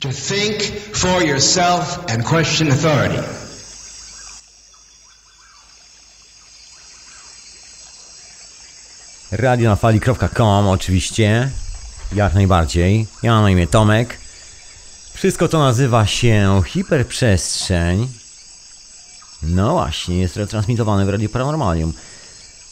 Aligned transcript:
To 0.00 0.08
think 0.08 0.62
for 0.96 1.22
yourself 1.22 1.98
and 2.08 2.24
question 2.24 2.70
authority. 2.70 3.22
radionafali.com 9.32 10.68
oczywiście, 10.68 11.50
jak 12.12 12.34
najbardziej. 12.34 13.06
Ja 13.22 13.32
mam 13.32 13.42
na 13.42 13.50
imię 13.50 13.66
Tomek. 13.66 14.18
Wszystko 15.14 15.48
to 15.48 15.58
nazywa 15.58 16.06
się 16.06 16.62
Hiperprzestrzeń. 16.66 18.08
No 19.42 19.72
właśnie, 19.72 20.18
jest 20.18 20.36
retransmitowane 20.36 21.06
w 21.06 21.08
Radiu 21.08 21.28
Paranormalium. 21.28 21.92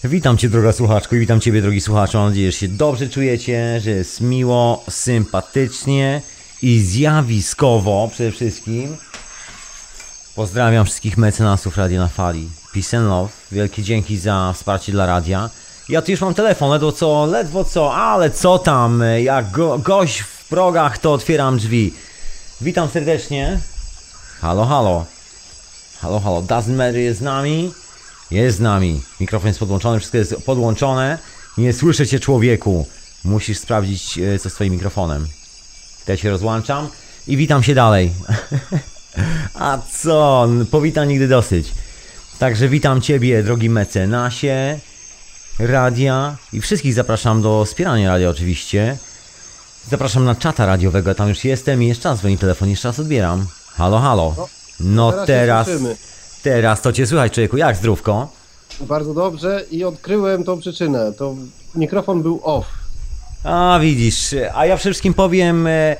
Witam 0.05 0.39
Cię 0.39 0.49
droga 0.49 0.73
słuchaczko 0.73 1.17
i 1.17 1.19
witam 1.19 1.41
Ciebie 1.41 1.63
drogi 1.63 1.81
słuchaczu. 1.81 2.19
Mam 2.19 2.29
nadzieję, 2.29 2.53
że 2.53 2.59
się 2.59 2.69
dobrze 2.69 3.09
czujecie, 3.09 3.81
że 3.81 3.91
jest 3.91 4.21
miło, 4.21 4.85
sympatycznie 4.91 6.23
i 6.63 6.81
zjawiskowo 6.81 8.09
przede 8.13 8.33
wszystkim. 8.33 8.97
Pozdrawiam 10.35 10.85
wszystkich 10.85 11.19
mecenasów 11.19 11.77
Radio 11.77 12.01
na 12.01 12.09
Fali. 12.09 12.49
Peace 12.75 12.99
and 12.99 13.09
love. 13.09 13.33
Wielkie 13.53 13.83
dzięki 13.83 14.19
za 14.19 14.53
wsparcie 14.57 14.93
dla 14.93 15.07
radia. 15.07 15.51
Ja 15.89 16.03
tu 16.03 16.11
już 16.11 16.21
mam 16.21 16.35
telefon, 16.35 16.71
ledwo 16.71 16.93
co, 16.93 17.27
ledwo 17.27 17.65
co, 17.65 17.95
ale 17.95 18.31
co 18.31 18.59
tam, 18.59 19.03
jak 19.23 19.51
go, 19.51 19.79
gość 19.79 20.21
w 20.21 20.49
progach, 20.49 20.99
to 20.99 21.13
otwieram 21.13 21.59
drzwi. 21.59 21.95
Witam 22.61 22.89
serdecznie. 22.89 23.61
Halo, 24.41 24.67
halo. 24.67 25.07
Halo, 26.01 26.21
halo, 26.21 26.43
Matter 26.69 26.97
jest 26.97 27.19
z 27.19 27.23
nami. 27.23 27.73
Jest 28.31 28.57
z 28.57 28.61
nami. 28.61 29.03
Mikrofon 29.21 29.49
jest 29.49 29.61
podłączony, 29.61 29.99
wszystko 29.99 30.19
jest 30.19 30.35
podłączone. 30.47 31.19
Nie 31.59 31.73
słyszę 31.73 32.07
cię 32.07 32.21
człowieku. 32.21 32.87
Musisz 33.25 33.59
sprawdzić 33.59 34.19
e, 34.19 34.39
co 34.39 34.51
z 34.51 34.55
twoim 34.55 34.73
mikrofonem. 34.73 35.29
Ja 36.09 36.17
się 36.17 36.31
rozłączam 36.31 36.89
i 37.27 37.37
witam 37.37 37.63
się 37.63 37.75
dalej. 37.75 38.13
A 39.55 39.79
co? 39.93 40.49
Powita 40.71 41.05
nigdy 41.05 41.29
dosyć. 41.29 41.73
Także 42.39 42.69
witam 42.69 43.01
ciebie, 43.01 43.43
drogi 43.43 43.71
mecenasie 43.71 44.79
radia 45.59 46.37
i 46.53 46.61
wszystkich 46.61 46.95
zapraszam 46.95 47.43
do 47.43 47.65
wspierania 47.65 48.09
radia 48.09 48.31
oczywiście. 48.31 48.97
Zapraszam 49.91 50.25
na 50.25 50.35
czata 50.35 50.67
radiowego, 50.67 51.15
tam 51.15 51.29
już 51.29 51.45
jestem 51.45 51.83
i 51.83 51.89
jeszcze 51.89 52.09
raz 52.09 52.19
dzwoni 52.19 52.39
telefon, 52.39 52.69
jeszcze 52.69 52.89
raz 52.89 52.99
odbieram. 52.99 53.47
Halo, 53.67 53.99
halo. 53.99 54.49
No 54.81 55.13
teraz 55.27 55.67
się 55.67 55.79
teraz, 55.79 55.97
teraz 56.43 56.83
to 56.83 56.93
cię 56.93 57.07
słychać 57.07 57.33
człowieku, 57.33 57.57
jak 57.57 57.77
zdrówko? 57.77 58.29
Bardzo 58.81 59.15
dobrze 59.15 59.65
i 59.71 59.85
odkryłem 59.85 60.45
tą 60.45 60.61
przyczynę. 60.61 61.13
To 61.13 61.35
mikrofon 61.75 62.23
był 62.23 62.41
off. 62.43 62.78
A 63.45 63.79
widzisz, 63.83 64.35
a 64.55 64.67
ja 64.67 64.77
wszystkim 64.77 65.15
powiem 65.15 65.67
e, 65.67 65.97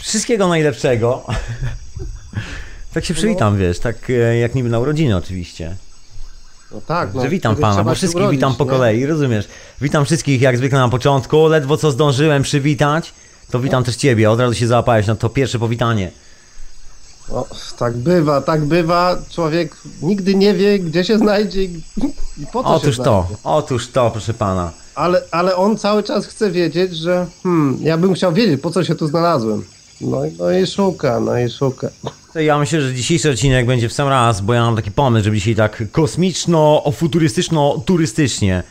wszystkiego 0.00 0.48
najlepszego. 0.48 1.26
tak 2.94 3.04
się 3.04 3.14
przywitam, 3.14 3.58
wiesz, 3.58 3.78
tak 3.78 4.10
e, 4.10 4.38
jak 4.38 4.54
niby 4.54 4.68
na 4.68 4.78
urodziny 4.78 5.16
oczywiście. 5.16 5.76
No 6.72 6.80
tak, 6.80 7.14
no, 7.14 7.22
że 7.22 7.28
witam 7.28 7.56
pana, 7.56 7.84
bo 7.84 7.94
wszystkich 7.94 8.22
urodzić, 8.22 8.38
witam 8.38 8.54
po 8.54 8.64
nie? 8.64 8.70
kolei, 8.70 9.06
rozumiesz? 9.06 9.48
Witam 9.80 10.04
wszystkich 10.04 10.40
jak 10.40 10.56
zwykle 10.56 10.78
na 10.78 10.88
początku, 10.88 11.46
ledwo 11.46 11.76
co 11.76 11.90
zdążyłem 11.90 12.42
przywitać, 12.42 13.12
to 13.50 13.60
witam 13.60 13.84
też 13.84 13.96
ciebie, 13.96 14.30
od 14.30 14.40
razu 14.40 14.54
się 14.54 14.66
załapałeś 14.66 15.06
na 15.06 15.14
to 15.14 15.28
pierwsze 15.28 15.58
powitanie. 15.58 16.10
O, 17.32 17.46
tak 17.78 17.96
bywa, 17.96 18.40
tak 18.40 18.64
bywa. 18.64 19.16
Człowiek 19.30 19.76
nigdy 20.02 20.34
nie 20.34 20.54
wie, 20.54 20.78
gdzie 20.78 21.04
się 21.04 21.18
znajdzie 21.18 21.62
i 21.64 21.82
po 22.52 22.62
co 22.62 22.68
Otóż 22.74 22.96
się 22.96 23.02
to, 23.02 23.22
znajdzie. 23.26 23.42
otóż 23.44 23.88
to, 23.88 24.10
proszę 24.10 24.34
pana. 24.34 24.70
Ale, 24.94 25.22
ale 25.30 25.56
on 25.56 25.78
cały 25.78 26.02
czas 26.02 26.26
chce 26.26 26.50
wiedzieć, 26.50 26.96
że 26.96 27.26
hmm, 27.42 27.78
ja 27.80 27.96
bym 27.98 28.14
chciał 28.14 28.32
wiedzieć, 28.32 28.60
po 28.60 28.70
co 28.70 28.84
się 28.84 28.94
tu 28.94 29.06
znalazłem. 29.06 29.64
No, 30.00 30.24
i- 30.26 30.32
no 30.38 30.50
i 30.52 30.66
szuka, 30.66 31.20
no 31.20 31.38
i 31.38 31.50
szuka. 31.50 31.88
To 32.32 32.40
ja 32.40 32.58
myślę, 32.58 32.80
że 32.80 32.94
dzisiejszy 32.94 33.30
odcinek 33.30 33.66
będzie 33.66 33.88
w 33.88 33.92
sam 33.92 34.08
raz, 34.08 34.40
bo 34.40 34.54
ja 34.54 34.62
mam 34.64 34.76
taki 34.76 34.90
pomysł, 34.90 35.24
żeby 35.24 35.36
dzisiaj 35.36 35.54
tak 35.54 35.82
kosmiczno, 35.92 36.82
futurystyczno, 36.92 37.82
turystycznie 37.86 38.62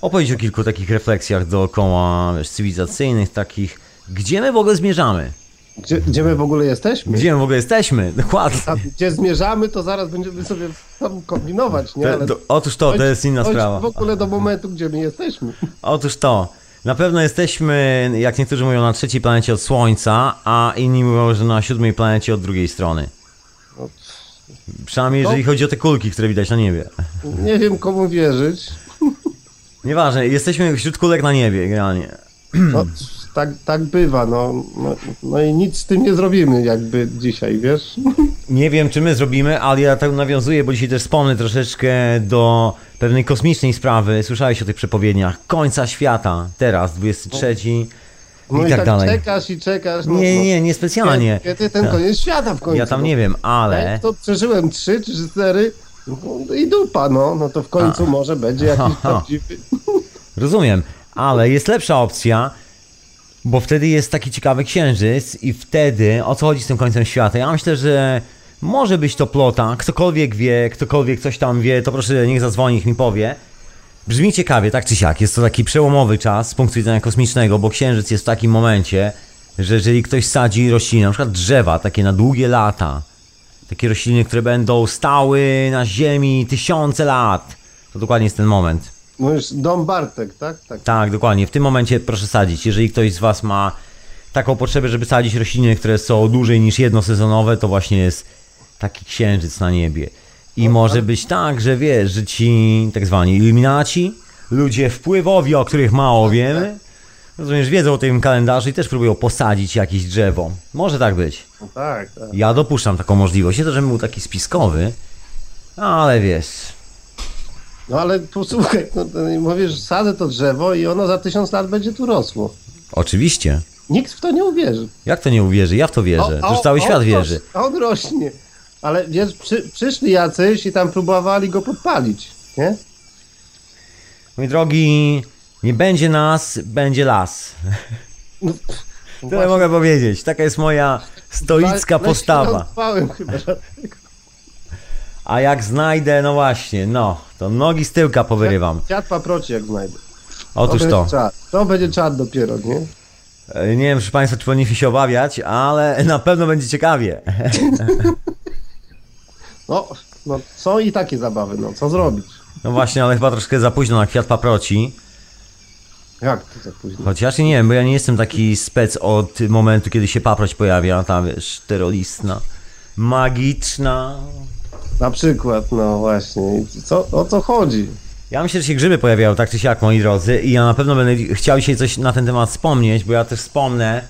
opowiedzieć 0.00 0.36
o 0.36 0.38
kilku 0.38 0.64
takich 0.64 0.90
refleksjach 0.90 1.46
dookoła 1.46 2.34
wiesz, 2.38 2.48
cywilizacyjnych, 2.48 3.32
takich, 3.32 3.80
gdzie 4.08 4.40
my 4.40 4.52
w 4.52 4.56
ogóle 4.56 4.76
zmierzamy? 4.76 5.32
Gdzie, 5.78 6.00
gdzie 6.00 6.22
my 6.22 6.36
w 6.36 6.40
ogóle 6.40 6.64
jesteśmy? 6.64 7.12
Gdzie 7.12 7.32
my 7.32 7.38
w 7.38 7.42
ogóle 7.42 7.56
jesteśmy? 7.56 8.12
Dokładnie. 8.16 8.60
A 8.66 8.76
gdzie 8.76 9.10
zmierzamy, 9.10 9.68
to 9.68 9.82
zaraz 9.82 10.10
będziemy 10.10 10.44
sobie 10.44 10.68
tam 11.00 11.22
kombinować, 11.22 11.96
nie? 11.96 12.02
To, 12.04 12.12
Ale 12.12 12.26
do, 12.26 12.40
otóż 12.48 12.76
to, 12.76 12.92
to 12.92 13.04
jest 13.04 13.24
inna 13.24 13.44
sprawa. 13.44 13.80
w 13.80 13.84
ogóle 13.84 14.16
do 14.16 14.26
momentu, 14.26 14.68
gdzie 14.68 14.88
my 14.88 14.98
jesteśmy. 14.98 15.52
Otóż 15.82 16.16
to. 16.16 16.52
Na 16.84 16.94
pewno 16.94 17.22
jesteśmy, 17.22 18.10
jak 18.18 18.38
niektórzy 18.38 18.64
mówią, 18.64 18.80
na 18.82 18.92
trzeciej 18.92 19.20
planecie 19.20 19.54
od 19.54 19.60
Słońca, 19.60 20.34
a 20.44 20.72
inni 20.76 21.04
mówią, 21.04 21.34
że 21.34 21.44
na 21.44 21.62
siódmej 21.62 21.92
planecie 21.92 22.34
od 22.34 22.40
drugiej 22.42 22.68
strony. 22.68 23.08
No, 23.78 23.88
Przynajmniej 24.86 25.22
No. 25.22 25.28
jeżeli 25.28 25.44
chodzi 25.44 25.64
o 25.64 25.68
te 25.68 25.76
kulki, 25.76 26.10
które 26.10 26.28
widać 26.28 26.50
na 26.50 26.56
niebie. 26.56 26.84
nie 27.42 27.58
wiem, 27.58 27.78
komu 27.78 28.08
wierzyć. 28.08 28.70
Nieważne, 29.84 30.26
jesteśmy 30.28 30.76
wśród 30.76 30.98
kulek 30.98 31.22
na 31.22 31.32
niebie, 31.32 31.68
generalnie. 31.68 32.16
No, 32.54 32.86
tak, 33.36 33.48
tak 33.64 33.84
bywa, 33.84 34.26
no, 34.26 34.64
no, 34.76 34.96
no 35.22 35.40
i 35.40 35.52
nic 35.52 35.78
z 35.78 35.84
tym 35.86 36.02
nie 36.02 36.14
zrobimy 36.14 36.62
jakby 36.62 37.08
dzisiaj, 37.18 37.58
wiesz? 37.58 37.94
Nie 38.50 38.70
wiem, 38.70 38.88
czy 38.90 39.00
my 39.00 39.14
zrobimy, 39.14 39.60
ale 39.60 39.80
ja 39.80 39.96
tak 39.96 40.12
nawiązuję, 40.12 40.64
bo 40.64 40.72
dzisiaj 40.72 40.88
też 40.88 41.02
wspomnę 41.02 41.36
troszeczkę 41.36 41.88
do 42.20 42.74
pewnej 42.98 43.24
kosmicznej 43.24 43.72
sprawy. 43.72 44.22
Słyszałeś 44.22 44.62
o 44.62 44.64
tych 44.64 44.76
przepowiedniach 44.76 45.38
końca 45.46 45.86
świata, 45.86 46.48
teraz, 46.58 46.94
23 46.94 47.56
No 48.50 48.62
i 48.62 48.66
i 48.66 48.68
tak 48.68 48.76
tak 48.76 48.86
dalej. 48.86 49.08
czekasz 49.08 49.50
i 49.50 49.60
czekasz. 49.60 50.06
No, 50.06 50.14
Nie, 50.14 50.36
no. 50.36 50.42
nie, 50.44 50.60
nie 50.60 50.74
specjalnie. 50.74 51.40
Kiedy 51.44 51.70
ten 51.70 51.82
Tak. 51.82 51.92
koniec 51.92 52.18
świata 52.18 52.54
w 52.54 52.60
końcu? 52.60 52.78
Ja 52.78 52.86
tam 52.86 53.00
no. 53.00 53.06
nie 53.06 53.16
wiem, 53.16 53.34
ale... 53.42 53.82
Ja 53.84 53.98
to 53.98 54.14
przeżyłem 54.14 54.70
trzy 54.70 55.00
czy 55.00 55.12
cztery 55.28 55.72
no, 56.06 56.54
i 56.54 56.68
dupa, 56.68 57.08
no, 57.08 57.34
no 57.34 57.48
to 57.48 57.62
w 57.62 57.68
końcu 57.68 58.06
może 58.06 58.36
będzie 58.36 58.66
jakiś 58.66 58.80
Ha, 58.82 58.90
ha. 59.02 59.08
prawdziwy... 59.08 59.56
Rozumiem, 60.36 60.82
ale 61.14 61.50
jest 61.50 61.68
lepsza 61.68 62.00
opcja, 62.00 62.50
bo 63.46 63.60
wtedy 63.60 63.88
jest 63.88 64.12
taki 64.12 64.30
ciekawy 64.30 64.64
księżyc 64.64 65.42
i 65.42 65.52
wtedy, 65.52 66.24
o 66.24 66.34
co 66.34 66.46
chodzi 66.46 66.62
z 66.62 66.66
tym 66.66 66.76
końcem 66.76 67.04
świata? 67.04 67.38
Ja 67.38 67.52
myślę, 67.52 67.76
że 67.76 68.20
może 68.62 68.98
być 68.98 69.16
to 69.16 69.26
plota, 69.26 69.76
ktokolwiek 69.78 70.34
wie, 70.34 70.70
ktokolwiek 70.70 71.20
coś 71.20 71.38
tam 71.38 71.60
wie, 71.60 71.82
to 71.82 71.92
proszę 71.92 72.26
niech 72.26 72.40
zadzwoni, 72.40 72.76
niech 72.76 72.86
mi 72.86 72.94
powie. 72.94 73.34
Brzmi 74.08 74.32
ciekawie, 74.32 74.70
tak 74.70 74.84
czy 74.84 74.96
siak, 74.96 75.20
jest 75.20 75.34
to 75.34 75.42
taki 75.42 75.64
przełomowy 75.64 76.18
czas 76.18 76.48
z 76.48 76.54
punktu 76.54 76.74
widzenia 76.74 77.00
kosmicznego, 77.00 77.58
bo 77.58 77.70
księżyc 77.70 78.10
jest 78.10 78.24
w 78.24 78.26
takim 78.26 78.50
momencie, 78.50 79.12
że 79.58 79.74
jeżeli 79.74 80.02
ktoś 80.02 80.26
sadzi 80.26 80.70
rośliny, 80.70 81.04
na 81.04 81.10
przykład 81.10 81.30
drzewa, 81.30 81.78
takie 81.78 82.04
na 82.04 82.12
długie 82.12 82.48
lata, 82.48 83.02
takie 83.68 83.88
rośliny, 83.88 84.24
które 84.24 84.42
będą 84.42 84.86
stały 84.86 85.68
na 85.70 85.86
ziemi 85.86 86.46
tysiące 86.46 87.04
lat, 87.04 87.56
to 87.92 87.98
dokładnie 87.98 88.26
jest 88.26 88.36
ten 88.36 88.46
moment. 88.46 88.95
Mówisz, 89.18 89.52
Dom 89.52 89.86
Bartek, 89.86 90.34
tak? 90.34 90.56
Tak. 90.68 90.82
Tak, 90.82 91.10
dokładnie. 91.10 91.46
W 91.46 91.50
tym 91.50 91.62
momencie 91.62 92.00
proszę 92.00 92.26
sadzić. 92.26 92.66
Jeżeli 92.66 92.90
ktoś 92.90 93.12
z 93.12 93.18
Was 93.18 93.42
ma 93.42 93.72
taką 94.32 94.56
potrzebę, 94.56 94.88
żeby 94.88 95.04
sadzić 95.04 95.34
rośliny, 95.34 95.76
które 95.76 95.98
są 95.98 96.28
dłużej 96.28 96.60
niż 96.60 96.78
jednosezonowe, 96.78 97.56
to 97.56 97.68
właśnie 97.68 97.98
jest 97.98 98.26
taki 98.78 99.04
księżyc 99.04 99.60
na 99.60 99.70
niebie. 99.70 100.10
I 100.56 100.68
może 100.68 101.02
być 101.02 101.26
tak, 101.26 101.60
że 101.60 101.76
wiesz, 101.76 102.12
że 102.12 102.24
ci 102.24 102.90
tak 102.94 103.06
zwani 103.06 103.36
iluminaci, 103.36 104.14
ludzie 104.50 104.90
wpływowi, 104.90 105.54
o 105.54 105.64
których 105.64 105.92
mało 105.92 106.30
wiemy, 106.30 106.78
rozumiesz, 107.38 107.68
wiedzą 107.68 107.92
o 107.92 107.98
tym 107.98 108.20
kalendarzu 108.20 108.68
i 108.68 108.72
też 108.72 108.88
próbują 108.88 109.14
posadzić 109.14 109.76
jakieś 109.76 110.04
drzewo. 110.04 110.50
Może 110.74 110.98
tak 110.98 111.14
być. 111.14 111.44
No, 111.60 111.68
tak, 111.74 112.10
tak. 112.10 112.28
Ja 112.32 112.54
dopuszczam 112.54 112.96
taką 112.96 113.14
możliwość. 113.14 113.58
Nie 113.58 113.64
to, 113.64 113.72
żebym 113.72 113.88
był 113.88 113.98
taki 113.98 114.20
spiskowy, 114.20 114.92
ale 115.76 116.20
wiesz, 116.20 116.46
No 117.88 118.00
ale 118.00 118.18
posłuchaj, 118.20 118.86
no, 118.94 119.04
mówisz, 119.40 119.78
sadzę 119.80 120.14
to 120.14 120.28
drzewo 120.28 120.74
i 120.74 120.86
ono 120.86 121.06
za 121.06 121.18
tysiąc 121.18 121.52
lat 121.52 121.68
będzie 121.68 121.92
tu 121.92 122.06
rosło. 122.06 122.54
oczywiście. 122.92 123.60
Nikt 123.90 124.12
w 124.12 124.20
to 124.20 124.30
nie 124.30 124.44
uwierzy. 124.44 124.88
Jak 125.06 125.20
to 125.20 125.30
nie 125.30 125.42
uwierzy? 125.42 125.76
Ja 125.76 125.86
w 125.86 125.92
to 125.92 126.02
wierzę. 126.02 126.40
O, 126.42 126.50
Już 126.50 126.58
o, 126.58 126.62
cały 126.62 126.80
świat 126.80 127.02
wierzy. 127.02 127.40
On 127.54 127.76
rośnie. 127.76 128.32
Ale 128.82 129.06
wiesz, 129.08 129.34
przy, 129.34 129.68
przyszli 129.74 130.10
jacyś 130.10 130.66
i 130.66 130.72
tam 130.72 130.92
próbowali 130.92 131.48
go 131.48 131.62
podpalić, 131.62 132.30
nie? 132.58 132.76
Mój 134.36 134.48
drogi, 134.48 135.22
nie 135.62 135.74
będzie 135.74 136.08
nas, 136.08 136.58
będzie 136.64 137.04
las. 137.04 137.50
No, 138.42 138.52
Tyle 139.30 139.48
mogę 139.48 139.68
powiedzieć. 139.68 140.22
Taka 140.22 140.42
jest 140.42 140.58
moja 140.58 141.00
stoicka 141.30 141.98
weź- 141.98 142.04
postawa. 142.04 142.66
chyba. 143.18 143.32
A 145.26 145.40
jak 145.40 145.64
znajdę, 145.64 146.22
no 146.22 146.34
właśnie, 146.34 146.86
no, 146.86 147.20
to 147.38 147.48
nogi 147.50 147.84
z 147.84 147.92
tyłka 147.92 148.24
powyrywam. 148.24 148.80
Dziad 148.88 149.06
paproci 149.06 149.52
jak 149.52 149.64
znajdę. 149.64 149.98
Otóż 150.54 150.78
będzie 150.80 150.90
to. 150.90 151.06
Czad. 151.10 151.34
To 151.50 151.64
będzie 151.64 151.88
czad 151.92 152.16
dopiero, 152.16 152.56
nie? 152.64 152.76
E, 153.54 153.76
Nie 153.76 153.84
wiem, 153.84 153.98
proszę 153.98 154.10
Państwa, 154.10 154.36
czy 154.38 154.44
powinniśmy 154.44 154.74
się 154.76 154.88
obawiać, 154.88 155.40
ale 155.40 155.96
na 156.04 156.18
pewno 156.18 156.46
będzie 156.46 156.68
ciekawie. 156.68 157.20
No, 159.68 159.88
no 160.26 160.40
są 160.56 160.78
i 160.78 160.92
takie 160.92 161.18
zabawy, 161.18 161.56
no 161.58 161.72
co 161.72 161.90
zrobić? 161.90 162.26
No 162.64 162.70
właśnie, 162.72 163.04
ale 163.04 163.14
chyba 163.14 163.30
troszkę 163.30 163.60
za 163.60 163.70
późno 163.70 163.96
na 163.96 164.06
kwiat 164.06 164.26
paproci. 164.26 164.92
Jak 166.20 166.44
to 166.44 166.60
za 166.70 166.76
późno? 166.82 167.04
Chociaż 167.04 167.38
nie 167.38 167.44
wiem, 167.56 167.68
bo 167.68 167.74
ja 167.74 167.82
nie 167.82 167.92
jestem 167.92 168.16
taki 168.16 168.56
spec 168.56 168.96
od 168.96 169.40
momentu, 169.48 169.90
kiedy 169.90 170.08
się 170.08 170.20
paproć 170.20 170.54
pojawia, 170.54 171.04
ta 171.04 171.22
wiesz, 171.22 171.60
terroristna, 171.66 172.40
magiczna. 172.96 174.16
Na 175.00 175.10
przykład, 175.10 175.72
no 175.72 175.98
właśnie. 175.98 176.64
Co, 176.84 177.08
o 177.12 177.24
co 177.24 177.40
chodzi? 177.40 177.88
Ja 178.30 178.42
myślę, 178.42 178.60
że 178.60 178.66
się 178.66 178.74
grzyby 178.74 178.98
pojawiają 178.98 179.34
tak 179.34 179.50
czy 179.50 179.58
siak, 179.58 179.82
moi 179.82 180.00
drodzy, 180.00 180.40
i 180.40 180.52
ja 180.52 180.64
na 180.64 180.74
pewno 180.74 180.96
będę 180.96 181.34
chciał 181.34 181.58
dzisiaj 181.58 181.76
coś 181.76 181.98
na 181.98 182.12
ten 182.12 182.26
temat 182.26 182.50
wspomnieć, 182.50 183.04
bo 183.04 183.12
ja 183.12 183.24
też 183.24 183.40
wspomnę 183.40 184.02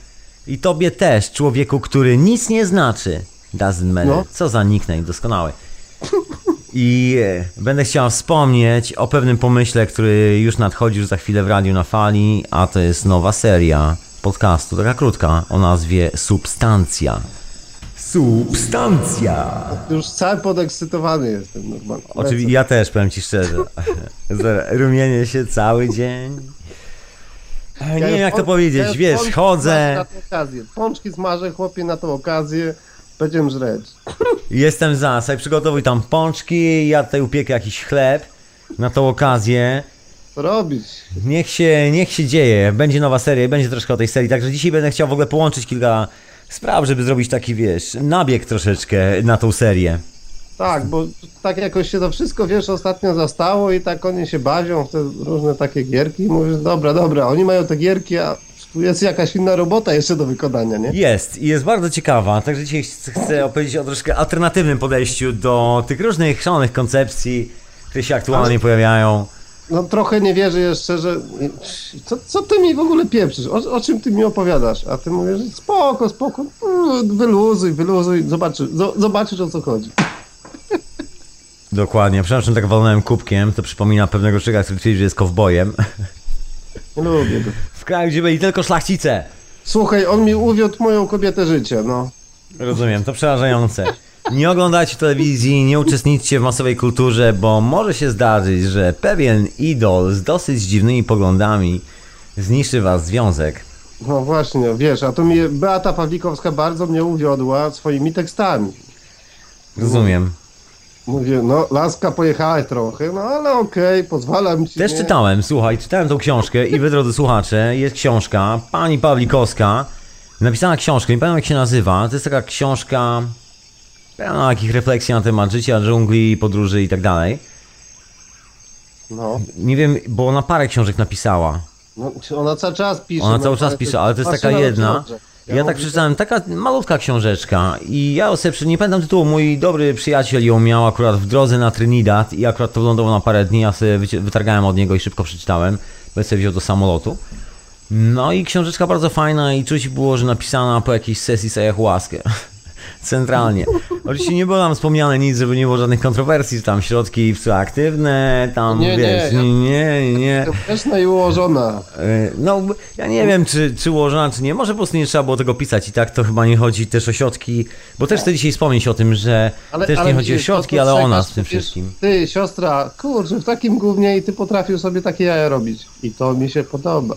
i 0.46 0.58
tobie 0.58 0.90
też, 0.90 1.32
człowieku, 1.32 1.80
który 1.80 2.16
nic 2.16 2.48
nie 2.48 2.66
znaczy. 2.66 3.20
Doesn't 3.54 3.84
matter. 3.84 4.06
No. 4.06 4.24
Co 4.30 4.48
za 4.48 4.62
nickname, 4.62 5.02
doskonały. 5.02 5.52
I 6.72 7.18
e, 7.22 7.44
będę 7.56 7.84
chciał 7.84 8.10
wspomnieć 8.10 8.92
o 8.92 9.08
pewnym 9.08 9.38
pomyśle, 9.38 9.86
który 9.86 10.40
już 10.40 10.58
nadchodzi 10.58 10.98
już 10.98 11.08
za 11.08 11.16
chwilę 11.16 11.42
w 11.42 11.48
radiu 11.48 11.74
na 11.74 11.84
fali, 11.84 12.44
a 12.50 12.66
to 12.66 12.80
jest 12.80 13.04
nowa 13.04 13.32
seria 13.32 13.96
podcastu, 14.22 14.76
taka 14.76 14.94
krótka, 14.94 15.44
o 15.48 15.58
nazwie 15.58 16.10
Substancja. 16.16 17.20
Substancja! 18.06 19.64
Już 19.90 20.06
cały 20.06 20.40
podekscytowany 20.40 21.30
jestem 21.30 21.70
normalnie. 21.70 22.04
Oczywiście, 22.08 22.52
ja 22.52 22.64
też, 22.64 22.90
powiem 22.90 23.10
ci 23.10 23.22
szczerze. 23.22 23.56
Rumienię 24.70 25.26
się 25.26 25.46
cały 25.46 25.88
dzień. 25.88 26.40
Nie 27.94 28.00
wiem 28.00 28.20
jak 28.20 28.36
to 28.36 28.44
powiedzieć, 28.44 28.96
wiesz, 28.96 29.20
chodzę, 29.34 29.94
Na 29.94 30.04
tę 30.04 30.18
okazję. 30.26 30.64
Pączki 30.74 31.12
smażę, 31.12 31.50
chłopie, 31.50 31.84
na 31.84 31.96
tą 31.96 32.12
okazję. 32.12 32.74
Będziemy 33.18 33.50
żreć. 33.50 33.84
jestem 34.50 34.96
za, 34.96 35.20
sobie 35.20 35.38
przygotowuj 35.38 35.82
tam 35.82 36.02
pączki, 36.02 36.88
ja 36.88 37.04
tutaj 37.04 37.20
upiekę 37.20 37.52
jakiś 37.52 37.84
chleb 37.84 38.26
na 38.78 38.90
tą 38.90 39.08
okazję. 39.08 39.82
Co 40.34 40.42
robić? 40.42 40.84
Niech 41.24 41.48
się, 41.48 41.90
niech 41.90 42.12
się 42.12 42.26
dzieje, 42.26 42.72
będzie 42.72 43.00
nowa 43.00 43.18
seria, 43.18 43.48
będzie 43.48 43.68
troszkę 43.68 43.94
o 43.94 43.96
tej 43.96 44.08
serii, 44.08 44.30
także 44.30 44.52
dzisiaj 44.52 44.72
będę 44.72 44.90
chciał 44.90 45.08
w 45.08 45.12
ogóle 45.12 45.26
połączyć 45.26 45.66
kilka 45.66 46.08
spraw, 46.48 46.84
żeby 46.84 47.02
zrobić 47.04 47.28
taki, 47.28 47.54
wiesz, 47.54 47.96
nabieg 48.02 48.44
troszeczkę 48.44 48.98
na 49.22 49.36
tą 49.36 49.52
serię. 49.52 49.98
Tak, 50.58 50.84
bo 50.86 51.06
tak 51.42 51.56
jakoś 51.56 51.90
się 51.90 52.00
to 52.00 52.10
wszystko, 52.10 52.46
wiesz, 52.46 52.68
ostatnio 52.70 53.14
zastało 53.14 53.72
i 53.72 53.80
tak 53.80 54.04
oni 54.04 54.26
się 54.26 54.38
bawią 54.38 54.84
w 54.84 54.90
te 54.90 54.98
różne 55.24 55.54
takie 55.54 55.82
gierki 55.82 56.22
i 56.22 56.26
mówisz, 56.26 56.56
dobra, 56.56 56.94
dobra, 56.94 57.26
oni 57.26 57.44
mają 57.44 57.66
te 57.66 57.76
gierki, 57.76 58.18
a 58.18 58.36
tu 58.72 58.82
jest 58.82 59.02
jakaś 59.02 59.36
inna 59.36 59.56
robota 59.56 59.94
jeszcze 59.94 60.16
do 60.16 60.26
wykonania, 60.26 60.76
nie? 60.78 60.90
Jest 60.90 61.38
i 61.38 61.46
jest 61.46 61.64
bardzo 61.64 61.90
ciekawa, 61.90 62.40
także 62.40 62.64
dzisiaj 62.64 62.82
ch- 62.82 63.24
chcę 63.24 63.44
opowiedzieć 63.44 63.76
o 63.76 63.84
troszkę 63.84 64.16
alternatywnym 64.16 64.78
podejściu 64.78 65.32
do 65.32 65.84
tych 65.88 66.00
różnych 66.00 66.42
szalonych 66.42 66.72
koncepcji, 66.72 67.52
które 67.90 68.02
się 68.04 68.14
aktualnie 68.14 68.50
Ale- 68.50 68.58
pojawiają. 68.58 69.26
No 69.70 69.82
trochę 69.82 70.20
nie 70.20 70.34
wierzę 70.34 70.60
jeszcze, 70.60 70.98
że... 70.98 71.16
Co, 72.04 72.16
co 72.26 72.42
ty 72.42 72.58
mi 72.58 72.74
w 72.74 72.78
ogóle 72.78 73.06
pieprzysz? 73.06 73.46
O, 73.46 73.72
o 73.72 73.80
czym 73.80 74.00
ty 74.00 74.10
mi 74.10 74.24
opowiadasz? 74.24 74.86
A 74.86 74.98
ty 74.98 75.10
mówisz, 75.10 75.38
że 75.38 75.44
spoko, 75.56 76.08
spoko, 76.08 76.44
mm, 76.66 77.16
wyluzuj, 77.16 77.72
wyluzuj, 77.72 78.24
zobaczysz, 78.28 78.68
zo- 78.68 79.00
zobaczysz 79.00 79.40
o 79.40 79.50
co 79.50 79.60
chodzi. 79.60 79.90
Dokładnie, 81.72 82.22
przepraszam, 82.22 82.54
tak 82.54 82.66
walnąłem 82.66 83.02
kubkiem, 83.02 83.52
to 83.52 83.62
przypomina 83.62 84.06
pewnego 84.06 84.40
człowieka, 84.40 84.64
który 84.64 84.78
twierdzi, 84.80 84.98
że 84.98 85.04
jest 85.04 85.16
kowbojem. 85.16 85.72
Lubię 86.96 87.40
go. 87.40 87.50
W 87.74 87.84
kraju, 87.84 88.10
gdzie 88.10 88.22
byli 88.22 88.38
tylko 88.38 88.62
szlachcice. 88.62 89.24
Słuchaj, 89.64 90.06
on 90.06 90.24
mi 90.24 90.34
uwiódł 90.34 90.76
moją 90.82 91.06
kobietę 91.06 91.46
życia, 91.46 91.82
no. 91.84 92.10
Rozumiem, 92.58 93.04
to 93.04 93.12
przerażające. 93.12 93.84
Nie 94.32 94.50
oglądajcie 94.50 94.96
telewizji, 94.96 95.64
nie 95.64 95.80
uczestniczcie 95.80 96.40
w 96.40 96.42
masowej 96.42 96.76
kulturze, 96.76 97.32
bo 97.32 97.60
może 97.60 97.94
się 97.94 98.10
zdarzyć, 98.10 98.62
że 98.62 98.92
pewien 98.92 99.48
idol 99.58 100.12
z 100.12 100.22
dosyć 100.22 100.62
dziwnymi 100.62 101.04
poglądami 101.04 101.80
zniszczy 102.36 102.80
was 102.80 103.06
związek. 103.06 103.60
No 104.06 104.20
właśnie, 104.20 104.74
wiesz, 104.74 105.02
a 105.02 105.12
tu 105.12 105.24
mnie 105.24 105.48
Beata 105.48 105.92
Pawlikowska 105.92 106.52
bardzo 106.52 106.86
mnie 106.86 107.04
uwiodła 107.04 107.70
swoimi 107.70 108.12
tekstami. 108.12 108.72
Rozumiem. 109.76 110.30
Mówię, 111.06 111.40
no 111.42 111.66
laska 111.70 112.10
pojechała 112.10 112.62
trochę, 112.62 113.12
no 113.12 113.20
ale 113.20 113.52
okej, 113.52 114.04
pozwalam 114.04 114.66
ci. 114.66 114.78
Też 114.78 114.92
nie? 114.92 114.98
czytałem, 114.98 115.42
słuchaj, 115.42 115.78
czytałem 115.78 116.08
tą 116.08 116.18
książkę 116.18 116.66
i 116.66 116.78
wy, 116.78 116.90
drodzy 116.90 117.12
słuchacze, 117.12 117.76
jest 117.76 117.94
książka 117.94 118.60
pani 118.70 118.98
Pawlikowska, 118.98 119.84
napisana 120.40 120.76
książka, 120.76 121.12
nie 121.12 121.18
pamiętam 121.18 121.38
jak 121.38 121.44
się 121.44 121.54
nazywa, 121.54 122.08
to 122.08 122.14
jest 122.14 122.24
taka 122.24 122.42
książka 122.42 123.22
pełna 124.16 124.48
takich 124.48 124.72
refleksji 124.72 125.14
na 125.14 125.20
temat 125.20 125.52
życia, 125.52 125.80
dżungli, 125.80 126.36
podróży 126.36 126.82
i 126.82 126.88
tak 126.88 127.00
dalej. 127.00 127.38
No, 129.10 129.40
Nie 129.56 129.76
wiem, 129.76 129.96
bo 130.08 130.28
ona 130.28 130.42
parę 130.42 130.68
książek 130.68 130.98
napisała. 130.98 131.60
no, 131.96 132.12
ona 132.36 132.56
cały 132.56 132.74
czas 132.74 133.00
pisze. 133.00 133.24
Ona 133.24 133.38
no, 133.38 133.42
cały 133.44 133.56
czas 133.56 133.76
pisze, 133.76 134.00
ale 134.00 134.14
to 134.14 134.20
jest 134.20 134.42
taka 134.42 134.50
jedna. 134.50 135.04
Ja 135.46 135.54
mówię, 135.54 135.64
tak 135.64 135.76
przeczytałem, 135.76 136.14
taka 136.14 136.40
malutka 136.46 136.98
książeczka 136.98 137.78
i 137.88 138.14
ja 138.14 138.36
sobie, 138.36 138.52
przy- 138.52 138.66
nie 138.66 138.78
pamiętam 138.78 139.02
tytułu, 139.02 139.24
mój 139.24 139.58
dobry 139.58 139.94
przyjaciel 139.94 140.44
ją 140.44 140.60
miał 140.60 140.86
akurat 140.86 141.16
w 141.16 141.26
drodze 141.26 141.58
na 141.58 141.70
Trinidad 141.70 142.32
i 142.32 142.46
akurat 142.46 142.72
to 142.72 142.80
wylądowało 142.80 143.14
na 143.14 143.20
parę 143.20 143.44
dni, 143.44 143.60
ja 143.60 143.72
sobie 143.72 143.98
wytargałem 143.98 144.64
od 144.64 144.76
niego 144.76 144.94
i 144.94 145.00
szybko 145.00 145.24
przeczytałem, 145.24 145.78
bo 146.16 146.24
sobie 146.24 146.38
wziął 146.38 146.52
do 146.52 146.60
samolotu. 146.60 147.16
No 147.90 148.32
i 148.32 148.44
książeczka 148.44 148.86
bardzo 148.86 149.08
fajna 149.08 149.54
i 149.54 149.64
czuć 149.64 149.88
było, 149.88 150.16
że 150.16 150.26
napisana 150.26 150.80
po 150.80 150.92
jakiejś 150.92 151.18
sesji 151.20 151.50
z 151.50 151.58
ayahuaskę. 151.58 152.22
Centralnie. 153.02 153.64
Oczywiście 154.06 154.34
nie 154.34 154.46
było 154.46 154.58
tam 154.58 154.74
wspomniane 154.74 155.18
nic, 155.18 155.38
żeby 155.38 155.56
nie 155.56 155.64
było 155.64 155.76
żadnych 155.76 156.00
kontrowersji, 156.00 156.62
tam 156.62 156.82
środki 156.82 157.34
psychoaktywne, 157.34 158.52
tam 158.54 158.80
Nie, 158.80 158.96
wiesz, 158.96 159.32
nie, 159.32 159.42
nie, 159.42 160.12
nie. 160.12 160.42
To 160.46 160.52
Wczesna 160.52 160.98
i 160.98 161.06
ułożona. 161.06 161.82
E, 161.98 162.30
No, 162.38 162.62
ja 162.96 163.06
nie 163.06 163.26
wiem, 163.26 163.44
czy, 163.44 163.74
czy 163.78 163.90
ułożona, 163.90 164.30
czy 164.30 164.42
nie. 164.42 164.54
Może 164.54 164.72
po 164.72 164.76
prostu 164.76 164.96
nie 164.96 165.06
trzeba 165.06 165.24
było 165.24 165.36
tego 165.36 165.54
pisać 165.54 165.88
i 165.88 165.92
tak 165.92 166.10
to 166.10 166.24
chyba 166.24 166.46
nie 166.46 166.56
chodzi 166.56 166.86
też 166.86 167.08
o 167.08 167.12
środki, 167.12 167.66
bo 167.98 168.06
też 168.06 168.20
chcę 168.20 168.32
dzisiaj 168.32 168.52
wspomnieć 168.52 168.88
o 168.88 168.94
tym, 168.94 169.14
że 169.14 169.50
też 169.86 169.98
nie 170.06 170.14
chodzi 170.14 170.34
o 170.34 170.38
środki, 170.38 170.78
ale 170.78 170.94
o 170.94 171.08
nas 171.08 171.30
w 171.30 171.34
tym 171.34 171.44
wszystkim. 171.44 171.92
Ty, 172.00 172.26
siostra, 172.26 172.90
kurczę, 172.98 173.40
w 173.40 173.44
takim 173.44 173.78
gównie 173.78 174.16
i 174.16 174.22
ty 174.22 174.32
potrafił 174.32 174.78
sobie 174.78 175.02
takie 175.02 175.24
jaja 175.24 175.48
robić. 175.48 175.86
I 176.02 176.10
to 176.10 176.34
mi 176.34 176.50
się 176.50 176.64
podoba. 176.64 177.16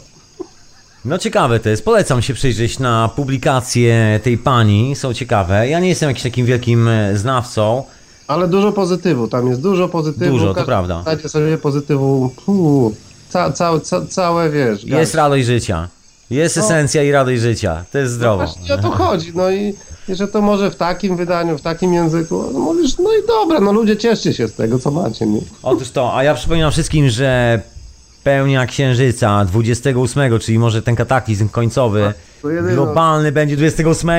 No 1.06 1.18
ciekawe 1.18 1.60
to 1.60 1.70
jest, 1.70 1.86
polecam 1.86 2.22
się 2.22 2.34
przyjrzeć 2.34 2.80
na 2.80 3.10
publikacje 3.16 4.20
tej 4.24 4.38
pani, 4.38 4.96
są 4.96 5.14
ciekawe. 5.14 5.68
Ja 5.68 5.80
nie 5.80 5.90
jestem 5.90 6.10
jakimś 6.10 6.24
takim 6.24 6.46
wielkim 6.46 6.88
e, 6.88 7.18
znawcą, 7.18 7.84
Ale 8.28 8.48
dużo 8.48 8.72
pozytywu, 8.72 9.28
tam 9.28 9.48
jest 9.50 9.62
dużo 9.62 9.90
pozytywu. 9.90 10.32
Dużo, 10.32 10.54
to 10.54 10.64
prawda. 10.64 11.02
Dajcie 11.06 11.30
sobie 11.30 11.58
pozytywu, 11.58 12.30
puu, 12.46 12.96
ca, 13.30 13.52
ca, 13.52 13.80
ca, 13.80 14.06
całe, 14.06 14.50
wiesz. 14.50 14.84
jest 14.84 15.16
radość 15.16 15.46
życia. 15.46 15.88
Jest 16.30 16.58
No. 16.58 16.64
esencja 16.64 17.04
i 17.04 17.12
radość 17.12 17.42
życia. 17.42 17.86
To 17.92 17.98
jest 17.98 18.14
zdrowo. 18.14 18.46
Właśnie 18.46 18.76
o 18.76 18.78
to 18.78 18.92
chodzi, 18.92 19.32
no 19.36 19.52
i, 19.52 19.74
i 20.10 20.16
że 20.16 20.28
to 20.28 20.42
może 20.42 20.72
w 20.72 20.76
takim 20.76 21.18
wydaniu, 21.18 21.58
w 21.58 21.62
takim 21.62 21.94
języku, 21.94 22.50
no 22.54 22.60
mówisz, 22.60 22.98
no 22.98 23.10
i 23.24 23.28
dobra, 23.28 23.60
no 23.60 23.72
ludzie 23.74 23.98
cieszcie 23.98 24.34
się 24.34 24.48
z 24.48 24.54
tego, 24.54 24.80
co 24.80 24.92
macie, 24.92 25.26
nie? 25.26 25.42
Otóż 25.64 25.92
to, 25.92 26.16
a 26.18 26.24
ja 26.24 26.34
przypominam 26.34 26.72
wszystkim, 26.72 27.10
że 27.10 27.62
pełnia 28.24 28.66
księżyca 28.66 29.46
28, 29.46 30.40
czyli 30.40 30.60
może 30.60 30.82
ten 30.82 30.96
kataklizm 30.96 31.50
końcowy, 31.50 32.14
to 32.42 32.50
jedyno. 32.50 32.76
globalny 32.76 33.32
będzie 33.32 33.58
28. 33.58 34.10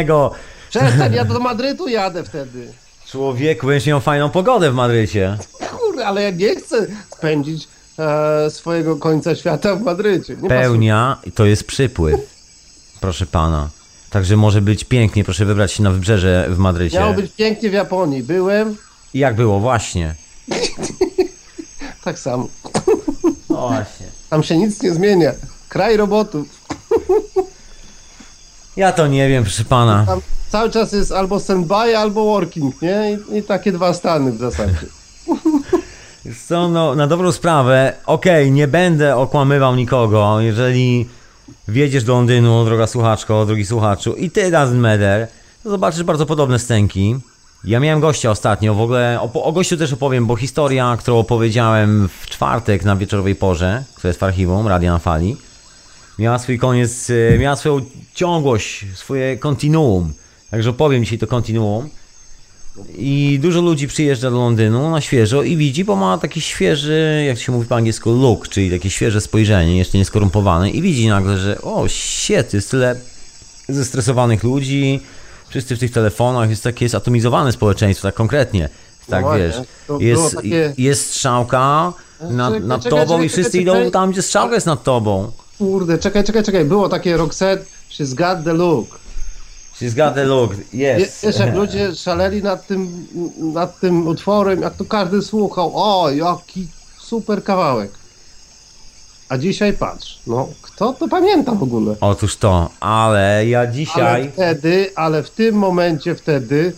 Przestań, 0.70 1.14
ja 1.14 1.24
do 1.34 1.40
Madrytu 1.40 1.88
jadę 1.88 2.24
wtedy. 2.24 2.72
Człowieku, 3.06 3.66
będziesz 3.66 3.86
miał 3.86 4.00
fajną 4.00 4.30
pogodę 4.30 4.70
w 4.70 4.74
Madrycie. 4.74 5.38
Kurde, 5.70 6.06
ale 6.06 6.22
ja 6.22 6.30
nie 6.30 6.56
chcę 6.56 6.86
spędzić 7.16 7.68
e, 7.98 8.50
swojego 8.50 8.96
końca 8.96 9.34
świata 9.34 9.76
w 9.76 9.82
Madrycie. 9.82 10.36
Nie 10.42 10.48
Pełnia 10.48 11.18
to 11.34 11.44
jest 11.44 11.64
przypływ, 11.64 12.20
proszę 13.00 13.26
pana. 13.26 13.68
Także 14.10 14.36
może 14.36 14.60
być 14.60 14.84
pięknie, 14.84 15.24
proszę 15.24 15.44
wybrać 15.44 15.72
się 15.72 15.82
na 15.82 15.90
wybrzeże 15.90 16.46
w 16.50 16.58
Madrycie. 16.58 16.98
Miało 16.98 17.14
być 17.14 17.32
pięknie 17.32 17.70
w 17.70 17.72
Japonii. 17.72 18.22
Byłem, 18.22 18.76
I 19.14 19.18
jak 19.18 19.34
było, 19.34 19.60
właśnie. 19.60 20.14
tak 22.04 22.18
samo. 22.18 22.48
No 23.50 23.68
właśnie. 23.68 24.06
Tam 24.30 24.42
się 24.42 24.56
nic 24.56 24.82
nie 24.82 24.94
zmienia. 24.94 25.32
Kraj 25.68 25.96
robotów. 25.96 26.46
Ja 28.76 28.92
to 28.92 29.06
nie 29.06 29.28
wiem, 29.28 29.44
proszę 29.44 29.64
pana. 29.64 30.04
Tam 30.06 30.20
cały 30.48 30.70
czas 30.70 30.92
jest 30.92 31.12
albo 31.12 31.40
standby, 31.40 31.98
albo 31.98 32.24
working, 32.24 32.82
nie? 32.82 33.18
I, 33.32 33.38
I 33.38 33.42
takie 33.42 33.72
dwa 33.72 33.94
stany 33.94 34.32
w 34.32 34.38
zasadzie. 34.38 34.86
Co, 36.48 36.68
no, 36.68 36.94
na 36.94 37.06
dobrą 37.06 37.32
sprawę, 37.32 37.92
okej, 38.06 38.52
nie 38.52 38.68
będę 38.68 39.16
okłamywał 39.16 39.76
nikogo, 39.76 40.40
jeżeli 40.40 41.08
wjedziesz 41.68 42.04
do 42.04 42.12
Londynu, 42.12 42.64
droga 42.64 42.86
słuchaczko, 42.86 43.46
drogi 43.46 43.66
słuchaczu, 43.66 44.14
i 44.14 44.30
ty 44.30 44.50
doesn't 44.50 44.74
matter, 44.74 45.28
to 45.62 45.70
zobaczysz 45.70 46.02
bardzo 46.02 46.26
podobne 46.26 46.58
stęki. 46.58 47.16
Ja 47.64 47.80
miałem 47.80 48.00
gościa 48.00 48.30
ostatnio, 48.30 48.74
w 48.74 48.80
ogóle 48.80 49.18
o, 49.20 49.44
o 49.44 49.52
gościu 49.52 49.76
też 49.76 49.92
opowiem, 49.92 50.26
bo 50.26 50.36
historia, 50.36 50.96
którą 50.98 51.18
opowiedziałem 51.18 52.08
w 52.08 52.26
czwartek 52.26 52.84
na 52.84 52.96
wieczorowej 52.96 53.34
porze, 53.34 53.84
która 53.94 54.08
jest 54.08 54.20
w 54.20 54.22
archiwum 54.22 54.68
Radia 54.68 54.92
na 54.92 54.98
Fali, 54.98 55.36
miała 56.18 56.38
swój 56.38 56.58
koniec, 56.58 57.10
e, 57.10 57.38
miała 57.38 57.56
swoją 57.56 57.80
ciągłość, 58.14 58.86
swoje 58.94 59.36
kontinuum. 59.36 60.12
Także 60.50 60.70
opowiem 60.70 61.04
dzisiaj 61.04 61.18
to 61.18 61.26
kontinuum. 61.26 61.88
I 62.96 63.38
dużo 63.42 63.60
ludzi 63.60 63.88
przyjeżdża 63.88 64.30
do 64.30 64.36
Londynu 64.36 64.90
na 64.90 65.00
świeżo 65.00 65.42
i 65.42 65.56
widzi, 65.56 65.84
bo 65.84 65.96
ma 65.96 66.18
taki 66.18 66.40
świeży, 66.40 67.24
jak 67.26 67.38
się 67.38 67.52
mówi 67.52 67.68
po 67.68 67.76
angielsku, 67.76 68.10
look, 68.10 68.48
czyli 68.48 68.70
takie 68.70 68.90
świeże 68.90 69.20
spojrzenie, 69.20 69.76
jeszcze 69.76 69.98
nie 69.98 70.04
skorumpowane 70.04 70.70
i 70.70 70.82
widzi 70.82 71.08
nagle, 71.08 71.38
że 71.38 71.62
o, 71.62 71.88
shit, 71.88 72.54
jest 72.54 72.70
tyle 72.70 72.96
zestresowanych 73.68 74.44
ludzi, 74.44 75.00
wszyscy 75.50 75.76
w 75.76 75.78
tych 75.78 75.92
telefonach, 75.92 76.50
jest 76.50 76.62
takie 76.64 76.88
zatomizowane 76.88 77.52
społeczeństwo, 77.52 78.08
tak 78.08 78.14
konkretnie. 78.14 78.68
Tak, 79.06 79.24
No 79.24 79.34
wiesz, 79.38 79.56
jest, 80.00 80.36
takie- 80.36 80.74
jest 80.78 81.06
strzałka 81.06 81.92
nad, 82.30 82.52
Czekaj, 82.54 82.68
nad 82.68 82.82
czekaj, 82.82 82.98
tobą 83.00 83.12
czekaj, 83.12 83.26
i 83.26 83.28
wszyscy 83.28 83.50
czekaj, 83.52 83.62
idą 83.62 83.72
czekaj. 83.72 83.90
tam, 83.90 84.10
gdzie 84.12 84.22
strzałka 84.22 84.54
jest 84.54 84.66
nad 84.66 84.82
tobą. 84.82 85.32
Kurde, 85.58 85.98
czekaj, 85.98 86.24
czekaj, 86.24 86.42
czekaj. 86.42 86.64
Było 86.64 86.88
takie 86.88 87.16
Roxette, 87.16 87.64
she's 87.90 88.14
got 88.14 88.44
the 88.44 88.52
look. 88.52 88.86
She's 89.80 89.94
got 89.96 90.14
the 90.14 90.24
look, 90.24 90.52
yes. 90.54 91.20
Wiesz, 91.22 91.38
jak 91.38 91.54
ludzie 91.54 91.94
szaleli 92.04 92.42
nad 92.42 92.66
tym, 92.66 93.06
nad 93.38 93.80
tym 93.80 94.06
utworem, 94.06 94.62
jak 94.62 94.76
to 94.76 94.84
każdy 94.84 95.22
słuchał, 95.22 95.72
o, 95.74 96.10
jaki 96.10 96.68
super 96.98 97.44
kawałek. 97.44 97.90
A 99.30 99.38
dzisiaj 99.38 99.72
patrz, 99.72 100.18
no, 100.26 100.48
kto 100.62 100.92
to 100.92 101.08
pamięta 101.08 101.52
w 101.52 101.62
ogóle? 101.62 101.94
Otóż 102.00 102.36
to, 102.36 102.70
ale 102.80 103.46
ja 103.46 103.60
Ale 103.60 103.72
dzisiaj... 103.72 104.30
wtedy, 104.32 104.90
ale 104.96 105.22
w 105.22 105.30
tym 105.30 105.54
momencie 105.54 106.14
wtedy, 106.14 106.72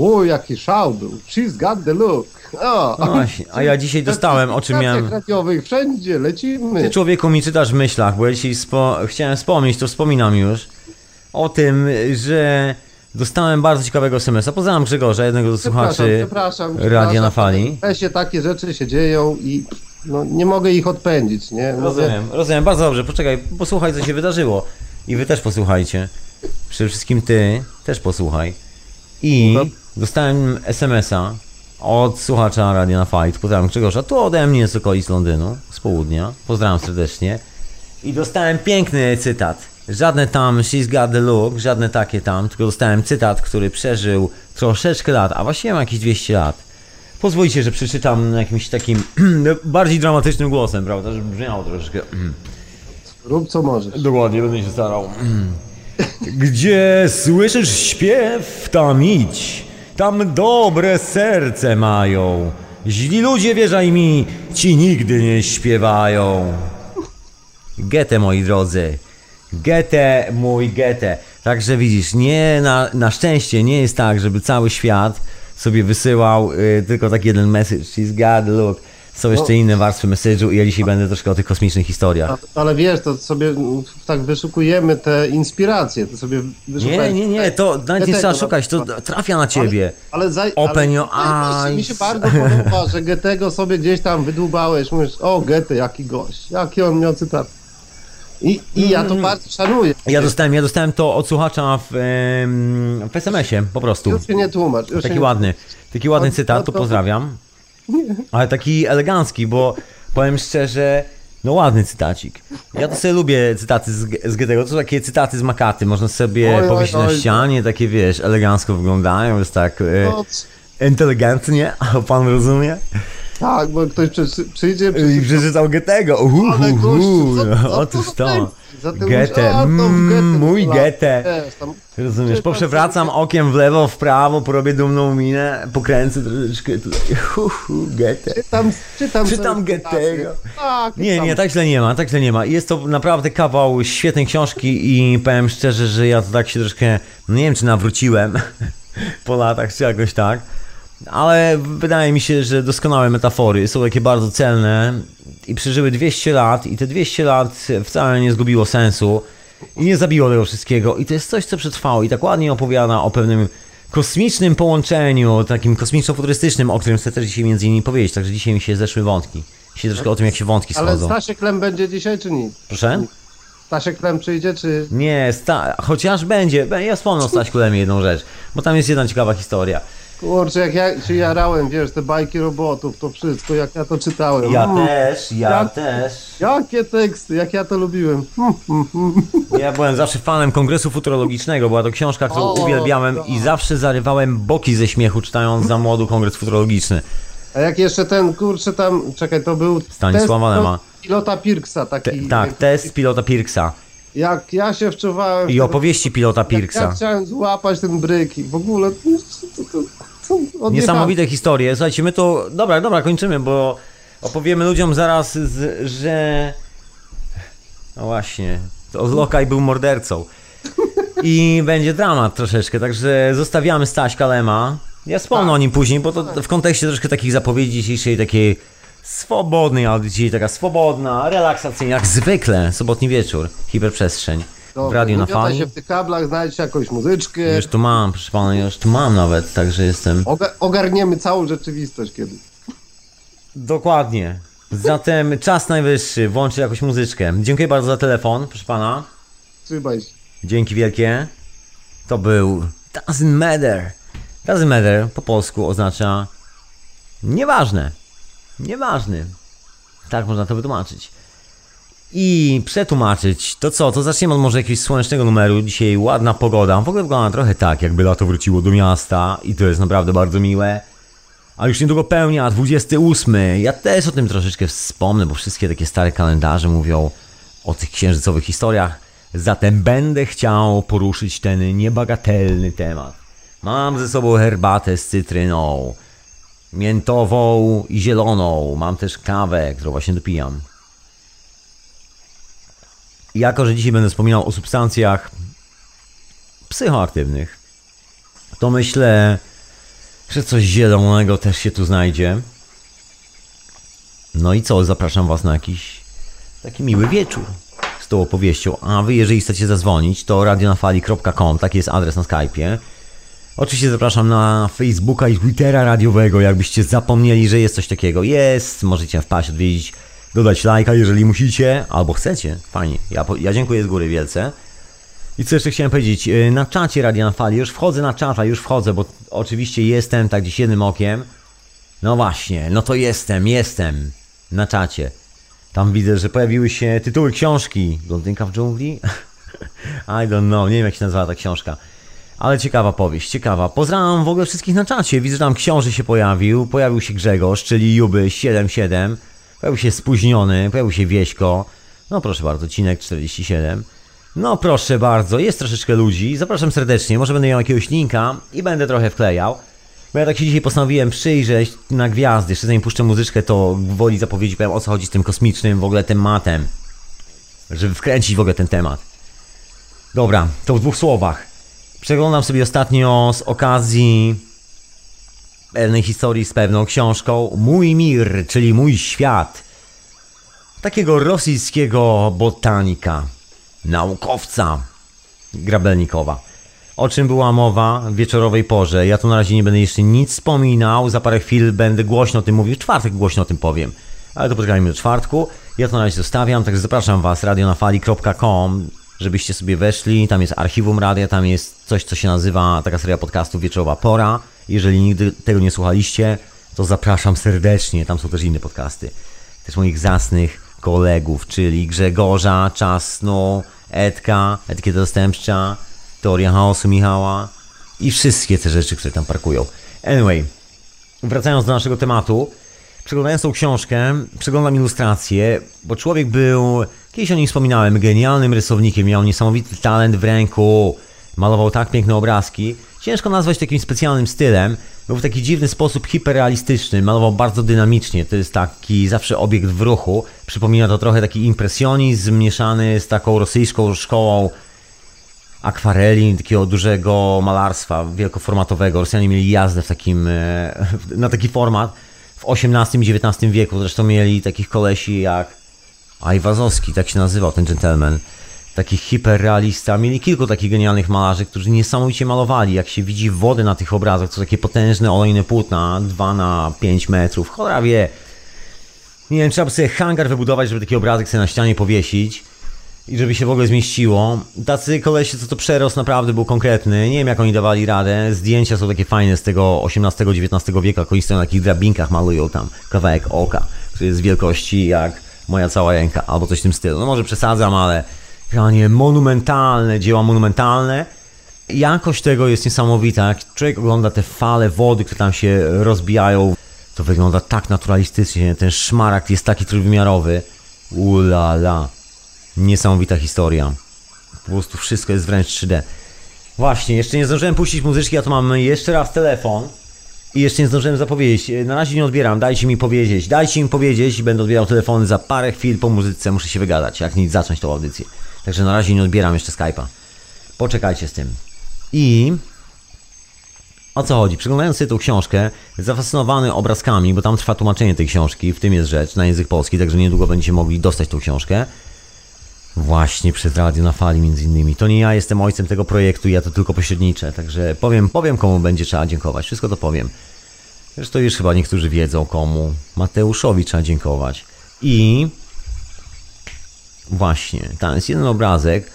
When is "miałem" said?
4.78-5.08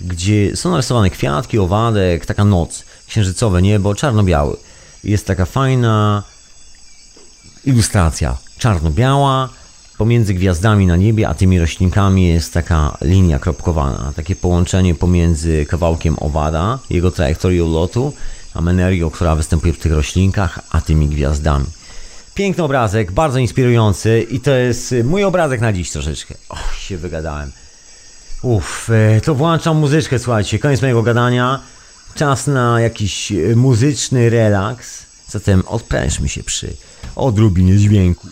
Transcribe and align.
gdzie 0.00 0.56
są 0.56 0.70
narysowane 0.70 1.10
kwiatki, 1.10 1.58
owadek, 1.58 2.26
taka 2.26 2.44
noc, 2.44 2.84
księżycowe 3.06 3.62
niebo, 3.62 3.94
czarno-biały. 3.94 4.56
jest 5.04 5.26
taka 5.26 5.44
fajna 5.44 6.22
ilustracja, 7.64 8.36
czarno-biała, 8.58 9.48
pomiędzy 9.98 10.34
gwiazdami 10.34 10.86
na 10.86 10.96
niebie, 10.96 11.28
a 11.28 11.34
tymi 11.34 11.58
roślinkami 11.58 12.28
jest 12.28 12.52
taka 12.52 12.98
linia 13.00 13.38
kropkowana, 13.38 14.12
takie 14.16 14.36
połączenie 14.36 14.94
pomiędzy 14.94 15.66
kawałkiem 15.66 16.16
owada, 16.20 16.78
jego 16.90 17.10
trajektorią 17.10 17.72
lotu, 17.72 18.12
a 18.54 18.60
menerią, 18.60 19.10
która 19.10 19.34
występuje 19.34 19.72
w 19.72 19.78
tych 19.78 19.92
roślinkach, 19.92 20.60
a 20.70 20.80
tymi 20.80 21.08
gwiazdami. 21.08 21.66
Piękny 22.34 22.64
obrazek, 22.64 23.12
bardzo 23.12 23.38
inspirujący 23.38 24.26
i 24.30 24.40
to 24.40 24.50
jest 24.50 24.94
mój 25.04 25.24
obrazek 25.24 25.60
na 25.60 25.72
dziś 25.72 25.90
troszeczkę. 25.90 26.34
Och, 26.48 26.74
się 26.78 26.96
wygadałem. 26.96 27.52
Uff, 28.42 28.90
e, 28.90 29.20
to 29.20 29.34
włączam 29.34 29.76
muzyczkę, 29.76 30.18
słuchajcie, 30.18 30.58
koniec 30.58 30.82
mojego 30.82 31.02
gadania. 31.02 31.60
Czas 32.14 32.46
na 32.46 32.80
jakiś 32.80 33.32
e, 33.32 33.56
muzyczny 33.56 34.30
relaks. 34.30 35.06
Zatem 35.28 35.62
odprężmy 35.66 36.28
się 36.28 36.42
przy 36.42 36.76
odrobinie 37.16 37.76
dźwięku. 37.76 38.28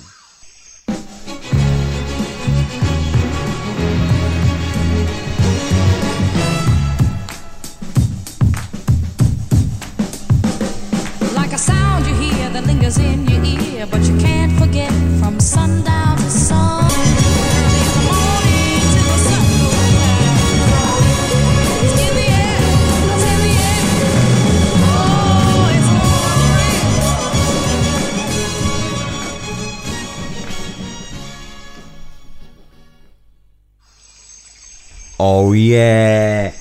Yeah! 35.55 36.53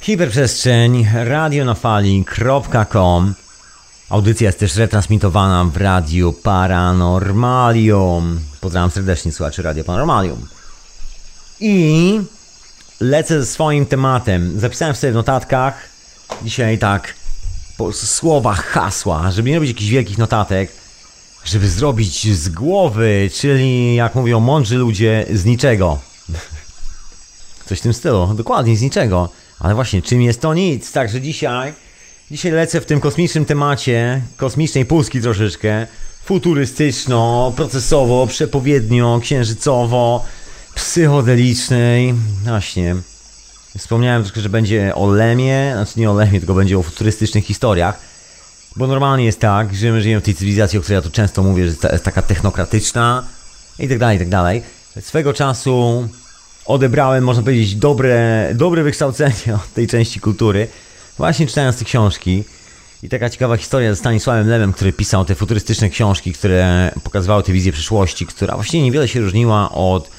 Hiperprzestrzeń, 0.00 1.06
radionafali.com 1.14 3.34
Audycja 4.10 4.46
jest 4.46 4.58
też 4.58 4.76
retransmitowana 4.76 5.64
w 5.64 5.76
Radiu 5.76 6.32
Paranormalium. 6.32 8.40
Pozdrawiam 8.60 8.90
serdecznie 8.90 9.32
słuchaczy 9.32 9.62
Radio 9.62 9.84
Paranormalium. 9.84 10.46
I 11.60 12.20
lecę 13.00 13.40
ze 13.40 13.46
swoim 13.46 13.86
tematem. 13.86 14.60
Zapisałem 14.60 14.94
sobie 14.94 15.12
w 15.12 15.14
notatkach 15.14 15.88
dzisiaj 16.42 16.78
tak 16.78 17.14
po 17.76 17.90
hasła, 18.54 19.30
żeby 19.30 19.50
nie 19.50 19.54
robić 19.54 19.70
jakichś 19.70 19.90
wielkich 19.90 20.18
notatek, 20.18 20.72
żeby 21.44 21.68
zrobić 21.68 22.36
z 22.36 22.48
głowy, 22.48 23.30
czyli 23.34 23.94
jak 23.94 24.14
mówią 24.14 24.40
mądrzy 24.40 24.76
ludzie, 24.76 25.26
z 25.32 25.44
niczego. 25.44 26.07
Coś 27.68 27.78
w 27.78 27.82
tym 27.82 27.94
stylu, 27.94 28.34
dokładnie, 28.34 28.76
z 28.76 28.82
niczego. 28.82 29.28
Ale 29.58 29.74
właśnie, 29.74 30.02
czym 30.02 30.22
jest 30.22 30.40
to 30.40 30.54
nic? 30.54 30.92
Także 30.92 31.20
dzisiaj, 31.20 31.72
dzisiaj 32.30 32.52
lecę 32.52 32.80
w 32.80 32.86
tym 32.86 33.00
kosmicznym 33.00 33.44
temacie, 33.44 34.22
kosmicznej 34.36 34.86
Polski 34.86 35.20
troszeczkę, 35.20 35.86
futurystyczno, 36.24 37.52
procesowo, 37.56 38.26
przepowiednio, 38.26 39.20
księżycowo, 39.22 40.24
psychodelicznej. 40.74 42.14
Właśnie. 42.44 42.96
Wspomniałem 43.78 44.22
troszkę, 44.22 44.40
że 44.40 44.48
będzie 44.48 44.94
o 44.94 45.06
Lemie, 45.06 45.70
znaczy 45.74 46.00
nie 46.00 46.10
o 46.10 46.14
Lemie, 46.14 46.38
tylko 46.38 46.54
będzie 46.54 46.78
o 46.78 46.82
futurystycznych 46.82 47.44
historiach. 47.44 47.98
Bo 48.76 48.86
normalnie 48.86 49.24
jest 49.24 49.40
tak, 49.40 49.74
że 49.74 49.92
my 49.92 50.02
żyjemy 50.02 50.20
w 50.20 50.24
tej 50.24 50.34
cywilizacji, 50.34 50.78
o 50.78 50.82
której 50.82 50.96
ja 50.96 51.02
tu 51.02 51.10
często 51.10 51.42
mówię, 51.42 51.70
że 51.70 51.88
jest 51.92 52.04
taka 52.04 52.22
technokratyczna 52.22 53.24
i 53.78 53.88
tak 53.88 53.98
dalej, 53.98 54.16
i 54.16 54.18
tak 54.18 54.28
dalej. 54.28 54.62
Swego 55.00 55.32
czasu 55.32 56.08
odebrałem, 56.68 57.24
można 57.24 57.42
powiedzieć, 57.42 57.74
dobre, 57.74 58.48
dobre 58.54 58.82
wykształcenie 58.82 59.54
od 59.54 59.72
tej 59.72 59.86
części 59.86 60.20
kultury, 60.20 60.68
właśnie 61.16 61.46
czytając 61.46 61.78
te 61.78 61.84
książki. 61.84 62.44
I 63.02 63.08
taka 63.08 63.30
ciekawa 63.30 63.56
historia 63.56 63.90
ze 63.90 63.96
Stanisławem 63.96 64.48
Lewem, 64.48 64.72
który 64.72 64.92
pisał 64.92 65.24
te 65.24 65.34
futurystyczne 65.34 65.90
książki, 65.90 66.32
które 66.32 66.90
pokazywały 67.04 67.42
tę 67.42 67.52
wizję 67.52 67.72
przyszłości, 67.72 68.26
która 68.26 68.54
właściwie 68.54 68.82
niewiele 68.82 69.08
się 69.08 69.20
różniła 69.20 69.70
od 69.70 70.10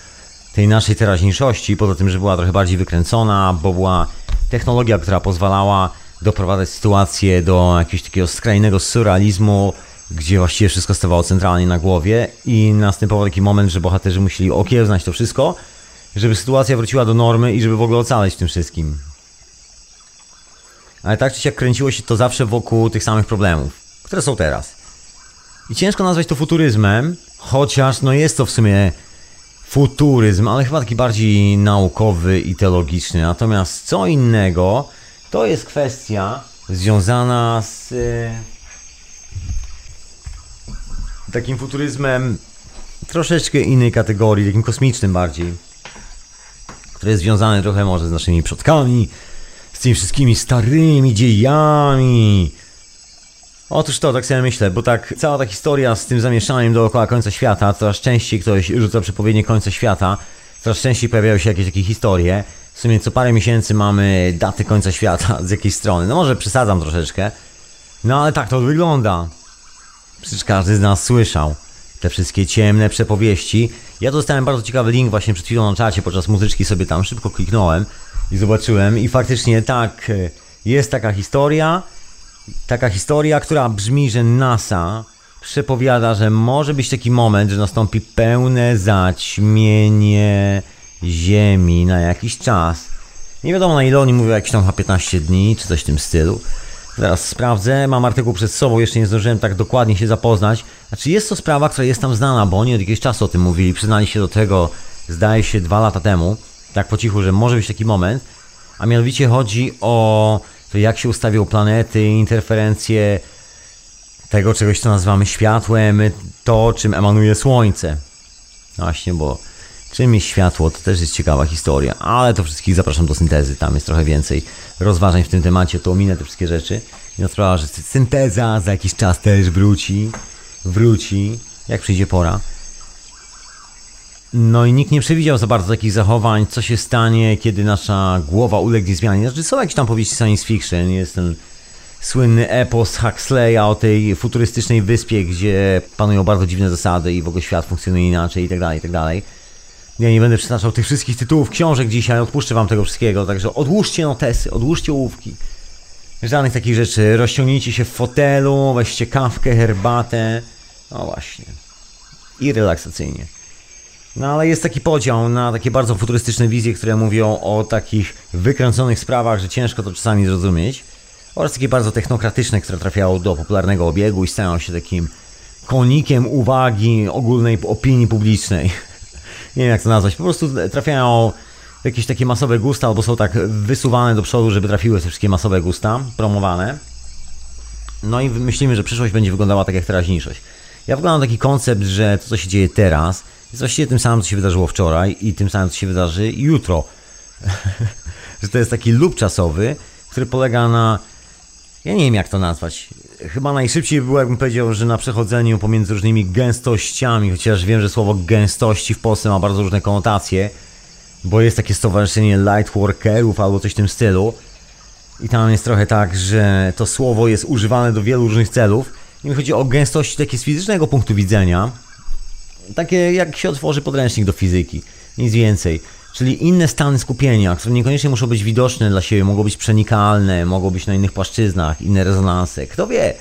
tej 0.53 0.67
naszej 0.67 0.95
teraźniejszości, 0.95 1.77
poza 1.77 1.95
tym, 1.95 2.09
że 2.09 2.19
była 2.19 2.37
trochę 2.37 2.51
bardziej 2.51 2.77
wykręcona, 2.77 3.55
bo 3.61 3.73
była 3.73 4.07
technologia, 4.49 4.99
która 4.99 5.19
pozwalała 5.19 5.89
doprowadzać 6.21 6.69
sytuację 6.69 7.41
do 7.41 7.75
jakiegoś 7.79 8.01
takiego 8.01 8.27
skrajnego 8.27 8.79
surrealizmu, 8.79 9.73
gdzie 10.11 10.37
właściwie 10.37 10.69
wszystko 10.69 10.93
stawało 10.93 11.23
centralnie 11.23 11.67
na 11.67 11.79
głowie 11.79 12.27
i 12.45 12.71
następował 12.73 13.25
taki 13.25 13.41
moment, 13.41 13.71
że 13.71 13.81
bohaterzy 13.81 14.21
musieli 14.21 14.51
okiełznać 14.51 15.03
to 15.03 15.13
wszystko, 15.13 15.55
żeby 16.15 16.35
sytuacja 16.35 16.77
wróciła 16.77 17.05
do 17.05 17.13
normy 17.13 17.53
i 17.53 17.61
żeby 17.61 17.75
w 17.75 17.81
ogóle 17.81 17.99
ocaleć 17.99 18.33
w 18.33 18.37
tym 18.37 18.47
wszystkim. 18.47 18.97
Ale 21.03 21.17
tak 21.17 21.33
czy 21.33 21.41
siak 21.41 21.55
kręciło 21.55 21.91
się 21.91 22.03
to 22.03 22.15
zawsze 22.15 22.45
wokół 22.45 22.89
tych 22.89 23.03
samych 23.03 23.25
problemów, 23.25 23.73
które 24.03 24.21
są 24.21 24.35
teraz. 24.35 24.75
I 25.69 25.75
ciężko 25.75 26.03
nazwać 26.03 26.27
to 26.27 26.35
futuryzmem, 26.35 27.15
chociaż 27.37 28.01
no 28.01 28.13
jest 28.13 28.37
to 28.37 28.45
w 28.45 28.51
sumie 28.51 28.91
futuryzm, 29.67 30.47
ale 30.47 30.65
chyba 30.65 30.79
taki 30.79 30.95
bardziej 30.95 31.57
naukowy 31.57 32.39
i 32.39 32.55
teologiczny. 32.55 33.21
Natomiast 33.21 33.85
co 33.85 34.07
innego 34.07 34.87
to 35.31 35.45
jest 35.45 35.65
kwestia 35.65 36.43
związana 36.69 37.61
z 37.61 37.91
e, 37.91 38.41
takim 41.31 41.57
futuryzmem 41.57 42.37
troszeczkę 43.07 43.59
innej 43.59 43.91
kategorii, 43.91 44.45
takim 44.45 44.63
kosmicznym 44.63 45.13
bardziej 45.13 45.68
które 46.99 47.11
jest 47.11 47.23
związane 47.23 47.61
trochę 47.61 47.85
może 47.85 48.07
z 48.07 48.11
naszymi 48.11 48.43
przodkami, 48.43 49.09
z 49.73 49.79
tymi 49.79 49.95
wszystkimi 49.95 50.35
starymi 50.35 51.13
dziejami. 51.13 52.51
Otóż 53.69 53.99
to, 53.99 54.13
tak 54.13 54.25
sobie 54.25 54.41
myślę, 54.41 54.71
bo 54.71 54.83
tak 54.83 55.13
cała 55.17 55.37
ta 55.37 55.45
historia 55.45 55.95
z 55.95 56.05
tym 56.05 56.21
zamieszaniem 56.21 56.73
dookoła 56.73 57.07
końca 57.07 57.31
świata, 57.31 57.73
coraz 57.73 57.97
częściej 57.97 58.39
ktoś 58.39 58.67
rzuca 58.67 59.01
przepowiednie 59.01 59.43
końca 59.43 59.71
świata, 59.71 60.17
coraz 60.61 60.81
częściej 60.81 61.09
pojawiają 61.09 61.37
się 61.37 61.49
jakieś 61.49 61.65
takie 61.65 61.83
historie. 61.83 62.43
W 62.73 62.79
sumie 62.79 62.99
co 62.99 63.11
parę 63.11 63.33
miesięcy 63.33 63.73
mamy 63.73 64.33
daty 64.37 64.65
końca 64.65 64.91
świata 64.91 65.39
z 65.47 65.51
jakiejś 65.51 65.75
strony. 65.75 66.07
No 66.07 66.15
może 66.15 66.35
przesadzam 66.35 66.81
troszeczkę, 66.81 67.31
no 68.03 68.21
ale 68.23 68.31
tak 68.31 68.49
to 68.49 68.59
wygląda. 68.59 69.27
Przecież 70.21 70.43
każdy 70.43 70.75
z 70.75 70.79
nas 70.79 71.03
słyszał 71.03 71.55
te 71.99 72.09
wszystkie 72.09 72.45
ciemne 72.45 72.89
przepowieści. 72.89 73.69
Ja 74.01 74.11
dostałem 74.11 74.45
bardzo 74.45 74.63
ciekawy 74.63 74.91
link 74.91 75.09
właśnie 75.09 75.33
przed 75.33 75.45
chwilą 75.45 75.69
na 75.69 75.75
czacie, 75.75 76.01
podczas 76.01 76.27
muzyczki 76.27 76.65
sobie 76.65 76.85
tam 76.85 77.03
szybko 77.03 77.29
kliknąłem 77.29 77.85
i 78.31 78.37
zobaczyłem 78.37 78.99
i 78.99 79.07
faktycznie 79.07 79.61
tak, 79.61 80.09
e, 80.09 80.29
jest 80.65 80.91
taka 80.91 81.11
historia, 81.13 81.83
taka 82.67 82.89
historia, 82.89 83.39
która 83.39 83.69
brzmi, 83.69 84.11
że 84.11 84.23
NASA 84.23 85.03
przepowiada, 85.41 86.15
że 86.15 86.29
może 86.29 86.73
być 86.73 86.89
taki 86.89 87.11
moment, 87.11 87.51
że 87.51 87.57
nastąpi 87.57 88.01
pełne 88.01 88.77
zaćmienie 88.77 90.61
Ziemi 91.03 91.85
na 91.85 91.99
jakiś 91.99 92.37
czas. 92.37 92.85
Nie 93.43 93.53
wiadomo 93.53 93.75
na 93.75 93.83
ile 93.83 93.99
oni 93.99 94.13
mówią, 94.13 94.29
jakieś 94.29 94.51
tam 94.51 94.73
15 94.73 95.21
dni, 95.21 95.55
czy 95.55 95.67
coś 95.67 95.81
w 95.81 95.83
tym 95.83 95.99
stylu. 95.99 96.41
Zaraz 96.99 97.27
sprawdzę, 97.27 97.87
mam 97.87 98.05
artykuł 98.05 98.33
przed 98.33 98.51
sobą, 98.51 98.79
jeszcze 98.79 98.99
nie 98.99 99.07
zdążyłem 99.07 99.39
tak 99.39 99.55
dokładnie 99.55 99.97
się 99.97 100.07
zapoznać. 100.07 100.65
Znaczy 100.89 101.09
jest 101.09 101.29
to 101.29 101.35
sprawa, 101.35 101.69
która 101.69 101.85
jest 101.85 102.01
tam 102.01 102.15
znana, 102.15 102.45
bo 102.45 102.59
oni 102.59 102.73
od 102.73 102.79
jakiegoś 102.79 102.99
czasu 102.99 103.25
o 103.25 103.27
tym 103.27 103.41
mówili, 103.41 103.73
przyznali 103.73 104.07
się 104.07 104.19
do 104.19 104.27
tego, 104.27 104.69
zdaje 105.09 105.43
się, 105.43 105.61
dwa 105.61 105.79
lata 105.79 105.99
temu, 105.99 106.37
tak 106.73 106.87
po 106.87 106.97
cichu, 106.97 107.21
że 107.21 107.31
może 107.31 107.55
być 107.55 107.67
taki 107.67 107.85
moment, 107.85 108.23
a 108.79 108.85
mianowicie 108.85 109.27
chodzi 109.27 109.73
o 109.81 110.39
to, 110.71 110.77
jak 110.77 110.97
się 110.97 111.09
ustawią 111.09 111.45
planety, 111.45 112.05
interferencje 112.05 113.19
tego 114.29 114.53
czegoś, 114.53 114.79
co 114.79 114.89
nazywamy 114.89 115.25
światłem, 115.25 116.01
to, 116.43 116.73
czym 116.77 116.93
emanuje 116.93 117.35
Słońce. 117.35 117.97
Właśnie, 118.77 119.13
bo 119.13 119.37
czym 119.91 120.15
jest 120.15 120.27
światło, 120.27 120.71
to 120.71 120.79
też 120.79 121.01
jest 121.01 121.13
ciekawa 121.13 121.45
historia, 121.45 121.95
ale 121.99 122.33
to 122.33 122.43
wszystkich 122.43 122.75
zapraszam 122.75 123.05
do 123.05 123.15
syntezy, 123.15 123.55
tam 123.55 123.73
jest 123.73 123.85
trochę 123.85 124.03
więcej 124.03 124.43
rozważań 124.79 125.23
w 125.23 125.27
tym 125.27 125.41
temacie, 125.41 125.79
to 125.79 125.91
ominę 125.91 126.17
te 126.17 126.23
wszystkie 126.23 126.47
rzeczy. 126.47 126.81
I 127.19 127.27
sprawa, 127.27 127.57
że 127.57 127.67
synteza 127.67 128.59
za 128.59 128.71
jakiś 128.71 128.95
czas 128.95 129.19
też 129.19 129.49
wróci, 129.49 130.11
wróci, 130.65 131.39
jak 131.67 131.81
przyjdzie 131.81 132.07
pora. 132.07 132.39
No 134.33 134.65
i 134.65 134.73
nikt 134.73 134.91
nie 134.91 135.01
przewidział 135.01 135.37
za 135.37 135.47
bardzo 135.47 135.67
takich 135.67 135.91
zachowań, 135.91 136.45
co 136.49 136.61
się 136.61 136.77
stanie, 136.77 137.37
kiedy 137.37 137.63
nasza 137.63 138.21
głowa 138.27 138.59
ulegnie 138.59 138.95
zmianie. 138.95 139.29
Znaczy 139.29 139.43
są 139.43 139.59
jakieś 139.59 139.75
tam 139.75 139.87
powieści 139.87 140.15
science 140.15 140.45
fiction, 140.45 140.89
jest 140.89 141.15
ten 141.15 141.35
słynny 142.01 142.49
epos 142.49 142.97
Huxleya 142.97 143.57
o 143.57 143.75
tej 143.75 144.15
futurystycznej 144.15 144.81
wyspie, 144.81 145.25
gdzie 145.25 145.81
panują 145.97 146.23
bardzo 146.23 146.47
dziwne 146.47 146.69
zasady 146.69 147.13
i 147.13 147.21
w 147.21 147.27
ogóle 147.27 147.41
świat 147.41 147.65
funkcjonuje 147.65 148.07
inaczej 148.07 148.43
i 148.43 148.49
tak 148.49 148.59
dalej, 148.59 148.77
i 148.77 148.81
tak 148.81 148.91
dalej. 148.91 149.23
Ja 149.99 150.09
nie 150.09 150.21
będę 150.21 150.37
przytaczał 150.37 150.71
tych 150.71 150.85
wszystkich 150.85 151.17
tytułów 151.17 151.49
książek 151.49 151.89
dzisiaj, 151.89 152.19
odpuszczę 152.19 152.55
wam 152.55 152.67
tego 152.67 152.83
wszystkiego, 152.83 153.25
także 153.25 153.53
odłóżcie 153.53 154.03
notesy, 154.03 154.51
odłóżcie 154.51 154.91
ołówki. 154.91 155.35
Żadnych 156.23 156.53
takich 156.53 156.75
rzeczy. 156.75 157.17
Rozciągnijcie 157.17 157.71
się 157.71 157.85
w 157.85 157.89
fotelu, 157.89 158.73
weźcie 158.73 159.07
kawkę, 159.07 159.55
herbatę. 159.55 160.41
No 160.91 161.05
właśnie. 161.05 161.45
I 162.39 162.53
relaksacyjnie. 162.53 163.25
No 164.15 164.27
ale 164.27 164.47
jest 164.47 164.63
taki 164.63 164.81
podział 164.81 165.29
na 165.29 165.51
takie 165.51 165.71
bardzo 165.71 165.95
futurystyczne 165.95 166.47
wizje, 166.47 166.73
które 166.73 166.95
mówią 166.95 167.39
o 167.39 167.63
takich 167.63 168.13
wykręconych 168.33 168.99
sprawach, 168.99 169.39
że 169.39 169.49
ciężko 169.49 169.83
to 169.83 169.93
czasami 169.93 170.25
zrozumieć. 170.25 170.83
Oraz 171.35 171.53
takie 171.53 171.69
bardzo 171.69 171.91
technokratyczne, 171.91 172.61
które 172.61 172.77
trafiają 172.77 173.19
do 173.19 173.35
popularnego 173.35 173.87
obiegu 173.87 174.23
i 174.23 174.27
stają 174.27 174.59
się 174.59 174.73
takim 174.73 175.07
konikiem 175.65 176.27
uwagi 176.27 177.07
ogólnej 177.07 177.57
opinii 177.67 178.07
publicznej. 178.07 178.71
Nie 179.55 179.63
wiem 179.63 179.71
jak 179.71 179.81
to 179.81 179.89
nazwać. 179.89 180.15
Po 180.15 180.23
prostu 180.23 180.49
trafiają 180.71 181.31
w 181.81 181.85
jakieś 181.85 182.05
takie 182.05 182.25
masowe 182.25 182.59
gusta, 182.59 182.87
albo 182.87 183.03
są 183.03 183.15
tak 183.15 183.47
wysuwane 183.47 184.15
do 184.15 184.21
przodu, 184.21 184.51
żeby 184.51 184.67
trafiły 184.67 185.01
te 185.01 185.07
wszystkie 185.07 185.29
masowe 185.29 185.61
gusta, 185.61 185.99
promowane. 186.17 186.77
No 188.03 188.21
i 188.21 188.29
myślimy, 188.29 188.75
że 188.75 188.83
przyszłość 188.83 189.13
będzie 189.13 189.31
wyglądała 189.31 189.65
tak 189.65 189.75
jak 189.75 189.85
teraźniejszość. 189.85 190.41
Ja 190.87 190.95
wyglądam 190.95 191.21
taki 191.21 191.37
koncept, 191.37 191.81
że 191.81 192.17
to, 192.17 192.29
co 192.29 192.37
się 192.37 192.47
dzieje 192.47 192.69
teraz, 192.69 193.23
jest 193.51 193.59
właściwie 193.59 193.87
tym 193.87 193.99
samym, 193.99 194.21
co 194.21 194.29
się 194.29 194.35
wydarzyło 194.35 194.67
wczoraj 194.67 195.17
i 195.21 195.33
tym 195.33 195.49
samym, 195.49 195.69
co 195.69 195.75
się 195.75 195.87
wydarzy 195.87 196.31
jutro. 196.31 196.83
że 198.43 198.49
to 198.49 198.57
jest 198.57 198.71
taki 198.71 198.91
lub 198.91 199.15
czasowy, 199.15 199.75
który 200.09 200.25
polega 200.25 200.67
na. 200.67 200.99
Ja 201.85 201.93
nie 201.93 202.03
wiem, 202.03 202.13
jak 202.13 202.29
to 202.29 202.39
nazwać. 202.39 202.89
Chyba 203.27 203.53
najszybciej 203.53 204.01
było, 204.01 204.19
jakbym 204.19 204.37
powiedział, 204.37 204.73
że 204.73 204.85
na 204.85 204.97
przechodzeniu 204.97 205.57
pomiędzy 205.57 205.93
różnymi 205.93 206.25
gęstościami, 206.25 207.31
chociaż 207.31 207.65
wiem, 207.65 207.81
że 207.81 207.89
słowo 207.89 208.13
gęstości 208.13 208.93
w 208.93 208.99
Polsce 208.99 209.29
ma 209.29 209.39
bardzo 209.39 209.61
różne 209.61 209.81
konotacje, 209.81 210.49
bo 211.23 211.41
jest 211.41 211.57
takie 211.57 211.73
stowarzyszenie 211.73 212.37
lightworkerów 212.37 213.39
albo 213.39 213.59
coś 213.59 213.71
w 213.71 213.75
tym 213.75 213.89
stylu. 213.89 214.33
I 215.19 215.29
tam 215.29 215.51
jest 215.51 215.63
trochę 215.63 215.85
tak, 215.85 216.15
że 216.15 216.73
to 216.75 216.85
słowo 216.85 217.27
jest 217.27 217.45
używane 217.47 217.93
do 217.93 218.03
wielu 218.03 218.27
różnych 218.27 218.49
celów. 218.49 218.93
I 219.23 219.33
chodzi 219.33 219.53
o 219.53 219.65
gęstości 219.65 220.17
takie 220.17 220.37
z 220.37 220.43
fizycznego 220.43 220.87
punktu 220.87 221.15
widzenia, 221.15 221.71
takie 222.75 223.13
jak 223.13 223.37
się 223.37 223.49
otworzy 223.49 223.81
podręcznik 223.81 224.25
do 224.25 224.31
fizyki, 224.31 224.81
nic 225.17 225.33
więcej. 225.33 225.81
Czyli 226.19 226.47
inne 226.47 226.67
stany 226.67 226.99
skupienia, 226.99 227.55
które 227.55 227.73
niekoniecznie 227.73 228.09
muszą 228.09 228.27
być 228.27 228.43
widoczne 228.43 228.89
dla 228.89 229.01
siebie, 229.01 229.23
mogą 229.23 229.43
być 229.43 229.57
przenikalne, 229.57 230.45
mogą 230.45 230.69
być 230.69 230.87
na 230.87 230.95
innych 230.95 231.11
płaszczyznach, 231.11 231.81
inne 231.81 232.03
rezonanse. 232.03 232.67
Kto 232.67 232.87
wie? 232.87 233.13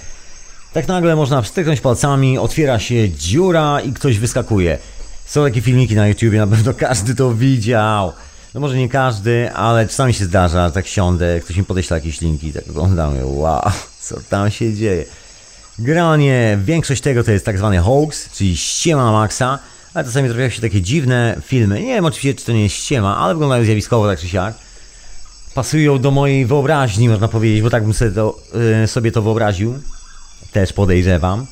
Tak 0.73 0.89
nagle 0.89 1.17
można 1.17 1.43
wstrzyknąć 1.43 1.81
palcami, 1.81 2.39
otwiera 2.39 2.79
się 2.79 3.11
dziura 3.11 3.81
i 3.81 3.93
ktoś 3.93 4.19
wyskakuje. 4.19 4.79
Są 5.27 5.45
takie 5.45 5.61
filmiki 5.61 5.95
na 5.95 6.09
YouTubie, 6.09 6.39
na 6.39 6.47
pewno 6.47 6.75
każdy 6.75 7.15
to 7.15 7.35
widział. 7.35 8.13
No 8.55 8.61
może 8.61 8.77
nie 8.77 8.89
każdy, 8.89 9.53
ale 9.53 9.87
czasami 9.87 10.15
się 10.15 10.25
zdarza, 10.25 10.71
tak 10.71 10.87
siądę, 10.87 11.41
ktoś 11.41 11.57
mi 11.57 11.65
podeśla 11.65 11.97
jakieś 11.97 12.21
linki, 12.21 12.53
tak 12.53 12.65
oglądam, 12.71 13.15
wow, 13.23 13.63
co 14.01 14.17
tam 14.29 14.51
się 14.51 14.75
dzieje. 14.75 15.05
Granie, 15.79 16.59
większość 16.65 17.03
tego 17.03 17.25
to 17.25 17.33
jest 17.33 17.45
tak 17.45 17.59
zwany 17.59 17.79
hoax, 17.79 18.31
czyli 18.33 18.57
ściema 18.57 19.13
maksa, 19.13 19.59
ale 19.99 20.07
czasami 20.07 20.29
trafiają 20.29 20.51
się 20.51 20.61
takie 20.61 20.83
dziwne 20.83 21.41
filmy. 21.45 21.81
Nie 21.81 21.95
wiem 21.95 22.05
oczywiście, 22.05 22.35
czy 22.35 22.47
to 22.47 22.53
nie 22.53 22.63
jest 22.63 22.75
ściema, 22.75 23.17
ale 23.17 23.35
wyglądają 23.35 23.65
zjawiskowo 23.65 24.07
tak 24.07 24.21
czy 24.21 24.29
siak. 24.29 24.55
Pasują 25.55 25.99
do 25.99 26.11
mojej 26.11 26.47
wyobraźni, 26.47 27.09
można 27.09 27.29
powiedzieć, 27.29 27.63
bo 27.63 27.71
tak 27.71 27.85
bym 27.85 27.95
sobie 27.95 28.11
to, 28.11 28.41
yy, 28.81 28.87
sobie 28.87 29.13
to 29.13 29.23
wyobraził. 29.23 29.79
Też 30.53 30.73
podejrzewam. 30.73 31.47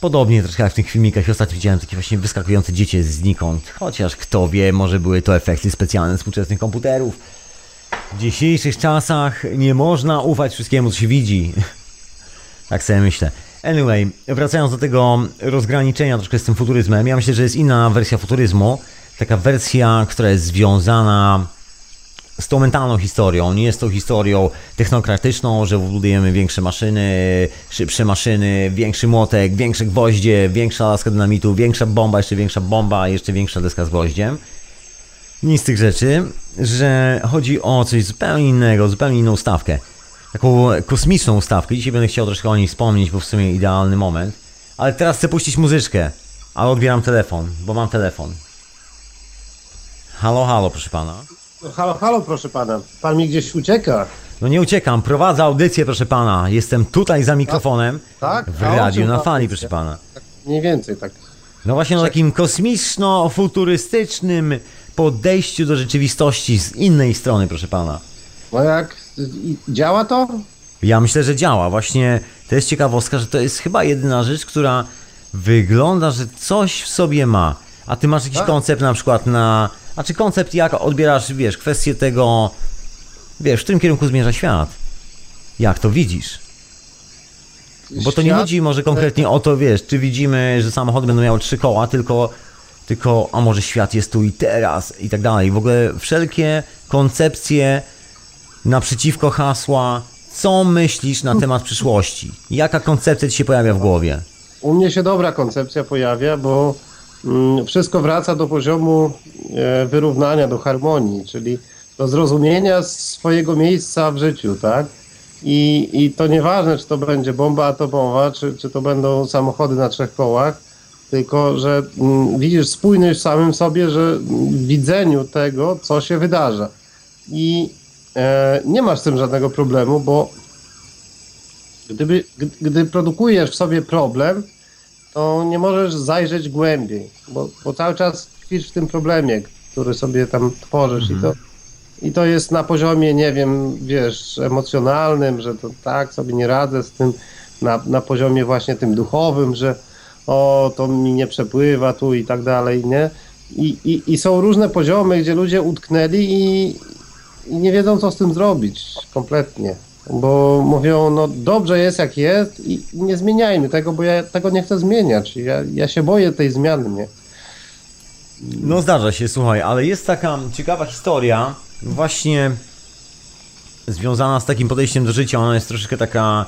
Podobnie 0.00 0.42
troszkę 0.42 0.62
jak 0.62 0.72
w 0.72 0.74
tych 0.74 0.90
filmikach 0.90 1.28
ostatnio 1.28 1.54
widziałem 1.54 1.80
takie 1.80 1.96
właśnie 1.96 2.18
wyskakujące 2.18 2.72
dziecię 2.72 3.02
znikąd. 3.02 3.68
Chociaż 3.78 4.16
kto 4.16 4.48
wie, 4.48 4.72
może 4.72 5.00
były 5.00 5.22
to 5.22 5.36
efekty 5.36 5.70
specjalne 5.70 6.18
współczesnych 6.18 6.58
komputerów. 6.58 7.18
W 8.12 8.18
dzisiejszych 8.18 8.78
czasach 8.78 9.44
nie 9.56 9.74
można 9.74 10.20
ufać 10.20 10.54
wszystkiemu, 10.54 10.90
co 10.90 10.98
się 10.98 11.08
widzi. 11.08 11.52
Tak 12.68 12.82
sobie 12.82 13.00
myślę. 13.00 13.30
Anyway, 13.62 14.10
wracając 14.28 14.70
do 14.70 14.78
tego 14.78 15.18
rozgraniczenia 15.40 16.16
troszkę 16.18 16.38
z 16.38 16.44
tym 16.44 16.54
futuryzmem, 16.54 17.06
ja 17.06 17.16
myślę, 17.16 17.34
że 17.34 17.42
jest 17.42 17.56
inna 17.56 17.90
wersja 17.90 18.18
futuryzmu. 18.18 18.78
Taka 19.18 19.36
wersja, 19.36 20.06
która 20.10 20.30
jest 20.30 20.44
związana 20.44 21.46
z 22.40 22.48
tą 22.48 22.58
mentalną 22.58 22.98
historią. 22.98 23.54
Nie 23.54 23.64
jest 23.64 23.80
to 23.80 23.90
historią 23.90 24.50
technokratyczną, 24.76 25.66
że 25.66 25.78
budujemy 25.78 26.32
większe 26.32 26.62
maszyny, 26.62 27.48
szybsze 27.70 28.04
maszyny, 28.04 28.70
większy 28.74 29.08
młotek, 29.08 29.54
większe 29.54 29.86
gwoździe, 29.86 30.48
większa 30.52 30.88
laska 30.88 31.10
dynamitu, 31.10 31.54
większa 31.54 31.86
bomba, 31.86 32.18
jeszcze 32.18 32.36
większa 32.36 32.60
bomba, 32.60 33.08
jeszcze 33.08 33.32
większa 33.32 33.60
deska 33.60 33.84
z 33.84 33.88
gwoździem. 33.88 34.38
Nic 35.42 35.60
z 35.60 35.64
tych 35.64 35.78
rzeczy, 35.78 36.22
że 36.58 37.20
chodzi 37.30 37.62
o 37.62 37.84
coś 37.84 38.04
zupełnie 38.04 38.48
innego, 38.48 38.88
zupełnie 38.88 39.18
inną 39.18 39.36
stawkę 39.36 39.78
taką 40.32 40.68
kosmiczną 40.86 41.36
ustawkę. 41.36 41.76
Dzisiaj 41.76 41.92
będę 41.92 42.08
chciał 42.08 42.26
troszkę 42.26 42.48
o 42.48 42.56
niej 42.56 42.68
wspomnieć, 42.68 43.10
bo 43.10 43.20
w 43.20 43.24
sumie 43.24 43.52
idealny 43.52 43.96
moment. 43.96 44.34
Ale 44.76 44.92
teraz 44.92 45.16
chcę 45.16 45.28
puścić 45.28 45.56
muzyczkę, 45.56 46.10
ale 46.54 46.70
odbieram 46.70 47.02
telefon, 47.02 47.50
bo 47.60 47.74
mam 47.74 47.88
telefon. 47.88 48.34
Halo, 50.14 50.46
halo, 50.46 50.70
proszę 50.70 50.90
pana. 50.90 51.14
No, 51.62 51.70
halo, 51.70 51.94
halo, 51.94 52.20
proszę 52.20 52.48
pana. 52.48 52.80
Pan 53.02 53.16
mi 53.16 53.28
gdzieś 53.28 53.54
ucieka. 53.54 54.06
No 54.40 54.48
nie 54.48 54.60
uciekam, 54.60 55.02
prowadzę 55.02 55.44
audycję, 55.44 55.84
proszę 55.84 56.06
pana. 56.06 56.48
Jestem 56.48 56.84
tutaj 56.84 57.24
za 57.24 57.36
mikrofonem. 57.36 58.00
Tak? 58.20 58.50
W 58.50 58.62
radiu 58.62 59.06
na 59.06 59.18
fali, 59.18 59.48
proszę 59.48 59.68
pana. 59.68 59.98
Tak, 60.14 60.22
mniej 60.46 60.62
więcej, 60.62 60.96
tak. 60.96 61.12
No 61.66 61.74
właśnie 61.74 61.98
o 61.98 62.02
takim 62.02 62.32
kosmiczno-futurystycznym 62.32 64.58
podejściu 64.96 65.66
do 65.66 65.76
rzeczywistości 65.76 66.58
z 66.58 66.76
innej 66.76 67.14
strony, 67.14 67.48
proszę 67.48 67.68
pana. 67.68 68.00
No 68.52 68.64
jak 68.64 68.96
działa 69.68 70.04
to? 70.04 70.28
Ja 70.82 71.00
myślę, 71.00 71.22
że 71.22 71.36
działa. 71.36 71.70
Właśnie 71.70 72.20
to 72.48 72.54
jest 72.54 72.68
ciekawostka, 72.68 73.18
że 73.18 73.26
to 73.26 73.40
jest 73.40 73.58
chyba 73.58 73.84
jedyna 73.84 74.22
rzecz, 74.22 74.46
która 74.46 74.84
wygląda, 75.34 76.10
że 76.10 76.26
coś 76.38 76.82
w 76.82 76.88
sobie 76.88 77.26
ma. 77.26 77.56
A 77.86 77.96
ty 77.96 78.08
masz 78.08 78.24
jakiś 78.24 78.38
tak? 78.38 78.46
koncept 78.46 78.82
na 78.82 78.94
przykład 78.94 79.26
na. 79.26 79.70
A 79.96 80.04
czy 80.04 80.14
koncept 80.14 80.54
jak 80.54 80.74
odbierasz, 80.74 81.32
wiesz, 81.32 81.58
kwestię 81.58 81.94
tego. 81.94 82.50
Wiesz, 83.40 83.60
w 83.60 83.62
którym 83.62 83.80
kierunku 83.80 84.06
zmierza 84.06 84.32
świat? 84.32 84.70
Jak 85.58 85.78
to 85.78 85.90
widzisz? 85.90 86.38
Bo 87.90 88.12
to 88.12 88.22
nie 88.22 88.34
chodzi 88.34 88.62
może 88.62 88.82
konkretnie 88.82 89.28
o 89.28 89.40
to, 89.40 89.56
wiesz, 89.56 89.86
czy 89.86 89.98
widzimy, 89.98 90.62
że 90.62 90.70
samochody 90.70 91.06
będą 91.06 91.22
miały 91.22 91.38
trzy 91.38 91.58
koła, 91.58 91.86
tylko, 91.86 92.30
tylko 92.86 93.28
a 93.32 93.40
może 93.40 93.62
świat 93.62 93.94
jest 93.94 94.12
tu 94.12 94.22
i 94.22 94.32
teraz 94.32 95.00
i 95.00 95.10
tak 95.10 95.20
dalej. 95.20 95.50
W 95.50 95.56
ogóle 95.56 95.92
wszelkie 95.98 96.62
koncepcje 96.88 97.82
naprzeciwko 98.64 99.30
hasła 99.30 100.02
co 100.32 100.64
myślisz 100.64 101.22
na 101.22 101.40
temat 101.40 101.62
przyszłości? 101.62 102.32
Jaka 102.50 102.80
koncepcja 102.80 103.28
ci 103.28 103.36
się 103.36 103.44
pojawia 103.44 103.74
w 103.74 103.78
głowie? 103.78 104.20
U 104.60 104.74
mnie 104.74 104.90
się 104.90 105.02
dobra 105.02 105.32
koncepcja 105.32 105.84
pojawia, 105.84 106.36
bo 106.36 106.74
mm, 107.24 107.66
wszystko 107.66 108.00
wraca 108.00 108.36
do 108.36 108.46
poziomu 108.46 109.12
e, 109.54 109.86
wyrównania, 109.86 110.48
do 110.48 110.58
harmonii, 110.58 111.26
czyli 111.26 111.58
do 111.98 112.08
zrozumienia 112.08 112.82
swojego 112.82 113.56
miejsca 113.56 114.12
w 114.12 114.18
życiu, 114.18 114.54
tak? 114.54 114.86
I, 115.42 115.88
i 115.92 116.10
to 116.10 116.26
nieważne, 116.26 116.78
czy 116.78 116.86
to 116.86 116.98
będzie 116.98 117.32
bomba 117.32 117.66
atomowa, 117.66 118.30
czy, 118.30 118.56
czy 118.56 118.70
to 118.70 118.82
będą 118.82 119.26
samochody 119.26 119.74
na 119.74 119.88
trzech 119.88 120.14
kołach, 120.14 120.60
tylko 121.10 121.58
że 121.58 121.82
mm, 121.98 122.38
widzisz 122.38 122.68
spójność 122.68 123.18
w 123.18 123.22
samym 123.22 123.54
sobie, 123.54 123.90
że 123.90 124.18
w 124.18 124.66
widzeniu 124.66 125.24
tego, 125.24 125.78
co 125.82 126.00
się 126.00 126.18
wydarza. 126.18 126.68
I 127.32 127.70
E, 128.16 128.62
nie 128.64 128.82
masz 128.82 128.98
z 128.98 129.02
tym 129.02 129.18
żadnego 129.18 129.50
problemu, 129.50 130.00
bo 130.00 130.30
gdyby, 131.90 132.24
gdy 132.60 132.84
produkujesz 132.84 133.50
w 133.50 133.54
sobie 133.54 133.82
problem, 133.82 134.42
to 135.14 135.44
nie 135.44 135.58
możesz 135.58 135.94
zajrzeć 135.94 136.48
głębiej, 136.48 137.10
bo, 137.28 137.48
bo 137.64 137.74
cały 137.74 137.94
czas 137.94 138.26
tkwisz 138.26 138.68
w 138.68 138.72
tym 138.72 138.86
problemie, 138.86 139.42
który 139.72 139.94
sobie 139.94 140.26
tam 140.26 140.50
tworzysz 140.60 141.10
mhm. 141.10 141.18
i, 141.18 141.22
to, 141.22 142.06
i 142.06 142.12
to 142.12 142.24
jest 142.24 142.50
na 142.50 142.64
poziomie, 142.64 143.14
nie 143.14 143.32
wiem, 143.32 143.76
wiesz, 143.86 144.38
emocjonalnym, 144.38 145.40
że 145.40 145.54
to 145.54 145.70
tak 145.84 146.14
sobie 146.14 146.34
nie 146.34 146.46
radzę 146.46 146.82
z 146.82 146.90
tym, 146.90 147.12
na, 147.62 147.82
na 147.86 148.00
poziomie 148.00 148.44
właśnie 148.44 148.76
tym 148.76 148.94
duchowym, 148.94 149.54
że 149.54 149.74
o, 150.26 150.72
to 150.76 150.88
mi 150.88 151.12
nie 151.12 151.26
przepływa 151.26 151.92
tu 151.92 152.14
i 152.14 152.24
tak 152.24 152.42
dalej, 152.42 152.86
nie? 152.86 153.10
I, 153.56 153.76
i, 153.84 154.12
I 154.12 154.18
są 154.18 154.40
różne 154.40 154.68
poziomy, 154.68 155.20
gdzie 155.20 155.34
ludzie 155.34 155.62
utknęli 155.62 156.18
i, 156.18 156.78
i 157.50 157.56
nie 157.56 157.72
wiedzą, 157.72 157.98
co 157.98 158.10
z 158.10 158.16
tym 158.16 158.34
zrobić 158.34 158.94
kompletnie. 159.14 159.74
Bo 160.10 160.62
mówią, 160.66 161.10
no 161.10 161.28
dobrze 161.28 161.78
jest 161.78 161.98
jak 161.98 162.16
jest 162.16 162.60
i 162.66 162.82
nie 162.92 163.16
zmieniajmy 163.16 163.68
tego, 163.68 163.92
bo 163.92 164.02
ja 164.02 164.22
tego 164.22 164.50
nie 164.50 164.62
chcę 164.62 164.78
zmieniać. 164.78 165.36
Ja, 165.36 165.54
ja 165.74 165.88
się 165.88 166.02
boję 166.02 166.32
tej 166.32 166.50
zmiany, 166.50 166.90
nie? 166.90 167.06
No 168.60 168.82
zdarza 168.82 169.12
się, 169.12 169.28
słuchaj, 169.28 169.62
ale 169.62 169.86
jest 169.86 170.06
taka 170.06 170.38
ciekawa 170.52 170.86
historia, 170.86 171.54
właśnie 171.82 172.50
związana 173.88 174.40
z 174.40 174.44
takim 174.44 174.68
podejściem 174.68 175.04
do 175.04 175.12
życia. 175.12 175.38
Ona 175.38 175.54
jest 175.54 175.68
troszeczkę 175.68 175.96
taka 175.96 176.46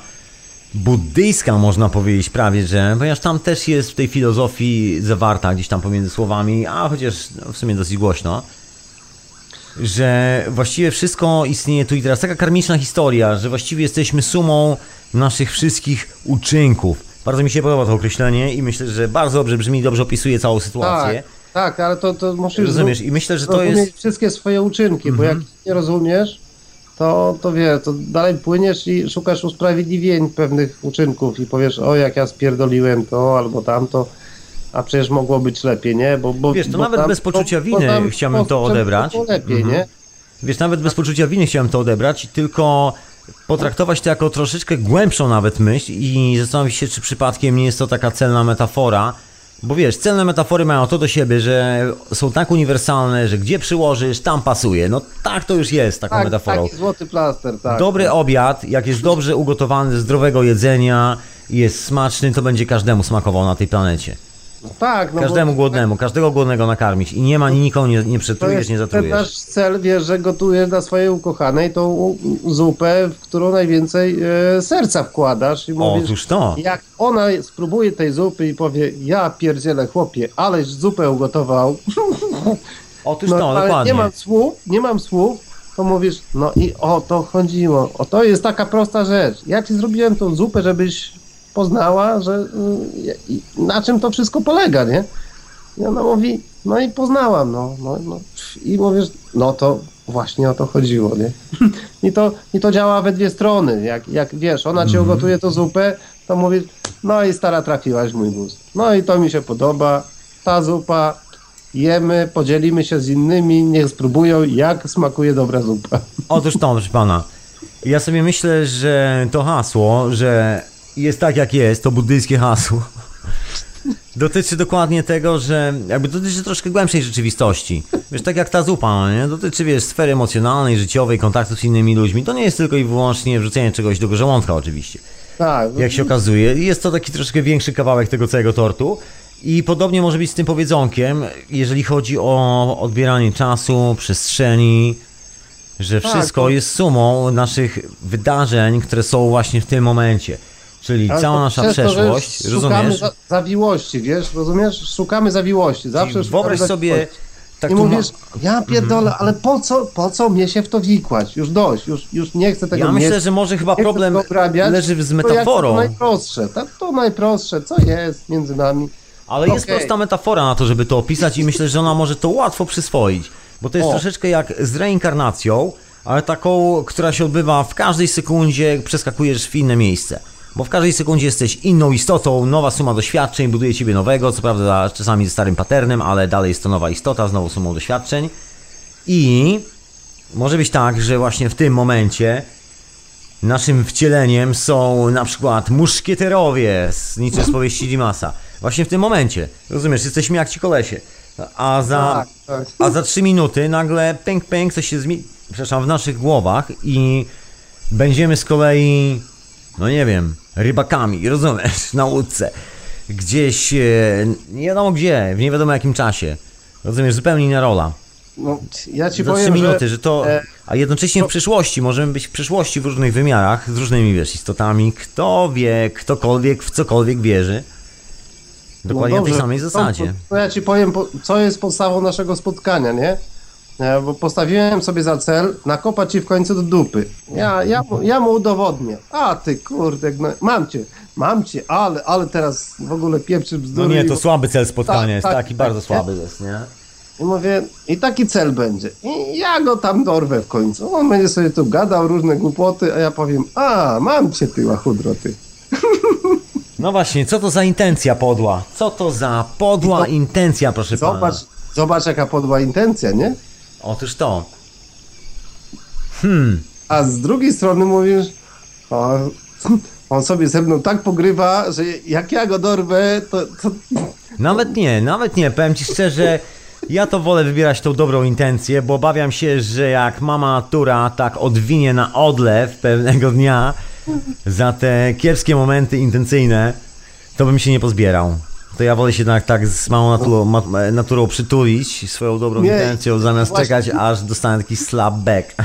buddyjska, 0.73 1.57
można 1.57 1.89
powiedzieć 1.89 2.29
prawie, 2.29 2.67
że, 2.67 2.95
ponieważ 2.97 3.19
tam 3.19 3.39
też 3.39 3.67
jest 3.67 3.91
w 3.91 3.95
tej 3.95 4.07
filozofii 4.07 5.01
zawarta 5.01 5.55
gdzieś 5.55 5.67
tam 5.67 5.81
pomiędzy 5.81 6.09
słowami, 6.09 6.67
a 6.67 6.89
chociaż 6.89 7.15
no, 7.45 7.53
w 7.53 7.57
sumie 7.57 7.75
dosyć 7.75 7.97
głośno. 7.97 8.43
Że 9.79 10.45
właściwie 10.49 10.91
wszystko 10.91 11.45
istnieje 11.45 11.85
tu 11.85 11.95
i 11.95 12.01
teraz. 12.01 12.19
Taka 12.19 12.35
karmiczna 12.35 12.77
historia, 12.77 13.37
że 13.37 13.49
właściwie 13.49 13.81
jesteśmy 13.81 14.21
sumą 14.21 14.77
naszych 15.13 15.51
wszystkich 15.51 16.17
uczynków. 16.25 16.97
Bardzo 17.25 17.43
mi 17.43 17.49
się 17.49 17.61
podoba 17.61 17.85
to 17.85 17.93
określenie 17.93 18.53
i 18.53 18.61
myślę, 18.61 18.87
że 18.87 19.07
bardzo 19.07 19.39
dobrze 19.39 19.57
brzmi, 19.57 19.83
dobrze 19.83 20.03
opisuje 20.03 20.39
całą 20.39 20.59
sytuację. 20.59 21.23
Tak, 21.53 21.75
tak, 21.75 21.79
ale 21.79 21.97
to, 21.97 22.13
to 22.13 22.33
musisz 22.33 22.65
Rozumiesz? 22.65 23.01
I 23.01 23.11
myślę, 23.11 23.37
że 23.37 23.47
to 23.47 23.63
jest... 23.63 23.97
wszystkie 23.97 24.29
swoje 24.29 24.61
uczynki, 24.61 25.11
bo 25.11 25.23
jak 25.23 25.37
nie 25.65 25.73
rozumiesz, 25.73 26.39
to, 26.97 27.37
to 27.41 27.51
wiesz, 27.51 27.83
to 27.83 27.93
dalej 27.93 28.35
płyniesz 28.35 28.87
i 28.87 29.09
szukasz 29.09 29.43
usprawiedliwień 29.43 30.29
pewnych 30.29 30.79
uczynków 30.81 31.39
i 31.39 31.45
powiesz, 31.45 31.79
o 31.79 31.95
jak 31.95 32.15
ja 32.15 32.27
spierdoliłem 32.27 33.05
to 33.05 33.37
albo 33.37 33.61
tamto, 33.61 34.07
a 34.73 34.83
przecież 34.83 35.09
mogło 35.09 35.39
być 35.39 35.63
lepiej, 35.63 35.95
nie? 35.95 36.17
Bo, 36.17 36.33
bo, 36.33 36.53
Wiesz, 36.53 36.67
to 36.67 36.77
bo 36.77 36.83
nawet 36.83 36.99
tam- 36.99 37.09
bez 37.09 37.21
poczucia 37.21 37.61
bo- 37.61 37.69
bo 37.71 37.77
winy 37.79 37.87
tam 37.91 38.09
chciałbym 38.09 38.45
to 38.45 38.63
odebrać. 38.63 39.13
lepiej, 39.27 39.57
Mhm. 39.57 39.73
nie? 39.75 39.87
Wiesz, 40.43 40.59
nawet 40.59 40.81
bez 40.81 40.93
poczucia 40.93 41.27
winy 41.27 41.45
chciałem 41.45 41.69
to 41.69 41.79
odebrać, 41.79 42.27
tylko 42.33 42.93
potraktować 43.47 44.01
to 44.01 44.09
jako 44.09 44.29
troszeczkę 44.29 44.77
głębszą 44.77 45.29
nawet 45.29 45.59
myśl 45.59 45.91
i 45.91 46.37
zastanowić 46.39 46.75
się, 46.75 46.87
czy 46.87 47.01
przypadkiem 47.01 47.55
nie 47.55 47.65
jest 47.65 47.79
to 47.79 47.87
taka 47.87 48.11
celna 48.11 48.43
metafora. 48.43 49.13
Bo 49.63 49.75
wiesz, 49.75 49.97
celne 49.97 50.25
metafory 50.25 50.65
mają 50.65 50.87
to 50.87 50.97
do 50.97 51.07
siebie, 51.07 51.39
że 51.39 51.85
są 52.13 52.31
tak 52.31 52.51
uniwersalne, 52.51 53.27
że 53.27 53.37
gdzie 53.37 53.59
przyłożysz, 53.59 54.19
tam 54.19 54.41
pasuje. 54.41 54.89
No 54.89 55.01
tak 55.23 55.45
to 55.45 55.53
już 55.53 55.71
jest 55.71 56.01
taką 56.01 56.15
Tak, 56.15 56.23
metaforą. 56.25 56.63
taki 56.63 56.75
złoty 56.75 57.05
plaster, 57.05 57.53
tak. 57.63 57.79
Dobry 57.79 58.11
obiad, 58.11 58.63
jak 58.63 58.87
jest 58.87 59.01
dobrze 59.01 59.35
ugotowany, 59.35 59.99
zdrowego 59.99 60.43
jedzenia 60.43 61.17
i 61.49 61.57
jest 61.57 61.83
smaczny, 61.85 62.31
to 62.31 62.41
będzie 62.41 62.65
każdemu 62.65 63.03
smakował 63.03 63.45
na 63.45 63.55
tej 63.55 63.67
planecie. 63.67 64.15
Tak, 64.79 65.13
no 65.13 65.21
Każdemu 65.21 65.51
bo 65.51 65.55
głodnemu, 65.55 65.97
każdego 65.97 66.31
głodnego 66.31 66.67
nakarmić 66.67 67.13
i 67.13 67.21
nie 67.21 67.39
ma 67.39 67.49
nikogo 67.49 67.87
nie, 67.87 68.03
nie 68.03 68.19
przetrujesz, 68.19 68.69
nie 68.69 68.77
ten 68.77 68.85
zatrujesz. 68.87 69.11
nasz 69.11 69.37
cel, 69.37 69.81
wiesz, 69.81 70.03
że 70.05 70.19
gotujesz 70.19 70.69
dla 70.69 70.81
swojej 70.81 71.09
ukochanej 71.09 71.73
tą 71.73 72.17
zupę, 72.45 73.09
w 73.09 73.19
którą 73.19 73.51
najwięcej 73.51 74.17
e, 74.57 74.61
serca 74.61 75.03
wkładasz 75.03 75.69
i 75.69 75.73
mówisz, 75.73 76.03
Otóż 76.05 76.25
to. 76.25 76.55
jak 76.57 76.81
ona 76.97 77.25
spróbuje 77.41 77.91
tej 77.91 78.11
zupy 78.11 78.47
i 78.47 78.53
powie, 78.55 78.91
ja 79.01 79.29
pierdzielę 79.29 79.87
chłopie, 79.87 80.29
aleś 80.35 80.67
zupę 80.67 81.09
ugotował, 81.11 81.77
Otóż 83.05 83.29
no, 83.29 83.37
to, 83.39 83.49
ale 83.49 83.61
dokładnie. 83.61 83.91
nie 83.91 83.97
mam 83.97 84.11
słów, 84.11 84.53
nie 84.67 84.81
mam 84.81 84.99
słów, 84.99 85.39
to 85.77 85.83
mówisz, 85.83 86.21
no 86.33 86.51
i 86.55 86.73
o 86.79 87.01
to 87.01 87.21
chodziło, 87.23 87.89
o 87.97 88.05
to 88.05 88.23
jest 88.23 88.43
taka 88.43 88.65
prosta 88.65 89.05
rzecz. 89.05 89.37
Ja 89.47 89.63
ci 89.63 89.73
zrobiłem 89.73 90.15
tą 90.15 90.35
zupę, 90.35 90.61
żebyś 90.61 91.11
poznała, 91.53 92.21
że 92.21 92.45
i- 93.29 93.41
na 93.57 93.81
czym 93.81 93.99
to 93.99 94.11
wszystko 94.11 94.41
polega, 94.41 94.83
nie? 94.83 95.03
I 95.77 95.85
ona 95.85 96.03
mówi, 96.03 96.39
no 96.65 96.79
i 96.79 96.89
poznałam, 96.89 97.51
no, 97.51 97.75
no, 97.83 97.97
no. 98.05 98.19
I 98.65 98.77
mówisz, 98.77 99.05
no 99.35 99.53
to 99.53 99.79
właśnie 100.07 100.49
o 100.49 100.53
to 100.53 100.65
chodziło, 100.65 101.15
nie? 101.17 101.31
I 102.09 102.13
to, 102.13 102.31
i 102.53 102.59
to 102.59 102.71
działa 102.71 103.01
we 103.01 103.11
dwie 103.11 103.29
strony. 103.29 103.83
Jak, 103.83 104.07
jak 104.07 104.35
wiesz, 104.35 104.67
ona 104.67 104.85
ci 104.85 104.97
ugotuje 104.99 105.39
tą 105.39 105.51
zupę, 105.51 105.95
to 106.27 106.35
mówisz, 106.35 106.63
no 107.03 107.23
i 107.23 107.33
stara 107.33 107.61
trafiłaś 107.61 108.11
w 108.11 108.15
mój 108.15 108.31
gust. 108.31 108.57
No 108.75 108.93
i 108.93 109.03
to 109.03 109.19
mi 109.19 109.31
się 109.31 109.41
podoba. 109.41 110.03
Ta 110.43 110.61
zupa, 110.61 111.17
jemy, 111.73 112.29
podzielimy 112.33 112.83
się 112.83 112.99
z 112.99 113.09
innymi, 113.09 113.63
niech 113.63 113.89
spróbują, 113.89 114.43
jak 114.43 114.89
smakuje 114.89 115.33
dobra 115.33 115.61
zupa. 115.61 115.99
Otóż 116.29 116.53
to, 116.53 116.71
proszę 116.71 116.89
pana. 116.89 117.23
Ja 117.85 117.99
sobie 117.99 118.23
myślę, 118.23 118.65
że 118.65 119.27
to 119.31 119.43
hasło, 119.43 120.11
że 120.11 120.61
jest 120.97 121.19
tak 121.19 121.37
jak 121.37 121.53
jest, 121.53 121.83
to 121.83 121.91
buddyjskie 121.91 122.37
hasło, 122.37 122.83
dotyczy 124.15 124.57
dokładnie 124.57 125.03
tego, 125.03 125.39
że 125.39 125.73
jakby 125.87 126.07
dotyczy 126.07 126.43
troszkę 126.43 126.69
głębszej 126.69 127.03
rzeczywistości. 127.03 127.83
Wiesz, 128.11 128.21
tak 128.21 128.35
jak 128.35 128.49
ta 128.49 128.63
zupa, 128.63 129.13
nie? 129.13 129.27
Dotyczy, 129.27 129.65
wiesz, 129.65 129.83
sfery 129.83 130.11
emocjonalnej, 130.11 130.77
życiowej, 130.77 131.19
kontaktu 131.19 131.55
z 131.55 131.63
innymi 131.63 131.95
ludźmi. 131.95 132.23
To 132.23 132.33
nie 132.33 132.43
jest 132.43 132.57
tylko 132.57 132.75
i 132.75 132.83
wyłącznie 132.83 133.39
wrzucenie 133.39 133.71
czegoś 133.71 133.99
do 133.99 134.15
żołądka 134.15 134.55
oczywiście. 134.55 134.99
Tak, 135.37 135.77
jak 135.77 135.91
się 135.91 136.03
okazuje. 136.03 136.53
Jest 136.53 136.83
to 136.83 136.91
taki 136.91 137.11
troszkę 137.11 137.41
większy 137.41 137.73
kawałek 137.73 138.09
tego 138.09 138.27
całego 138.27 138.53
tortu. 138.53 138.97
I 139.43 139.63
podobnie 139.63 140.01
może 140.01 140.17
być 140.17 140.31
z 140.31 140.33
tym 140.33 140.45
powiedzonkiem, 140.45 141.23
jeżeli 141.49 141.83
chodzi 141.83 142.17
o 142.17 142.77
odbieranie 142.81 143.31
czasu, 143.31 143.95
przestrzeni, 143.99 144.95
że 145.79 146.01
Tak, 146.01 146.11
wszystko 146.11 146.41
to- 146.41 146.49
jest 146.49 146.71
sumą 146.75 147.31
naszych 147.31 147.79
wydarzeń, 148.01 148.81
które 148.81 149.03
są 149.03 149.29
właśnie 149.29 149.61
w 149.61 149.65
tym 149.65 149.83
momencie. 149.83 150.37
Czyli 150.83 151.11
Ale 151.11 151.21
cała 151.21 151.37
to 151.37 151.43
nasza 151.43 151.63
to, 151.63 151.71
przeszłość, 151.71 152.37
Szukamy 152.49 152.75
rozumiesz? 152.75 152.99
za, 152.99 153.11
zawiłości, 153.29 154.01
wiesz, 154.01 154.33
rozumiesz? 154.33 154.93
Szukamy 154.95 155.31
zawiłości. 155.31 155.89
Zawsze 155.89 156.23
szukamy 156.23 156.29
wyobraź 156.43 156.59
sobie 156.59 157.07
tak 157.63 157.71
I 157.71 157.75
tu 157.75 157.83
ma- 157.85 157.89
mówisz, 157.89 158.07
ja 158.41 158.61
pierdolę, 158.61 159.15
ale 159.19 159.33
po 159.33 159.59
co, 159.59 159.85
po 159.85 160.09
co 160.11 160.29
mnie 160.29 160.47
się 160.47 160.63
w 160.63 160.69
to 160.69 160.81
wikłać? 160.81 161.37
Już 161.37 161.49
dość, 161.49 161.87
już, 161.87 162.07
już 162.13 162.33
nie 162.33 162.53
chcę 162.53 162.67
tego 162.67 162.85
Ja 162.85 162.91
myślę, 162.91 163.21
że 163.21 163.31
może 163.31 163.57
chyba 163.57 163.75
problem 163.75 164.17
leży 164.71 165.03
z 165.03 165.09
To, 165.09 165.15
metaforą. 165.15 165.69
to 165.69 165.75
najprostsze, 165.75 166.47
to, 166.47 166.65
to 166.79 166.91
najprostsze, 166.91 167.61
co 167.61 167.75
jest 167.81 168.29
między 168.29 168.55
nami. 168.55 168.89
Ale 169.27 169.47
jest 169.47 169.65
Okej. 169.65 169.75
prosta 169.77 169.97
metafora 169.97 170.43
na 170.43 170.55
to, 170.55 170.65
żeby 170.65 170.85
to 170.85 170.97
opisać 170.97 171.37
i 171.37 171.43
myślę, 171.43 171.69
że 171.69 171.79
ona 171.79 171.93
może 171.93 172.15
to 172.15 172.29
łatwo 172.29 172.65
przyswoić. 172.65 173.31
Bo 173.61 173.69
to 173.69 173.77
jest 173.77 173.89
O. 173.89 173.91
troszeczkę 173.91 174.29
jak 174.29 174.53
z 174.59 174.75
reinkarnacją, 174.75 175.71
ale 176.05 176.21
taką, 176.21 176.83
która 176.87 177.11
się 177.11 177.25
odbywa 177.25 177.63
w 177.63 177.75
każdej 177.75 178.07
sekundzie, 178.07 178.81
przeskakujesz 178.85 179.47
w 179.47 179.55
inne 179.55 179.75
miejsce. 179.75 180.19
Bo 180.55 180.63
w 180.63 180.69
każdej 180.69 180.93
sekundzie 180.93 181.25
jesteś 181.25 181.55
inną 181.55 181.91
istotą, 181.91 182.45
nowa 182.45 182.71
suma 182.71 182.93
doświadczeń 182.93 183.47
buduje 183.47 183.73
ciebie 183.73 183.93
nowego, 183.93 184.31
co 184.31 184.41
prawda 184.41 184.89
czasami 184.89 185.25
ze 185.25 185.31
starym 185.31 185.55
patternem, 185.55 186.01
ale 186.01 186.27
dalej 186.27 186.49
jest 186.49 186.63
to 186.63 186.69
nowa 186.69 186.89
istota 186.89 187.27
z 187.27 187.33
nową 187.33 187.49
sumą 187.49 187.73
doświadczeń. 187.73 188.29
I 189.07 189.59
może 190.33 190.57
być 190.57 190.69
tak, 190.69 191.01
że 191.01 191.17
właśnie 191.17 191.49
w 191.49 191.55
tym 191.55 191.73
momencie 191.73 192.41
naszym 193.43 193.85
wcieleniem 193.85 194.55
są 194.55 195.09
na 195.09 195.25
przykład 195.25 195.69
muszkieterowie 195.69 196.89
z 196.91 197.17
niczym 197.17 197.43
z 197.43 197.51
powieści 197.51 197.87
Dimasa. 197.87 198.33
Właśnie 198.61 198.85
w 198.85 198.87
tym 198.87 199.01
momencie. 199.01 199.49
Rozumiesz, 199.69 200.03
jesteśmy 200.05 200.37
jak 200.37 200.49
ci 200.49 200.59
kolesie. 200.59 201.01
A 201.55 201.81
za, 201.87 201.97
Tak, 201.97 202.27
tak. 202.47 202.67
a 202.79 202.91
za 202.91 203.01
trzy 203.01 203.21
minuty 203.21 203.69
nagle 203.69 204.17
pęk, 204.25 204.45
pęk, 204.45 204.73
coś 204.73 204.87
się 204.87 204.99
zmieni, 204.99 205.23
przepraszam, 205.47 205.83
w 205.83 205.87
naszych 205.87 206.17
głowach 206.17 206.71
i 206.83 207.25
będziemy 207.91 208.37
z 208.37 208.45
kolei, 208.45 209.21
no 209.77 209.89
nie 209.89 210.05
wiem, 210.05 210.35
rybakami, 210.55 211.29
rozumiesz, 211.29 211.93
na 211.93 212.05
łódce. 212.05 212.51
Gdzieś, 213.09 213.73
e, 213.73 213.77
nie 214.51 214.67
wiadomo 214.67 214.91
gdzie, 214.91 215.33
w 215.35 215.39
nie 215.39 215.51
wiadomo 215.51 215.73
jakim 215.73 215.93
czasie. 215.93 216.37
Rozumiesz, 216.83 217.13
zupełnie 217.15 217.45
inna 217.45 217.61
rola. 217.61 217.91
No, 218.37 218.59
ja 218.93 219.09
ci 219.11 219.23
Za 219.23 219.31
powiem, 219.31 219.45
trzy 219.53 219.61
minuty, 219.61 219.87
że 219.89 219.99
to. 219.99 220.29
e, 220.29 220.43
A 220.65 220.75
jednocześnie 220.75 221.23
w 221.23 221.27
przyszłości, 221.27 221.81
możemy 221.81 222.13
być 222.13 222.27
w 222.27 222.31
przyszłości 222.31 222.81
w 222.81 222.85
różnych 222.85 223.13
wymiarach, 223.13 223.71
z 223.71 223.77
różnymi 223.77 224.13
wiesz, 224.13 224.35
istotami. 224.35 224.93
Kto 224.93 225.51
wie, 225.53 225.91
ktokolwiek 225.95 226.63
w 226.63 226.71
cokolwiek 226.71 227.21
wierzy. 227.21 227.63
Dokładnie 228.85 229.15
na 229.17 229.21
tej 229.23 229.31
No 229.31 229.37
dobrze, 229.37 229.41
samej 229.41 229.57
to- 229.59 229.69
zasadzie. 229.69 230.05
To, 230.05 230.13
to 230.29 230.35
ja 230.35 230.49
ci 230.49 230.61
powiem, 230.61 230.91
po- 230.91 231.07
co 231.23 231.39
jest 231.39 231.61
podstawą 231.61 232.01
naszego 232.01 232.35
spotkania, 232.35 232.91
nie? 232.91 233.17
E, 233.79 234.01
Bo 234.01 234.13
postawiłem 234.13 234.81
sobie 234.83 235.03
za 235.03 235.17
cel 235.17 235.55
nakopać 235.65 236.11
ci 236.11 236.21
w 236.21 236.25
końcu 236.25 236.55
do 236.55 236.61
dupy. 236.61 237.05
Ja, 237.35 237.63
ja, 237.63 237.83
mu- 237.89 238.01
ja 238.01 238.19
mu 238.19 238.31
udowodnię. 238.31 238.97
A 239.11 239.35
ty 239.35 239.55
kurde, 239.55 240.11
no, 240.19 240.29
mam 240.41 240.67
cię, 240.67 240.83
mam 241.15 241.43
cię, 241.43 241.63
ale, 241.67 242.03
ale 242.03 242.27
teraz 242.27 242.73
w 242.79 242.91
ogóle 242.91 243.19
pieprzy 243.19 243.55
No 243.57 243.63
bzdury. 243.63 243.87
nie, 243.95 244.01
i- 244.03 244.07
to 244.07 244.15
słaby 244.15 244.47
cel 244.49 244.65
spotkania 244.65 245.01
Tak, 245.01 245.09
jest, 245.09 245.23
tak, 245.23 245.33
taki 245.33 245.49
tak, 245.49 245.57
bardzo 245.57 245.79
nie? 245.79 245.85
słaby 245.85 246.15
jest, 246.15 246.41
nie? 246.41 246.59
I 247.19 247.23
mówię, 247.23 247.63
i 247.87 247.97
taki 247.97 248.27
cel 248.27 248.51
będzie. 248.51 248.89
I 249.03 249.37
ja 249.37 249.61
go 249.61 249.77
tam 249.77 250.03
dorwę 250.03 250.41
w 250.41 250.47
końcu. 250.47 250.95
On 250.95 251.09
będzie 251.09 251.29
sobie 251.29 251.49
tu 251.49 251.65
gadał 251.65 252.07
różne 252.07 252.35
głupoty, 252.35 252.93
a 252.93 252.99
ja 252.99 253.11
powiem, 253.11 253.43
a, 253.55 253.97
mam 254.01 254.31
cię 254.31 254.47
ty, 254.47 254.65
łachudro, 254.65 255.11
ty. 255.23 255.33
No 256.79 256.91
właśnie, 256.91 257.25
co 257.25 257.39
to 257.39 257.49
za 257.49 257.63
intencja 257.63 258.15
podła? 258.15 258.63
Co 258.75 258.91
to 258.91 259.11
za 259.11 259.45
podła 259.57 259.97
to- 259.99 260.05
intencja, 260.05 260.71
proszę 260.71 260.97
Zobacz, 260.97 261.19
pana? 261.19 261.33
zobacz 261.73 262.05
jaka 262.05 262.25
podła 262.25 262.59
intencja, 262.59 263.11
nie? 263.11 263.35
Otóż 263.83 264.15
to. 264.15 264.45
Hmm, 266.21 266.63
A 266.87 267.03
z 267.03 267.19
drugiej 267.19 267.53
strony 267.53 267.85
mówisz, 267.85 268.25
o, 268.89 269.19
on 270.09 270.23
sobie 270.23 270.47
ze 270.47 270.61
mną 270.61 270.81
tak 270.81 271.01
pogrywa, 271.01 271.71
że 271.71 271.83
jak 272.07 272.31
ja 272.31 272.45
go 272.45 272.59
dorwę, 272.59 273.21
to, 273.31 273.41
to 273.61 273.71
Nawet 274.39 274.75
nie, 274.75 275.01
nawet 275.01 275.37
nie. 275.37 275.51
Powiem 275.51 275.75
ci 275.75 275.85
szczerze, 275.85 276.39
ja 276.89 277.07
to 277.07 277.19
wolę 277.19 277.43
wybierać 277.43 277.81
tą 277.81 277.93
dobrą 277.93 278.23
intencję, 278.23 278.81
bo 278.81 278.93
obawiam 278.93 279.31
się, 279.31 279.61
że 279.61 279.89
jak 279.89 280.21
mama 280.21 280.53
natura 280.55 281.09
tak 281.09 281.37
odwinie 281.37 281.93
na 281.93 282.13
odlew 282.13 282.77
pewnego 282.77 283.31
dnia 283.31 283.73
za 284.45 284.73
te 284.73 285.13
kiepskie 285.13 285.55
momenty 285.55 285.97
intencyjne, 285.97 286.73
to 287.37 287.45
bym 287.45 287.59
się 287.59 287.71
nie 287.71 287.79
pozbierał. 287.79 288.35
To 288.77 288.83
ja 288.83 288.95
wolę 288.95 289.13
się 289.13 289.25
tak, 289.25 289.45
tak 289.45 289.67
z 289.67 289.89
małą 289.89 290.09
naturą, 290.17 290.45
ma, 290.45 290.61
naturą 290.91 291.27
przytulić 291.27 292.11
swoją 292.11 292.39
dobrą 292.39 292.61
Nie, 292.61 292.71
intencją, 292.71 293.19
zamiast 293.19 293.51
właśnie- 293.51 293.65
czekać, 293.65 293.89
aż 293.99 294.21
dostanę 294.21 294.57
taki 294.63 294.75
slap 294.75 295.13
back. 295.13 295.55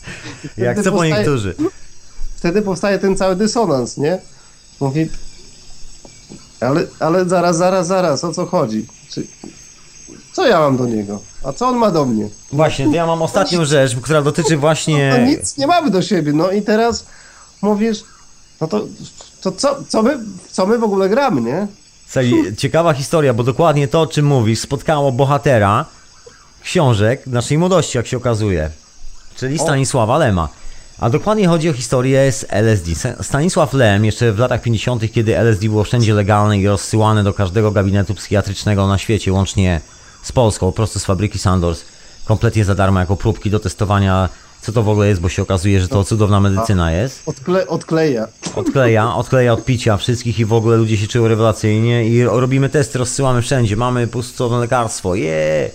Jak 0.56 0.82
co 0.82 0.92
po 0.92 1.04
niektórzy. 1.04 1.54
wtedy 2.36 2.62
powstaje 2.62 2.98
ten 2.98 3.16
cały 3.16 3.36
dysonans, 3.36 3.96
nie? 3.96 4.18
Mówi, 4.80 5.08
ale, 6.60 6.84
ale 7.00 7.28
zaraz, 7.28 7.56
zaraz, 7.56 7.86
zaraz, 7.86 8.24
o 8.24 8.32
co 8.32 8.46
chodzi? 8.46 8.86
Czy, 9.10 9.26
co 10.32 10.46
ja 10.46 10.60
mam 10.60 10.76
do 10.76 10.86
niego? 10.86 11.20
A 11.44 11.52
co 11.52 11.68
on 11.68 11.76
ma 11.76 11.90
do 11.90 12.04
mnie? 12.04 12.28
Właśnie, 12.52 12.86
to 12.86 12.92
ja 12.92 13.06
mam 13.06 13.22
ostatnią 13.22 13.64
rzecz, 13.64 13.96
która 13.96 14.22
dotyczy 14.22 14.54
No 14.54 14.60
właśnie... 14.60 15.24
nic 15.28 15.56
nie 15.56 15.66
mamy 15.66 15.90
do 15.90 16.02
siebie, 16.02 16.32
no 16.32 16.50
i 16.50 16.62
teraz 16.62 17.06
mówisz, 17.62 18.04
no 18.60 18.66
to, 18.66 18.86
to 19.42 19.52
co, 19.52 19.76
co, 19.88 20.02
my, 20.02 20.18
co 20.50 20.66
my 20.66 20.78
w 20.78 20.84
ogóle 20.84 21.08
gramy, 21.08 21.40
nie? 21.40 21.66
Słuchaj, 22.10 22.32
ciekawa 22.56 22.92
historia, 22.92 23.34
bo 23.34 23.44
dokładnie 23.44 23.88
to, 23.88 24.00
o 24.00 24.06
czym 24.06 24.26
mówisz, 24.26 24.58
spotkało 24.58 25.12
bohatera 25.12 25.84
książek 26.62 27.26
naszej 27.26 27.58
młodości, 27.58 27.98
jak 27.98 28.06
się 28.06 28.16
okazuje, 28.16 28.70
czyli 29.36 29.58
Stanisława 29.58 30.18
Lema. 30.18 30.48
A 30.98 31.10
dokładnie 31.10 31.48
chodzi 31.48 31.70
o 31.70 31.72
historię 31.72 32.32
z 32.32 32.46
LSD. 32.48 32.90
Stanisław 33.22 33.72
Lem 33.72 34.04
jeszcze 34.04 34.32
w 34.32 34.38
latach 34.38 34.62
50., 34.62 35.12
kiedy 35.12 35.38
LSD 35.38 35.68
było 35.68 35.84
wszędzie 35.84 36.14
legalne 36.14 36.58
i 36.58 36.66
rozsyłane 36.66 37.24
do 37.24 37.32
każdego 37.32 37.72
gabinetu 37.72 38.14
psychiatrycznego 38.14 38.86
na 38.86 38.98
świecie, 38.98 39.32
łącznie 39.32 39.80
z 40.22 40.32
Polską, 40.32 40.72
prosto 40.72 40.98
z 40.98 41.04
fabryki 41.04 41.38
Sandors, 41.38 41.84
kompletnie 42.24 42.64
za 42.64 42.74
darmo 42.74 43.00
jako 43.00 43.16
próbki 43.16 43.50
do 43.50 43.60
testowania, 43.60 44.28
co 44.62 44.72
to 44.72 44.82
w 44.82 44.88
ogóle 44.88 45.08
jest, 45.08 45.20
bo 45.20 45.28
się 45.28 45.42
okazuje, 45.42 45.80
że 45.80 45.88
to 45.88 46.04
cudowna 46.04 46.40
medycyna 46.40 46.92
jest 46.92 47.22
Odkle, 47.26 47.66
odkleja. 47.66 48.28
odkleja, 48.54 49.14
odkleja 49.14 49.52
od 49.52 49.64
picia 49.64 49.96
wszystkich 49.96 50.38
i 50.38 50.44
w 50.44 50.52
ogóle 50.52 50.76
ludzie 50.76 50.96
się 50.96 51.06
czują 51.06 51.28
rewelacyjnie 51.28 52.08
i 52.08 52.24
robimy 52.24 52.68
testy, 52.68 52.98
rozsyłamy 52.98 53.42
wszędzie, 53.42 53.76
mamy 53.76 54.06
pustowne 54.06 54.58
lekarstwo, 54.58 55.14
yeah! 55.14 55.70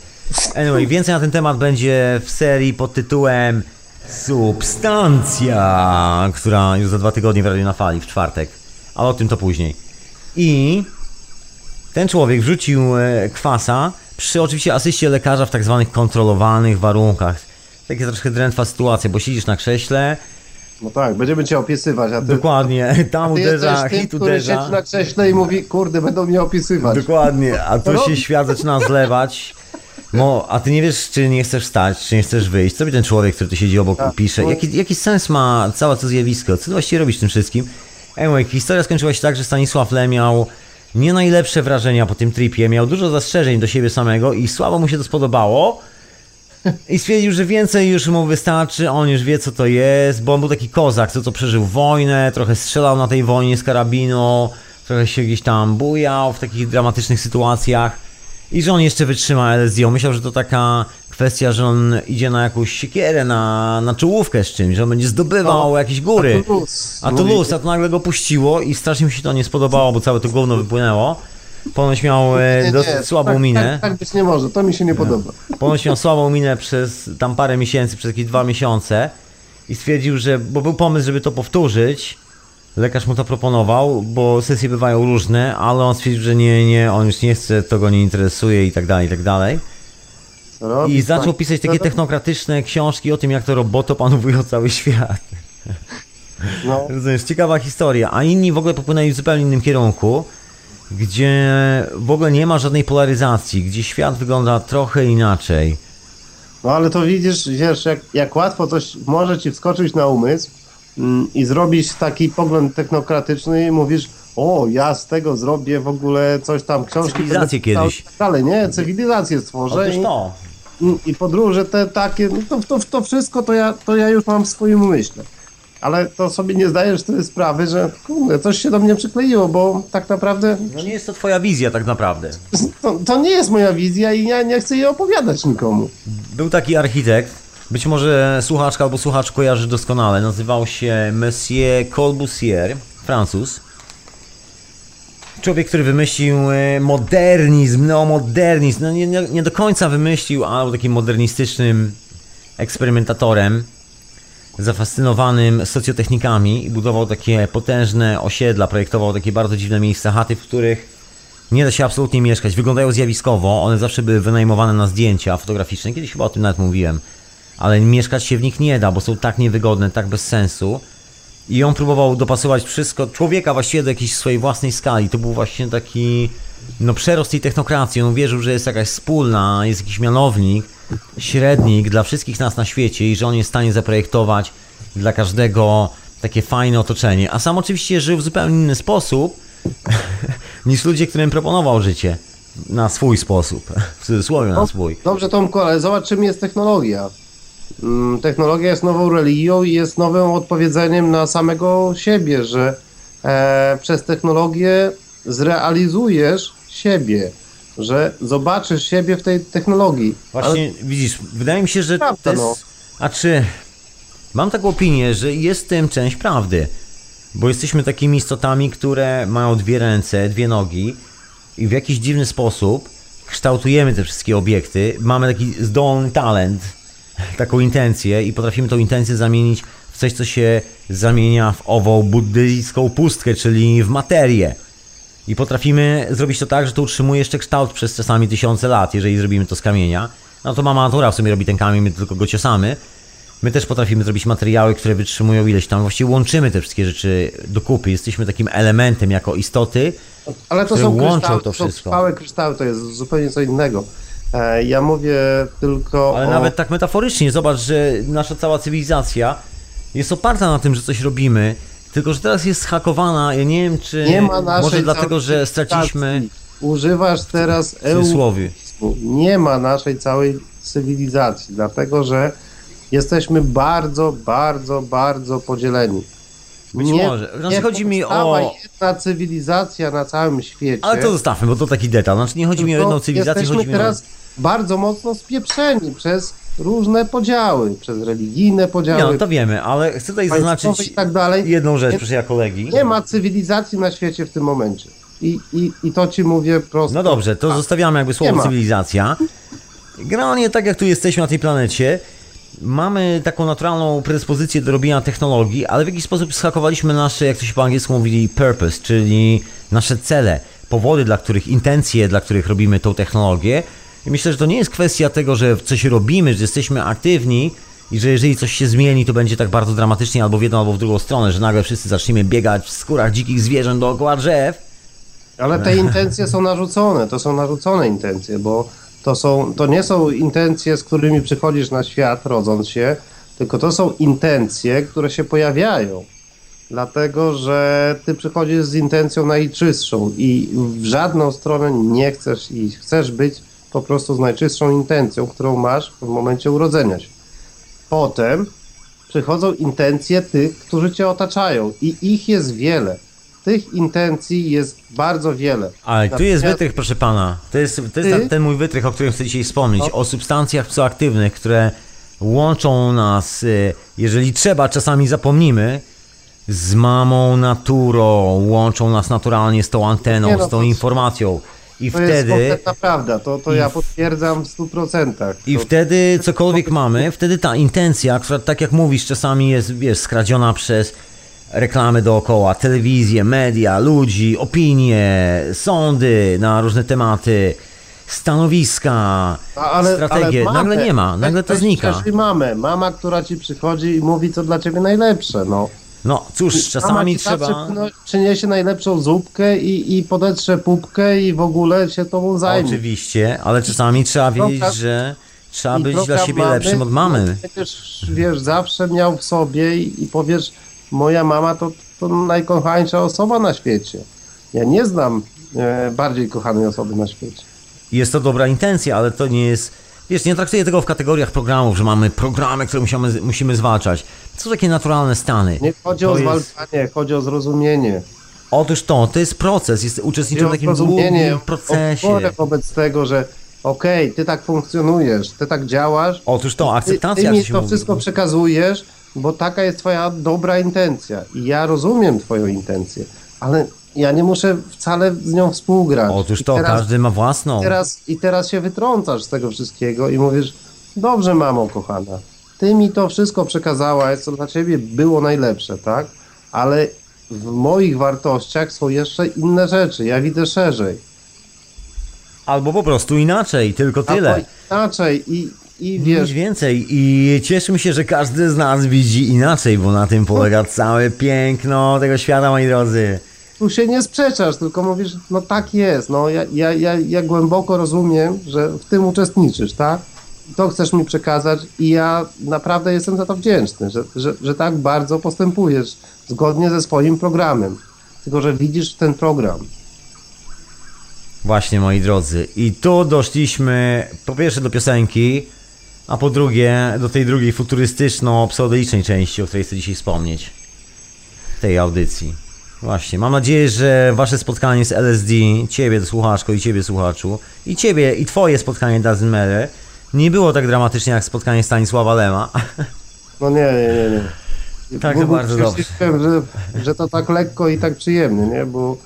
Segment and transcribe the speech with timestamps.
[0.55, 3.63] Anyway, więcej na ten temat będzie w serii pod tytułem
[4.09, 8.49] Substancja, która już za dwa tygodnie w na Fali, w czwartek,
[8.95, 9.75] ale o tym to później.
[10.36, 10.84] I
[11.93, 17.52] ten człowiek wrzucił e, kwasa przy oczywiście asyście lekarza w tak zwanych kontrolowanych warunkach.
[17.93, 20.17] Takie troszkę drętwa sytuacja, bo siedzisz na krześle,
[20.81, 24.59] No tak, będziemy cię opisywać, a ty, Dokładnie, tam ty uderza, tym, hit który uderza.
[24.59, 26.97] siedzi na krześle i mówi, kurde, będą mnie opisywać.
[26.97, 29.55] Dokładnie, a tu się świat zaczyna zlewać.
[30.13, 32.75] No, a ty nie wiesz, czy nie chcesz wstać, czy nie chcesz wyjść.
[32.75, 34.41] Co by ten człowiek, który tu siedzi obok Tak, pisze?
[34.41, 34.49] no.
[34.49, 36.57] Jaki, jaki sens ma całe to zjawisko?
[36.57, 37.65] Co ty właściwie robisz tym wszystkim?
[38.17, 40.47] Anyway, historia skończyła się tak, że Stanisław Le miał
[40.95, 44.87] nie najlepsze wrażenia po tym tripie, miał dużo zastrzeżeń do siebie samego i słabo mu
[44.87, 45.81] się to spodobało.
[46.89, 50.39] I stwierdził, że więcej już mu wystarczy, on już wie co to jest, bo on
[50.39, 54.49] był taki kozak, co to przeżył wojnę, trochę strzelał na tej wojnie z karabinu,
[54.88, 57.97] trochę się gdzieś tam bujał w takich dramatycznych sytuacjach
[58.51, 59.88] i że on jeszcze wytrzyma LSD.
[59.88, 64.43] On myślał, że to taka kwestia, że on idzie na jakąś siekierę, na, na czołówkę
[64.43, 66.43] z czymś, że on będzie zdobywał O, jakieś góry.
[66.43, 66.99] a to luz.
[67.01, 69.91] A to luz, a to nagle go puściło i strasznie mi się to nie spodobało,
[69.91, 71.22] bo całe to gówno wypłynęło.
[71.74, 73.80] Ponoć miał e, Nie, dosyć nie, słabą tak, minę.
[73.82, 75.32] Tak, tak być nie może, to mi się nie podoba.
[75.59, 79.09] Ponoć miał słabą minę przez tam parę miesięcy, przez jakieś dwa miesiące
[79.70, 82.18] i stwierdził, że, bo był pomysł, żeby to powtórzyć,
[82.78, 87.05] lekarz mu to proponował, bo sesje bywają różne, ale on stwierdził, że nie, nie, on
[87.05, 89.59] już nie chce, to go nie interesuje i tak dalej, i tak dalej.
[90.88, 91.38] I zaczął Tak.
[91.38, 95.22] pisać takie technokratyczne książki o tym, jak to roboto panowują cały świat.
[96.66, 100.26] No, Rozumiesz, ciekawa historia, a inni w ogóle popłynęli w zupełnie innym kierunku,
[100.99, 101.43] gdzie
[101.95, 105.77] w ogóle nie ma żadnej polaryzacji, gdzie świat wygląda trochę inaczej.
[106.63, 110.49] no ale to widzisz, wiesz, jak, jak łatwo coś może ci wskoczyć na umysł
[110.97, 116.39] mm, i zrobić taki pogląd technokratyczny i mówisz, o, ja z tego zrobię w ogóle
[116.43, 117.13] coś tam, książki...
[117.13, 117.99] Cywilizację kiedyś.
[117.99, 118.69] i tak Dalej, nie?
[118.69, 120.31] Cywilizację stworzę Otóż i, to.
[121.05, 124.45] i podróże te takie, no to, to, to wszystko to ja, to ja już mam
[124.45, 125.23] w swoim umyśle.
[125.84, 129.84] Ale to sobie nie zdajesz wtedy sprawy, że kurde, coś się do mnie przykleiło, bo
[129.91, 132.29] tak naprawdę No nie jest to twoja wizja tak naprawdę.
[132.81, 135.89] to, to nie jest moja wizja i ja nie chcę jej opowiadać nikomu.
[136.36, 137.31] Był taki architekt,
[137.71, 143.59] być może słuchaczka albo słuchacz kojarzy doskonale, nazywał się Monsieur Corbusier, Francuz.
[145.41, 150.71] Człowiek, który wymyślił e, modernizm, neomodernizm, no nie, nie, nie do końca wymyślił, ale był
[150.71, 151.91] takim modernistycznym
[152.57, 153.63] eksperymentatorem,
[154.59, 160.93] zafascynowanym socjotechnikami i budował takie potężne osiedla, projektował takie bardzo dziwne miejsca, chaty, w których
[161.51, 162.55] nie da się absolutnie mieszkać.
[162.55, 165.93] Wyglądają zjawiskowo, one zawsze były wynajmowane na zdjęcia fotograficzne.
[165.93, 166.99] Kiedyś chyba o tym nawet mówiłem.
[167.57, 170.79] Ale mieszkać się w nich nie da, bo są tak niewygodne, tak bez sensu.
[171.49, 175.09] I on próbował dopasować wszystko, człowieka właściwie do jakiejś swojej własnej skali.
[175.09, 176.29] To był właśnie taki
[176.80, 178.01] no, przerost tej technokracji.
[178.01, 180.66] On wierzył, że jest jakaś wspólna, jest jakiś mianownik,
[181.18, 184.53] średnik dla wszystkich nas na świecie i że on jest w stanie zaprojektować
[184.95, 185.89] dla każdego
[186.22, 187.32] takie fajne otoczenie.
[187.32, 189.39] A sam oczywiście żył w zupełnie inny sposób
[190.66, 192.18] niż ludzie, którym proponował życie.
[192.70, 193.66] Na swój sposób.
[193.99, 194.97] W cudzysłowie na swój.
[195.03, 197.09] Dobrze, Tomku, ale zobacz, czym jest technologia.
[197.84, 202.76] Mm, Technologia jest nową religią i jest nowym odpowiedzeniem na samego siebie, że
[203.24, 204.91] e, przez technologię
[205.26, 207.32] zrealizujesz siebie,
[207.78, 210.15] że zobaczysz siebie w tej technologii.
[210.32, 212.43] Właśnie widzisz, wydaje mi się, że Prawda, to jest...
[212.43, 212.55] no.
[212.99, 213.45] A czy...
[214.34, 216.67] Mam taką opinię, że jest w tym część prawdy.
[217.36, 220.95] Bo jesteśmy takimi istotami, które mają dwie ręce, dwie nogi
[221.57, 222.89] i w jakiś dziwny sposób
[223.26, 224.95] kształtujemy te wszystkie obiekty.
[224.99, 226.61] Mamy taki zdolny talent,
[227.38, 232.89] taką intencję i potrafimy tą intencję zamienić w coś, co się zamienia w ową buddyjską
[232.89, 234.55] pustkę, czyli w materię.
[235.28, 239.17] I potrafimy zrobić to tak, że to utrzymuje jeszcze kształt przez czasami tysiące lat, jeżeli
[239.17, 240.09] zrobimy to z kamienia.
[240.43, 242.76] No to mama natura w sumie robi ten kamień, my tylko go ciosamy.
[243.41, 245.82] My też potrafimy zrobić materiały, które wytrzymują ileś tam.
[245.82, 247.91] Właściwie łączymy te wszystkie rzeczy do kupy.
[247.91, 249.93] Jesteśmy takim elementem jako istoty.
[250.49, 251.89] Ale to które są łączą kryształy, to to wszystko.
[251.89, 253.84] trwałe kryształy, to jest zupełnie co innego.
[254.34, 255.17] E, ja mówię
[255.59, 256.30] tylko Ale o...
[256.30, 259.36] nawet tak metaforycznie, zobacz, że nasza cała cywilizacja
[259.95, 261.55] jest oparta na tym, że coś robimy,
[261.93, 264.05] tylko że teraz jest zhakowana, ja nie wiem czy...
[264.09, 266.23] Nie ma naszej Może dlatego, że straciliśmy...
[266.61, 268.95] Używasz teraz eufemizmu.
[269.01, 272.31] Nie ma naszej całej cywilizacji, dlatego że
[272.91, 276.03] jesteśmy bardzo, bardzo, bardzo podzieleni.
[276.73, 277.31] Być może.
[277.39, 280.85] Znaczy, chodzi mi o- jedna cywilizacja na całym świecie.
[280.85, 282.15] Ale to zostawmy, bo to taki detal.
[282.15, 283.77] Znaczy nie chodzi mi o jedną cywilizację, jesteśmy chodzi mi o...
[283.77, 284.03] teraz
[284.37, 290.07] bardzo mocno spieprzeni przez różne podziały, przez religijne podziały, Nie, no to wiemy, ale chcę
[290.07, 291.49] tutaj zaznaczyć tak dalej.
[291.49, 292.69] jedną rzecz, proszę ja kolegi.
[292.73, 294.89] Nie ma cywilizacji na świecie w tym momencie.
[295.21, 296.95] I, i, i to ci mówię prosto.
[296.95, 299.15] No dobrze, to zostawiamy jakby słowo cywilizacja.
[299.97, 301.99] Generalnie tak jak tu jesteśmy na tej planecie,
[302.61, 307.45] mamy taką naturalną predyspozycję do robienia technologii, ale w jakiś sposób schakowaliśmy nasze, jak to
[307.45, 310.39] się po angielsku mówili, purpose, czyli nasze cele,
[310.69, 313.63] powody, dla których, intencje, dla których robimy tą technologię.
[314.05, 317.51] I myślę, że to nie jest kwestia tego, że coś robimy, że jesteśmy aktywni
[317.91, 320.73] i że jeżeli coś się zmieni, to będzie tak bardzo dramatycznie albo w jedną, albo
[320.73, 324.73] w drugą stronę, że nagle wszyscy zaczniemy biegać w skórach dzikich zwierząt dookoła drzew.
[325.37, 328.69] Ale te intencje są narzucone, to są narzucone intencje, bo
[329.03, 332.95] to, są, to nie są intencje, z którymi przychodzisz na świat rodząc się,
[333.37, 336.05] tylko to są intencje, które się pojawiają.
[336.71, 342.77] Dlatego, że ty przychodzisz z intencją najczystszą i w żadną stronę nie chcesz iść.
[342.77, 343.41] Chcesz być
[343.74, 347.07] po prostu z najczystszą intencją, którą masz w momencie urodzenia się.
[347.89, 348.45] Potem
[349.09, 352.97] przychodzą intencje tych, którzy cię otaczają i ich jest wiele.
[353.45, 355.71] Tych intencji jest bardzo wiele.
[355.86, 357.38] Ale tu jest wytrych, proszę pana.
[357.51, 358.30] To jest, to jest Ty?
[358.30, 359.84] ten- mój wytrych, o którym chcę dzisiaj wspomnieć.
[359.84, 359.91] No.
[359.91, 361.71] O substancjach psychoaktywnych, które
[362.21, 365.82] łączą nas, y, jeżeli trzeba, czasami zapomnimy,
[366.47, 371.39] z mamą naturą, łączą nas naturalnie z tą anteną, Nie no, z tą informacją.
[371.80, 375.34] I To jest wtedy, kompletna prawda, to, to ja potwierdzam w 100%.
[375.47, 379.97] i to, wtedy cokolwiek mamy, wtedy ta intencja, która tak jak mówisz, czasami jest, wiesz,
[379.97, 380.93] skradziona przez
[381.51, 387.55] reklamy dookoła, telewizję, media, ludzi, opinie, sądy na różne tematy,
[388.07, 389.38] stanowiska,
[389.95, 390.43] strategie.
[390.43, 392.03] mamę, nagle nie ma, nagle to znika.
[392.13, 395.69] mamę, mama, która ci przychodzi i mówi, co dla ciebie najlepsze, no.
[396.05, 397.47] No cóż, czasami trzeba...
[397.47, 402.69] przyno- przyniesie najlepszą zupkę i, i podetrze pupkę i w ogóle się tobą zajmie.
[402.69, 405.15] Oczywiście, ale czasami trzeba wiedzieć, że
[405.51, 407.25] trzeba I być dla siebie mamy, lepszym od mamy.
[407.25, 410.51] no, Będziesz, wiesz, zawsze miał w sobie i, i powiesz,
[410.91, 413.99] moja mama to, to najkochańsza osoba na świecie.
[414.53, 415.21] Ja nie znam
[415.55, 417.43] e, bardziej kochanej osoby na świecie.
[417.91, 419.71] Jest to dobra intencja, ale to nie jest.
[420.09, 424.03] Wiesz, nie traktuję tego w kategoriach programów, że mamy programy, które musimy, musimy zwalczać.
[424.38, 425.57] Są takie naturalne stany.
[425.61, 428.01] Nie chodzi To o jest- zwalczanie, chodzi o zrozumienie.
[428.51, 432.19] Otóż to, to jest proces, jest uczestniczą w takim zrozumienie, długim procesie.
[432.38, 433.25] wobec tego, że
[433.63, 437.57] okej, ty tak funkcjonujesz, ty tak działasz, Otóż to, ty, akceptacja, ty jak mi to
[437.57, 437.67] mówi.
[437.67, 443.05] wszystko przekazujesz, bo taka jest twoja dobra intencja i ja rozumiem twoją intencję,
[443.39, 443.65] ale
[443.95, 446.11] ja nie muszę wcale z nią współgrać.
[446.15, 447.61] Otóż I to, teraz, każdy ma własną.
[447.61, 450.53] teraz, I teraz się wytrącasz z tego wszystkiego i mówisz,
[450.95, 452.19] dobrze mamo kochana,
[452.57, 456.07] ty mi to wszystko przekazałaś, co dla ciebie było najlepsze, tak?
[456.51, 456.87] Ale
[457.31, 460.97] w moich wartościach są jeszcze inne rzeczy, ja widzę szerzej.
[462.45, 464.33] Albo po prostu inaczej, tylko tyle.
[464.33, 465.49] Albo inaczej i,
[465.79, 470.07] i Nic wiesz, więcej i cieszymy się, że każdy z nas widzi inaczej, bo na
[470.07, 473.19] tym polega całe piękno tego świata, moi drodzy.
[473.59, 477.77] tu się nie sprzeczasz, tylko mówisz, no tak jest, no ja, ja, ja, ja głęboko
[477.77, 480.01] rozumiem, że w tym uczestniczysz, tak?
[480.55, 484.77] To chcesz mi przekazać i ja naprawdę jestem za to wdzięczny, że, że, że tak
[484.77, 487.77] bardzo postępujesz zgodnie ze swoim programem.
[488.23, 489.59] Tylko, że widzisz ten program.
[491.45, 492.47] Właśnie, moi drodzy.
[492.55, 495.45] I tu doszliśmy po pierwsze do piosenki,
[496.07, 500.51] a po drugie do tej drugiej futurystyczno-pseudolicznej części, o której chcę dzisiaj wspomnieć.
[501.61, 502.33] Tej audycji.
[502.81, 505.33] Właśnie, mam nadzieję, że wasze spotkanie z LSD,
[505.69, 509.69] ciebie słuchaczko i ciebie słuchaczu, i ciebie i twoje spotkanie Matter,
[510.14, 512.49] nie było tak dramatycznie jak spotkanie Stanisława Lema.
[513.41, 514.22] No nie, nie, nie.
[514.91, 514.99] nie.
[514.99, 515.84] Tak, to bardzo dobrze.
[515.99, 516.41] Że,
[516.84, 518.66] że to tak lekko i tak przyjemnie, nie?
[518.66, 518.97] Bo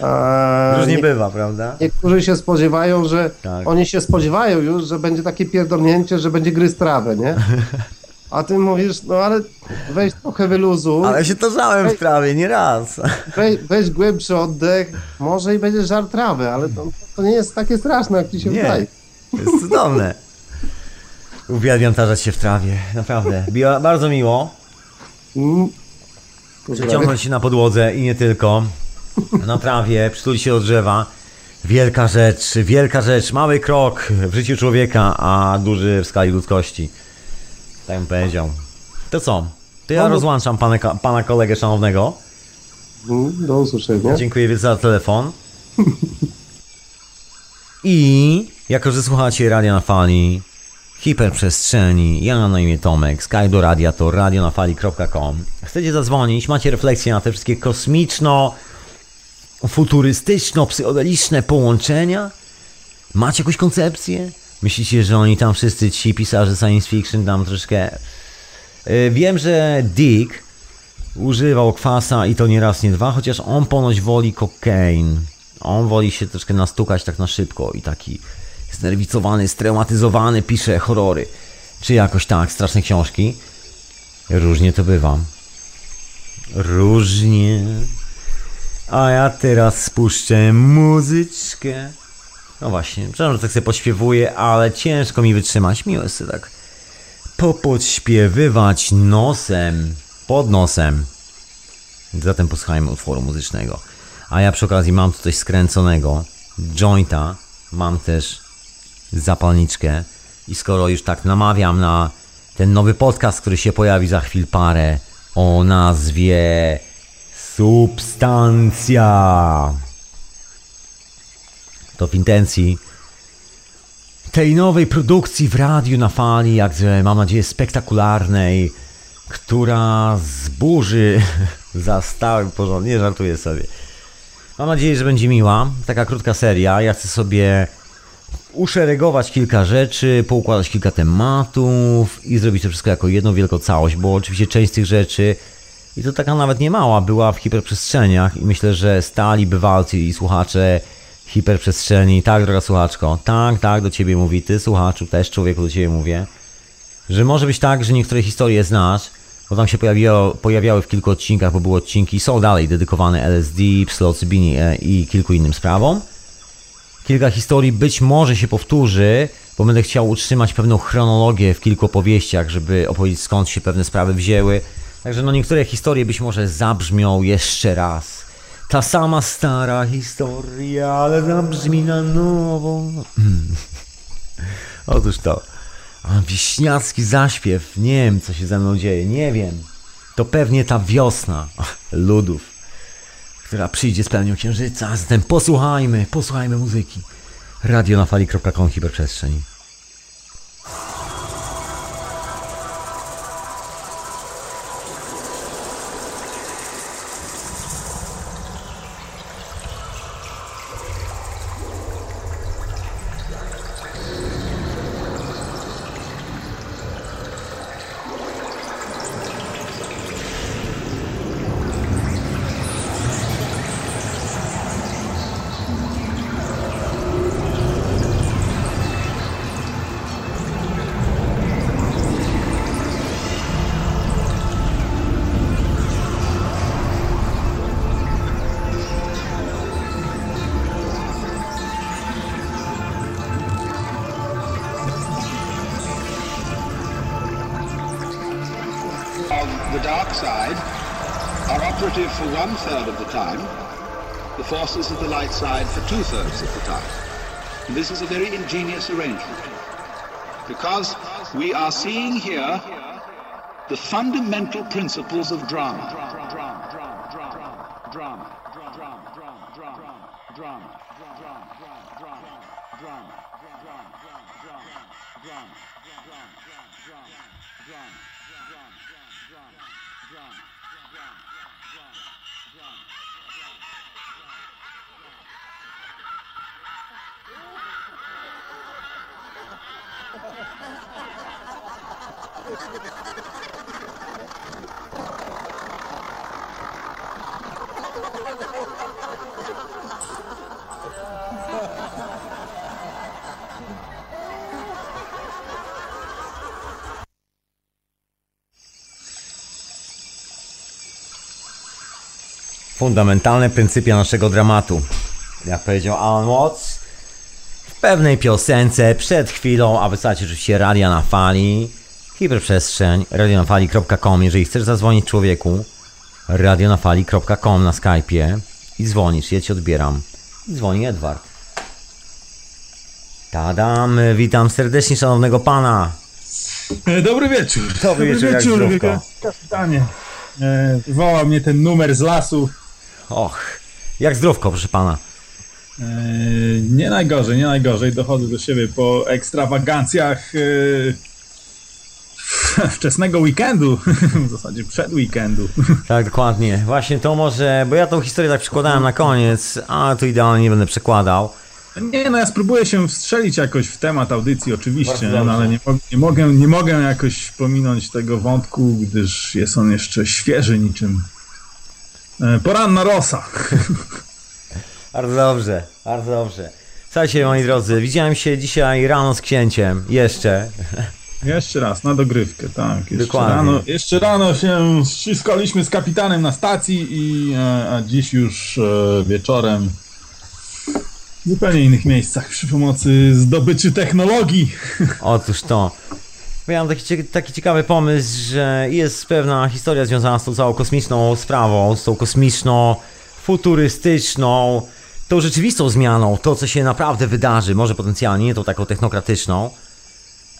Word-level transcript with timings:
a, 0.00 0.74
Już 0.78 0.86
nie 0.86 0.96
nie- 0.96 1.02
bywa, 1.02 1.30
prawda? 1.30 1.76
Niektórzy 1.80 2.22
się 2.22 2.36
spodziewają, 2.36 3.04
że 3.04 3.30
Tak. 3.42 3.68
oni 3.68 3.86
się 3.86 4.00
spodziewają 4.00 4.58
już, 4.58 4.84
że 4.88 4.98
będzie 4.98 5.22
takie 5.22 5.46
pierdolnięcie, 5.46 6.18
że 6.18 6.30
będzie 6.30 6.52
gryz 6.52 6.76
trawę, 6.76 7.16
nie? 7.16 7.36
A 8.30 8.42
ty 8.42 8.58
mówisz, 8.58 9.02
no 9.02 9.14
ale 9.14 9.40
weź 9.90 10.12
trochę 10.22 10.48
wyluzu, 10.48 11.04
Ale 11.04 11.24
się 11.24 11.34
torzałem 11.36 11.88
w 11.90 11.98
trawie, 11.98 12.34
nie 12.34 12.48
raz. 12.48 13.00
weź, 13.36 13.56
weź 13.56 13.90
głębszy 13.90 14.36
oddech, 14.36 14.92
może 15.20 15.54
i 15.54 15.58
będzie 15.58 15.86
żar 15.86 16.04
trawy, 16.04 16.50
ale 16.50 16.68
to, 16.68 16.86
to 17.16 17.22
nie 17.22 17.30
jest 17.32 17.54
takie 17.54 17.78
straszne, 17.78 18.18
jak 18.18 18.30
ci 18.30 18.40
się 18.40 18.50
Nie. 18.50 18.62
wydaje. 18.62 18.86
To 19.30 19.36
jest 19.36 19.60
cudowne. 19.60 20.14
Uwielbiam 21.48 21.94
tarzać 21.94 22.20
się 22.20 22.32
w 22.32 22.36
trawie, 22.38 22.78
naprawdę. 22.94 23.44
Biła, 23.50 23.80
bardzo 23.80 24.08
miło. 24.08 24.54
Przeciągnąć 26.74 27.20
się 27.20 27.30
na 27.30 27.40
podłodze 27.40 27.94
i 27.94 28.02
nie 28.02 28.14
tylko. 28.14 28.62
Na 29.46 29.58
trawie, 29.58 30.10
przytulić 30.12 30.42
się 30.42 30.50
do 30.50 30.60
drzewa. 30.60 31.06
Wielka 31.64 32.08
rzecz, 32.08 32.54
wielka 32.58 33.02
rzecz, 33.02 33.32
mały 33.32 33.60
krok 33.60 34.08
w 34.10 34.34
życiu 34.34 34.56
człowieka, 34.56 35.16
a 35.16 35.58
duży 35.58 36.00
w 36.04 36.06
skali 36.06 36.30
ludzkości. 36.30 36.90
Tak 37.86 37.98
bym 37.98 38.06
powiedział. 38.06 38.50
To 39.10 39.20
co? 39.20 39.46
To 39.86 39.94
ja 39.94 40.02
No, 40.02 40.08
no. 40.08 40.14
rozłączam 40.14 40.58
pana, 40.58 40.78
pana 40.78 41.22
kolegę 41.22 41.56
szanownego. 41.56 42.12
Mm, 43.10 43.46
Do 43.46 43.58
usłyszenia. 43.60 44.16
Dziękuję 44.16 44.48
wielce 44.48 44.62
za 44.62 44.76
telefon. 44.76 45.32
I 47.84 48.48
jako, 48.68 48.92
że 48.92 49.02
słuchacie 49.02 49.48
Radia 49.48 49.72
na 49.74 49.80
Fali, 49.80 50.42
hiperprzestrzeni, 51.04 52.24
ja 52.24 52.48
na 52.48 52.60
imię 52.60 52.78
Tomek, 52.78 53.22
Skype 53.22 53.48
do 53.48 53.60
radia 53.60 53.92
to 53.92 54.10
radionafali.com. 54.10 55.44
Chcecie 55.64 55.92
zadzwonić, 55.92 56.48
macie 56.48 56.70
refleksję 56.70 57.12
na 57.12 57.20
te 57.20 57.32
wszystkie 57.32 57.56
kosmiczno, 57.56 58.54
futurystyczno, 59.68 60.66
psychodeliczne 60.66 61.42
połączenia? 61.42 62.30
Macie 63.14 63.42
jakąś 63.42 63.56
koncepcję? 63.56 64.30
Myślicie, 64.62 65.04
że 65.04 65.18
oni 65.18 65.36
tam 65.36 65.54
wszyscy 65.54 65.90
ci 65.90 66.14
pisarze 66.14 66.56
science 66.56 66.88
fiction 66.88 67.26
tam 67.26 67.44
troszkę... 67.44 67.98
Yy, 68.86 69.10
Wiem, 69.10 69.38
że 69.38 69.82
Dick 69.84 70.42
używał 71.16 71.72
kwasa 71.72 72.26
i 72.26 72.34
to 72.34 72.46
nie 72.46 72.60
raz, 72.60 72.82
nie 72.82 72.90
dwa, 72.92 73.12
chociaż 73.12 73.40
on 73.40 73.66
ponoć 73.66 74.00
woli 74.00 74.32
kokain. 74.32 75.20
On 75.60 75.88
woli 75.88 76.10
się 76.10 76.26
troszkę 76.26 76.54
nastukać 76.54 77.04
tak 77.04 77.18
na 77.18 77.26
szybko 77.26 77.72
i 77.74 77.82
taki 77.82 78.20
znerwicowany, 78.74 79.48
straumatyzowany 79.48 80.42
pisze 80.42 80.78
horrory. 80.78 81.26
Czy 81.80 81.94
jakoś 81.94 82.26
tak, 82.26 82.52
straszne 82.52 82.82
książki. 82.82 83.36
Różnie 84.30 84.72
to 84.72 84.84
bywa. 84.84 85.18
Różnie. 86.54 87.64
A 88.90 89.10
ja 89.10 89.30
teraz 89.30 89.84
spuszczę 89.84 90.52
muzyczkę. 90.52 91.92
No 92.60 92.70
właśnie, 92.70 93.04
przepraszam, 93.04 93.32
że 93.32 93.38
tak 93.38 93.52
sobie 93.52 93.66
pośpiewuję, 93.66 94.34
ale 94.34 94.72
ciężko 94.72 95.22
mi 95.22 95.34
wytrzymać. 95.34 95.86
Miło 95.86 96.02
jest 96.02 96.24
tak 96.30 96.50
popodśpiewywać 97.36 98.92
nosem, 98.92 99.94
pod 100.26 100.50
nosem. 100.50 101.04
Zatem 102.22 102.48
posłuchajmy 102.48 102.90
utworu 102.90 103.22
muzycznego. 103.22 103.80
A 104.30 104.40
ja 104.40 104.52
przy 104.52 104.64
okazji 104.64 104.92
mam 104.92 105.12
tutaj 105.12 105.32
skręconego 105.32 106.24
jointa, 106.74 107.36
mam 107.72 107.98
też 107.98 108.40
zapalniczkę 109.20 110.04
i 110.48 110.54
skoro 110.54 110.88
już 110.88 111.02
tak 111.02 111.24
namawiam 111.24 111.80
na 111.80 112.10
ten 112.56 112.72
nowy 112.72 112.94
podcast, 112.94 113.40
który 113.40 113.56
się 113.56 113.72
pojawi 113.72 114.06
za 114.06 114.20
chwil 114.20 114.46
parę 114.46 114.98
o 115.34 115.64
nazwie 115.64 116.78
Substancja. 117.56 119.04
To 121.96 122.06
w 122.06 122.14
intencji 122.14 122.78
tej 124.32 124.54
nowej 124.54 124.86
produkcji 124.86 125.48
w 125.48 125.54
radiu 125.54 125.98
na 125.98 126.08
fali, 126.08 126.54
jakże 126.54 127.02
mam 127.02 127.18
nadzieję 127.18 127.42
spektakularnej, 127.42 128.72
która 129.28 130.18
zburzy 130.24 131.22
za 131.74 132.02
stały 132.02 132.50
porządek. 132.50 132.92
Nie 132.92 132.98
żartuję 132.98 133.36
sobie. 133.36 133.62
Mam 134.58 134.68
nadzieję, 134.68 134.96
że 134.96 135.04
będzie 135.04 135.28
miła. 135.28 135.70
Taka 135.86 136.06
krótka 136.06 136.34
seria. 136.34 136.82
Ja 136.82 136.94
chcę 136.94 137.08
sobie 137.08 137.66
uszeregować 138.54 139.32
kilka 139.32 139.64
rzeczy, 139.64 140.24
poukładać 140.28 140.70
kilka 140.70 140.90
tematów 140.90 142.26
i 142.26 142.38
zrobić 142.38 142.62
to 142.62 142.68
wszystko 142.68 142.90
jako 142.90 143.08
jedną 143.08 143.34
wielką 143.34 143.58
całość, 143.58 143.96
bo 143.96 144.14
oczywiście 144.14 144.46
część 144.46 144.72
z 144.72 144.74
tych 144.74 144.86
rzeczy 144.86 145.36
i 145.96 146.02
to 146.02 146.12
taka 146.12 146.34
nawet 146.34 146.60
nie 146.60 146.70
mała 146.70 147.00
była 147.00 147.32
w 147.32 147.36
hiperprzestrzeniach 147.36 148.36
i 148.36 148.44
myślę, 148.44 148.74
że 148.74 149.02
stali 149.02 149.46
bywalcy 149.46 149.98
i 149.98 150.12
słuchacze 150.12 150.80
hiperprzestrzeni, 151.26 152.22
tak 152.22 152.44
droga 152.44 152.60
słuchaczko, 152.60 153.18
tak, 153.24 153.58
tak 153.58 153.82
do 153.82 153.90
ciebie 153.90 154.16
mówi, 154.16 154.42
ty 154.42 154.60
słuchaczu, 154.60 155.06
też 155.06 155.30
człowieku 155.30 155.62
do 155.62 155.70
ciebie 155.70 155.88
mówię, 155.88 156.26
że 157.10 157.24
może 157.24 157.46
być 157.46 157.58
tak, 157.58 157.84
że 157.84 157.92
niektóre 157.92 158.22
historie 158.22 158.64
znasz, 158.64 159.10
bo 159.50 159.56
tam 159.56 159.68
się 159.68 159.78
pojawiały 160.42 160.82
w 160.82 160.88
kilku 160.88 161.10
odcinkach, 161.10 161.52
bo 161.52 161.60
były 161.60 161.76
odcinki, 161.76 162.20
są 162.20 162.40
dalej 162.40 162.68
dedykowane 162.68 163.22
LSD, 163.22 163.62
psylocybinie 163.86 164.78
i 164.82 165.06
kilku 165.06 165.32
innym 165.32 165.54
sprawom. 165.54 166.00
Kilka 167.06 167.30
historii 167.30 167.72
być 167.72 168.00
może 168.00 168.36
się 168.36 168.48
powtórzy, 168.48 169.28
bo 169.58 169.64
będę 169.64 169.82
chciał 169.82 170.08
utrzymać 170.08 170.52
pewną 170.52 170.78
chronologię 170.78 171.54
w 171.54 171.60
kilku 171.60 171.86
opowieściach, 171.86 172.50
żeby 172.50 172.88
opowiedzieć 172.88 173.20
skąd 173.20 173.48
się 173.48 173.60
pewne 173.60 173.84
sprawy 173.84 174.14
wzięły. 174.14 174.60
Także 175.02 175.22
no 175.22 175.32
niektóre 175.32 175.64
historie 175.64 176.06
być 176.06 176.20
może 176.20 176.48
zabrzmią 176.48 177.22
jeszcze 177.22 177.74
raz. 177.74 178.24
Ta 178.68 178.82
sama 178.82 179.22
stara 179.22 179.86
historia, 179.86 180.92
ale 180.92 181.22
zabrzmi 181.22 181.82
na 181.82 182.02
nowo. 182.02 182.82
Otóż 184.86 185.18
to. 185.18 185.42
Wiśniacki 186.28 187.04
zaśpiew. 187.04 187.76
Nie 187.76 188.04
wiem, 188.04 188.20
co 188.20 188.32
się 188.32 188.46
ze 188.46 188.58
mną 188.58 188.76
dzieje. 188.76 189.06
Nie 189.06 189.32
wiem. 189.32 189.62
To 190.16 190.24
pewnie 190.24 190.64
ta 190.64 190.78
wiosna 190.78 191.48
ludów, 191.92 192.42
która 193.54 193.68
przyjdzie 193.68 194.04
z 194.04 194.08
pełnią 194.08 194.36
księżyca. 194.36 194.96
Zatem 194.96 195.22
posłuchajmy, 195.22 196.06
posłuchajmy 196.10 196.56
muzyki. 196.56 197.00
Radio 197.64 197.98
na 197.98 198.04
fali.com 198.04 198.70
hiperprzestrzeń. 198.70 199.53
Side 256.02 256.26
for 256.26 256.30
two 256.30 256.32
thirds 256.32 256.42
of 256.42 256.54
the 256.54 256.60
time. 256.60 256.90
And 257.68 257.76
this 257.76 257.90
is 257.90 258.02
a 258.02 258.06
very 258.06 258.34
ingenious 258.34 258.90
arrangement 258.90 259.44
because 260.48 260.96
we 261.34 261.54
are 261.54 261.70
seeing 261.70 262.12
here 262.16 262.60
the 263.68 263.76
fundamental 263.76 264.64
principles 264.64 265.30
of 265.32 265.46
drama. 265.48 266.03
Fundamentalne 312.84 313.50
pryncypia 313.50 313.96
naszego 313.96 314.30
dramatu. 314.30 314.82
Jak 315.46 315.60
powiedział 315.64 315.96
Alan 315.96 316.26
Watts 316.26 316.78
w 317.66 317.80
pewnej 317.80 318.18
piosence 318.18 318.94
przed 318.94 319.30
chwilą, 319.30 319.80
a 319.80 319.88
wysłać 319.88 320.22
oczywiście 320.22 320.58
radia 320.58 320.90
na 320.90 321.02
fali, 321.02 321.70
hiperprzestrzeń, 322.18 323.06
radionafali.com. 323.10 324.22
Jeżeli 324.22 324.44
chcesz 324.44 324.62
zadzwonić 324.62 325.04
człowieku, 325.04 325.64
radionafali.com 326.28 327.64
na 327.64 327.70
Skype'ie 327.70 328.38
i 328.78 328.84
dzwonisz, 328.84 329.32
ja 329.32 329.40
ci 329.40 329.52
odbieram. 329.52 330.00
I 330.48 330.54
dzwoni 330.54 330.86
Edward. 330.86 331.22
Tadam, 333.30 334.00
witam 334.16 334.50
serdecznie 334.50 334.96
szanownego 334.96 335.40
pana. 335.40 335.92
E, 336.86 337.02
Dobry 337.02 337.28
wieczór. 337.28 337.72
Dobry 337.82 338.06
wieczór, 338.06 338.32
jak 338.32 338.42
zdrówko. 338.42 339.00
Kapitanie. 339.22 339.84
E, 340.40 340.80
woła 340.88 341.24
mnie 341.24 341.40
ten 341.40 341.62
numer 341.62 341.94
z 341.94 342.00
lasu. 342.00 342.48
Och, 343.14 343.60
jak 344.00 344.16
zdrówko, 344.16 344.50
proszę 344.50 344.68
pana. 344.68 344.98
E, 345.80 345.84
nie 346.70 346.90
najgorzej, 346.90 347.38
nie 347.38 347.46
najgorzej. 347.46 347.92
Dochodzę 347.92 348.28
do 348.28 348.38
siebie 348.38 348.68
po 348.68 349.10
ekstrawagancjach 349.10 350.32
e, 350.34 350.38
wczesnego 352.76 353.18
weekendu. 353.18 353.78
w 354.26 354.30
zasadzie 354.30 354.64
przed 354.64 354.92
weekendu. 354.92 355.48
Tak, 355.88 356.04
dokładnie. 356.04 356.62
Właśnie 356.66 356.98
to 356.98 357.14
może, 357.14 357.66
bo 357.70 357.76
ja 357.76 357.86
tą 357.86 358.00
historię 358.00 358.30
tak 358.30 358.40
przekładałem 358.40 358.82
na 358.82 358.92
koniec, 358.92 359.58
a 359.68 359.96
tu 359.98 360.06
idealnie 360.06 360.42
nie 360.42 360.50
będę 360.50 360.66
przekładał. 360.66 361.30
Nie, 361.92 362.10
no 362.10 362.18
ja 362.18 362.26
spróbuję 362.26 362.66
się 362.66 362.88
wstrzelić 362.88 363.36
jakoś 363.36 363.66
w 363.66 363.78
temat 363.78 364.12
audycji 364.12 364.52
oczywiście, 364.52 365.08
no, 365.24 365.32
ale 365.32 365.48
nie, 365.48 365.60
nie, 365.92 365.98
mogę, 365.98 366.28
nie 366.28 366.48
mogę 366.48 366.72
jakoś 366.72 367.30
pominąć 367.30 367.90
tego 367.90 368.18
wątku, 368.18 368.74
gdyż 368.74 369.34
jest 369.34 369.58
on 369.58 369.72
jeszcze 369.72 370.06
świeży 370.06 370.58
niczym 370.58 371.02
poranna 372.44 372.84
rosa. 372.84 373.24
Bardzo 374.92 375.16
dobrze, 375.16 375.62
bardzo 375.84 376.10
dobrze. 376.10 376.50
Słuchajcie, 376.86 377.24
moi 377.26 377.42
drodzy, 377.42 377.80
widziałem 377.80 378.14
się 378.14 378.38
dzisiaj 378.38 378.86
rano 378.86 379.14
z 379.14 379.20
księciem. 379.20 379.84
Jeszcze. 379.88 380.48
Jeszcze 381.24 381.60
raz, 381.60 381.84
na 381.84 381.94
dogrywkę, 381.94 382.48
tak. 382.48 382.78
Jeszcze 382.78 382.96
Dokładnie. 382.96 383.34
rano, 383.34 383.62
jeszcze 383.66 383.98
rano 383.98 384.34
się 384.34 384.82
ściskaliśmy 384.86 385.64
z 385.64 385.70
kapitanem 385.70 386.22
na 386.22 386.32
stacji 386.32 386.86
i 386.90 387.32
e, 387.34 387.70
a 387.70 387.82
dziś 387.82 388.12
już 388.12 388.58
e, 388.58 389.04
wieczorem 389.06 389.70
w 391.26 391.28
zupełnie 391.28 391.64
innych 391.64 391.84
miejscach 391.84 392.28
przy 392.28 392.46
pomocy 392.46 393.14
zdobyczy 393.14 393.72
technologii. 393.72 394.52
Otóż 395.00 395.42
to. 395.42 395.70
Miałem 396.48 396.68
taki, 396.68 397.04
taki 397.04 397.32
ciekawy 397.32 397.64
pomysł, 397.64 398.18
że 398.30 398.66
jest 398.70 399.06
pewna 399.06 399.48
historia 399.48 399.84
związana 399.84 400.18
z 400.18 400.24
tą 400.24 400.34
całą 400.34 400.54
kosmiczną 400.54 401.16
sprawą, 401.16 401.76
z 401.76 401.84
tą 401.84 401.96
kosmiczną, 401.96 402.76
futurystyczną, 403.22 404.62
tą 405.08 405.20
rzeczywistą 405.20 405.68
zmianą, 405.68 406.16
to 406.18 406.36
co 406.36 406.46
się 406.46 406.64
naprawdę 406.64 407.06
wydarzy, 407.06 407.54
może 407.54 407.74
potencjalnie, 407.74 408.24
nie 408.26 408.34
tą 408.34 408.44
taką 408.44 408.66
technokratyczną. 408.66 409.50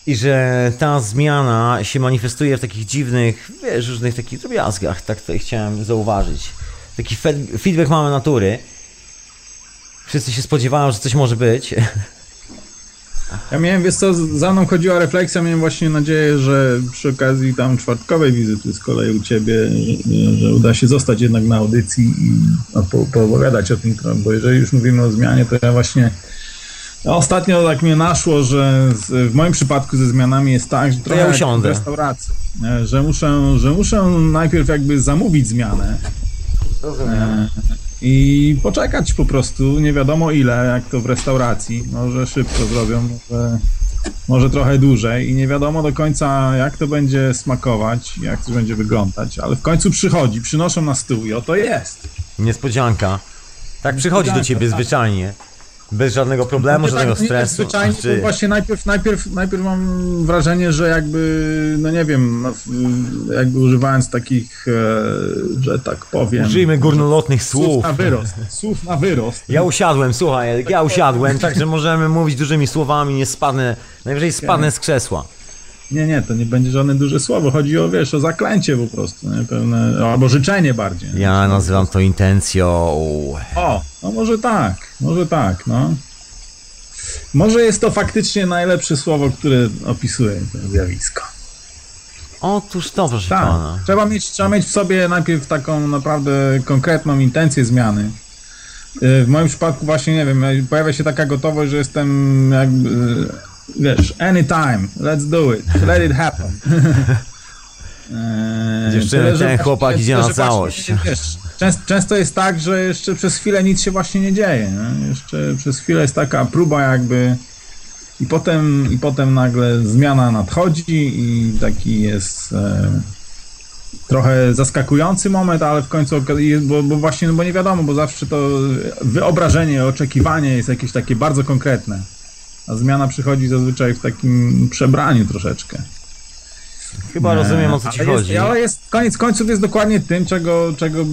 I 0.07 0.17
że 0.17 0.73
ta 0.79 1.01
zmiana 1.01 1.79
się 1.83 2.01
manifestuje 2.01 2.57
w 2.57 2.61
takich 2.61 2.85
dziwnych, 2.85 3.51
wiesz, 3.63 3.89
różnych 3.89 4.15
takich 4.15 4.39
drobiazgach, 4.41 5.03
tak 5.03 5.21
tutaj 5.21 5.39
chciałem 5.39 5.85
zauważyć. 5.85 6.49
Taki 6.97 7.17
fe- 7.17 7.59
feedback 7.59 7.91
mamy 7.91 8.11
natury. 8.11 8.59
Wszyscy 10.07 10.33
się 10.33 10.43
spodziewają, 10.43 10.93
że 10.93 10.99
coś 10.99 11.15
może 11.15 11.37
być. 11.37 11.75
Ja 13.53 13.59
miałem, 13.59 13.83
wiesz 13.83 13.95
co, 13.95 14.15
za 14.15 14.53
mną 14.53 14.67
chodziła 14.67 14.99
refleksja, 14.99 15.43
miałem 15.43 15.61
właśnie 15.61 15.91
nadzieję, 15.91 16.39
że 16.39 16.81
przy 16.93 17.09
okazji 17.09 17.55
tam 17.55 17.77
czwartkowej 17.77 18.33
wizyty 18.33 18.73
z 18.73 18.79
kolei 18.79 19.17
u 19.17 19.23
ciebie, 19.23 19.55
że, 20.07 20.35
że 20.37 20.55
uda 20.55 20.75
się 20.75 20.87
zostać 20.87 21.21
jednak 21.21 21.45
na 21.45 21.57
audycji 21.57 22.05
i 22.05 22.33
no, 22.75 22.83
po, 22.83 23.07
poopowiadać 23.13 23.73
o 23.73 23.77
tym, 23.77 23.97
bo 24.17 24.33
jeżeli 24.33 24.59
już 24.59 24.73
mówimy 24.73 25.03
o 25.03 25.13
zmianie, 25.13 25.45
to 25.45 25.57
ja 25.63 25.73
właśnie 25.73 26.11
no, 27.05 27.17
ostatnio 27.17 27.65
tak 27.65 27.83
mnie 27.83 27.97
naszło, 27.97 28.43
że 28.43 28.93
z, 28.95 29.31
w 29.33 29.35
moim 29.35 29.53
przypadku 29.53 29.97
ze 29.97 30.07
zmianami 30.07 30.53
jest 30.53 30.71
tak, 30.71 30.93
że 30.93 30.99
trochę 30.99 31.21
ja 31.21 31.27
jak 31.27 31.61
w 31.61 31.65
restauracji, 31.65 32.35
że 32.85 33.03
muszę, 33.03 33.59
że 33.59 33.71
muszę 33.71 34.03
najpierw 34.21 34.69
jakby 34.69 35.01
zamówić 35.01 35.49
zmianę, 35.49 35.99
E, 36.85 37.49
i 38.05 38.57
poczekać 38.63 39.13
po 39.13 39.25
prostu, 39.25 39.81
nie 39.81 39.93
wiadomo 39.93 40.31
ile, 40.31 40.67
jak 40.75 40.91
to 40.91 41.01
w 41.01 41.07
restauracji. 41.07 41.85
Może 41.93 42.27
szybko 42.27 42.67
zrobią, 42.67 43.03
może, 43.03 43.59
może 44.29 44.51
trochę 44.51 44.79
dłużej 44.79 45.31
i 45.31 45.35
nie 45.35 45.49
wiadomo 45.49 45.83
do 45.83 45.93
końca, 45.93 46.57
jak 46.57 46.77
to 46.77 46.87
będzie 46.87 47.35
smakować, 47.35 48.19
jak 48.19 48.45
to 48.45 48.53
będzie 48.53 48.77
wyglądać, 48.77 49.39
ale 49.39 49.57
w 49.57 49.63
końcu 49.63 49.91
przychodzi, 49.91 50.41
przynoszą 50.41 50.83
na 50.83 50.95
stół 50.95 51.25
i 51.25 51.33
oto 51.33 51.57
jest. 51.57 52.09
Niespodzianka. 52.39 53.19
Tak 53.83 53.97
przychodzi 53.97 54.33
do 54.33 54.41
ciebie 54.41 54.69
tak. 54.69 54.77
zwyczajnie. 54.77 55.33
Bez 55.95 56.15
żadnego 56.15 56.47
problemu, 56.47 56.85
Nie 56.85 56.91
żadnego 56.91 57.13
tak, 57.15 57.23
nie 57.23 57.29
tak 57.29 57.37
stresu. 57.39 57.55
zwyczajnie, 57.55 57.93
Znaczy, 57.93 58.21
właśnie 58.21 58.49
najpierw, 58.49 58.87
najpierw, 58.87 59.27
najpierw 59.27 59.63
mam 59.63 60.27
wrażenie, 60.27 60.73
że 60.73 60.89
jakby, 60.89 61.77
no 61.79 61.91
nie 61.91 62.05
wiem, 62.05 62.43
no, 62.43 62.53
jakby 63.35 63.59
używając 63.59 64.11
takich, 64.11 64.67
e, 64.69 64.73
że 65.61 65.79
tak 65.79 66.05
powiem... 66.07 66.45
Użyjmy 66.47 66.79
górnolotnych 66.79 67.43
Słów 67.43 67.65
słów. 67.65 67.83
na 67.85 67.93
wyrost, 67.93 68.35
słów 68.49 68.85
na 68.85 68.97
wyrost. 68.97 69.45
Ja 69.49 69.63
usiadłem, 69.63 70.15
słuchaj, 70.15 70.65
ja 70.69 70.83
usiadłem, 70.83 71.39
także 71.39 71.67
możemy 71.67 72.09
mówić 72.09 72.37
dużymi 72.37 72.67
słowami, 72.67 73.15
nie 73.15 73.27
spadnę, 73.27 73.77
najwyżej 74.05 74.33
spadnę 74.33 74.71
z 74.71 74.81
krzesła. 74.81 75.25
Nie, 75.95 76.07
nie, 76.07 76.23
to 76.23 76.35
nie 76.35 76.47
będzie 76.47 76.71
żadne 76.71 76.95
duże 76.95 77.21
słowo. 77.21 77.51
Chodzi 77.51 77.79
o, 77.79 77.89
wiesz, 77.89 78.15
o 78.15 78.21
zaklęcie 78.21 78.77
po 78.77 78.87
prostu, 78.97 79.31
nie? 79.31 79.45
Pewne, 79.45 80.07
albo 80.07 80.29
życzenie 80.29 80.75
bardziej. 80.75 81.11
Ja 81.17 81.49
nazywam 81.49 81.87
to 81.87 82.01
intencją. 82.01 82.67
O, 83.57 83.83
no 84.03 84.13
może 84.13 84.39
tak, 84.39 84.77
może 85.01 85.27
tak, 85.27 85.67
no. 85.67 85.95
Może 87.35 87.61
jest 87.63 87.81
to 87.81 87.91
faktycznie 87.91 88.47
najlepsze 88.47 88.97
słowo, 88.97 89.31
które 89.31 89.69
opisuje 89.87 90.41
to 90.53 90.59
zjawisko. 90.69 91.23
Otóż 92.41 92.91
proszę 92.91 93.29
Tak, 93.29 93.39
pana. 93.49 93.79
trzeba 93.85 94.07
mieć, 94.07 94.31
trzeba 94.31 94.49
mieć 94.49 94.67
w 94.67 94.71
sobie 94.71 95.09
najpierw 95.09 95.47
taką 95.47 95.89
naprawdę 95.89 96.31
konkretną 96.65 97.19
intencję 97.19 97.65
zmiany. 97.65 98.11
Y, 99.03 99.25
W 99.25 99.29
moim 99.29 99.49
przypadku 99.49 99.87
właśnie, 99.87 100.15
nie 100.15 100.27
wiem, 100.27 100.67
pojawia 100.71 100.93
się 100.93 101.05
taka 101.05 101.27
gotowość, 101.27 101.71
że 101.71 101.77
jestem 101.77 102.51
jakby, 102.53 102.89
wiesz, 103.81 104.15
anytime, 104.19 104.89
let's 105.01 105.31
do 105.31 105.55
it, 105.55 105.65
let 105.87 106.11
it 106.11 106.17
happen. 106.17 106.51
Eee, 108.13 108.93
Dziewczyny, 108.93 109.23
tyle, 109.23 109.37
że 109.37 109.45
ten 109.45 109.59
chłopak 109.59 110.01
idzie 110.01 110.17
na 110.17 110.31
całość. 110.31 110.93
Wiesz, 111.05 111.21
często, 111.57 111.83
często 111.87 112.17
jest 112.17 112.35
tak, 112.35 112.61
że 112.61 112.83
jeszcze 112.83 113.15
przez 113.15 113.37
chwilę 113.37 113.65
nic 113.65 113.83
się 113.83 113.91
właśnie 113.91 114.21
nie 114.21 114.33
dzieje. 114.33 114.71
Nie? 114.71 115.09
Jeszcze 115.09 115.55
przez 115.59 115.79
chwilę 115.79 116.03
jest 116.03 116.15
taka 116.15 116.45
próba 116.45 116.83
jakby 116.83 117.37
i 118.21 118.27
potem, 118.27 118.93
i 118.93 118.99
potem 118.99 119.35
nagle 119.35 119.81
zmiana 119.81 120.31
nadchodzi 120.31 121.13
i 121.21 121.53
taki 121.61 122.01
jest 122.01 122.53
e, 122.53 123.01
trochę 124.09 124.55
zaskakujący 124.55 125.31
moment, 125.31 125.63
ale 125.63 125.83
w 125.83 125.89
końcu, 125.89 126.25
bo, 126.63 126.83
bo 126.83 126.97
właśnie, 126.97 127.29
no 127.29 127.35
bo 127.35 127.45
nie 127.45 127.53
wiadomo, 127.53 127.83
bo 127.83 127.95
zawsze 127.95 128.27
to 128.27 128.49
wyobrażenie, 129.01 129.85
oczekiwanie 129.85 130.57
jest 130.57 130.69
jakieś 130.69 130.93
takie 130.93 131.17
bardzo 131.17 131.45
konkretne. 131.45 132.01
A 132.67 132.77
zmiana 132.77 133.09
przychodzi 133.09 133.49
zazwyczaj 133.49 133.95
w 133.95 134.01
takim 134.01 134.69
przebraniu 134.71 135.27
troszeczkę. 135.27 135.79
Chyba 137.13 137.35
rozumiem 137.35 137.73
o 137.73 137.81
co 137.81 137.91
ci 137.91 138.01
ale 138.01 138.13
chodzi. 138.13 138.33
Jest, 138.33 138.45
ale 138.45 138.61
jest, 138.61 138.81
koniec 138.91 139.19
końców 139.19 139.49
jest 139.49 139.61
dokładnie 139.61 140.01
tym, 140.01 140.27
czego, 140.27 140.75
czego, 140.77 141.05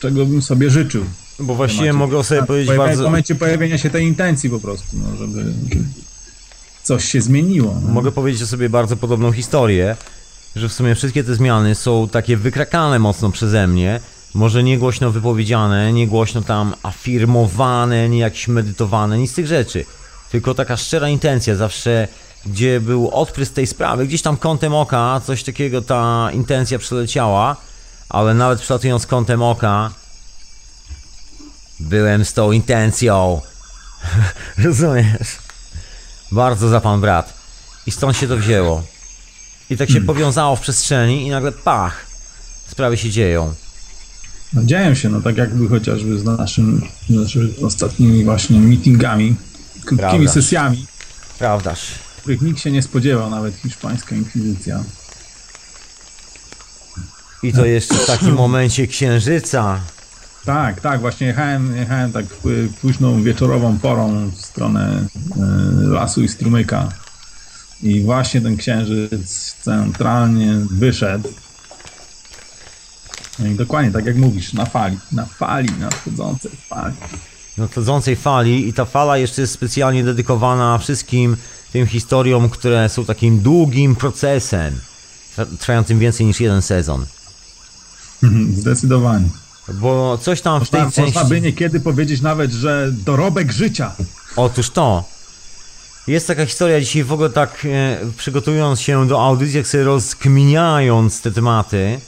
czego 0.00 0.26
bym 0.26 0.42
sobie 0.42 0.70
życzył. 0.70 1.04
Bo 1.40 1.54
właściwie 1.54 1.92
mogę 1.92 2.24
sobie 2.24 2.40
Tak, 2.40 2.46
powiedzieć 2.46 2.74
w 2.74 2.76
bardzo... 2.76 3.02
momencie 3.02 3.34
pojawienia 3.34 3.78
się 3.78 3.90
tej 3.90 4.06
intencji 4.06 4.50
po 4.50 4.60
prostu, 4.60 4.96
no, 4.96 5.16
żeby, 5.16 5.42
żeby 5.42 5.84
coś 6.82 7.04
się 7.04 7.20
zmieniło. 7.20 7.80
No. 7.82 7.92
Mogę 7.92 8.12
powiedzieć 8.12 8.42
o 8.42 8.46
sobie 8.46 8.68
bardzo 8.68 8.96
podobną 8.96 9.32
historię, 9.32 9.96
że 10.56 10.68
w 10.68 10.72
sumie 10.72 10.94
wszystkie 10.94 11.24
te 11.24 11.34
zmiany 11.34 11.74
są 11.74 12.08
takie 12.08 12.36
wykrakane 12.36 12.98
mocno 12.98 13.30
przeze 13.30 13.66
mnie. 13.66 14.00
Może 14.34 14.62
nie 14.62 14.78
głośno 14.78 15.10
wypowiedziane, 15.10 15.92
nie 15.92 16.06
głośno 16.08 16.42
tam 16.42 16.74
afirmowane, 16.82 18.08
nie 18.08 18.18
jakieś 18.18 18.48
medytowane, 18.48 19.18
nic 19.18 19.30
z 19.30 19.34
tych 19.34 19.46
rzeczy. 19.46 19.84
Tylko 20.30 20.54
taka 20.54 20.76
szczera 20.76 21.08
intencja 21.08 21.56
zawsze, 21.56 22.08
gdzie 22.46 22.80
był 22.80 23.10
odprysk 23.10 23.54
tej 23.54 23.66
sprawy, 23.66 24.06
gdzieś 24.06 24.22
tam 24.22 24.36
kątem 24.36 24.74
oka, 24.74 25.20
coś 25.26 25.42
takiego 25.42 25.82
ta 25.82 26.30
intencja 26.32 26.78
przeleciała, 26.78 27.56
ale 28.08 28.34
nawet 28.34 28.60
przelatując 28.60 29.06
kątem 29.06 29.42
oka, 29.42 29.90
byłem 31.80 32.24
z 32.24 32.32
tą 32.32 32.52
intencją. 32.52 33.40
Rozumiesz? 34.64 35.38
Bardzo 36.32 36.68
za 36.68 36.80
pan 36.80 37.00
brat. 37.00 37.34
I 37.86 37.90
stąd 37.90 38.16
się 38.16 38.28
to 38.28 38.36
wzięło. 38.36 38.82
I 39.70 39.76
tak 39.76 39.90
się 39.90 40.00
powiązało 40.00 40.56
w 40.56 40.60
przestrzeni 40.60 41.26
i 41.26 41.30
nagle 41.30 41.52
pach. 41.52 42.06
Sprawy 42.68 42.96
się 42.96 43.10
dzieją. 43.10 43.54
No, 44.52 44.64
dzieją 44.64 44.94
się, 44.94 45.08
no 45.08 45.20
tak 45.20 45.36
jakby 45.36 45.68
chociażby 45.68 46.18
z 46.18 46.24
naszym, 46.24 46.82
znaczy 47.10 47.54
ostatnimi 47.62 48.24
właśnie 48.24 48.60
meetingami, 48.60 49.36
krótkimi 49.84 50.28
sesjami, 50.28 50.86
Prawdaż? 51.38 51.80
których 52.20 52.42
nikt 52.42 52.60
się 52.60 52.70
nie 52.70 52.82
spodziewał, 52.82 53.30
nawet 53.30 53.56
hiszpańska 53.56 54.14
inkwizycja. 54.14 54.84
I 57.42 57.52
to 57.52 57.64
jeszcze 57.64 57.94
w 57.94 58.06
takim 58.06 58.34
momencie 58.34 58.86
księżyca. 58.86 59.80
Tak, 60.44 60.80
tak, 60.80 61.00
właśnie 61.00 61.26
jechałem, 61.26 61.76
jechałem 61.76 62.12
tak 62.12 62.24
y, 62.46 62.68
późną 62.80 63.22
wieczorową 63.22 63.78
porą 63.78 64.30
w 64.30 64.40
stronę 64.40 65.06
y, 65.06 65.86
lasu 65.86 66.22
i 66.22 66.28
strumyka 66.28 66.88
i 67.82 68.02
właśnie 68.02 68.40
ten 68.40 68.56
księżyc 68.56 69.54
centralnie 69.62 70.54
wyszedł. 70.70 71.28
No 73.38 73.46
i 73.46 73.54
dokładnie 73.54 73.92
tak 73.92 74.06
jak 74.06 74.16
mówisz, 74.16 74.52
na 74.52 74.66
fali, 74.66 74.98
na 75.12 75.26
fali, 75.26 75.70
nadchodzącej 75.78 76.50
fali. 76.68 76.94
Nadchodzącej 77.60 78.16
fali 78.16 78.68
i 78.68 78.72
ta 78.72 78.84
fala 78.84 79.18
jeszcze 79.18 79.40
jest 79.40 79.52
specjalnie 79.52 80.04
dedykowana 80.04 80.78
wszystkim 80.78 81.36
tym 81.72 81.86
historiom, 81.86 82.48
które 82.48 82.88
są 82.88 83.04
takim 83.04 83.40
długim 83.40 83.96
procesem, 83.96 84.80
trwającym 85.58 85.98
więcej 85.98 86.26
niż 86.26 86.40
jeden 86.40 86.62
sezon. 86.62 87.06
Zdecydowanie. 88.60 89.28
Bo 89.74 90.18
coś 90.22 90.40
tam 90.40 90.64
w 90.64 90.70
tej 90.70 90.82
Można, 90.82 91.02
części... 91.02 91.18
można 91.18 91.28
by 91.28 91.40
niekiedy 91.40 91.80
powiedzieć 91.80 92.20
nawet, 92.20 92.52
że 92.52 92.92
dorobek 92.92 93.52
życia. 93.52 93.92
Otóż 94.36 94.70
to. 94.70 95.04
Jest 96.06 96.26
taka 96.26 96.46
historia 96.46 96.80
dzisiaj 96.80 97.04
w 97.04 97.12
ogóle 97.12 97.30
tak 97.30 97.66
e, 97.70 97.98
przygotowując 98.16 98.80
się 98.80 99.08
do 99.08 99.24
audycji, 99.24 99.56
jak 99.56 99.66
sobie 99.66 99.84
rozkminiając 99.84 101.20
te 101.20 101.30
tematy. 101.30 102.00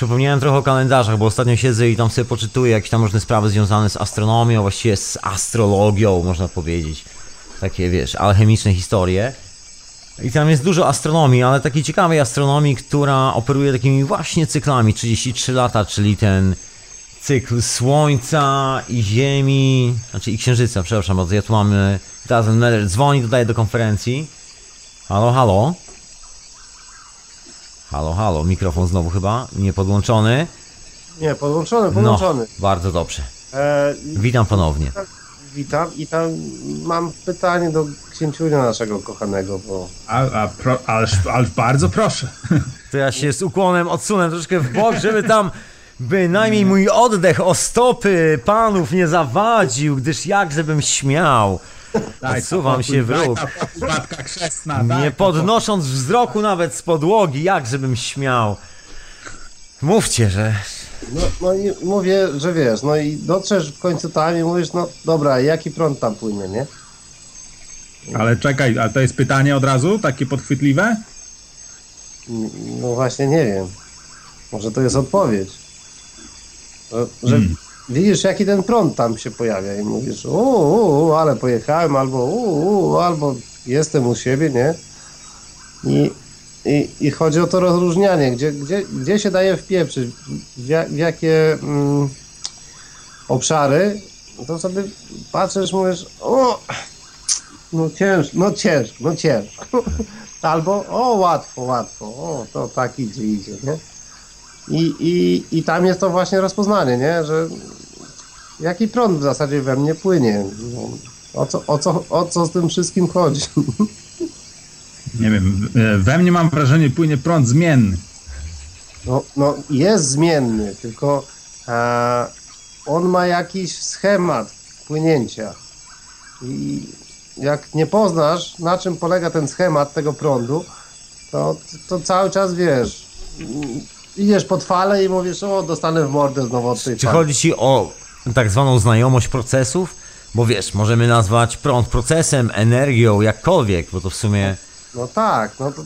Przypomniałem 0.00 0.40
trochę 0.40 0.58
o 0.58 0.62
kalendarzach, 0.62 1.18
bo 1.18 1.26
ostatnio 1.26 1.56
siedzę 1.56 1.90
i 1.90 1.96
tam 1.96 2.10
sobie 2.10 2.24
poczytuję 2.24 2.72
jakieś 2.72 2.90
tam 2.90 3.02
różne 3.02 3.20
sprawy 3.20 3.50
związane 3.50 3.90
z 3.90 3.96
astronomią, 3.96 4.62
właściwie 4.62 4.96
z 4.96 5.18
astrologią, 5.22 6.22
można 6.22 6.48
powiedzieć. 6.48 7.04
Takie, 7.60 7.90
wiesz, 7.90 8.14
alchemiczne 8.14 8.74
historie. 8.74 9.32
I 10.22 10.30
tam 10.30 10.50
jest 10.50 10.64
dużo 10.64 10.88
astronomii, 10.88 11.42
ale 11.42 11.60
takiej 11.60 11.82
ciekawej 11.82 12.20
astronomii, 12.20 12.76
która 12.76 13.34
operuje 13.34 13.72
takimi 13.72 14.04
właśnie 14.04 14.46
cyklami. 14.46 14.94
33 14.94 15.52
lata, 15.52 15.84
czyli 15.84 16.16
ten 16.16 16.54
cykl 17.20 17.62
Słońca 17.62 18.82
i 18.88 19.02
Ziemi, 19.02 19.94
znaczy 20.10 20.30
i 20.30 20.38
Księżyca, 20.38 20.82
przepraszam 20.82 21.16
bardzo, 21.16 21.34
ja 21.34 21.42
tu 21.42 21.52
mamy 21.52 21.98
Doesn't 22.28 22.56
Matter, 22.56 22.88
dzwoni 22.88 23.22
dodaję 23.22 23.46
do 23.46 23.54
konferencji. 23.54 24.26
Halo, 25.08 25.32
halo. 25.32 25.74
Halo, 27.90 28.14
halo, 28.14 28.44
mikrofon 28.44 28.86
znowu 28.86 29.10
chyba, 29.10 29.46
nie 29.56 29.72
podłączony. 29.72 30.46
Nie, 31.20 31.34
podłączony, 31.34 31.92
podłączony. 31.92 32.40
No, 32.40 32.62
bardzo 32.62 32.92
dobrze. 32.92 33.22
E, 33.54 33.94
Witam 34.04 34.46
ponownie. 34.46 34.92
witam 35.54 35.90
i 35.96 36.06
tam 36.06 36.30
mam 36.82 37.12
pytanie 37.26 37.70
do 37.70 37.86
księciunia 38.10 38.58
naszego 38.62 38.98
kochanego, 38.98 39.58
bo 39.68 39.88
A, 40.06 40.20
a 40.22 40.48
pro, 40.48 40.78
ależ, 40.86 41.12
ależ 41.32 41.50
bardzo 41.50 41.88
proszę. 41.88 42.28
To 42.92 42.98
ja 42.98 43.12
się 43.12 43.32
z 43.32 43.42
ukłonem 43.42 43.88
odsunę 43.88 44.30
troszkę 44.30 44.60
w 44.60 44.72
bok, 44.72 44.96
żeby 44.96 45.22
tam 45.22 45.50
bynajmniej 46.00 46.66
mój 46.66 46.88
oddech 46.88 47.40
o 47.40 47.54
stopy 47.54 48.40
panów 48.44 48.92
nie 48.92 49.08
zawadził, 49.08 49.96
gdyż 49.96 50.26
jakże 50.26 50.64
bym 50.64 50.82
śmiał. 51.90 52.36
Odsuwam 52.38 52.82
się 52.82 53.02
w 53.02 53.10
róg. 53.10 53.38
Matka 53.80 54.22
chrzestna, 54.22 54.82
Nie 54.82 54.88
daj, 54.88 55.12
podnosząc 55.12 55.86
wzroku 55.86 56.42
nawet 56.42 56.74
z 56.74 56.82
podłogi, 56.82 57.42
jakże 57.42 57.78
bym 57.78 57.96
śmiał. 57.96 58.56
Mówcie, 59.82 60.30
że. 60.30 60.54
no, 61.12 61.20
no 61.40 61.54
i 61.54 61.84
mówię, 61.84 62.28
że 62.36 62.52
wiesz, 62.52 62.82
no 62.82 62.96
i 62.96 63.16
dotrzesz 63.16 63.72
w 63.72 63.78
końcu 63.78 64.10
tam 64.10 64.36
i 64.36 64.42
mówisz, 64.42 64.72
no 64.72 64.88
dobra, 65.04 65.40
jaki 65.40 65.70
prąd 65.70 66.00
tam 66.00 66.14
płynie, 66.14 66.48
nie? 66.48 66.66
Ale 68.14 68.36
czekaj, 68.36 68.78
a 68.78 68.88
to 68.88 69.00
jest 69.00 69.16
pytanie 69.16 69.56
od 69.56 69.64
razu, 69.64 69.98
takie 69.98 70.26
podchwytliwe? 70.26 70.96
No 72.80 72.94
właśnie 72.94 73.26
nie 73.26 73.44
wiem. 73.44 73.66
Może 74.52 74.70
to 74.70 74.80
jest 74.80 74.96
odpowiedź. 74.96 75.50
No, 76.92 76.98
Że 77.22 77.40
widzisz, 77.90 78.24
jaki 78.24 78.46
ten 78.46 78.62
prąd 78.62 78.96
tam 78.96 79.18
się 79.18 79.30
pojawia 79.30 79.74
i 79.74 79.82
mówisz, 79.82 80.24
uuu, 80.24 81.12
ale 81.12 81.36
pojechałem, 81.36 81.96
albo 81.96 82.24
uuu, 82.24 82.98
albo 82.98 83.34
jestem 83.66 84.06
u 84.06 84.14
siebie, 84.14 84.50
nie? 84.50 84.74
I, 85.84 86.10
i, 86.64 86.88
i 87.00 87.10
chodzi 87.10 87.40
o 87.40 87.46
to 87.46 87.60
rozróżnianie, 87.60 88.32
gdzie, 88.32 88.52
gdzie, 88.52 88.82
gdzie 88.82 89.18
się 89.18 89.30
daje 89.30 89.56
wpieprzyć, 89.56 90.10
w, 90.56 90.68
ja, 90.68 90.84
w 90.84 90.96
jakie 90.96 91.58
mm, 91.62 92.08
obszary, 93.28 94.00
to 94.46 94.58
sobie 94.58 94.82
patrzysz, 95.32 95.72
mówisz, 95.72 96.06
o, 96.20 96.60
no 97.72 97.90
ciężko, 97.90 98.36
no 98.38 98.52
ciężko, 98.52 98.96
no 99.00 99.16
ciężko. 99.16 99.66
Albo 100.42 100.84
o 100.88 101.14
łatwo, 101.14 101.62
łatwo, 101.62 102.06
o 102.06 102.46
to 102.52 102.68
tak 102.68 102.98
idzie, 102.98 103.22
idzie, 103.22 103.52
nie? 103.64 103.78
I, 104.78 104.94
i, 105.00 105.44
I 105.58 105.62
tam 105.62 105.86
jest 105.86 106.00
to 106.00 106.10
właśnie 106.10 106.40
rozpoznanie, 106.40 106.98
nie? 106.98 107.24
Że 107.24 107.48
jaki 108.60 108.88
prąd 108.88 109.18
w 109.18 109.22
zasadzie 109.22 109.62
we 109.62 109.76
mnie 109.76 109.94
płynie. 109.94 110.44
No, 110.74 110.88
o, 111.34 111.46
co, 111.46 111.62
o, 111.66 111.78
co, 111.78 112.04
o 112.10 112.26
co 112.26 112.46
z 112.46 112.50
tym 112.50 112.68
wszystkim 112.68 113.08
chodzi? 113.08 113.40
Nie 115.20 115.30
wiem, 115.30 115.68
e, 115.94 115.98
we 115.98 116.18
mnie 116.18 116.32
mam 116.32 116.50
wrażenie 116.50 116.90
płynie 116.90 117.16
prąd 117.16 117.48
zmienny. 117.48 117.96
No, 119.06 119.22
no 119.36 119.54
jest 119.70 120.04
zmienny, 120.08 120.74
tylko 120.82 121.22
e, 121.68 122.26
on 122.86 123.04
ma 123.08 123.26
jakiś 123.26 123.78
schemat 123.82 124.50
płynięcia. 124.86 125.54
I 126.42 126.82
jak 127.36 127.74
nie 127.74 127.86
poznasz, 127.86 128.58
na 128.58 128.78
czym 128.78 128.96
polega 128.96 129.30
ten 129.30 129.48
schemat 129.48 129.94
tego 129.94 130.12
prądu, 130.12 130.64
to, 131.32 131.56
to 131.88 132.00
cały 132.00 132.30
czas 132.30 132.54
wiesz. 132.54 133.06
Idziesz 134.16 134.44
pod 134.44 134.64
falę 134.64 135.04
i 135.04 135.08
mówisz, 135.08 135.42
o, 135.42 135.62
dostanę 135.62 136.06
w 136.06 136.10
mordę 136.10 136.46
znowu 136.46 136.68
od 136.68 136.84
tej 136.84 136.96
Czy 136.96 137.06
fali. 137.06 137.18
chodzi 137.18 137.34
ci 137.34 137.56
o 137.56 137.92
tak 138.34 138.50
zwaną 138.50 138.78
znajomość 138.78 139.28
procesów? 139.28 139.94
Bo 140.34 140.46
wiesz, 140.46 140.74
możemy 140.74 141.08
nazwać 141.08 141.56
prąd 141.56 141.88
procesem, 141.88 142.50
energią, 142.54 143.20
jakkolwiek, 143.20 143.90
bo 143.92 144.00
to 144.00 144.10
w 144.10 144.14
sumie. 144.14 144.56
No 144.94 145.08
tak, 145.08 145.52
no 145.60 145.72
to, 145.72 145.82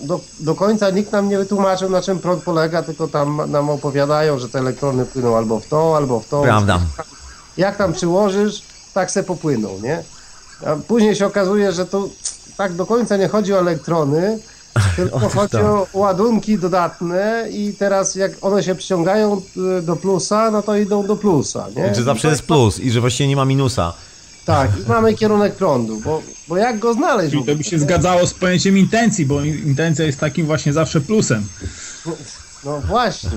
do, 0.00 0.20
do 0.40 0.54
końca 0.54 0.90
nikt 0.90 1.12
nam 1.12 1.28
nie 1.28 1.38
wytłumaczył, 1.38 1.90
na 1.90 2.02
czym 2.02 2.18
prąd 2.18 2.42
polega, 2.42 2.82
tylko 2.82 3.08
tam 3.08 3.50
nam 3.50 3.70
opowiadają, 3.70 4.38
że 4.38 4.48
te 4.48 4.58
elektrony 4.58 5.04
płyną 5.04 5.36
albo 5.36 5.60
w 5.60 5.66
to, 5.66 5.96
albo 5.96 6.20
w 6.20 6.28
to. 6.28 6.42
Prawda. 6.42 6.80
Jak 7.56 7.76
tam 7.76 7.92
przyłożysz, 7.92 8.62
tak 8.94 9.10
se 9.10 9.22
popłyną, 9.22 9.78
nie? 9.82 10.02
A 10.66 10.76
później 10.76 11.16
się 11.16 11.26
okazuje, 11.26 11.72
że 11.72 11.86
to 11.86 12.08
tak 12.56 12.72
do 12.72 12.86
końca 12.86 13.16
nie 13.16 13.28
chodzi 13.28 13.54
o 13.54 13.58
elektrony, 13.58 14.38
tylko 14.96 15.18
chodzi 15.18 15.52
tak. 15.52 15.64
o 15.64 15.86
ładunki 15.92 16.58
dodatne 16.58 17.48
i 17.50 17.74
teraz 17.78 18.14
jak 18.14 18.32
one 18.40 18.62
się 18.62 18.74
przyciągają 18.74 19.42
y, 19.78 19.82
do 19.82 19.96
plusa, 19.96 20.50
no 20.50 20.62
to 20.62 20.76
idą 20.76 21.06
do 21.06 21.16
plusa, 21.16 21.66
nie? 21.76 21.94
Że 21.94 22.02
zawsze 22.02 22.28
jest 22.28 22.42
plus 22.42 22.78
i 22.80 22.90
że 22.90 23.00
właściwie 23.00 23.28
nie 23.28 23.36
ma 23.36 23.44
minusa. 23.44 23.92
Tak, 24.44 24.70
i 24.86 24.88
mamy 24.88 25.14
kierunek 25.14 25.54
prądu, 25.54 26.00
bo, 26.04 26.22
bo 26.48 26.56
jak 26.56 26.78
go 26.78 26.94
znaleźć? 26.94 27.30
Czyli 27.30 27.44
to 27.44 27.56
by 27.56 27.64
się 27.64 27.78
zgadzało 27.78 28.26
z 28.26 28.34
pojęciem 28.34 28.78
intencji, 28.78 29.26
bo 29.26 29.40
in- 29.40 29.66
intencja 29.66 30.04
jest 30.04 30.20
takim 30.20 30.46
właśnie 30.46 30.72
zawsze 30.72 31.00
plusem. 31.00 31.46
No 32.64 32.80
właśnie, 32.80 33.30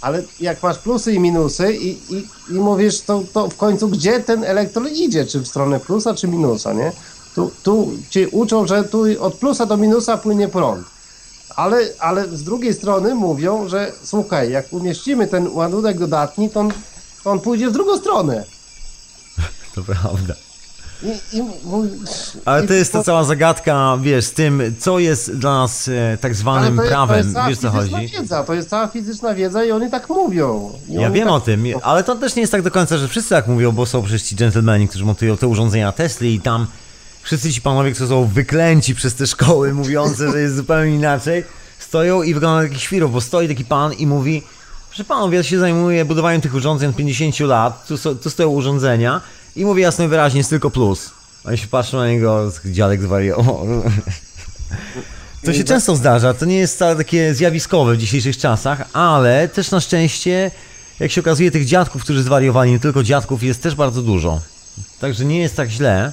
ale 0.00 0.22
jak 0.40 0.62
masz 0.62 0.78
plusy 0.78 1.12
i 1.12 1.20
minusy 1.20 1.74
i, 1.74 1.88
i, 2.14 2.26
i 2.50 2.52
mówisz, 2.52 3.00
to, 3.00 3.22
to 3.32 3.48
w 3.48 3.56
końcu 3.56 3.88
gdzie 3.88 4.20
ten 4.20 4.44
elektron 4.44 4.88
idzie, 4.88 5.26
czy 5.26 5.40
w 5.40 5.48
stronę 5.48 5.80
plusa, 5.80 6.14
czy 6.14 6.28
minusa, 6.28 6.72
nie? 6.72 6.92
Tu, 7.34 7.50
tu 7.62 7.90
ci 8.10 8.26
uczą, 8.26 8.66
że 8.66 8.84
tu 8.84 9.02
od 9.20 9.34
plusa 9.34 9.66
do 9.66 9.76
minusa 9.76 10.16
płynie 10.18 10.48
prąd. 10.48 10.86
Ale, 11.56 11.78
ale 11.98 12.28
z 12.36 12.42
drugiej 12.44 12.74
strony 12.74 13.14
mówią, 13.14 13.68
że 13.68 13.92
słuchaj, 14.02 14.50
jak 14.50 14.72
umieścimy 14.72 15.26
ten 15.26 15.48
ładunek 15.52 15.98
dodatni, 15.98 16.50
to 16.50 16.60
on, 16.60 16.72
to 17.24 17.30
on 17.30 17.40
pójdzie 17.40 17.68
w 17.68 17.72
drugą 17.72 17.98
stronę. 17.98 18.44
To 19.74 19.82
prawda. 19.82 20.34
I, 21.02 21.36
i, 21.36 21.42
mój- 21.42 21.88
Ale 22.44 22.66
to 22.66 22.72
jest 22.74 22.92
ta 22.92 23.02
cała 23.04 23.24
zagadka, 23.24 23.98
wiesz, 24.02 24.24
z 24.24 24.32
tym, 24.32 24.62
co 24.80 24.98
jest 24.98 25.36
dla 25.36 25.54
nas 25.58 25.88
e, 25.88 26.18
tak 26.20 26.34
zwanym 26.34 26.76
to 26.76 26.82
jest- 26.82 26.92
to 26.94 26.96
prawem. 27.06 27.18
jest 27.18 27.32
cała 27.34 27.48
Wiesz 27.48 27.58
co 27.58 27.70
chodzi? 27.70 28.08
Wiedza, 28.08 28.44
to 28.44 28.54
jest 28.54 28.68
cała 28.68 28.86
fizyczna 28.88 29.34
wiedza 29.34 29.64
i 29.64 29.70
oni 29.72 29.90
tak 29.90 30.08
mówią. 30.08 30.72
I 30.88 30.92
Ja 30.94 31.10
wiem 31.10 31.24
tak 31.24 31.32
o 31.34 31.40
tym, 31.40 31.64
ale 31.82 32.04
to 32.04 32.14
też 32.16 32.34
nie 32.36 32.40
jest 32.40 32.52
tak 32.52 32.62
do 32.62 32.70
końca, 32.70 32.96
że 32.98 33.08
wszyscy 33.08 33.30
tak 33.30 33.46
mówią, 33.48 33.72
bo 33.72 33.86
są 33.86 34.02
przecież 34.02 34.22
ci 34.22 34.36
gentlemani, 34.36 34.88
którzy 34.88 35.04
montują 35.04 35.36
te 35.36 35.46
urządzenia 35.46 35.92
Tesli 35.92 36.34
i 36.34 36.40
tam 36.40 36.66
wszyscy 37.28 37.52
ci 37.52 37.60
panowie, 37.60 37.92
którzy 37.92 38.08
są 38.08 38.26
wyklęci 38.26 38.94
przez 38.94 39.14
te 39.14 39.26
szkoły, 39.26 39.74
mówiące, 39.82 40.32
że 40.32 40.40
jest 40.40 40.56
zupełnie 40.56 40.94
inaczej, 40.94 41.44
stoją 41.78 42.22
i 42.22 42.34
wyglądają 42.34 42.68
jak 42.68 42.80
świrów, 42.80 43.12
bo 43.12 43.20
stoi 43.20 43.48
taki 43.48 43.64
pan 43.64 43.92
i 43.92 44.06
mówi, 44.06 44.42
że 44.92 45.04
panowie, 45.04 45.36
ja 45.36 45.42
się 45.42 45.58
zajmuję 45.58 46.04
budowaniem 46.04 46.40
tych 46.40 46.54
urządzeń 46.54 46.90
od 46.90 46.96
50 46.96 47.40
lat, 47.40 47.86
tu, 47.86 47.96
so, 47.96 48.14
tu 48.14 48.30
stoją 48.30 48.48
urządzenia 48.48 49.20
i 49.56 49.64
mówi 49.64 49.82
jasno 49.82 50.04
i 50.04 50.08
wyraźnie, 50.08 50.38
jest 50.38 50.50
tylko 50.50 50.70
plus. 50.70 51.10
Oni 51.44 51.58
się 51.58 51.66
patrzą 51.66 51.96
na 51.96 52.08
niego, 52.08 52.52
dziadek 52.64 53.02
zwariował. 53.02 53.66
To 55.44 55.52
się 55.52 55.64
często 55.64 55.96
zdarza, 55.96 56.34
to 56.34 56.44
nie 56.44 56.58
jest 56.58 56.74
wcale 56.74 56.96
takie 56.96 57.34
zjawiskowe 57.34 57.94
w 57.94 57.98
dzisiejszych 57.98 58.36
czasach, 58.36 58.88
ale 58.92 59.48
też 59.48 59.70
na 59.70 59.80
szczęście, 59.80 60.50
jak 61.00 61.10
się 61.10 61.20
okazuje, 61.20 61.50
tych 61.50 61.64
dziadków, 61.64 62.02
którzy 62.02 62.22
zwariowali, 62.22 62.70
nie 62.70 62.80
tylko 62.80 63.02
dziadków, 63.02 63.42
jest 63.42 63.62
też 63.62 63.74
bardzo 63.74 64.02
dużo. 64.02 64.40
Także 65.00 65.24
nie 65.24 65.40
jest 65.40 65.56
tak 65.56 65.68
źle. 65.68 66.12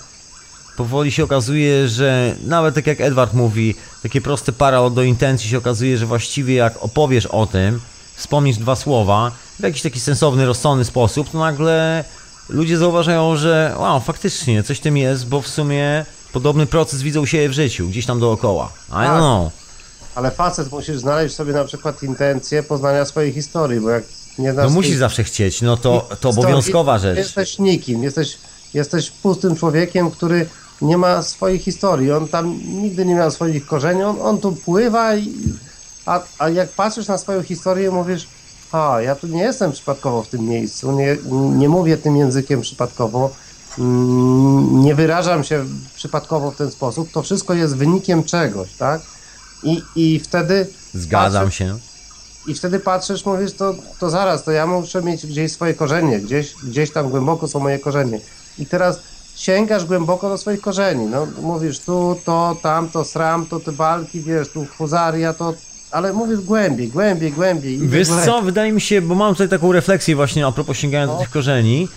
Powoli 0.78 1.12
się 1.12 1.24
okazuje, 1.24 1.88
że 1.88 2.36
nawet 2.48 2.76
tak 2.76 2.88
jak 2.88 3.02
Edward 3.02 3.34
mówi, 3.34 3.76
takie 4.04 4.22
proste 4.22 4.52
paralel 4.52 4.94
do 4.94 5.04
intencji 5.04 5.50
się 5.50 5.58
okazuje, 5.58 5.98
że 5.98 6.06
właściwie 6.06 6.56
jak 6.56 6.84
opowiesz 6.84 7.26
o 7.26 7.46
tym, 7.46 7.82
wspomnisz 8.16 8.58
dwa 8.58 8.76
słowa 8.76 9.32
w 9.60 9.64
jakiś 9.64 9.82
taki 9.82 10.00
sensowny, 10.00 10.46
rozsądny 10.46 10.86
sposób, 10.86 11.30
to 11.30 11.40
nagle 11.40 12.04
ludzie 12.50 12.78
zauważają, 12.78 13.36
że 13.36 13.76
wow, 13.80 14.00
faktycznie 14.00 14.64
coś 14.64 14.80
tym 14.80 14.98
jest, 14.98 15.28
bo 15.28 15.42
w 15.42 15.48
sumie 15.48 16.06
podobny 16.34 16.66
proces 16.66 17.02
widzą 17.02 17.26
siebie 17.26 17.50
w 17.50 17.54
życiu, 17.54 17.88
gdzieś 17.88 18.06
tam 18.06 18.20
dookoła. 18.20 18.72
I 18.90 18.92
don't 18.92 19.06
Tak. 19.06 19.18
know. 19.18 19.52
Ale 20.16 20.32
facet 20.32 20.72
musisz 20.72 20.98
znaleźć 20.98 21.36
sobie 21.36 21.54
na 21.54 21.64
przykład 21.64 22.04
intencję 22.04 22.64
poznania 22.64 23.06
swojej 23.06 23.34
historii, 23.34 23.82
bo 23.82 23.90
jak 23.90 24.04
Nie 24.38 24.54
znasz 24.54 24.66
No 24.66 24.70
musisz 24.74 24.92
tej 24.92 25.00
zawsze 25.00 25.24
chcieć, 25.24 25.62
no 25.62 25.78
to, 25.78 25.82
to 26.10 26.16
historii. 26.16 26.40
obowiązkowa 26.40 27.00
rzecz. 27.00 27.18
Jesteś 27.18 27.60
nikim, 27.60 28.04
jesteś, 28.04 28.38
jesteś 28.74 29.12
pustym 29.12 29.56
człowiekiem, 29.56 30.12
który 30.12 30.50
nie 30.82 30.98
ma 30.98 31.22
swojej 31.22 31.60
historii. 31.60 32.12
On 32.12 32.28
tam 32.28 32.60
nigdy 32.66 33.06
nie 33.06 33.16
miał 33.16 33.32
swoich 33.32 33.66
korzeni, 33.66 34.04
on, 34.04 34.22
on 34.22 34.38
tu 34.38 34.52
pływa, 34.52 35.16
i, 35.16 35.34
a, 36.06 36.22
a 36.40 36.50
jak 36.50 36.70
patrzysz 36.70 37.08
na 37.08 37.18
swoją 37.18 37.44
historię, 37.44 37.92
mówisz, 37.92 38.28
a 38.72 39.02
ja 39.02 39.16
tu 39.16 39.28
nie 39.28 39.44
jestem 39.44 39.72
przypadkowo 39.72 40.24
w 40.24 40.28
tym 40.28 40.42
miejscu, 40.46 40.92
nie, 40.92 41.18
nie 41.32 41.70
mówię 41.70 41.98
tym 41.98 42.18
językiem 42.18 42.62
przypadkowo, 42.62 43.32
mm, 43.80 44.82
nie 44.82 44.96
wyrażam 44.96 45.44
się 45.44 45.66
przypadkowo 45.96 46.52
w 46.52 46.56
ten 46.56 46.72
sposób, 46.72 47.12
to 47.12 47.22
wszystko 47.22 47.54
jest 47.54 47.76
wynikiem 47.78 48.24
czegoś, 48.24 48.74
tak? 48.74 49.02
I, 49.64 49.82
i 49.96 50.20
wtedy 50.20 50.68
Zgadzam 50.94 51.44
patrzysz, 51.44 51.58
się. 51.58 51.78
i 52.48 52.54
wtedy 52.54 52.80
patrzysz, 52.80 53.26
mówisz, 53.26 53.54
to, 53.54 53.76
to 54.00 54.10
zaraz, 54.10 54.44
to 54.44 54.52
ja 54.52 54.68
muszę 54.68 55.02
mieć 55.02 55.28
gdzieś 55.28 55.52
swoje 55.52 55.74
korzenie, 55.74 56.20
gdzieś, 56.20 56.56
gdzieś 56.64 56.92
tam 56.92 57.10
głęboko 57.10 57.48
są 57.48 57.60
moje 57.60 57.80
korzenie. 57.80 58.20
I 58.60 58.66
teraz 58.66 59.00
sięgasz 59.36 59.86
głęboko 59.86 60.30
do 60.30 60.38
swoich 60.38 60.62
korzeni, 60.62 61.06
no 61.06 61.28
mówisz 61.42 61.80
tu, 61.80 62.20
to, 62.26 62.58
tamto, 62.62 63.04
sram, 63.04 63.46
to 63.46 63.60
te 63.60 63.72
walki, 63.72 64.22
wiesz, 64.22 64.50
tu 64.50 64.66
huzaria, 64.78 65.34
to, 65.34 65.54
ale 65.92 66.14
mówisz 66.14 66.40
głębiej, 66.42 66.88
głębiej, 66.88 67.32
głębiej. 67.32 67.80
Wiesz 67.80 68.08
głębiej. 68.08 68.26
co, 68.28 68.42
wydaje 68.42 68.72
mi 68.72 68.82
się, 68.82 69.02
bo 69.02 69.16
mam 69.16 69.34
tutaj 69.34 69.50
taką 69.50 69.72
refleksję 69.72 70.16
właśnie 70.16 70.46
a 70.46 70.52
propos 70.52 70.78
sięgania 70.78 71.08
do 71.08 71.14
No. 71.14 71.20
tych 71.20 71.30
korzeni, 71.30 71.88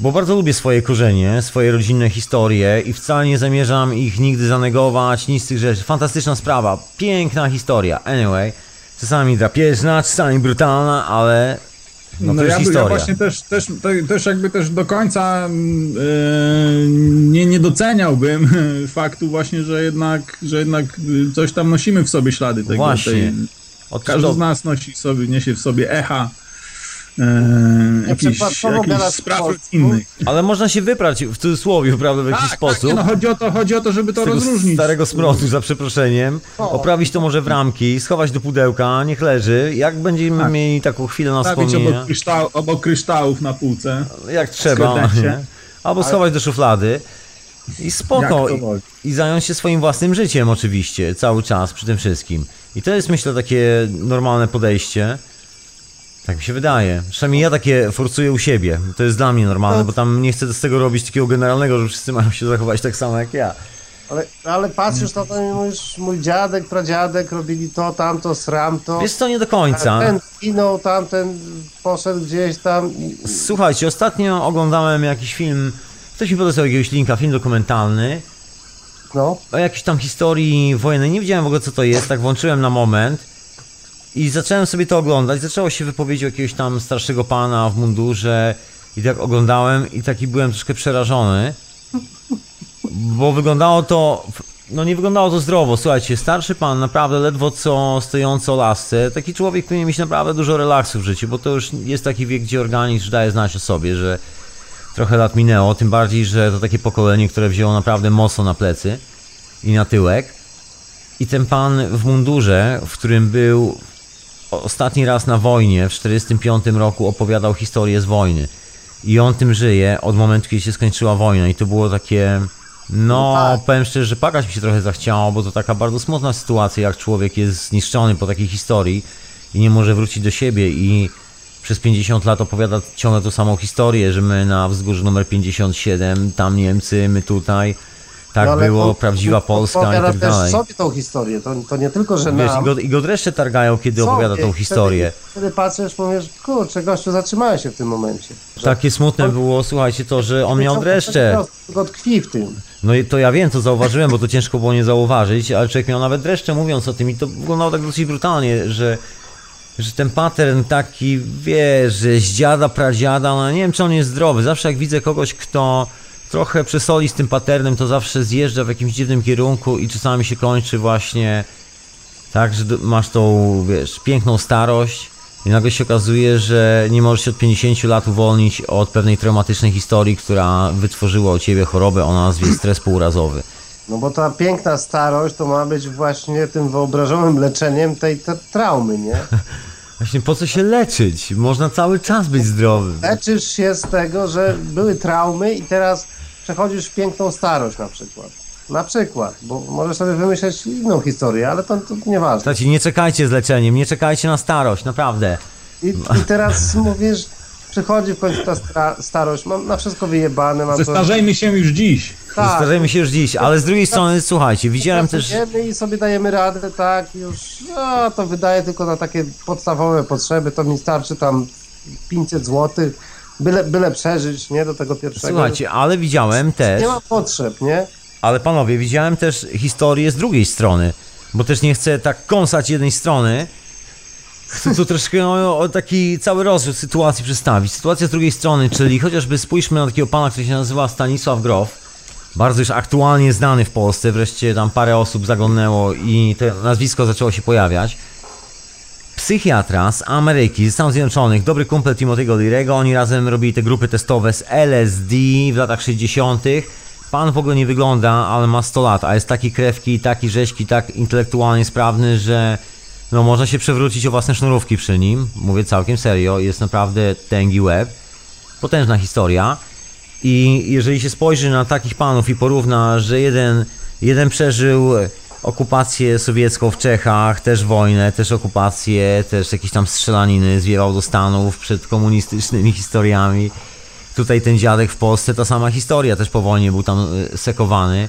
bo 0.00 0.12
bardzo 0.12 0.34
lubię 0.34 0.52
swoje 0.54 0.82
korzenie, 0.82 1.42
swoje 1.42 1.72
rodzinne 1.72 2.10
historie 2.10 2.80
i 2.86 2.92
wcale 2.92 3.26
nie 3.26 3.38
zamierzam 3.38 3.94
ich 3.94 4.20
nigdy 4.20 4.46
zanegować, 4.46 5.28
nic 5.28 5.44
z 5.44 5.46
tych 5.46 5.58
rzeczy. 5.58 5.82
Fantastyczna 5.82 6.36
sprawa, 6.36 6.78
piękna 6.96 7.50
historia. 7.50 8.00
Anyway, 8.04 8.52
czasami 9.00 9.36
drapieżna, 9.38 10.02
czasami 10.02 10.38
brutalna, 10.38 11.06
ale 11.06 11.58
no 12.20 12.26
to 12.26 12.32
No, 12.34 12.42
jest 12.44 12.74
ja, 12.74 12.80
ja 12.80 12.88
właśnie 12.88 13.16
też, 13.16 13.42
też, 13.42 13.66
te- 13.82 14.02
też 14.02 14.26
jakby 14.26 14.50
też 14.50 14.70
do 14.70 14.84
końca 14.84 15.46
e, 15.46 15.50
nie, 17.08 17.46
nie 17.46 17.60
doceniałbym 17.60 18.48
faktu 18.88 19.28
właśnie, 19.28 19.62
że 19.62 19.84
jednak, 19.84 20.38
że 20.42 20.58
jednak 20.58 21.00
coś 21.34 21.52
tam 21.52 21.70
nosimy 21.70 22.02
w 22.04 22.08
sobie 22.10 22.32
ślady 22.32 22.62
tego. 22.62 22.76
Właśnie. 22.76 23.12
Tej, 23.12 24.00
każdy 24.04 24.32
z 24.32 24.36
nas 24.36 24.64
nosi 24.64 24.94
sobie, 24.94 25.26
niesie 25.26 25.54
w 25.54 25.58
sobie 25.60 25.90
echa 25.90 26.30
e, 27.18 28.08
jakichś, 28.08 28.40
jakichś 28.40 28.58
spraw 29.10 29.40
po- 29.40 29.52
innych. 29.72 30.06
Ale 30.26 30.42
można 30.42 30.68
się 30.68 30.82
wyprać 30.82 31.24
w 31.24 31.36
cudzysłowie, 31.36 31.96
prawda, 31.98 32.22
w 32.22 32.26
jakiś 32.26 32.40
Tak, 32.40 32.50
tak, 32.50 32.58
sposób. 32.58 32.84
nie, 32.84 32.94
no 32.94 33.04
chodzi 33.04 33.26
o 33.26 33.34
to, 33.34 33.50
chodzi 33.50 33.74
o 33.74 33.80
to, 33.80 33.92
żeby 33.92 34.12
to 34.12 34.20
z 34.22 34.24
tego 34.24 34.34
rozróżnić. 34.34 34.74
starego 34.74 35.06
smrotu, 35.06 35.46
za 35.48 35.60
przeproszeniem, 35.60 36.40
oprawić 36.58 37.10
to 37.10 37.20
może 37.20 37.42
w 37.42 37.46
ramki, 37.48 38.00
schować 38.00 38.30
do 38.30 38.40
pudełka, 38.40 39.04
niech 39.04 39.20
leży. 39.20 39.72
Jak 39.76 39.98
będziemy 39.98 40.42
Tak. 40.42 40.52
mieli 40.52 40.80
taką 40.80 41.06
chwilę 41.06 41.32
na 41.32 41.42
wspomnienie, 41.44 41.88
obok, 41.88 42.04
kryształ, 42.06 42.50
obok 42.52 42.80
kryształów 42.80 43.40
na 43.40 43.54
półce. 43.54 44.04
jak 44.32 44.50
trzeba, 44.50 45.08
albo 45.82 46.02
schować 46.02 46.32
do 46.32 46.40
szuflady 46.40 47.00
i 47.78 47.90
spoko, 47.90 48.48
i, 48.48 48.60
i 49.08 49.12
zająć 49.12 49.44
się 49.44 49.54
swoim 49.54 49.80
własnym 49.80 50.14
życiem 50.14 50.48
oczywiście, 50.48 51.14
cały 51.14 51.42
czas 51.42 51.72
przy 51.72 51.86
tym 51.86 51.96
wszystkim. 51.98 52.44
I 52.76 52.82
to 52.82 52.94
jest 52.94 53.08
myślę 53.08 53.34
takie 53.34 53.88
normalne 53.90 54.48
podejście. 54.48 55.18
Tak 56.26 56.36
mi 56.36 56.42
się 56.42 56.52
wydaje. 56.52 57.02
Przynajmniej 57.10 57.42
ja 57.42 57.50
takie 57.50 57.92
forsuję 57.92 58.32
u 58.32 58.38
siebie. 58.38 58.80
To 58.96 59.02
jest 59.02 59.16
dla 59.16 59.32
mnie 59.32 59.46
normalne, 59.46 59.84
bo 59.84 59.92
tam 59.92 60.22
nie 60.22 60.32
chcę 60.32 60.52
z 60.54 60.60
tego 60.60 60.78
robić 60.78 61.04
takiego 61.04 61.26
generalnego, 61.26 61.78
że 61.78 61.88
wszyscy 61.88 62.12
mają 62.12 62.30
się 62.30 62.46
zachować 62.46 62.80
tak 62.80 62.96
samo 62.96 63.18
jak 63.18 63.34
ja. 63.34 63.54
Ale, 64.10 64.24
ale 64.44 64.68
patrzysz 64.68 65.14
na 65.14 65.26
to 65.26 65.40
i 65.42 65.44
mówisz, 65.54 65.98
mój 65.98 66.20
dziadek, 66.20 66.68
pradziadek 66.68 67.32
robili 67.32 67.70
to, 67.70 67.92
tamto, 67.92 68.34
sram 68.34 68.80
to. 68.80 69.00
Wiesz 69.00 69.12
co, 69.12 69.28
nie 69.28 69.38
do 69.38 69.46
końca. 69.46 70.00
Ten 70.00 70.20
zginął, 70.36 70.78
tamten 70.78 71.38
poszedł 71.82 72.20
gdzieś 72.20 72.58
tam. 72.58 72.92
i- 72.98 73.16
Słuchajcie, 73.46 73.86
ostatnio 73.86 74.46
oglądałem 74.46 75.04
jakiś 75.04 75.34
film, 75.34 75.72
ktoś 76.16 76.30
mi 76.30 76.36
podesłał 76.36 76.66
jakiegoś 76.66 76.92
linka, 76.92 77.16
film 77.16 77.32
dokumentalny 77.32 78.20
No, 79.14 79.36
o 79.52 79.58
jakiejś 79.58 79.82
tam 79.82 79.98
historii 79.98 80.76
wojennej. 80.76 81.10
Nie 81.10 81.20
wiedziałem 81.20 81.44
w 81.44 81.46
ogóle 81.46 81.60
co 81.60 81.72
to 81.72 81.82
jest, 81.82 82.08
tak 82.08 82.20
włączyłem 82.20 82.60
na 82.60 82.70
moment 82.70 83.20
i 84.14 84.28
zacząłem 84.28 84.66
sobie 84.66 84.86
to 84.86 84.98
oglądać. 84.98 85.42
Zaczęło 85.42 85.70
się 85.70 85.84
wypowiedzi 85.84 86.24
jakiegoś 86.24 86.52
tam 86.52 86.80
starszego 86.80 87.24
pana 87.24 87.70
w 87.70 87.76
mundurze 87.76 88.54
i 88.96 89.02
tak 89.02 89.20
oglądałem 89.20 89.92
i 89.92 90.02
taki 90.02 90.26
byłem 90.26 90.50
troszkę 90.50 90.74
przerażony, 90.74 91.54
bo 92.92 93.32
wyglądało 93.32 93.82
to, 93.82 94.26
no 94.70 94.84
nie 94.84 94.96
wyglądało 94.96 95.30
to 95.30 95.40
zdrowo. 95.40 95.76
Słuchajcie, 95.76 96.16
starszy 96.16 96.54
pan 96.54 96.78
naprawdę 96.78 97.18
ledwo 97.18 97.50
co 97.50 97.98
stojący 98.02 98.52
o 98.52 98.56
lasce, 98.56 99.10
taki 99.10 99.34
człowiek 99.34 99.66
powinien 99.66 99.88
mieć 99.88 99.98
naprawdę 99.98 100.34
dużo 100.34 100.56
relaksu 100.56 101.00
w 101.00 101.04
życiu, 101.04 101.28
bo 101.28 101.38
to 101.38 101.50
już 101.50 101.72
jest 101.72 102.04
taki 102.04 102.26
wiek, 102.26 102.42
gdzie 102.42 102.60
organizm 102.60 103.10
daje 103.10 103.30
znać 103.30 103.56
o 103.56 103.60
sobie, 103.60 103.96
że 103.96 104.18
trochę 104.94 105.16
lat 105.16 105.36
minęło, 105.36 105.74
tym 105.74 105.90
bardziej, 105.90 106.24
że 106.24 106.52
to 106.52 106.60
takie 106.60 106.78
pokolenie, 106.78 107.28
które 107.28 107.48
wzięło 107.48 107.72
naprawdę 107.72 108.10
mocno 108.10 108.44
na 108.44 108.54
plecy 108.54 108.98
i 109.64 109.72
na 109.72 109.84
tyłek. 109.84 110.34
I 111.20 111.26
ten 111.26 111.46
pan 111.46 111.88
w 111.88 112.04
mundurze, 112.04 112.80
w 112.86 112.92
którym 112.92 113.30
był 113.30 113.78
ostatni 114.62 115.04
raz 115.04 115.26
na 115.26 115.38
wojnie 115.38 115.88
w 115.88 115.92
1945 115.98 116.78
roku, 116.78 117.08
opowiadał 117.08 117.54
historię 117.54 118.00
z 118.00 118.04
wojny. 118.04 118.48
I 119.04 119.18
on 119.18 119.34
tym 119.34 119.54
żyje 119.54 119.98
od 120.00 120.16
momentu, 120.16 120.48
kiedy 120.48 120.60
się 120.62 120.72
skończyła 120.72 121.14
wojna. 121.14 121.48
I 121.48 121.54
to 121.54 121.66
było 121.66 121.90
takie. 121.90 122.40
No, 122.90 123.06
No 123.06 123.34
tak. 123.34 123.64
powiem 123.66 123.84
szczerze, 123.84 124.06
że 124.06 124.16
płakać 124.16 124.46
mi 124.46 124.52
się 124.52 124.60
trochę 124.60 124.80
zachciało, 124.80 125.32
bo 125.32 125.42
to 125.42 125.52
taka 125.52 125.74
bardzo 125.74 125.98
smutna 126.00 126.32
sytuacja, 126.32 126.82
jak 126.82 126.96
człowiek 126.96 127.36
jest 127.36 127.68
zniszczony 127.68 128.14
po 128.14 128.26
takiej 128.26 128.46
historii 128.48 129.04
i 129.54 129.60
nie 129.60 129.70
może 129.70 129.94
wrócić 129.94 130.22
do 130.22 130.30
siebie 130.30 130.68
i 130.70 131.10
przez 131.62 131.80
50 131.80 132.24
lat 132.24 132.40
opowiada 132.40 132.80
ciągle 132.96 133.22
tą 133.22 133.30
samą 133.30 133.56
historię, 133.56 134.12
że 134.12 134.22
my 134.22 134.46
na 134.46 134.68
wzgórzu 134.68 135.04
numer 135.04 135.28
57, 135.28 136.32
tam 136.32 136.56
Niemcy, 136.56 137.08
my 137.08 137.22
tutaj, 137.22 137.74
tak 138.34 138.48
no 138.48 138.56
było, 138.56 138.88
on- 138.88 138.94
prawdziwa 138.94 139.40
Polska 139.40 139.98
i 139.98 140.02
tak 140.02 140.18
dalej. 140.18 140.52
sobie 140.52 140.74
tą 140.74 140.90
historię, 140.90 141.40
to, 141.40 141.54
to 141.68 141.76
nie 141.76 141.90
tylko, 141.90 142.18
że 142.18 142.32
Wiesz, 142.32 142.46
nam. 142.52 142.62
i 142.62 142.64
go, 142.64 142.78
i 142.78 142.88
go 142.88 143.00
dreszcze 143.00 143.32
targają, 143.32 143.78
kiedy 143.78 144.00
sobie. 144.00 144.12
opowiada 144.12 144.36
tą 144.36 144.52
historię. 144.52 145.10
Wtedy, 145.10 145.30
wtedy 145.30 145.50
patrzysz, 145.50 145.98
mówisz, 145.98 146.24
kurczę, 146.44 146.82
gościu, 146.82 147.12
zatrzymałeś 147.12 147.62
się 147.62 147.70
w 147.70 147.76
tym 147.76 147.88
momencie. 147.88 148.34
Że 148.56 148.62
Takie 148.62 148.90
smutne 148.90 149.28
było, 149.28 149.64
słuchajcie, 149.64 150.04
to, 150.04 150.22
że 150.22 150.46
on 150.46 150.58
miał 150.60 150.80
dreszcze. 150.80 151.38
Tylko 151.66 151.84
tkwi 151.84 152.20
w 152.20 152.30
tym. 152.30 152.60
No 152.82 152.94
i 152.94 153.04
to 153.04 153.18
ja 153.18 153.32
wiem, 153.32 153.50
to 153.50 153.60
zauważyłem, 153.60 154.10
bo 154.10 154.18
to 154.18 154.28
ciężko 154.28 154.58
było 154.58 154.72
nie 154.74 154.84
zauważyć, 154.84 155.52
ale 155.52 155.68
człowiek 155.68 155.88
miał 155.88 156.00
nawet 156.00 156.22
dreszcze 156.22 156.54
mówiąc 156.54 156.88
o 156.88 156.92
tym 156.94 157.10
i 157.10 157.14
to 157.14 157.26
wyglądało 157.26 157.70
tak 157.70 157.82
dosyć 157.82 158.04
brutalnie, 158.04 158.70
że, 158.70 158.98
że 159.78 159.92
ten 159.92 160.10
pattern 160.10 160.64
taki, 160.64 161.18
wiesz, 161.40 161.94
że 161.94 162.20
z 162.20 162.32
dziada, 162.32 162.68
pradziada, 162.68 163.34
no 163.34 163.50
nie 163.50 163.58
wiem, 163.60 163.72
czy 163.72 163.84
on 163.84 163.92
jest 163.92 164.10
zdrowy. 164.10 164.42
Zawsze 164.42 164.68
jak 164.68 164.78
widzę 164.78 165.00
kogoś, 165.00 165.34
kto 165.34 165.86
trochę 166.34 166.64
przesoli 166.64 167.08
z 167.08 167.12
tym 167.12 167.28
patternem, 167.28 167.76
to 167.76 167.86
zawsze 167.86 168.24
zjeżdża 168.24 168.64
w 168.64 168.68
jakimś 168.68 168.92
dziwnym 168.92 169.22
kierunku 169.22 169.78
i 169.78 169.88
czasami 169.88 170.24
się 170.24 170.36
kończy 170.36 170.78
właśnie 170.78 171.44
tak, 172.32 172.54
że 172.54 172.64
masz 172.80 173.08
tą, 173.08 173.64
wiesz, 173.68 174.00
piękną 174.00 174.38
starość 174.38 175.10
i 175.46 175.50
nagle 175.50 175.70
się 175.70 175.84
okazuje, 175.84 176.38
że 176.38 176.88
nie 176.90 177.02
możesz 177.02 177.24
się 177.24 177.30
od 177.30 177.38
50 177.38 177.84
lat 177.84 178.08
uwolnić 178.08 178.60
od 178.60 178.88
pewnej 178.88 179.18
traumatycznej 179.18 179.72
historii, 179.72 180.16
która 180.16 180.70
wytworzyła 180.72 181.32
u 181.32 181.38
ciebie 181.38 181.64
chorobę 181.64 182.04
o 182.04 182.14
nazwie 182.14 182.52
stres 182.52 182.80
półrazowy. 182.80 183.42
No 183.88 183.98
bo 183.98 184.10
ta 184.10 184.30
piękna 184.30 184.76
starość 184.78 185.34
to 185.34 185.46
ma 185.46 185.66
być 185.66 185.88
właśnie 185.88 186.46
tym 186.46 186.68
wyobrażonym 186.68 187.38
leczeniem 187.38 187.96
tej 187.96 188.18
te 188.18 188.36
traumy, 188.52 188.98
nie? 188.98 189.18
Właśnie 189.98 190.20
po 190.20 190.34
co 190.34 190.46
się 190.46 190.62
leczyć? 190.62 191.32
Można 191.32 191.70
cały 191.70 192.00
czas 192.00 192.28
być 192.28 192.44
zdrowym. 192.44 192.98
Leczysz 193.02 193.44
się 193.44 193.74
z 193.74 193.82
tego, 193.82 194.28
że 194.28 194.56
były 194.58 194.94
traumy 194.94 195.54
i 195.54 195.62
teraz 195.62 196.06
przechodzisz 196.44 196.86
w 196.86 196.94
piękną 196.94 197.32
starość 197.32 197.78
na 197.78 197.88
przykład. 197.88 198.26
Na 198.70 198.84
przykład, 198.84 199.34
bo 199.42 199.60
możesz 199.60 199.96
sobie 199.96 200.12
wymyśleć 200.12 200.66
inną 200.66 201.00
historię, 201.00 201.50
ale 201.50 201.62
to, 201.62 201.76
to 201.76 201.94
nieważne. 202.06 202.40
Słuchajcie, 202.40 202.68
nie 202.68 202.80
czekajcie 202.80 203.28
z 203.28 203.30
leczeniem, 203.30 203.74
nie 203.74 203.86
czekajcie 203.86 204.28
na 204.28 204.36
starość, 204.36 204.84
naprawdę. 204.84 205.38
I, 205.82 205.88
i 205.88 206.24
teraz 206.26 206.74
mówisz, 206.88 207.26
przychodzi 207.70 208.12
w 208.12 208.18
końcu 208.18 208.44
ta 208.44 208.52
stra- 208.54 209.02
starość, 209.02 209.46
mam 209.46 209.66
na 209.66 209.76
wszystko 209.76 210.06
wyjebane, 210.06 210.66
mam 210.66 210.78
to... 210.78 210.84
Zestarzejmy 210.84 211.34
się 211.34 211.52
już 211.52 211.68
dziś. 211.68 212.14
Tak, 212.36 212.56
Starzejmy 212.56 212.88
się 212.88 212.98
już 212.98 213.08
dziś, 213.08 213.36
ale 213.36 213.58
z 213.58 213.64
drugiej 213.64 213.86
strony, 213.86 214.20
słuchajcie, 214.20 214.70
widziałem 214.70 215.08
też... 215.08 215.34
I 215.68 215.74
sobie 215.74 215.98
dajemy 215.98 216.30
radę, 216.30 216.70
tak, 216.70 217.14
już, 217.14 217.38
no, 217.74 218.10
to 218.10 218.26
wydaję 218.26 218.62
tylko 218.62 218.84
na 218.84 218.96
takie 218.96 219.24
podstawowe 219.46 220.04
potrzeby, 220.04 220.50
to 220.50 220.64
mi 220.64 220.78
starczy 220.78 221.16
tam 221.16 221.46
500 222.08 222.46
zł, 222.46 222.90
byle, 223.40 223.64
byle 223.64 223.90
przeżyć, 223.90 224.50
nie, 224.50 224.64
do 224.64 224.74
tego 224.74 224.96
pierwszego. 224.96 225.28
Słuchajcie, 225.28 225.70
ale 225.70 225.98
widziałem 225.98 226.52
też... 226.52 226.80
Nie 226.80 226.88
ma 226.88 227.00
potrzeb, 227.00 227.60
nie? 227.60 227.86
Ale 228.22 228.40
panowie, 228.40 228.78
widziałem 228.78 229.16
też 229.16 229.46
historię 229.58 230.10
z 230.10 230.16
drugiej 230.16 230.44
strony, 230.44 230.92
bo 231.34 231.44
też 231.44 231.62
nie 231.62 231.74
chcę 231.74 231.98
tak 231.98 232.26
kąsać 232.26 232.70
jednej 232.70 232.90
strony. 232.90 233.46
Chcę 234.48 234.74
tu 234.74 234.84
troszkę 234.84 235.26
o, 235.26 235.58
o 235.58 235.68
taki 235.68 236.18
cały 236.18 236.44
rozrzut 236.44 236.76
sytuacji 236.76 237.24
przedstawić. 237.24 237.72
Sytuacja 237.72 238.06
z 238.06 238.10
drugiej 238.10 238.32
strony, 238.32 238.70
czyli 238.70 238.98
chociażby 238.98 239.38
spójrzmy 239.38 239.80
na 239.80 239.86
takiego 239.86 240.06
pana, 240.06 240.30
który 240.30 240.46
się 240.46 240.52
nazywa 240.52 240.88
Stanisław 240.88 241.42
Grof. 241.42 241.68
Bardzo 242.36 242.60
już 242.60 242.70
aktualnie 242.70 243.32
znany 243.32 243.64
w 243.64 243.70
Polsce, 243.70 244.12
wreszcie 244.12 244.54
tam 244.54 244.70
parę 244.70 244.96
osób 244.96 245.26
zagonęło 245.26 245.92
i 245.92 246.36
to 246.38 246.44
nazwisko 246.62 247.06
zaczęło 247.06 247.30
się 247.30 247.42
pojawiać. 247.42 247.96
Psychiatra 249.24 249.92
z 249.92 250.02
Ameryki, 250.06 250.70
z 250.70 250.74
Stanów 250.74 250.92
Zjednoczonych, 250.92 251.42
dobry 251.42 251.64
kumpel 251.64 251.94
Timothy'ego 251.94 252.36
Leary'ego, 252.36 252.72
oni 252.72 252.94
razem 252.94 253.28
robili 253.28 253.52
te 253.52 253.62
grupy 253.62 253.88
testowe 253.88 254.32
z 254.32 254.44
LSD 254.48 255.14
w 255.52 255.56
latach 255.56 255.82
60. 255.82 256.44
Pan 257.10 257.32
w 257.32 257.38
ogóle 257.38 257.54
nie 257.54 257.66
wygląda, 257.66 258.10
ale 258.10 258.46
ma 258.46 258.62
100 258.62 258.82
lat, 258.82 259.04
a 259.04 259.14
jest 259.14 259.28
taki 259.28 259.52
krewki, 259.52 260.00
taki 260.00 260.30
rzeźki, 260.30 260.66
tak 260.66 260.96
intelektualnie 260.96 261.64
sprawny, 261.64 262.18
że 262.18 262.58
no 263.12 263.22
można 263.22 263.46
się 263.46 263.58
przewrócić 263.58 264.06
o 264.06 264.10
własne 264.10 264.34
sznurówki 264.34 264.76
przy 264.76 264.98
nim. 264.98 265.28
Mówię 265.36 265.64
całkiem 265.64 265.96
serio, 265.96 266.38
jest 266.38 266.60
naprawdę 266.60 267.14
tęgi 267.28 267.60
łeb. 267.60 267.88
Potężna 268.60 268.98
historia. 268.98 269.56
I 270.22 270.64
jeżeli 270.66 271.00
się 271.00 271.10
spojrzy 271.10 271.50
na 271.50 271.64
takich 271.64 271.94
panów 271.94 272.28
i 272.28 272.36
porówna, 272.36 272.98
że 272.98 273.20
jeden, 273.20 273.64
jeden 274.02 274.28
przeżył 274.28 274.92
okupację 275.44 276.18
sowiecką 276.18 276.70
w 276.70 276.78
Czechach, 276.78 277.40
też 277.40 277.64
wojnę, 277.64 278.12
też 278.12 278.32
okupację, 278.32 279.24
też 279.30 279.52
jakieś 279.52 279.70
tam 279.70 279.86
strzelaniny, 279.86 280.60
zwiewał 280.60 280.94
do 280.94 281.02
Stanów 281.02 281.58
przed 281.58 281.86
komunistycznymi 281.86 282.72
historiami. 282.72 283.50
Tutaj 284.16 284.40
ten 284.40 284.58
dziadek 284.58 284.90
w 284.90 284.96
Polsce, 284.96 285.34
ta 285.34 285.44
sama 285.44 285.70
historia, 285.70 286.16
też 286.16 286.30
po 286.30 286.40
wojnie 286.40 286.72
był 286.72 286.82
tam 286.82 287.08
y, 287.34 287.38
sekowany. 287.38 288.08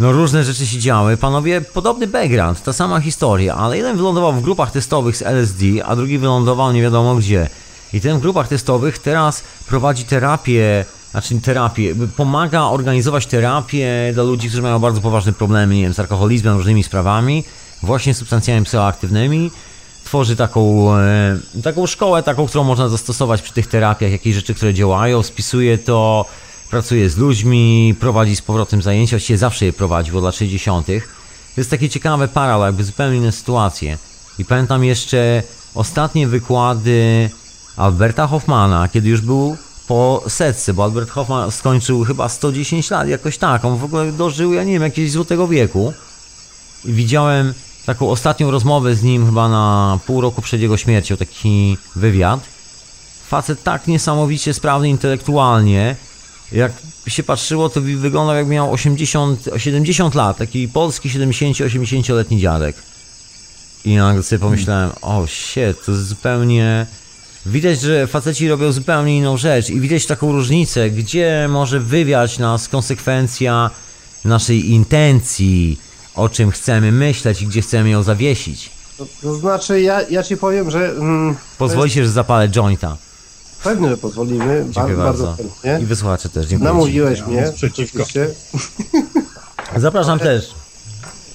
No 0.00 0.12
różne 0.12 0.44
rzeczy 0.44 0.66
się 0.66 0.78
działy, 0.78 1.16
panowie, 1.16 1.60
podobny 1.60 2.06
background, 2.06 2.62
ta 2.62 2.72
sama 2.72 3.00
historia, 3.00 3.54
ale 3.54 3.76
jeden 3.76 3.96
wylądował 3.96 4.32
w 4.32 4.42
grupach 4.42 4.70
testowych 4.70 5.16
z 5.16 5.22
LSD, 5.22 5.64
a 5.84 5.96
drugi 5.96 6.18
wylądował 6.18 6.72
nie 6.72 6.82
wiadomo 6.82 7.14
gdzie. 7.14 7.48
I 7.92 8.00
ten 8.00 8.18
w 8.18 8.20
grupach 8.20 8.48
testowych 8.48 8.98
teraz 8.98 9.44
prowadzi 9.66 10.04
terapię, 10.04 10.84
znaczy 11.14 11.40
terapię, 11.40 11.94
pomaga 12.16 12.62
organizować 12.62 13.26
terapię 13.26 14.10
dla 14.14 14.22
ludzi, 14.22 14.48
którzy 14.48 14.62
mają 14.62 14.78
bardzo 14.78 15.00
poważne 15.00 15.32
problemy, 15.32 15.74
nie 15.74 15.82
wiem, 15.82 15.94
z 15.94 15.98
alkoholizmem, 15.98 16.56
różnymi 16.56 16.82
sprawami, 16.82 17.44
właśnie 17.82 18.14
substancjami 18.14 18.64
psychoaktywnymi. 18.64 19.50
Tworzy 20.04 20.36
taką, 20.36 20.94
e, 20.96 21.38
taką 21.62 21.86
szkołę, 21.86 22.22
taką, 22.22 22.46
którą 22.46 22.64
można 22.64 22.88
zastosować 22.88 23.42
przy 23.42 23.52
tych 23.52 23.66
terapiach, 23.66 24.10
jakieś 24.10 24.34
rzeczy, 24.34 24.54
które 24.54 24.74
działają, 24.74 25.22
spisuje 25.22 25.78
to, 25.78 26.26
pracuje 26.70 27.10
z 27.10 27.16
ludźmi, 27.16 27.94
prowadzi 28.00 28.36
z 28.36 28.42
powrotem 28.42 28.82
zajęcia, 28.82 29.16
właściwie 29.16 29.38
zawsze 29.38 29.66
je 29.66 29.72
prowadził 29.72 30.18
od 30.18 30.24
lat 30.24 30.34
60. 30.36 30.86
To 30.86 30.92
jest 31.56 31.70
takie 31.70 31.88
ciekawe 31.88 32.28
paralel, 32.28 32.66
jakby 32.66 32.84
zupełnie 32.84 33.16
inne 33.16 33.32
sytuacje. 33.32 33.98
I 34.38 34.44
pamiętam 34.44 34.84
jeszcze 34.84 35.42
ostatnie 35.74 36.28
wykłady 36.28 37.30
Alberta 37.76 38.26
Hoffmana, 38.26 38.88
kiedy 38.88 39.08
już 39.08 39.20
był 39.20 39.56
po 39.86 40.24
setce, 40.28 40.74
bo 40.74 40.84
Albert 40.84 41.10
Hoffman 41.10 41.50
skończył 41.50 42.04
chyba 42.04 42.28
110 42.28 42.90
lat, 42.90 43.08
jakoś 43.08 43.38
tak. 43.38 43.64
On 43.64 43.78
w 43.78 43.84
ogóle 43.84 44.12
dożył, 44.12 44.52
ja 44.52 44.64
nie 44.64 44.72
wiem, 44.72 44.82
jakiegoś 44.82 45.10
złotego 45.10 45.48
wieku. 45.48 45.92
I 46.84 46.92
widziałem 46.92 47.54
taką 47.86 48.10
ostatnią 48.10 48.50
rozmowę 48.50 48.94
z 48.94 49.02
nim 49.02 49.26
chyba 49.26 49.48
na 49.48 49.98
pół 50.06 50.20
roku 50.20 50.42
przed 50.42 50.60
jego 50.60 50.76
śmiercią, 50.76 51.16
taki 51.16 51.76
wywiad. 51.96 52.40
Facet 53.28 53.62
tak 53.62 53.86
niesamowicie 53.86 54.54
sprawny 54.54 54.88
intelektualnie, 54.88 55.96
jak 56.52 56.72
się 57.06 57.22
patrzyło, 57.22 57.68
to 57.68 57.80
wyglądał 57.80 58.36
jak 58.36 58.46
miał 58.46 58.72
80, 58.72 59.48
70 59.56 60.14
lat, 60.14 60.36
taki 60.36 60.68
polski 60.68 61.08
70-80-letni 61.08 62.40
dziadek. 62.40 62.76
I 63.84 63.96
nagle 63.96 64.22
sobie 64.22 64.38
pomyślałem, 64.38 64.90
o 65.02 65.26
shit, 65.26 65.84
to 65.86 65.94
zupełnie... 65.94 66.86
Widać, 67.46 67.80
że 67.80 68.06
faceci 68.06 68.48
robią 68.48 68.72
zupełnie 68.72 69.16
inną 69.16 69.36
rzecz 69.36 69.70
i 69.70 69.80
widać 69.80 70.06
taką 70.06 70.32
różnicę, 70.32 70.90
gdzie 70.90 71.46
może 71.50 71.80
wywiać 71.80 72.38
nas 72.38 72.68
konsekwencja 72.68 73.70
naszej 74.24 74.70
intencji, 74.70 75.78
o 76.14 76.28
czym 76.28 76.50
chcemy 76.50 76.92
myśleć 76.92 77.42
i 77.42 77.46
gdzie 77.46 77.62
chcemy 77.62 77.90
ją 77.90 78.02
zawiesić. 78.02 78.70
To, 78.98 79.06
to 79.22 79.34
znaczy, 79.34 79.80
ja, 79.80 80.00
ja 80.10 80.22
ci 80.22 80.36
powiem, 80.36 80.70
że... 80.70 80.88
Mm, 80.90 81.36
Pozwolicie, 81.58 82.04
że 82.04 82.10
zapalę 82.10 82.48
jointa. 82.48 82.96
Pewnie, 83.64 83.88
że 83.88 83.96
pozwolimy. 83.96 84.66
Dziękuję 84.70 84.96
bardzo, 84.96 85.24
bardzo. 85.26 85.42
chętnie. 85.42 85.78
I 85.82 85.86
wysłuchacze 85.86 86.28
też, 86.28 86.46
dziękuję 86.46 86.70
ci. 86.70 86.74
Namówiłeś 86.76 87.22
mnie. 87.22 87.42
nic 87.42 87.50
przeciwko. 87.50 88.02
oczywiście. 88.02 88.28
Zapraszam 89.76 90.18
też, 90.18 90.50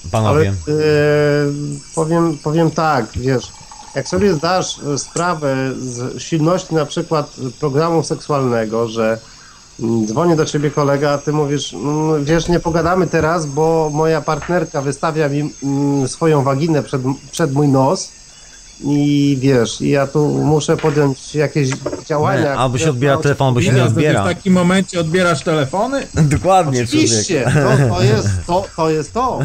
Ale 0.04 0.12
panowie. 0.12 0.50
e, 0.50 0.54
powiem, 1.96 2.38
powiem 2.44 2.72
tak, 2.72 3.06
wiesz, 3.16 3.48
jak 3.96 4.08
sobie 4.08 4.34
zdasz 4.34 4.80
e, 4.80 4.98
sprawę 4.98 5.56
z 5.80 6.22
silności 6.22 6.76
na 6.76 6.86
przykład 6.86 7.36
programu 7.60 8.04
seksualnego, 8.04 8.88
że 8.88 9.20
mm, 9.80 10.08
dzwoni 10.08 10.36
do 10.36 10.46
ciebie 10.46 10.72
kolega, 10.72 11.12
a 11.12 11.18
ty 11.18 11.34
mówisz, 11.34 11.74
mm, 11.74 12.26
wiesz, 12.26 12.48
nie 12.48 12.60
pogadamy 12.60 13.08
teraz, 13.08 13.46
bo 13.46 13.90
moja 13.94 14.22
partnerka 14.22 14.82
wystawia 14.82 15.30
mi 15.30 15.54
mm, 15.64 16.08
swoją 16.08 16.44
waginę 16.44 16.84
przed, 16.84 17.02
przed 17.32 17.54
mój 17.54 17.68
nos 17.68 18.12
i 18.84 19.38
wiesz, 19.40 19.82
i 19.82 19.90
ja 19.90 20.08
tu 20.08 20.28
muszę 20.28 20.78
podjąć 20.78 21.36
jakieś 21.36 21.70
działania. 22.06 22.42
Nie, 22.42 22.60
albo 22.60 22.78
się 22.78 22.90
odbiera 22.90 23.18
telefon, 23.18 23.48
albo 23.48 23.62
się 23.62 23.74
nie 23.74 23.84
odbiera. 23.84 24.24
w 24.24 24.28
takim 24.28 24.54
momencie 24.54 25.00
odbierasz 25.00 25.44
telefony? 25.44 26.08
Dokładnie, 26.38 26.84
Oczywiście, 26.84 27.52
to, 27.54 27.96
to 27.96 28.04
jest 28.04 28.28
to, 28.48 28.66
to 28.76 28.90
jest 28.90 29.14
to. 29.14 29.40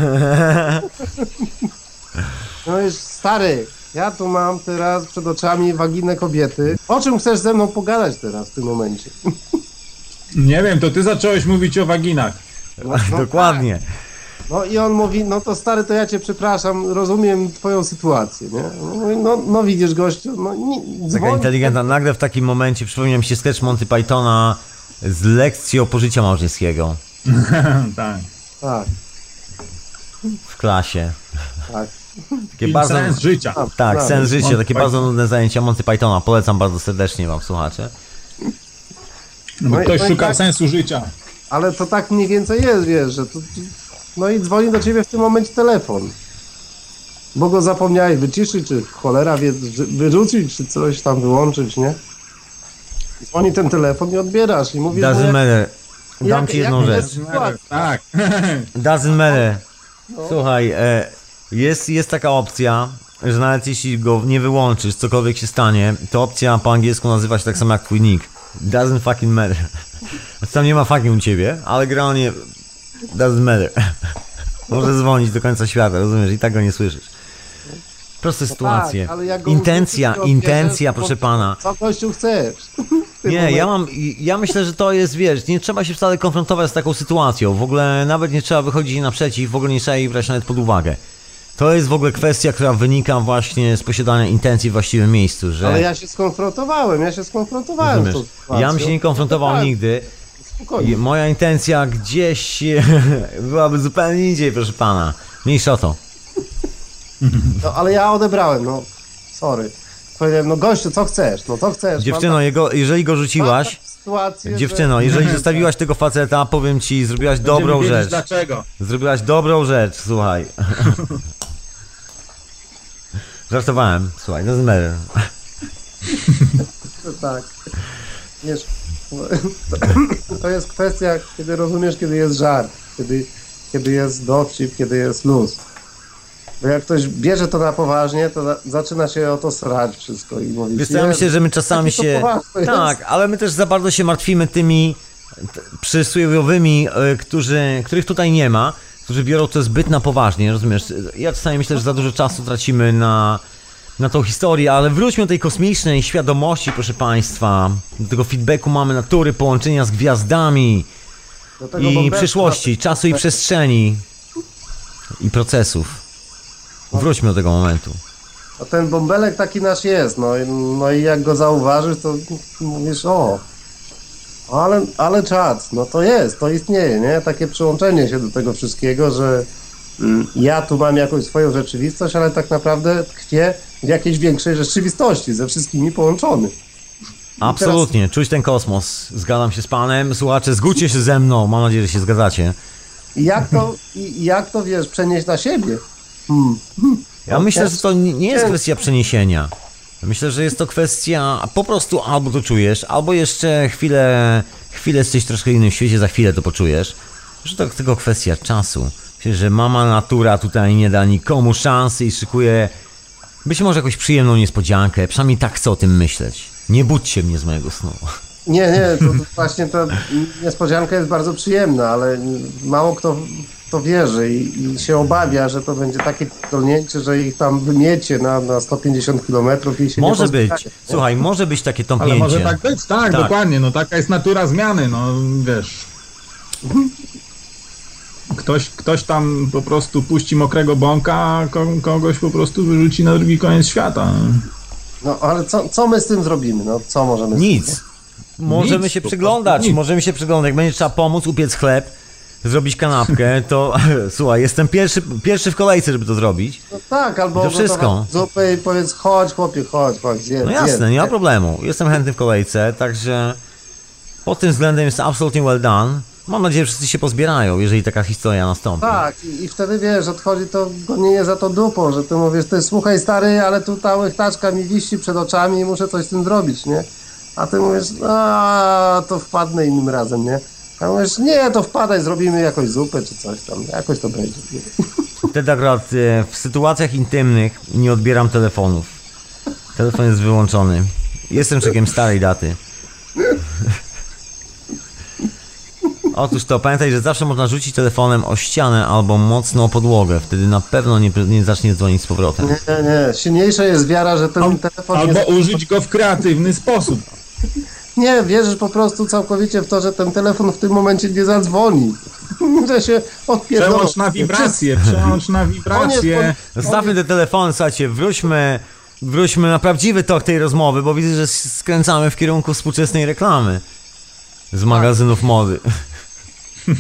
No 2.67 2.81
już 2.81 2.95
stary, 2.95 3.67
ja 3.95 4.11
tu 4.11 4.29
mam 4.29 4.59
teraz 4.59 5.07
przed 5.07 5.27
oczami 5.27 5.73
waginę 5.75 6.17
kobiety. 6.17 6.79
O 6.89 7.01
czym 7.01 7.19
chcesz 7.19 7.39
ze 7.39 7.55
mną 7.55 7.69
pogadać 7.69 8.17
teraz 8.17 8.51
w 8.51 8.55
tym 8.55 8.65
momencie? 8.65 9.11
Nie 10.37 10.63
wiem, 10.63 10.81
to 10.81 10.91
ty 10.91 11.03
zacząłeś 11.03 11.45
mówić 11.47 11.79
o 11.79 11.87
waginach. 11.87 12.35
No, 12.85 12.95
no 13.11 13.19
Dokładnie. 13.19 13.79
tak. 13.79 13.89
No 14.51 14.65
i 14.65 14.79
on 14.79 14.93
mówi, 14.93 15.25
no 15.25 15.41
to 15.41 15.55
stary, 15.55 15.85
to 15.85 15.95
ja 15.95 16.07
cię 16.07 16.19
przepraszam, 16.21 16.87
rozumiem 16.93 17.53
twoją 17.53 17.85
sytuację, 17.85 18.49
nie? 18.53 18.63
No, 18.83 18.95
mówię, 18.95 19.17
no, 19.17 19.37
no 19.47 19.63
widzisz 19.65 19.95
gościu, 19.95 20.43
no 20.43 20.55
nie, 20.55 21.11
Taka 21.13 21.31
inteligentna. 21.31 21.83
Nagle 21.83 22.15
w 22.15 22.19
takim 22.19 22.45
momencie 22.45 22.87
przypomniał 22.87 23.19
mi 23.19 23.25
się 23.25 23.37
sketch 23.37 23.63
Monty 23.63 23.87
Pythona 23.87 24.57
z 25.03 25.23
lekcji 25.23 25.81
o 25.81 25.87
pożycia 25.87 26.23
małżeńskiego 26.23 26.97
tak. 27.97 28.17
Tak, 28.61 28.87
w 30.47 30.57
klasie. 30.57 31.13
tak. 31.73 31.89
Takie 32.31 32.59
Film 32.59 32.73
bardzo... 32.73 32.95
sens 32.95 33.19
życia. 33.19 33.53
tak, 33.55 33.69
Tak, 33.77 33.99
tak. 33.99 34.09
sens 34.09 34.29
życia, 34.31 34.49
takie 34.49 34.65
Python. 34.65 34.83
bardzo 34.83 35.01
nudne 35.03 35.27
zajęcia 35.27 35.61
Monty 35.61 35.83
Pythona. 35.85 36.21
Polecam 36.21 36.59
bardzo 36.59 36.79
serdecznie 36.81 37.29
wam, 37.29 37.41
słuchacze. 37.41 37.89
No, 39.61 39.71
bo 39.71 39.77
No 39.77 39.83
ktoś 39.85 40.01
no 40.01 40.07
i 40.07 40.09
szukał 40.09 40.29
tak- 40.29 40.37
sensu 40.37 40.69
życia. 40.69 41.03
Ale 41.51 41.73
to 41.73 41.87
tak 41.87 42.11
mniej 42.11 42.29
więcej 42.29 42.63
jest, 42.63 42.85
wiesz, 42.85 43.13
że 43.13 43.27
to... 43.27 43.39
No 44.17 44.29
i 44.29 44.41
dzwoni 44.41 44.73
do 44.73 44.81
ciebie 44.81 45.05
w 45.05 45.07
tym 45.07 45.21
momencie 45.21 45.55
telefon. 45.55 46.11
Bo 47.37 47.51
go 47.51 47.63
zapomniałeś 47.63 48.19
wyciszyć, 48.19 48.69
czy 48.69 48.83
cholera 48.83 49.39
wie, 49.39 49.53
wyrzucić, 49.89 50.57
czy 50.57 50.67
coś 50.67 51.03
tam 51.03 51.21
wyłączyć, 51.21 51.77
nie? 51.77 51.95
Dzwoni 53.25 53.53
ten 53.53 53.71
telefon 53.71 54.11
i 54.11 54.19
odbierasz 54.19 54.75
i 54.75 54.81
mówisz... 54.81 55.05
Doesn't 55.05 55.33
matter. 55.33 55.69
Dam 56.21 56.29
jak- 56.29 56.51
ci 56.51 56.59
jedną 56.59 56.85
rzecz. 56.87 57.05
Tak. 57.69 58.01
Doesn't 58.77 59.17
matter. 59.17 59.57
No. 60.09 60.29
Słuchaj, 60.29 60.71
e, 60.71 61.09
jest, 61.53 61.89
jest 61.89 62.11
taka 62.11 62.31
opcja, 62.31 62.89
że 63.23 63.39
nawet 63.39 63.67
jeśli 63.67 63.99
go 63.99 64.23
nie 64.27 64.41
wyłączysz, 64.41 64.95
cokolwiek 64.95 65.37
się 65.39 65.47
stanie, 65.47 65.95
to 66.11 66.23
opcja 66.23 66.59
po 66.59 66.73
angielsku 66.73 67.09
nazywa 67.09 67.39
się 67.39 67.45
tak 67.45 67.59
samo 67.59 67.73
jak 67.73 67.85
twój 67.85 68.01
nick. 68.01 68.29
Doesn't 68.61 69.01
fucking 69.01 69.33
matter. 69.33 69.57
Tam 70.53 70.65
nie 70.65 70.75
ma 70.75 70.85
fucking 70.85 71.17
u 71.17 71.21
ciebie, 71.21 71.57
ale 71.65 71.87
generalnie 71.87 72.33
doesn't 73.17 73.41
matter. 73.41 73.71
Może 74.69 74.99
dzwonić 74.99 75.31
do 75.31 75.41
końca 75.41 75.67
świata, 75.67 75.99
rozumiesz? 75.99 76.33
I 76.33 76.39
tak 76.39 76.53
go 76.53 76.61
nie 76.61 76.73
słyszysz. 76.73 77.15
Proste 78.21 78.47
sytuacje. 78.47 79.09
Tak, 79.09 79.47
intencja, 79.47 80.15
intencja, 80.15 80.93
proszę 80.93 81.17
pana. 81.17 81.57
Co 81.61 81.75
gościu 81.75 82.13
chcesz? 82.13 82.55
Nie, 83.25 83.51
ja 83.51 83.67
mam, 83.67 83.87
ja 84.19 84.39
myślę, 84.39 84.65
że 84.65 84.75
to 84.75 84.93
jest, 84.93 85.17
wiesz, 85.17 85.47
nie 85.47 85.61
trzeba 85.61 85.85
się 85.85 85.95
wcale 85.95 86.19
konfrontować 86.19 86.71
z 86.71 86.73
taką 86.73 86.95
sytuacją. 86.95 87.55
W 87.55 87.63
ogóle 87.63 88.05
nawet 88.07 88.33
nie 88.33 88.43
trzeba 88.43 88.63
wychodzić 88.63 88.93
jej 88.93 89.03
naprzeciw, 89.03 89.51
w 89.51 89.57
ogóle 89.57 89.73
nie 89.73 89.81
trzeba 89.81 89.97
jej 89.97 90.09
brać 90.09 90.29
nawet 90.29 90.45
pod 90.45 90.59
uwagę. 90.59 90.97
To 91.57 91.75
jest 91.75 91.89
w 91.89 91.93
ogóle 91.93 92.13
kwestia, 92.13 92.53
która 92.53 92.73
wynika 92.73 93.21
właśnie 93.21 93.77
z 93.77 93.83
posiadania 93.83 94.27
intencji 94.27 94.71
w 94.71 94.73
właściwym 94.73 95.13
miejscu, 95.13 95.53
że... 95.53 95.67
Ale 95.67 95.81
ja 95.81 95.95
się 95.95 96.09
skonfrontowałem, 96.09 97.03
ja 97.03 97.13
się 97.13 97.25
skonfrontowałem 97.25 98.01
z 98.01 98.05
tą 98.05 98.07
rozumiesz, 98.07 98.31
sytuacją. 98.41 98.63
ja 98.63 98.71
bym 98.71 98.79
się 98.79 98.91
nie 98.91 99.01
konfrontował 99.01 99.55
Tak, 99.55 99.65
nigdy. 99.65 100.01
Spokojnie. 100.45 100.93
I 100.93 100.97
moja 100.97 101.29
intencja 101.29 101.87
gdzieś 101.87 102.63
byłaby 103.51 103.79
zupełnie 103.79 104.31
indziej, 104.31 104.53
proszę 104.53 104.73
pana. 104.73 105.15
Mniejsza 105.47 105.73
o 105.73 105.77
to. 105.77 105.95
No, 107.63 107.75
ale 107.75 107.93
ja 107.93 108.13
odebrałem, 108.13 108.65
no. 108.65 108.83
Sorry. 109.33 109.71
Powiedziałem, 110.19 110.49
no 110.49 110.57
gościu, 110.57 110.91
co 110.91 111.05
chcesz? 111.05 111.47
No 111.49 111.59
co 111.59 111.71
chcesz? 111.71 112.03
Dziewczyno, 112.03 112.41
jego, 112.41 112.73
jeżeli 112.73 113.05
go 113.05 113.17
rzuciłaś, 113.17 113.67
Mam 113.67 113.75
taką 113.75 113.89
sytuację, 113.89 114.57
dziewczyno, 114.57 115.01
jeżeli 115.01 115.31
zostawiłaś 115.37 115.77
tego 115.77 115.95
faceta, 115.95 116.47
powiem 116.47 116.81
ci, 116.81 117.05
zrobiłaś 117.05 117.41
dobrą 117.41 117.79
Będziemy 117.79 117.97
wiedzieć 117.99 118.13
rzecz. 118.13 118.29
Dlaczego? 118.29 118.65
Zrobiłaś 118.81 119.23
dobrą 119.23 119.65
rzecz, 119.65 119.95
słuchaj. 119.97 120.47
Żartowałem, 123.55 124.11
słuchaj, 124.17 124.45
no 124.45 124.57
zmer. 124.57 124.93
Że, 127.05 127.13
tak. 127.21 127.43
Wiesz, 128.45 128.65
to, 130.43 130.49
jest 130.49 130.69
kwestia, 130.69 131.15
kiedy 131.37 131.57
rozumiesz, 131.57 131.97
kiedy 131.97 132.17
jest 132.17 132.39
żart, 132.39 132.69
kiedy, 132.97 133.27
kiedy 133.73 133.93
jest 133.93 134.25
dowcip, 134.25 134.77
kiedy 134.77 134.97
jest 134.97 135.25
luz. 135.25 135.57
Bo 136.63 136.69
jak 136.69 136.83
ktoś 136.83 137.09
bierze 137.09 137.49
to 137.49 137.59
na 137.59 137.73
poważnie, 137.73 138.31
to 138.31 138.45
za, 138.45 138.57
zaczyna 138.67 139.09
się 139.09 139.31
o 139.31 139.37
to 139.37 139.51
srać 139.51 139.97
wszystko 139.97 140.41
i 140.41 140.47
mówi... 140.47 140.77
Wiesz 140.77 140.89
co, 140.89 140.99
ja 140.99 141.07
myślę, 141.07 141.31
że 141.31 141.41
my 141.41 141.51
czasami 141.51 141.93
się... 141.93 142.23
Tak, 142.67 143.03
ale 143.07 143.29
my 143.29 143.39
też 143.39 143.51
za 143.51 143.67
bardzo 143.67 143.91
się 143.91 144.05
martwimy 144.05 144.47
tymi 144.47 144.97
przysłowiowymi, 145.81 146.89
y, 147.13 147.19
którzy, 147.19 147.83
których 147.85 148.05
tutaj 148.05 148.31
nie 148.31 148.51
ma, 148.51 148.73
którzy 149.05 149.25
biorą 149.25 149.47
to 149.47 149.63
zbyt 149.63 149.91
na 149.91 150.01
poważnie, 150.01 150.53
rozumiesz? 150.53 150.85
Ja 151.17 151.33
czasami 151.33 151.59
myślę, 151.59 151.77
że 151.77 151.83
za 151.83 151.95
dużo 151.95 152.13
czasu 152.13 152.43
tracimy 152.43 152.93
na, 152.93 153.39
na 153.99 154.09
tą 154.09 154.23
historię, 154.23 154.73
ale 154.73 154.91
wróćmy 154.91 155.25
do 155.25 155.29
tej 155.29 155.39
kosmicznej 155.39 156.03
świadomości, 156.03 156.73
proszę 156.73 156.95
Państwa. 156.95 157.71
Do 158.01 158.09
tego 158.09 158.25
feedbacku 158.25 158.71
mamy 158.71 158.95
natury, 158.95 159.33
połączenia 159.33 159.85
z 159.85 159.91
gwiazdami 159.91 160.85
i 161.81 162.11
przyszłości, 162.11 162.79
czasu 162.79 163.09
i 163.09 163.15
przestrzeni 163.15 163.97
i 165.21 165.31
procesów. 165.31 165.87
Wróćmy 166.93 167.29
do 167.29 167.35
tego 167.35 167.51
momentu. 167.51 167.91
A 168.61 168.65
ten 168.65 168.89
bąbelek 168.89 169.37
taki 169.37 169.61
nasz 169.61 169.85
jest, 169.85 170.19
no, 170.19 170.33
no 170.79 170.93
i 170.93 171.03
jak 171.03 171.23
go 171.23 171.37
zauważysz, 171.37 171.99
to 172.03 172.15
mówisz, 172.61 173.05
o, 173.05 173.39
ale, 174.53 174.87
ale 174.97 175.23
czad, 175.23 175.73
no 175.73 175.87
to 175.87 176.03
jest, 176.03 176.41
to 176.41 176.51
istnieje, 176.51 177.01
nie? 177.01 177.21
Takie 177.21 177.47
przyłączenie 177.47 178.09
się 178.09 178.21
do 178.21 178.31
tego 178.31 178.53
wszystkiego, 178.53 179.11
że 179.11 179.45
mm, 180.01 180.27
ja 180.37 180.63
tu 180.63 180.79
mam 180.79 180.97
jakąś 180.97 181.25
swoją 181.25 181.53
rzeczywistość, 181.53 182.17
ale 182.17 182.31
tak 182.31 182.51
naprawdę 182.51 183.05
tkwię 183.05 183.55
w 183.83 183.89
jakiejś 183.89 184.19
większej 184.19 184.57
rzeczywistości, 184.57 185.35
ze 185.35 185.47
wszystkimi 185.47 185.93
połączony. 185.93 186.49
Absolutnie, 187.41 188.09
czuć 188.09 188.29
ten 188.29 188.43
kosmos. 188.43 189.11
Zgadzam 189.11 189.53
się 189.53 189.63
z 189.63 189.67
panem. 189.67 190.15
Słuchacze, 190.15 190.55
zgódźcie 190.55 190.89
się 190.89 191.03
ze 191.03 191.21
mną. 191.21 191.47
Mam 191.47 191.63
nadzieję, 191.63 191.83
że 191.83 191.89
się 191.89 192.01
zgadzacie. 192.01 192.55
I 193.17 193.25
jak 193.25 193.49
to, 193.49 193.75
jak 194.19 194.51
to 194.51 194.65
wiesz, 194.65 194.89
przenieść 194.89 195.27
na 195.27 195.37
siebie? 195.37 195.79
Hmm. 196.29 196.59
Ja 197.27 197.39
myślę, 197.39 197.69
że 197.69 197.77
to 197.77 197.93
nie 197.93 198.29
jest 198.29 198.45
kwestia 198.45 198.77
przeniesienia. 198.77 199.49
Myślę, 200.07 200.31
że 200.31 200.45
jest 200.45 200.59
to 200.59 200.67
kwestia 200.67 201.49
po 201.55 201.65
prostu 201.65 202.01
albo 202.01 202.31
to 202.31 202.43
czujesz, 202.43 202.85
albo 202.85 203.13
jeszcze 203.13 203.69
chwilę, 203.69 204.43
chwilę 204.71 204.99
jesteś 204.99 205.25
w 205.25 205.27
troszkę 205.27 205.53
innym 205.53 205.71
świecie, 205.71 205.99
za 205.99 206.09
chwilę 206.09 206.33
to 206.33 206.43
poczujesz. 206.43 206.97
Że 207.45 207.57
to 207.57 207.67
tylko 207.67 207.97
kwestia 207.97 208.37
czasu. 208.37 208.91
Myślę, 209.17 209.35
że 209.35 209.51
mama 209.51 209.87
natura 209.87 210.39
tutaj 210.39 210.75
nie 210.75 210.91
da 210.91 211.05
nikomu 211.05 211.55
szansy 211.55 212.05
i 212.05 212.11
szykuje 212.11 212.69
być 213.47 213.61
może 213.61 213.79
jakąś 213.79 213.97
przyjemną 213.97 214.37
niespodziankę. 214.37 215.09
Przynajmniej 215.09 215.39
tak 215.39 215.55
chcę 215.55 215.71
o 215.71 215.77
tym 215.77 215.97
myśleć. 215.97 216.45
Nie 216.69 216.85
budźcie 216.85 217.23
mnie 217.23 217.39
z 217.39 217.45
mojego 217.45 217.71
snu. 217.71 217.91
Nie, 218.47 218.61
nie, 218.61 218.97
to, 218.99 219.05
to 219.05 219.25
właśnie 219.35 219.67
ta 219.67 219.87
niespodzianka 220.43 220.97
jest 220.97 221.09
bardzo 221.09 221.35
przyjemna, 221.35 221.89
ale 221.89 222.19
mało 222.65 222.95
kto 222.95 223.15
w 223.64 223.64
to 223.71 223.83
wierzy 223.83 224.31
i, 224.35 224.63
i 224.75 224.79
się 224.79 224.99
obawia, 224.99 225.49
że 225.49 225.63
to 225.63 225.75
będzie 225.75 225.99
takie 225.99 226.27
dolnięcie, 226.51 227.01
że 227.01 227.21
ich 227.23 227.37
tam 227.37 227.61
wymiecie 227.61 228.19
na, 228.19 228.41
na 228.41 228.61
150 228.61 229.27
km 229.27 229.49
i 229.87 229.91
się 229.91 230.01
Może 230.01 230.25
nie 230.25 230.31
być. 230.31 230.69
Słuchaj, 230.91 231.17
może 231.17 231.47
być 231.47 231.63
takie 231.63 231.81
Ale 231.83 231.87
tąpnięcie. 231.89 232.19
może 232.19 232.41
tak 232.41 232.61
być, 232.61 232.87
tak, 232.87 233.13
Tak. 233.13 233.23
dokładnie, 233.23 233.61
no 233.61 233.71
taka 233.71 233.97
jest 233.97 234.09
natura 234.09 234.47
zmiany, 234.47 234.89
no 234.89 235.07
wiesz. 235.45 235.85
Ktoś, 238.37 238.71
ktoś 238.71 239.03
tam 239.03 239.49
po 239.53 239.63
prostu 239.63 240.03
puści 240.03 240.37
mokrego 240.37 240.77
bąka, 240.77 241.15
a 241.15 241.47
ko- 241.51 241.67
kogoś 241.83 242.19
po 242.19 242.31
prostu 242.31 242.65
wyrzuci 242.65 243.05
na 243.05 243.15
drugi 243.15 243.39
koniec 243.39 243.67
świata. 243.67 244.13
No 245.05 245.19
ale 245.21 245.45
co, 245.45 245.69
co 245.69 245.89
my 245.89 246.01
z 246.01 246.07
tym 246.07 246.23
zrobimy? 246.25 246.65
No 246.65 246.81
co 246.87 247.05
możemy? 247.05 247.37
Nic. 247.37 247.81
Możemy 248.39 248.85
Nic, 248.85 248.93
się 248.93 249.01
przyglądać, 249.01 249.63
nic. 249.67 249.75
możemy 249.75 250.03
się 250.03 250.13
przyglądać. 250.13 250.49
Jak 250.49 250.57
będzie 250.57 250.73
trzeba 250.73 250.91
pomóc, 250.91 251.27
upiec 251.27 251.55
chleb, 251.55 251.91
zrobić 252.45 252.77
kanapkę, 252.77 253.43
to 253.49 253.75
słuchaj, 254.17 254.41
jestem 254.41 254.69
pierwszy, 254.69 255.03
pierwszy 255.23 255.51
w 255.51 255.57
kolejce, 255.57 255.93
żeby 255.93 256.07
to 256.07 256.15
zrobić. 256.15 256.63
No 256.73 256.79
tak, 256.91 257.19
albo 257.19 257.43
To 257.43 257.51
wszystko. 257.51 257.81
gotować 257.81 258.13
zupę 258.13 258.53
i 258.53 258.57
powiedz 258.57 258.93
chodź 258.93 259.33
chłopie, 259.35 259.65
chodź, 259.65 260.01
chodź, 260.01 260.21
zjedz, 260.25 260.45
No 260.45 260.51
jasne, 260.51 260.91
nie 260.91 261.01
ma 261.01 261.07
problemu. 261.07 261.59
Jestem 261.63 261.89
chętny 261.89 262.13
w 262.13 262.17
kolejce, 262.17 262.73
także 262.79 263.35
pod 264.25 264.39
tym 264.39 264.51
względem 264.51 264.85
jest 264.85 265.01
absolutnie 265.01 265.43
well 265.43 265.61
done. 265.61 266.01
Mam 266.29 266.43
nadzieję, 266.43 266.65
że 266.65 266.67
wszyscy 266.67 266.87
się 266.87 266.99
pozbierają, 266.99 267.59
jeżeli 267.59 267.83
taka 267.83 268.03
historia 268.03 268.47
nastąpi. 268.47 268.81
Tak, 268.81 269.25
i, 269.25 269.45
i 269.45 269.49
wtedy 269.49 269.79
wiesz, 269.79 270.09
odchodzi 270.09 270.47
to 270.47 270.71
gonienie 270.89 271.25
za 271.25 271.37
to 271.37 271.51
dupą, 271.51 271.93
że 271.93 272.05
ty 272.05 272.15
mówisz, 272.15 272.45
ty 272.45 272.63
słuchaj 272.63 272.99
stary, 272.99 273.41
ale 273.41 273.61
tu 273.61 273.77
ta 273.77 273.97
łechtaczka 273.97 274.51
mi 274.51 274.65
wisi 274.65 274.99
przed 274.99 275.17
oczami 275.17 275.61
i 275.61 275.65
muszę 275.65 275.89
coś 275.89 276.05
z 276.05 276.09
tym 276.09 276.25
zrobić, 276.25 276.67
nie? 276.67 276.85
A 277.37 277.47
ty 277.47 277.57
mówisz, 277.61 277.85
a 278.09 279.03
to 279.09 279.19
wpadnę 279.19 279.67
innym 279.67 279.89
razem, 279.89 280.25
nie? 280.25 280.41
A 280.81 280.89
mówisz, 280.89 281.19
nie, 281.19 281.51
to 281.51 281.63
wpadaj, 281.63 282.03
zrobimy 282.03 282.41
jakąś 282.41 282.69
zupę 282.69 283.03
czy 283.03 283.15
coś 283.15 283.41
tam, 283.41 283.65
jakoś 283.73 283.99
to 283.99 284.09
będzie. 284.09 284.33
Wtedy 285.31 285.53
akurat 285.53 285.83
e, 285.93 286.25
w 286.31 286.37
sytuacjach 286.37 286.95
intymnych 286.95 287.61
nie 287.75 287.93
odbieram 287.93 288.29
telefonów. 288.29 288.87
Telefon 289.77 290.07
jest 290.07 290.21
wyłączony. 290.21 290.85
Jestem 291.31 291.61
człowiekiem 291.61 291.87
starej 291.87 292.21
daty. 292.21 292.57
Otóż 296.15 296.45
to, 296.45 296.61
pamiętaj, 296.61 296.91
że 296.91 297.01
zawsze 297.01 297.25
można 297.25 297.47
rzucić 297.47 297.75
telefonem 297.75 298.25
o 298.25 298.37
ścianę 298.37 298.87
albo 298.87 299.19
mocno 299.19 299.65
o 299.65 299.69
podłogę. 299.69 300.21
Wtedy 300.21 300.47
na 300.47 300.61
pewno 300.61 300.99
nie, 300.99 301.11
nie 301.27 301.45
zacznie 301.45 301.75
dzwonić 301.75 302.03
z 302.03 302.07
powrotem. 302.07 302.47
Nie, 302.47 302.53
nie, 302.75 302.83
nie, 302.83 303.15
silniejsza 303.15 303.65
jest 303.65 303.87
wiara, 303.87 304.17
że 304.17 304.29
ten 304.29 304.59
telefon 304.59 304.97
Albo 304.99 305.19
jest... 305.19 305.31
użyć 305.31 305.67
go 305.67 305.81
w 305.81 305.89
kreatywny 305.89 306.55
sposób. 306.55 307.01
Nie, 307.97 308.23
wierzysz 308.23 308.57
po 308.57 308.69
prostu 308.69 309.07
całkowicie 309.07 309.63
w 309.63 309.69
to, 309.69 309.81
że 309.81 309.93
ten 309.93 310.13
telefon 310.13 310.53
w 310.53 310.59
tym 310.59 310.73
momencie 310.73 311.09
nie 311.09 311.25
zadzwoni. 311.25 311.95
że 312.69 312.83
się 312.83 313.03
odpierdolą. 313.27 313.73
Przełącz 313.73 313.97
na 313.97 314.11
wibrację, 314.11 314.77
przełącz 314.77 315.29
na 315.29 315.47
wibrację. 315.47 316.35
Zostawmy 316.57 316.95
te 316.95 317.05
telefony, 317.05 317.53
słuchajcie, 317.53 317.89
wróćmy, 317.89 318.61
wróćmy 319.03 319.49
na 319.49 319.59
prawdziwy 319.59 320.03
tok 320.03 320.23
tej 320.23 320.39
rozmowy, 320.39 320.83
bo 320.83 320.95
widzę, 320.95 321.15
że 321.15 321.27
skręcamy 321.27 322.11
w 322.11 322.17
kierunku 322.17 322.55
współczesnej 322.55 323.07
reklamy 323.07 323.61
z 324.53 324.65
magazynów 324.65 325.23
mody. 325.23 325.61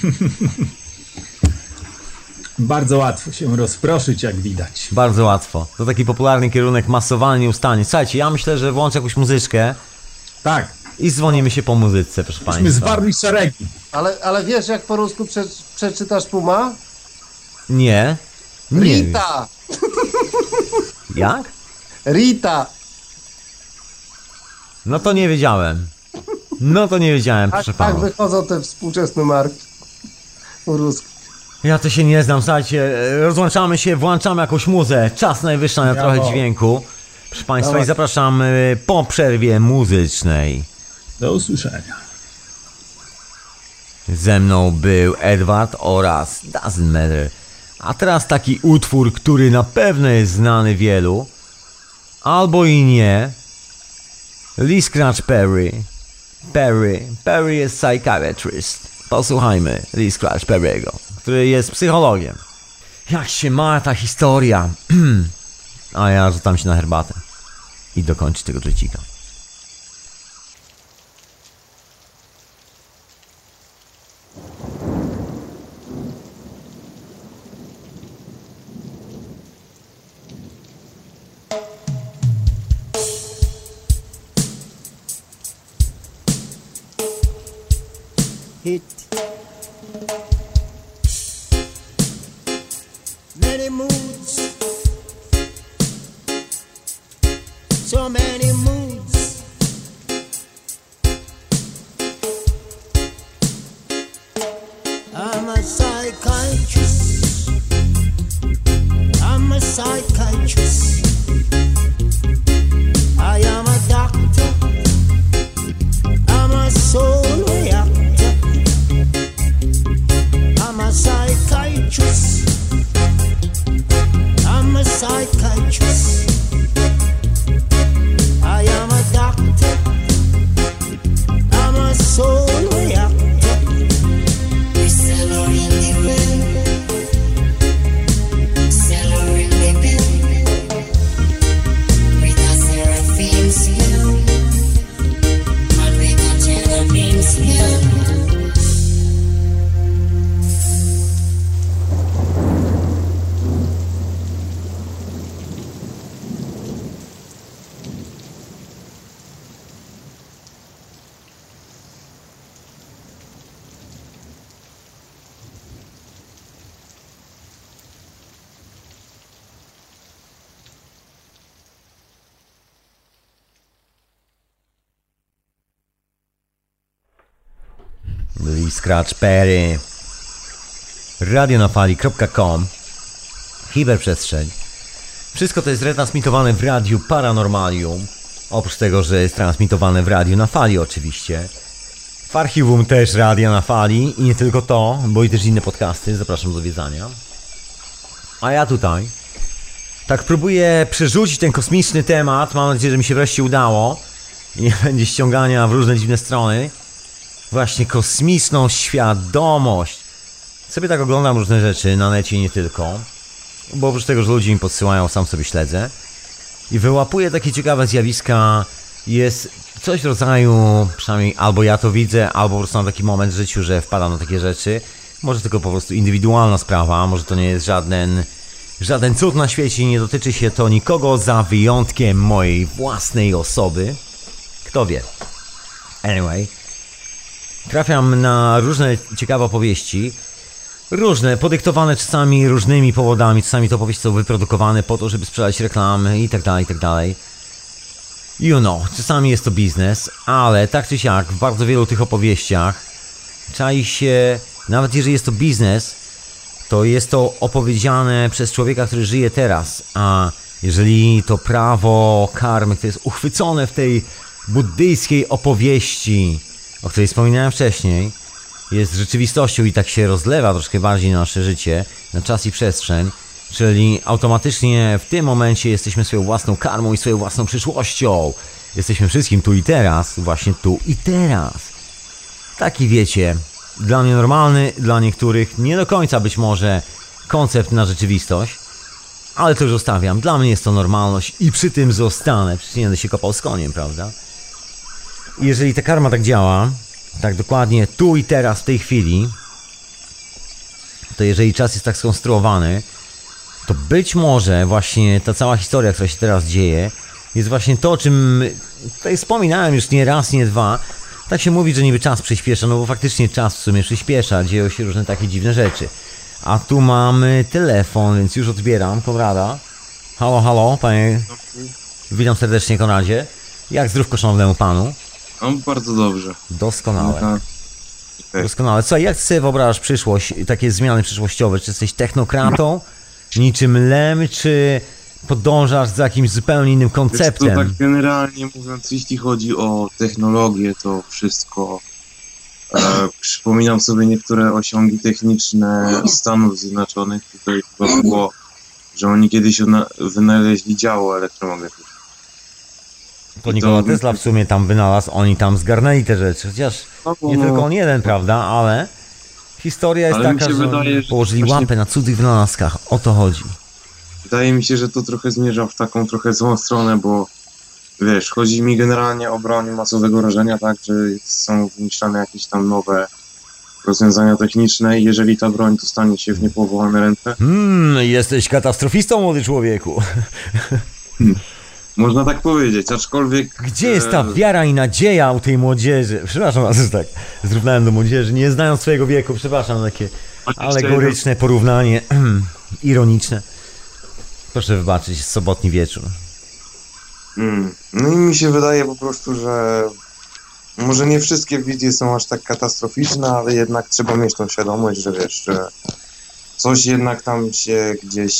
Bardzo 2.58 2.98
łatwo 2.98 3.32
się 3.32 3.56
rozproszyć, 3.56 4.22
jak 4.22 4.36
widać. 4.36 4.88
Bardzo 4.92 5.24
łatwo. 5.24 5.66
To 5.76 5.86
taki 5.86 6.04
popularny 6.04 6.50
kierunek 6.50 6.88
masowanie 6.88 7.42
nieustannie. 7.42 7.84
Słuchajcie, 7.84 8.18
ja 8.18 8.30
myślę, 8.30 8.58
że 8.58 8.72
włączę 8.72 8.98
jakąś 8.98 9.16
muzyczkę 9.16 9.74
Tak, 10.42 10.68
i 10.98 11.10
dzwonimy 11.10 11.50
się 11.50 11.62
po 11.62 11.74
muzyce, 11.74 12.24
proszę 12.24 12.40
myśmy 12.46 12.52
Państwa. 12.62 12.86
zwarli 12.86 13.14
szeregi. 13.14 13.66
Ale, 13.92 14.16
ale 14.22 14.44
wiesz, 14.44 14.68
jak 14.68 14.82
po 14.82 14.96
rusku 14.96 15.24
prze, 15.26 15.44
przeczytasz 15.76 16.26
Puma? 16.26 16.72
Nie. 17.70 18.16
Nie. 18.70 18.80
Rita! 18.80 19.48
Jak? 21.16 21.42
Rita! 22.06 22.66
No 24.86 24.98
to 24.98 25.12
nie 25.12 25.28
wiedziałem. 25.28 25.86
No 26.60 26.88
to 26.88 26.98
nie 26.98 27.12
wiedziałem, 27.12 27.50
Tak, 27.50 27.64
proszę 27.64 27.78
tak 27.78 27.88
pana. 27.94 28.00
wychodzą 28.00 28.46
te 28.46 28.60
współczesne 28.60 29.24
marki. 29.24 29.58
Ruskie. 30.66 31.06
Ja 31.64 31.78
to 31.78 31.90
się 31.90 32.04
nie 32.04 32.22
znam, 32.24 32.42
słuchajcie, 32.42 32.92
rozłączamy 33.20 33.78
się, 33.78 33.96
włączamy 33.96 34.42
jakąś 34.42 34.66
muzę. 34.66 35.10
Czas 35.16 35.42
najwyższy 35.42 35.80
na 35.80 35.94
trochę 35.94 36.20
dźwięku. 36.30 36.82
Proszę 37.30 37.44
Państwa 37.44 37.70
Dawaj. 37.72 37.82
i 37.82 37.86
zapraszamy 37.86 38.76
po 38.86 39.04
przerwie 39.04 39.60
muzycznej. 39.60 40.64
Do 41.20 41.32
usłyszenia. 41.32 41.96
Ze 44.08 44.40
mną 44.40 44.70
był 44.70 45.14
Edward 45.20 45.76
oraz 45.78 46.44
Doesn't 46.44 46.90
Matter. 46.90 47.30
A 47.78 47.94
teraz 47.94 48.26
taki 48.26 48.58
utwór, 48.62 49.12
który 49.12 49.50
na 49.50 49.62
pewno 49.62 50.08
jest 50.08 50.32
znany 50.32 50.74
wielu, 50.74 51.26
albo 52.22 52.64
i 52.64 52.84
nie. 52.84 53.30
Lee 54.58 54.82
Scratch 54.82 55.22
Perry. 55.22 55.72
Perry. 56.52 57.06
Perry 57.24 57.54
jest 57.54 57.76
psychiatrist. 57.76 58.88
Posłuchajmy 59.08 59.82
Lee 59.94 60.10
Scratch 60.10 60.44
Perry'ego, 60.46 60.90
który 61.16 61.46
jest 61.46 61.70
psychologiem. 61.70 62.38
Jak 63.10 63.28
się 63.28 63.50
ma 63.50 63.80
ta 63.80 63.94
historia? 63.94 64.68
A 65.94 66.10
ja 66.10 66.30
rzucam 66.30 66.58
się 66.58 66.68
na 66.68 66.76
herbatę 66.76 67.14
i 67.96 68.02
dokończyć 68.02 68.42
tego 68.42 68.60
dżecika. 68.60 69.13
4. 179.04 179.78
Radionafali.com 181.20 182.66
Hiperprzestrzeń 183.70 184.50
Wszystko 185.34 185.62
to 185.62 185.70
jest 185.70 185.82
retransmitowane 185.82 186.52
w 186.52 186.64
Radiu 186.64 187.00
Paranormalium. 187.08 188.06
Oprócz 188.50 188.76
tego, 188.76 189.02
że 189.02 189.22
jest 189.22 189.36
transmitowane 189.36 190.02
w 190.02 190.08
Radiu 190.08 190.36
na 190.36 190.46
Fali 190.46 190.78
oczywiście. 190.78 191.48
W 192.28 192.36
archiwum 192.36 192.86
też 192.86 193.14
Radia 193.14 193.50
na 193.50 193.60
Fali 193.60 194.20
i 194.20 194.22
nie 194.22 194.34
tylko 194.34 194.62
to, 194.62 194.98
bo 195.06 195.24
i 195.24 195.30
też 195.30 195.44
inne 195.44 195.60
podcasty. 195.60 196.16
Zapraszam 196.16 196.52
do 196.52 196.60
wiedzenia. 196.60 197.08
A 198.40 198.52
ja 198.52 198.66
tutaj 198.66 199.08
tak 200.06 200.24
próbuję 200.24 200.86
przerzucić 200.90 201.38
ten 201.38 201.52
kosmiczny 201.52 202.02
temat. 202.02 202.54
Mam 202.54 202.74
nadzieję, 202.74 202.90
że 202.90 202.98
mi 202.98 203.04
się 203.04 203.14
wreszcie 203.14 203.42
udało. 203.42 204.00
I 204.56 204.62
nie 204.62 204.76
będzie 204.84 205.06
ściągania 205.06 205.68
w 205.68 205.72
różne 205.72 205.96
dziwne 205.96 206.16
strony 206.16 206.70
właśnie 207.54 207.86
kosmiczną 207.86 208.68
świadomość. 208.68 209.98
Sobie 210.68 210.88
tak 210.88 211.00
oglądam 211.00 211.38
różne 211.38 211.60
rzeczy 211.60 211.96
na 211.96 212.10
necie 212.10 212.38
nie 212.38 212.50
tylko, 212.50 213.00
bo 213.74 213.88
oprócz 213.88 214.04
tego, 214.04 214.22
że 214.22 214.28
ludzie 214.28 214.52
mi 214.52 214.58
podsyłają, 214.58 215.08
sam 215.08 215.26
sobie 215.26 215.44
śledzę 215.44 215.90
i 216.70 216.78
wyłapuję 216.78 217.30
takie 217.30 217.52
ciekawe 217.52 217.86
zjawiska. 217.86 218.64
Jest 219.06 219.48
coś 219.82 220.00
w 220.00 220.04
rodzaju, 220.04 220.88
przynajmniej 220.96 221.34
albo 221.38 221.62
ja 221.62 221.78
to 221.78 221.92
widzę, 221.92 222.32
albo 222.32 222.54
po 222.54 222.58
prostu 222.58 222.78
mam 222.78 222.86
taki 222.86 223.04
moment 223.04 223.32
w 223.32 223.36
życiu, 223.36 223.62
że 223.62 223.80
wpadam 223.80 224.12
na 224.12 224.18
takie 224.18 224.40
rzeczy. 224.40 224.80
Może 225.22 225.40
tylko 225.40 225.60
po 225.60 225.70
prostu 225.70 225.94
indywidualna 225.94 226.58
sprawa, 226.58 227.06
może 227.06 227.24
to 227.24 227.34
nie 227.34 227.44
jest 227.44 227.66
żaden, 227.66 228.24
żaden 228.80 229.14
cud 229.14 229.34
na 229.34 229.48
świecie 229.48 229.86
nie 229.86 229.98
dotyczy 229.98 230.32
się 230.32 230.50
to 230.50 230.68
nikogo 230.68 231.18
za 231.18 231.42
wyjątkiem 231.42 232.18
mojej 232.18 232.66
własnej 232.66 233.34
osoby. 233.34 233.94
Kto 234.64 234.86
wie. 234.86 235.02
Anyway, 236.02 236.48
trafiam 237.68 238.20
na 238.20 238.60
różne 238.60 238.96
ciekawe 239.16 239.44
opowieści. 239.44 240.12
Różne, 240.90 241.36
podyktowane 241.36 241.96
czasami 241.96 242.48
różnymi 242.48 242.92
powodami. 242.92 243.42
Czasami 243.42 243.68
to 243.68 243.76
opowieści 243.76 244.02
są 244.02 244.12
wyprodukowane 244.12 244.82
po 244.82 244.98
to, 244.98 245.08
żeby 245.08 245.26
sprzedać 245.26 245.60
reklamy 245.60 246.20
i 246.20 246.28
tak 246.28 246.42
dalej, 246.42 246.64
i 246.64 246.66
tak 246.66 246.78
dalej. 246.78 247.14
You 248.40 248.60
know, 248.60 248.82
czasami 248.96 249.30
jest 249.30 249.44
to 249.44 249.50
biznes, 249.50 250.10
ale 250.26 250.68
tak 250.68 250.88
czy 250.88 250.98
siak 250.98 251.26
w 251.26 251.38
bardzo 251.38 251.66
wielu 251.66 251.86
tych 251.86 252.02
opowieściach 252.02 252.80
czai 253.52 253.84
się, 253.84 254.40
nawet 254.68 254.94
jeżeli 254.94 255.12
jest 255.12 255.24
to 255.24 255.32
biznes, 255.32 255.94
to 256.68 256.84
jest 256.84 257.10
to 257.10 257.34
opowiedziane 257.40 258.28
przez 258.30 258.52
człowieka, 258.52 258.86
który 258.86 259.06
żyje 259.06 259.30
teraz, 259.30 259.82
a 259.94 260.30
jeżeli 260.62 261.22
to 261.22 261.38
prawo 261.38 262.28
karmy, 262.34 262.76
które 262.76 262.88
jest 262.88 263.00
uchwycone 263.04 263.66
w 263.66 263.72
tej 263.72 264.04
buddyjskiej 264.48 265.28
opowieści, 265.28 266.40
o 266.84 266.88
której 266.88 267.06
wspominałem 267.06 267.52
wcześniej, 267.52 268.12
jest 268.72 268.94
rzeczywistością 268.94 269.64
i 269.64 269.72
tak 269.72 269.88
się 269.88 270.06
rozlewa 270.06 270.52
troszkę 270.52 270.80
bardziej 270.80 271.12
na 271.12 271.18
nasze 271.18 271.44
życie, 271.44 271.84
na 272.14 272.22
czas 272.22 272.46
i 272.46 272.50
przestrzeń, 272.50 273.10
czyli 273.52 274.00
automatycznie 274.04 274.98
w 275.02 275.08
tym 275.08 275.26
momencie 275.26 275.70
jesteśmy 275.70 276.04
swoją 276.04 276.22
własną 276.22 276.56
karmą 276.56 276.92
i 276.92 276.96
swoją 276.96 277.16
własną 277.16 277.46
przyszłością. 277.46 278.32
Jesteśmy 278.76 279.08
wszystkim 279.08 279.42
tu 279.42 279.52
i 279.52 279.62
teraz, 279.62 280.14
właśnie 280.20 280.54
tu 280.62 280.78
i 280.86 280.96
teraz. 280.96 281.54
Taki 282.58 282.88
wiecie, 282.88 283.36
dla 283.80 284.02
mnie 284.02 284.14
normalny, 284.14 284.72
dla 284.78 285.00
niektórych 285.00 285.58
nie 285.58 285.76
do 285.76 285.86
końca 285.86 286.20
być 286.20 286.38
może 286.38 286.82
koncept 287.28 287.72
na 287.72 287.86
rzeczywistość, 287.86 288.58
ale 289.34 289.54
to 289.54 289.64
już 289.64 289.72
zostawiam. 289.72 290.20
Dla 290.20 290.38
mnie 290.38 290.50
jest 290.50 290.64
to 290.64 290.72
normalność 290.72 291.32
i 291.40 291.52
przy 291.52 291.70
tym 291.70 291.92
zostanę. 291.92 292.58
Przecież 292.58 292.76
nie 292.76 292.82
będę 292.82 292.96
się 292.96 293.08
kopał 293.08 293.32
z 293.32 293.42
koniem, 293.42 293.72
prawda? 293.72 294.10
Jeżeli 295.38 295.74
ta 295.74 295.82
karma 295.82 296.10
tak 296.10 296.22
działa, 296.22 296.70
tak 297.20 297.34
dokładnie 297.34 297.86
tu 297.86 298.16
i 298.16 298.24
teraz, 298.24 298.60
w 298.60 298.64
tej 298.64 298.78
chwili, 298.78 299.28
to 301.16 301.24
jeżeli 301.24 301.54
czas 301.54 301.74
jest 301.74 301.84
tak 301.84 301.96
skonstruowany, 301.96 302.82
to 303.66 303.74
być 303.74 304.14
może 304.14 304.66
właśnie 304.66 305.20
ta 305.20 305.34
cała 305.34 305.56
historia, 305.56 305.92
która 305.92 306.08
się 306.08 306.16
teraz 306.16 306.44
dzieje, 306.44 306.90
jest 307.34 307.48
właśnie 307.48 307.76
to, 307.76 307.92
o 307.92 307.96
czym 307.96 308.44
tutaj 308.96 309.16
wspominałem 309.16 309.74
już 309.74 309.90
nie 309.90 310.04
raz, 310.04 310.32
nie 310.32 310.46
dwa. 310.46 310.78
Tak 311.28 311.40
się 311.40 311.50
mówi, 311.50 311.74
że 311.74 311.82
niby 311.82 312.00
czas 312.00 312.22
przyspiesza, 312.22 312.66
no 312.66 312.78
bo 312.78 312.86
faktycznie 312.86 313.28
czas 313.28 313.56
w 313.56 313.58
sumie 313.58 313.82
przyspiesza, 313.82 314.44
dzieją 314.44 314.68
się 314.68 314.84
różne 314.84 315.04
takie 315.04 315.28
dziwne 315.28 315.54
rzeczy. 315.54 315.88
A 316.42 316.58
tu 316.58 316.80
mamy 316.80 317.44
telefon, 317.50 318.18
więc 318.18 318.36
już 318.36 318.48
odbieram 318.48 319.02
Konrada. 319.02 319.58
Halo, 320.16 320.40
halo, 320.40 320.78
panie. 320.80 321.20
Witam 322.12 322.36
serdecznie, 322.36 322.78
Konradzie. 322.78 323.26
Jak 323.70 323.88
zdrówko 323.88 324.16
szanownemu 324.16 324.54
panu? 324.54 324.94
No 325.44 325.52
bardzo 325.66 325.94
dobrze. 325.94 326.34
Doskonale. 326.50 327.20
Tak. 327.20 327.40
Okej. 328.30 328.42
Doskonale. 328.42 328.82
Co, 328.82 328.96
jak 328.96 329.16
sobie 329.16 329.40
wyobrażasz 329.40 329.80
przyszłość, 329.80 330.34
takie 330.46 330.70
zmiany 330.70 331.02
przyszłościowe? 331.02 331.60
Czy 331.60 331.70
jesteś 331.70 331.92
technokratą, 331.92 332.80
niczym 333.36 333.88
lem, 333.88 334.28
czy 334.28 334.80
podążasz 335.28 335.88
za 335.88 336.04
jakimś 336.04 336.30
zupełnie 336.30 336.72
innym 336.72 336.88
Wiesz 336.88 336.94
co, 336.94 337.00
konceptem? 337.00 337.56
tak 337.56 337.72
generalnie 337.72 338.48
mówiąc, 338.54 338.90
jeśli 338.90 339.16
chodzi 339.16 339.56
o 339.56 339.88
technologię, 339.98 340.74
to 340.82 341.02
wszystko 341.08 341.80
e, 342.74 342.80
przypominam 343.20 343.80
sobie 343.80 344.06
niektóre 344.06 344.52
osiągi 344.52 344.98
techniczne 344.98 346.02
Stanów 346.06 346.58
Zjednoczonych. 346.58 347.22
Tutaj 347.32 347.60
chyba 347.78 348.02
było, 348.02 348.30
że 348.96 349.08
oni 349.08 349.30
kiedyś 349.30 349.62
wynaleźli 349.98 350.76
działo 350.76 351.18
elektromagnetyczne. 351.18 351.93
To 353.44 353.52
Nikola 353.52 353.82
Tesla 353.82 354.12
w 354.12 354.18
sumie 354.18 354.46
tam 354.46 354.66
wynalazł, 354.66 355.10
oni 355.12 355.36
tam 355.36 355.56
zgarnęli 355.56 356.04
te 356.04 356.16
rzeczy, 356.16 356.48
chociaż 356.48 356.82
nie 357.22 357.36
no, 357.36 357.44
tylko 357.44 357.64
on 357.64 357.72
jeden, 357.72 358.02
prawda, 358.02 358.34
ale 358.34 358.88
historia 359.60 360.08
jest 360.08 360.20
Ale 360.20 360.34
taka, 360.34 360.44
że 360.52 360.54
wydaje, 360.54 361.02
położyli 361.02 361.40
właśnie- 361.44 361.54
łapę 361.60 361.76
na 361.76 361.86
cudzych 361.86 362.16
wynalazkach, 362.16 362.78
o 362.92 362.98
to 362.98 363.12
chodzi. 363.12 363.42
Wydaje 364.24 364.52
mi 364.52 364.64
się, 364.64 364.76
że 364.76 364.88
to 364.88 365.02
trochę 365.02 365.30
zmierza 365.30 365.66
w 365.66 365.74
taką 365.74 366.06
trochę 366.06 366.32
złą 366.32 366.56
stronę, 366.56 366.98
bo 366.98 367.26
wiesz, 368.00 368.30
chodzi 368.30 368.62
mi 368.62 368.76
generalnie 368.76 369.30
o 369.30 369.38
broń 369.38 369.70
masowego 369.70 370.22
rażenia, 370.22 370.58
tak, 370.58 370.76
że 370.84 370.94
są 371.24 371.68
wymyślane 371.78 372.18
jakieś 372.18 372.46
tam 372.46 372.68
nowe 372.68 373.06
rozwiązania 373.86 374.36
techniczne 374.36 375.00
i 375.00 375.04
jeżeli 375.04 375.36
ta 375.36 375.50
broń 375.50 375.76
dostanie 375.76 376.18
się 376.18 376.34
w 376.34 376.42
niepowołane 376.42 377.00
ręce, 377.00 377.34
Hmm, 377.38 378.04
jesteś 378.04 378.48
katastrofistą, 378.48 379.20
młody 379.20 379.42
człowieku. 379.42 380.02
Można 381.96 382.24
tak 382.24 382.40
powiedzieć, 382.40 382.92
aczkolwiek... 382.92 383.54
Gdzie 383.62 383.88
jest 383.88 384.10
ta 384.10 384.20
e, 384.20 384.32
wiara 384.34 384.64
i 384.64 384.74
nadzieja 384.74 385.32
u 385.32 385.40
tej 385.40 385.58
młodzieży? 385.58 386.22
Przepraszam 386.26 386.72
że 386.72 386.90
tak 386.90 387.06
zrównałem 387.44 387.84
do 387.84 387.90
młodzieży, 387.90 388.32
nie 388.32 388.50
znając 388.50 388.80
swojego 388.80 389.06
wieku, 389.06 389.34
przepraszam, 389.34 389.82
takie 389.82 390.08
alegoryczne 390.56 391.36
porównanie, 391.36 392.02
ironiczne. 392.82 393.42
Proszę 394.52 394.76
wybaczyć, 394.76 395.18
jest 395.18 395.30
sobotni 395.30 395.70
wieczór. 395.70 396.02
Mm. 397.38 397.74
No 397.92 398.12
i 398.12 398.16
mi 398.16 398.34
się 398.34 398.50
wydaje 398.50 398.84
po 398.84 398.96
prostu, 398.96 399.34
że 399.34 399.84
może 400.78 401.06
nie 401.06 401.20
wszystkie 401.20 401.58
wizje 401.58 401.92
są 401.92 402.16
aż 402.16 402.24
tak 402.26 402.42
katastroficzne, 402.42 403.28
ale 403.28 403.54
jednak 403.54 403.88
trzeba 403.88 404.16
mieć 404.16 404.34
tą 404.34 404.48
świadomość, 404.48 405.00
że 405.00 405.12
wiesz, 405.12 405.44
że 405.44 405.68
coś 406.56 406.86
jednak 406.86 407.22
tam 407.22 407.52
się 407.52 407.94
gdzieś 408.02 408.34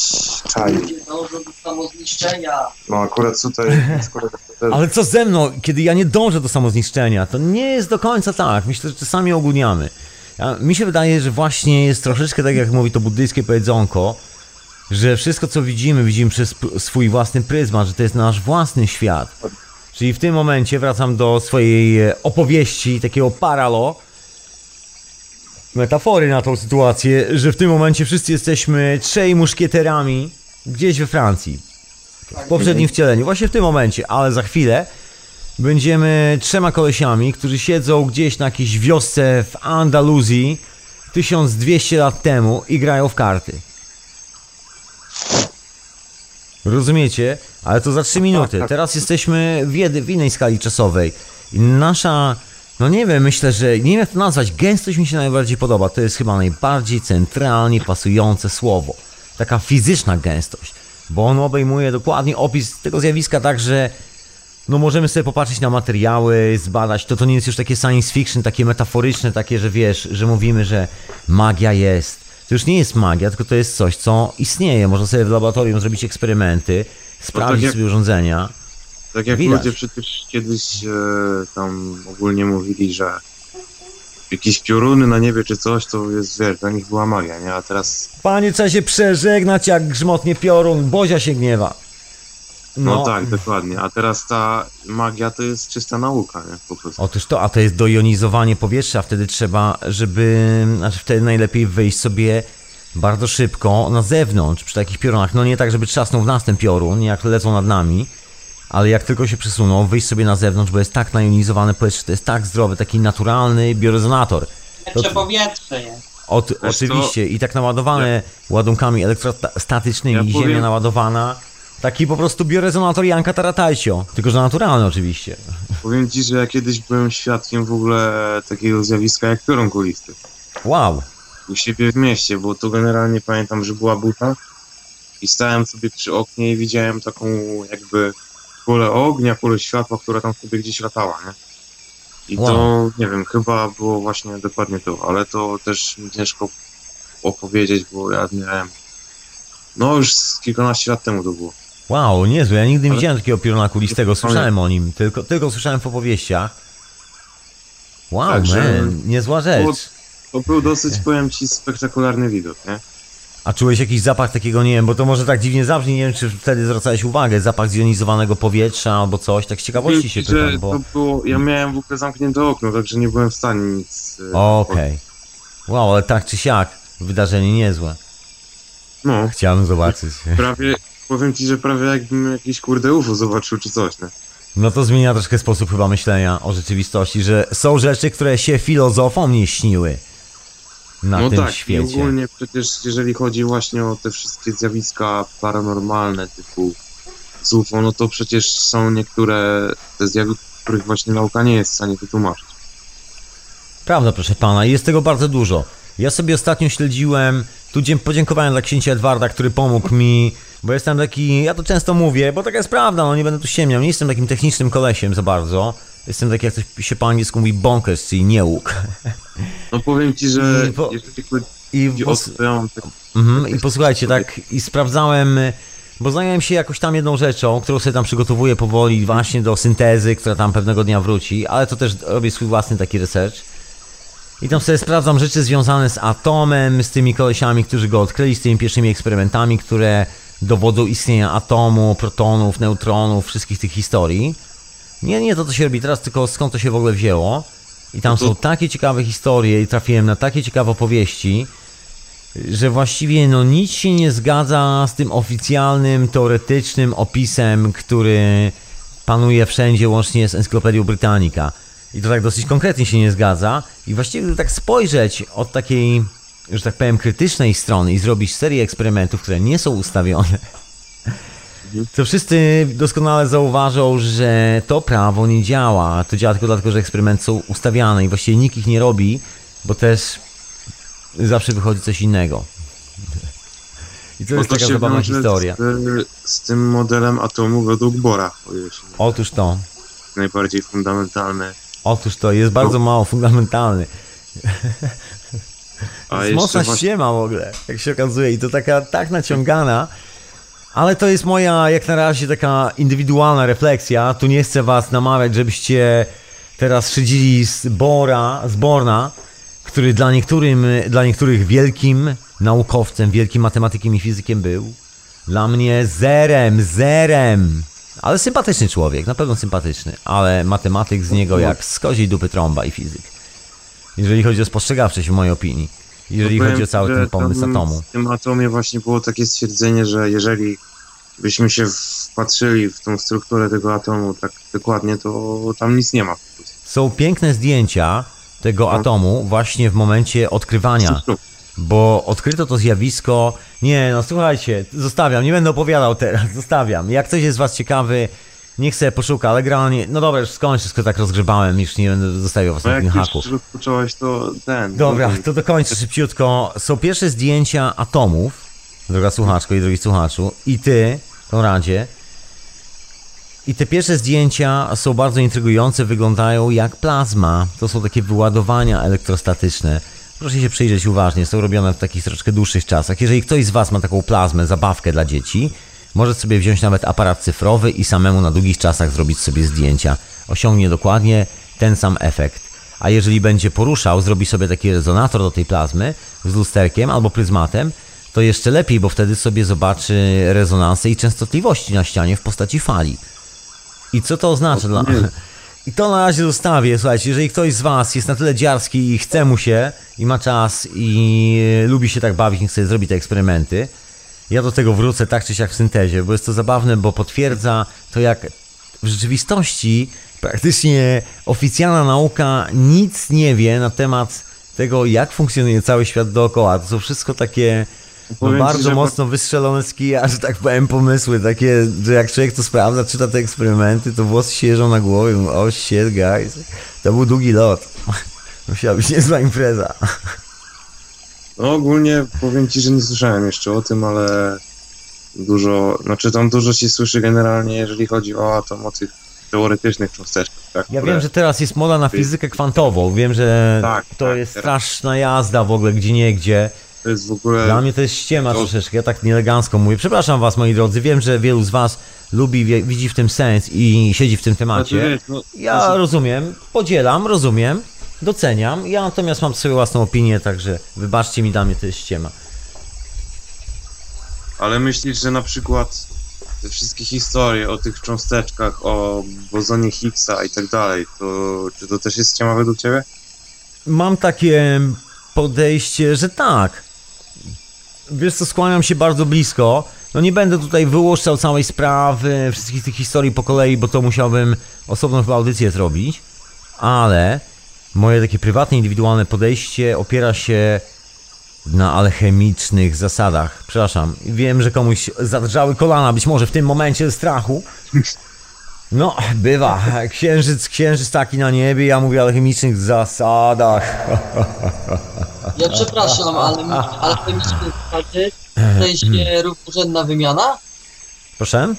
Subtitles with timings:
[0.55, 0.74] czai.
[1.09, 2.59] Dążą do samozniszczenia.
[2.89, 3.66] No akurat tutaj
[4.12, 4.20] to
[4.61, 7.27] też Ale co ze mną, kiedy ja nie dążę do samozniszczenia?
[7.27, 8.66] To nie jest do końca tak.
[8.66, 9.91] Myślę, że czasami ogólniamy.
[10.39, 14.16] Ja, mi się wydaje, że właśnie jest troszeczkę tak, jak mówi to buddyjskie powiedzonko,
[14.91, 19.28] że wszystko, co widzimy, widzimy przez swój własny pryzmat, że to jest nasz własny świat.
[19.93, 23.97] Czyli w tym momencie wracam do swojej e, opowieści, takiego paralo,
[25.74, 30.30] metafory na tą sytuację, że w tym momencie wszyscy jesteśmy trzej muszkieterami
[30.66, 31.59] gdzieś we Francji.
[32.44, 34.86] W poprzednim wcieleniu, właśnie w tym momencie, ale za chwilę
[35.59, 40.60] będziemy trzema kolesiami, którzy siedzą gdzieś na jakiejś wiosce w Andaluzji
[41.12, 43.52] 1200 lat temu i grają w karty.
[46.64, 47.38] Rozumiecie?
[47.64, 48.62] Ale to za 3 minuty.
[48.68, 51.12] Teraz jesteśmy w, jedy, w innej skali czasowej.
[51.52, 52.36] I nasza,
[52.80, 55.88] no nie wiem, myślę, że nie wiem jak to nazwać, gęstość mi się najbardziej podoba.
[55.88, 58.94] To jest chyba najbardziej centralnie pasujące słowo.
[59.38, 60.74] Taka fizyczna gęstość.
[61.10, 63.90] Bo on obejmuje dokładnie opis tego zjawiska tak, że
[64.68, 68.42] no możemy sobie popatrzeć na materiały, zbadać, to to nie jest już takie science fiction,
[68.42, 70.88] takie metaforyczne, takie, że wiesz, że mówimy, że
[71.28, 72.20] magia jest.
[72.48, 74.88] To już nie jest magia, tylko to jest coś, co istnieje.
[74.88, 76.84] Można sobie w laboratorium zrobić eksperymenty,
[77.20, 78.48] sprawdzić jak- sobie urządzenia.
[79.15, 79.65] Tak jak Widać.
[79.65, 80.89] ludzie przecież kiedyś e,
[81.55, 83.12] tam ogólnie mówili, że
[84.31, 87.55] jakieś pioruny na niebie czy coś, to jest, wiesz, dla nich była magia, nie?
[87.55, 91.74] A teraz, Panie, trzeba się przeżegnać, jak grzmotnie piorun, Bozia się gniewa.
[92.77, 93.81] no, tak, dokładnie.
[93.81, 96.57] A teraz ta magia to jest czysta nauka, nie?
[96.69, 97.03] Po prostu.
[97.03, 102.43] Otóż to, a to jest dojonizowanie powietrza, wtedy trzeba, żeby, znaczy wtedy najlepiej wyjść sobie
[102.95, 105.35] bardzo szybko na zewnątrz przy takich piorunach.
[105.35, 108.07] No nie tak, żeby trzasnął w nas ten piorun, jak lecą nad nami,
[108.69, 112.12] ale jak tylko się przesuną, wyjść sobie na zewnątrz, bo jest tak najonizowane powietrze, to
[112.12, 114.47] jest tak zdrowy, taki naturalny biorezonator.
[114.95, 116.15] Lepsze powietrze jest.
[116.27, 121.36] Od, oczywiście i tak naładowane ładunkami elektrostatycznymi, Ja ziemia powiem- naładowana.
[121.81, 125.36] Taki po prostu biorezonator Janka Taratajcio, tylko że naturalny oczywiście.
[125.82, 128.12] Powiem ci, że ja kiedyś byłem świadkiem w ogóle
[128.49, 130.15] takiego zjawiska jak piorun kulisty.
[130.65, 131.03] Wow.
[131.49, 134.35] u siebie w mieście, bo to generalnie pamiętam, że była buta
[135.23, 137.27] i stałem sobie przy oknie i widziałem taką
[137.70, 138.12] jakby
[138.65, 141.32] kulę ognia, kulę światła, która tam sobie gdzieś latała, nie?
[142.28, 142.93] I to, Wow.
[142.99, 146.49] nie wiem, chyba było właśnie dokładnie to, ale to też mi ciężko
[147.23, 148.69] opowiedzieć, bo ja miałem,
[149.77, 151.53] no już z kilkanaście lat temu to było.
[151.89, 152.57] Wow, niezłe.
[152.59, 154.15] Ja nigdy nie Ale- widziałem takiego pioruna kulistego.
[154.15, 156.51] Słyszałem o nim, tylko, tylko słyszałem w opowieściach.
[158.11, 159.91] Wow, Także- man, niezła rzecz.
[160.32, 162.81] To był dosyć, powiem ci, spektakularny widok, nie?
[163.44, 166.12] A czułeś jakiś zapach takiego, nie wiem, bo to może tak dziwnie zabrzmi, nie wiem,
[166.12, 170.72] czy wtedy zwracałeś uwagę, zapach zjonizowanego powietrza albo coś, tak z ciekawości się pytam, bo...
[170.72, 174.18] to było, ja miałem w ogóle zamknięte okno, także nie byłem w stanie nic...
[174.34, 174.98] e, Okej.
[175.68, 177.94] Wow, ale tak czy siak, wydarzenie niezłe.
[179.04, 180.14] No, Chciałem zobaczyć.
[180.36, 180.74] prawie,
[181.08, 184.08] powiem ci, że prawie jakbym jakiś kurde UFO zobaczył czy coś, nie?
[184.56, 189.32] No to zmienia troszkę sposób chyba myślenia o rzeczywistości, że są rzeczy, które się filozofom
[189.32, 189.96] nie śniły
[191.05, 191.94] na no tym tak, i świecie.
[191.94, 196.74] ogólnie przecież jeżeli chodzi właśnie o te wszystkie zjawiska paranormalne typu
[197.43, 201.74] z UFO, no to przecież są niektóre te zjawiska, których właśnie nauka nie jest w
[201.74, 202.44] stanie wytłumaczyć.
[203.85, 205.64] Prawda, proszę pana, i jest tego bardzo dużo.
[205.98, 211.44] Ja sobie ostatnio śledziłem, tu podziękowałem dla księcia Edwarda, który pomógł mi, bo jestem taki,
[211.44, 214.09] ja to często mówię, bo taka jest prawda, no nie będę tu ściemniał, nie jestem
[214.09, 215.74] takim technicznym kolesiem za bardzo.
[216.06, 218.74] Jestem taki, jak to się po angielsku mówi, bonkers, czyli niełuk.
[219.72, 220.90] No powiem ci, że I po-
[221.72, 222.28] I, pos-
[223.16, 225.39] mhm, I posłuchajcie, tak, i sprawdzałem,
[226.01, 230.16] bo zająłem się jakoś tam jedną rzeczą, którą sobie tam przygotowuję powoli właśnie do syntezy,
[230.16, 233.35] która tam pewnego dnia wróci, ale to też robię swój własny taki research.
[234.43, 238.40] I tam sobie sprawdzam rzeczy związane z atomem, z tymi kolesiami, którzy go odkryli, z
[238.40, 240.06] tymi pierwszymi eksperymentami, które
[240.43, 244.35] dowodzą istnienia atomu, protonów, neutronów, wszystkich tych historii.
[245.05, 247.44] Nie, nie to, co się robi teraz, tylko skąd to się w ogóle wzięło.
[247.94, 251.47] I tam są takie ciekawe historie i trafiłem na takie ciekawe opowieści,
[252.51, 258.52] że właściwie no nic się nie zgadza z tym oficjalnym, teoretycznym opisem, który
[259.06, 261.52] panuje wszędzie, łącznie z Encyklopedią Britannica.
[261.94, 263.62] I to tak dosyć konkretnie się nie zgadza.
[263.86, 266.05] I właściwie gdyby tak spojrzeć od takiej,
[266.52, 270.39] że tak powiem, krytycznej strony i zrobić serię eksperymentów, które nie są ustawione,
[271.97, 276.05] to wszyscy doskonale zauważą, że to prawo nie działa.
[276.05, 279.20] To działa tylko dlatego, że eksperymenty są ustawiane i właściwie nikt ich nie robi,
[279.65, 280.20] bo też
[281.19, 282.45] zawsze wychodzi coś innego.
[284.20, 285.57] I to jest taka zabawna historia.
[285.57, 288.31] Z, z tym modelem atomu według Bora,
[288.99, 289.59] Otóż to,
[290.16, 291.53] najbardziej fundamentalny.
[291.85, 293.86] otóż to jest bardzo mało fundamentalny.
[296.09, 298.32] A jest mocna właśnie, ściema w ogóle, jak się okazuje.
[298.32, 299.89] I to taka tak naciągana.
[300.74, 304.14] Ale to jest moja, jak na razie, taka indywidualna refleksja.
[304.14, 306.06] Tu nie chcę was namawiać, żebyście
[306.56, 309.10] teraz szydzili z Bora, z Borna,
[309.64, 314.72] który dla, niektórym, dla niektórych wielkim naukowcem, wielkim matematykiem i fizykiem był.
[315.28, 317.62] Dla mnie zerem, zerem.
[318.02, 319.92] Ale sympatyczny człowiek, na pewno sympatyczny.
[320.05, 323.02] Ale matematyk z niego jak z koziej dupy trąba i fizyk.
[323.96, 325.84] Jeżeli chodzi o spostrzegawczość, w mojej opinii.
[326.16, 327.82] Jeżeli chodzi o cały ten pomysł tam atomu.
[327.82, 330.59] W tym atomie właśnie było takie stwierdzenie, że jeżeli
[331.19, 331.65] byśmy się
[332.12, 336.16] wpatrzyli w tą strukturę tego atomu tak dokładnie, to tam nic nie ma.
[336.65, 338.05] Są piękne zdjęcia
[338.43, 338.73] tego No.
[338.73, 341.03] atomu właśnie w momencie odkrywania.
[341.59, 343.32] Bo odkryto to zjawisko.
[343.62, 346.91] Nie, no słuchajcie, zostawiam, nie będę opowiadał teraz, zostawiam.
[346.91, 348.09] Jak ktoś jest z Was ciekawy,
[348.59, 349.86] niech sobie poszuka, ale generalnie.
[349.89, 352.85] No dobra, już skończę, wszystko tak rozgrzebałem, już nie będę zostawiał Was No na jak
[352.85, 353.20] już haku.
[353.31, 354.76] rozpocząłeś, to ten.
[354.76, 356.55] Dobra, to dokończę szybciutko.
[356.59, 358.44] Są pierwsze zdjęcia atomów,
[358.90, 360.98] droga słuchaczko i drogi słuchaczu, i ty,
[361.31, 361.86] Konradzie.
[363.47, 367.47] I te pierwsze zdjęcia są bardzo intrygujące, wyglądają jak plazma.
[367.60, 369.81] To są takie wyładowania elektrostatyczne.
[370.18, 373.01] Proszę się przyjrzeć uważnie, są robione w takich troszkę dłuższych czasach.
[373.01, 375.51] Jeżeli ktoś z Was ma taką plazmę, zabawkę dla dzieci,
[375.94, 379.96] może sobie wziąć nawet aparat cyfrowy i samemu na długich czasach zrobić sobie zdjęcia.
[380.28, 381.26] Osiągnie dokładnie
[381.58, 382.42] ten sam efekt.
[382.80, 385.94] A jeżeli będzie poruszał, zrobi sobie taki rezonator do tej plazmy
[386.24, 387.72] z lusterkiem albo pryzmatem,
[388.12, 392.96] to jeszcze lepiej, bo wtedy sobie zobaczy rezonansy i częstotliwości na ścianie w postaci fali.
[393.92, 394.84] I co to oznacza dla...
[395.66, 398.98] I to na razie zostawię, słuchajcie, jeżeli ktoś z Was jest na tyle dziarski i
[398.98, 402.94] chce mu się, i ma czas, i lubi się tak bawić, niech sobie zrobi te
[402.94, 403.68] eksperymenty,
[404.30, 407.66] ja do tego wrócę tak czy siak w syntezie, bo jest to zabawne, bo potwierdza
[407.92, 408.26] to, jak
[408.82, 409.90] w rzeczywistości
[410.20, 414.24] praktycznie oficjalna nauka nic nie wie na temat
[414.56, 416.59] tego, jak funkcjonuje cały świat dookoła.
[416.59, 417.66] To są wszystko takie
[418.20, 422.12] no, ci, bardzo że- mocno wystrzelone z kija, że tak powiem, pomysły takie, że jak
[422.12, 425.94] człowiek to sprawdza, czyta te eksperymenty, to włosy się jeżą na głowie, mówią, oh shit
[425.94, 426.38] guys,
[426.82, 427.68] to był długi lot.
[428.48, 429.74] Musiała być niezła impreza.
[431.39, 434.36] No ogólnie powiem ci, że nie słyszałem jeszcze o tym, ale
[435.16, 438.90] dużo, znaczy tam dużo się słyszy generalnie, jeżeli chodzi o atom, o tych
[439.31, 440.39] teoretycznych cząsteczkach.
[440.52, 444.16] Tak, Ja wiem, że teraz jest moda na fizykę kwantową, wiem, że Tak, to tak,
[444.16, 446.51] jest straszna jazda w ogóle, gdzie nie gdzie.
[446.82, 447.44] To jest w ogóle...
[447.44, 449.77] Dla mnie to jest ściema to- troszeczkę, ja tak nieelegancko mówię.
[449.77, 451.78] Przepraszam was, moi drodzy, wiem, że wielu z was
[452.12, 454.77] lubi, widzi w tym sens i siedzi w tym Znaczy, temacie.
[454.90, 457.62] wiesz, no, Ja rozumiem, podzielam, rozumiem,
[458.05, 458.66] doceniam.
[458.66, 462.10] Ja natomiast mam swoją własną opinię, także wybaczcie mi, dla mnie to jest ściema.
[464.39, 465.86] Ale myślisz, że na przykład
[466.43, 471.78] te wszystkie historie o tych cząsteczkach, o bozonie Higgsa i tak dalej, to czy to
[471.78, 472.82] też jest ściema według ciebie?
[473.66, 474.60] Mam takie
[475.14, 476.62] podejście, że tak.
[477.90, 479.64] Wiesz co, skłaniam się bardzo blisko.
[479.94, 484.36] No nie będę tutaj wyłuszczał całej sprawy, wszystkich tych historii po kolei, bo to musiałbym
[484.68, 486.02] osobną chyba audycję zrobić.
[486.59, 487.20] Ale
[487.74, 490.60] moje takie prywatne, indywidualne podejście opiera się
[491.46, 493.44] na alchemicznych zasadach.
[493.46, 497.42] Przepraszam, wiem, że komuś zadrżały kolana, być może w tym momencie strachu.
[498.72, 499.62] No, bywa.
[499.90, 503.86] Księżyc, księżyc taki na niebie, ja mówię o alchemicznych zasadach.
[505.38, 506.44] Ja przepraszam, ale
[506.80, 507.38] ale chemiczne
[507.70, 510.38] zasady, w sensie równorzędna wymiana?
[511.18, 511.55] Proszę?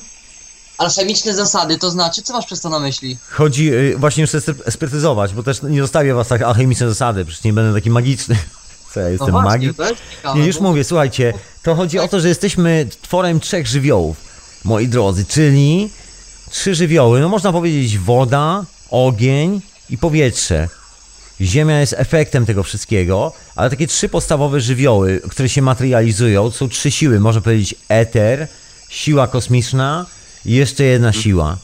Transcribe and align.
Alchemiczne 0.77 1.33
zasady, 1.33 1.77
to 1.77 1.91
znaczy, 1.91 2.21
co 2.21 2.33
masz 2.33 2.45
przez 2.45 2.61
to 2.61 2.69
na 2.69 2.79
myśli? 2.79 3.17
Chodzi, 3.31 3.73
y, 3.73 3.97
właśnie 3.97 4.23
muszę 4.23 4.41
sprecyzować, 4.69 5.33
bo 5.33 5.43
też 5.43 5.61
nie 5.61 5.81
zostawię 5.81 6.13
was 6.13 6.27
tak 6.27 6.41
alchemiczne 6.41 6.89
zasady, 6.89 7.25
przecież 7.25 7.43
nie 7.43 7.53
będę 7.53 7.73
taki 7.73 7.89
magiczny. 7.89 8.35
Co 8.93 8.99
ja 8.99 9.09
jestem 9.09 9.31
no 9.31 9.41
właśnie, 9.41 9.67
magik? 9.67 9.77
Nie, 10.35 10.47
już 10.47 10.59
mówię, 10.59 10.83
słuchajcie, 10.83 11.33
to 11.63 11.75
chodzi 11.75 11.99
o 11.99 12.07
to, 12.07 12.19
że 12.19 12.27
jesteśmy 12.27 12.87
tworem 13.01 13.39
trzech 13.39 13.67
żywiołów, 13.67 14.17
moi 14.63 14.87
drodzy, 14.87 15.25
czyli 15.25 15.89
trzy 16.49 16.75
żywioły, 16.75 17.19
no 17.19 17.29
można 17.29 17.51
powiedzieć 17.51 17.97
woda, 17.97 18.65
ogień 18.89 19.61
i 19.89 19.97
powietrze. 19.97 20.69
Ziemia 21.41 21.79
jest 21.79 21.95
efektem 21.97 22.45
tego 22.45 22.63
wszystkiego, 22.63 23.33
ale 23.55 23.69
takie 23.69 23.87
trzy 23.87 24.09
podstawowe 24.09 24.61
żywioły, 24.61 25.21
które 25.29 25.49
się 25.49 25.61
materializują, 25.61 26.51
są 26.51 26.69
trzy 26.69 26.91
siły, 26.91 27.19
można 27.19 27.41
powiedzieć 27.41 27.75
eter, 27.89 28.47
siła 28.89 29.27
kosmiczna 29.27 30.05
i 30.45 30.53
jeszcze 30.53 30.83
jedna 30.83 31.13
siła. 31.13 31.57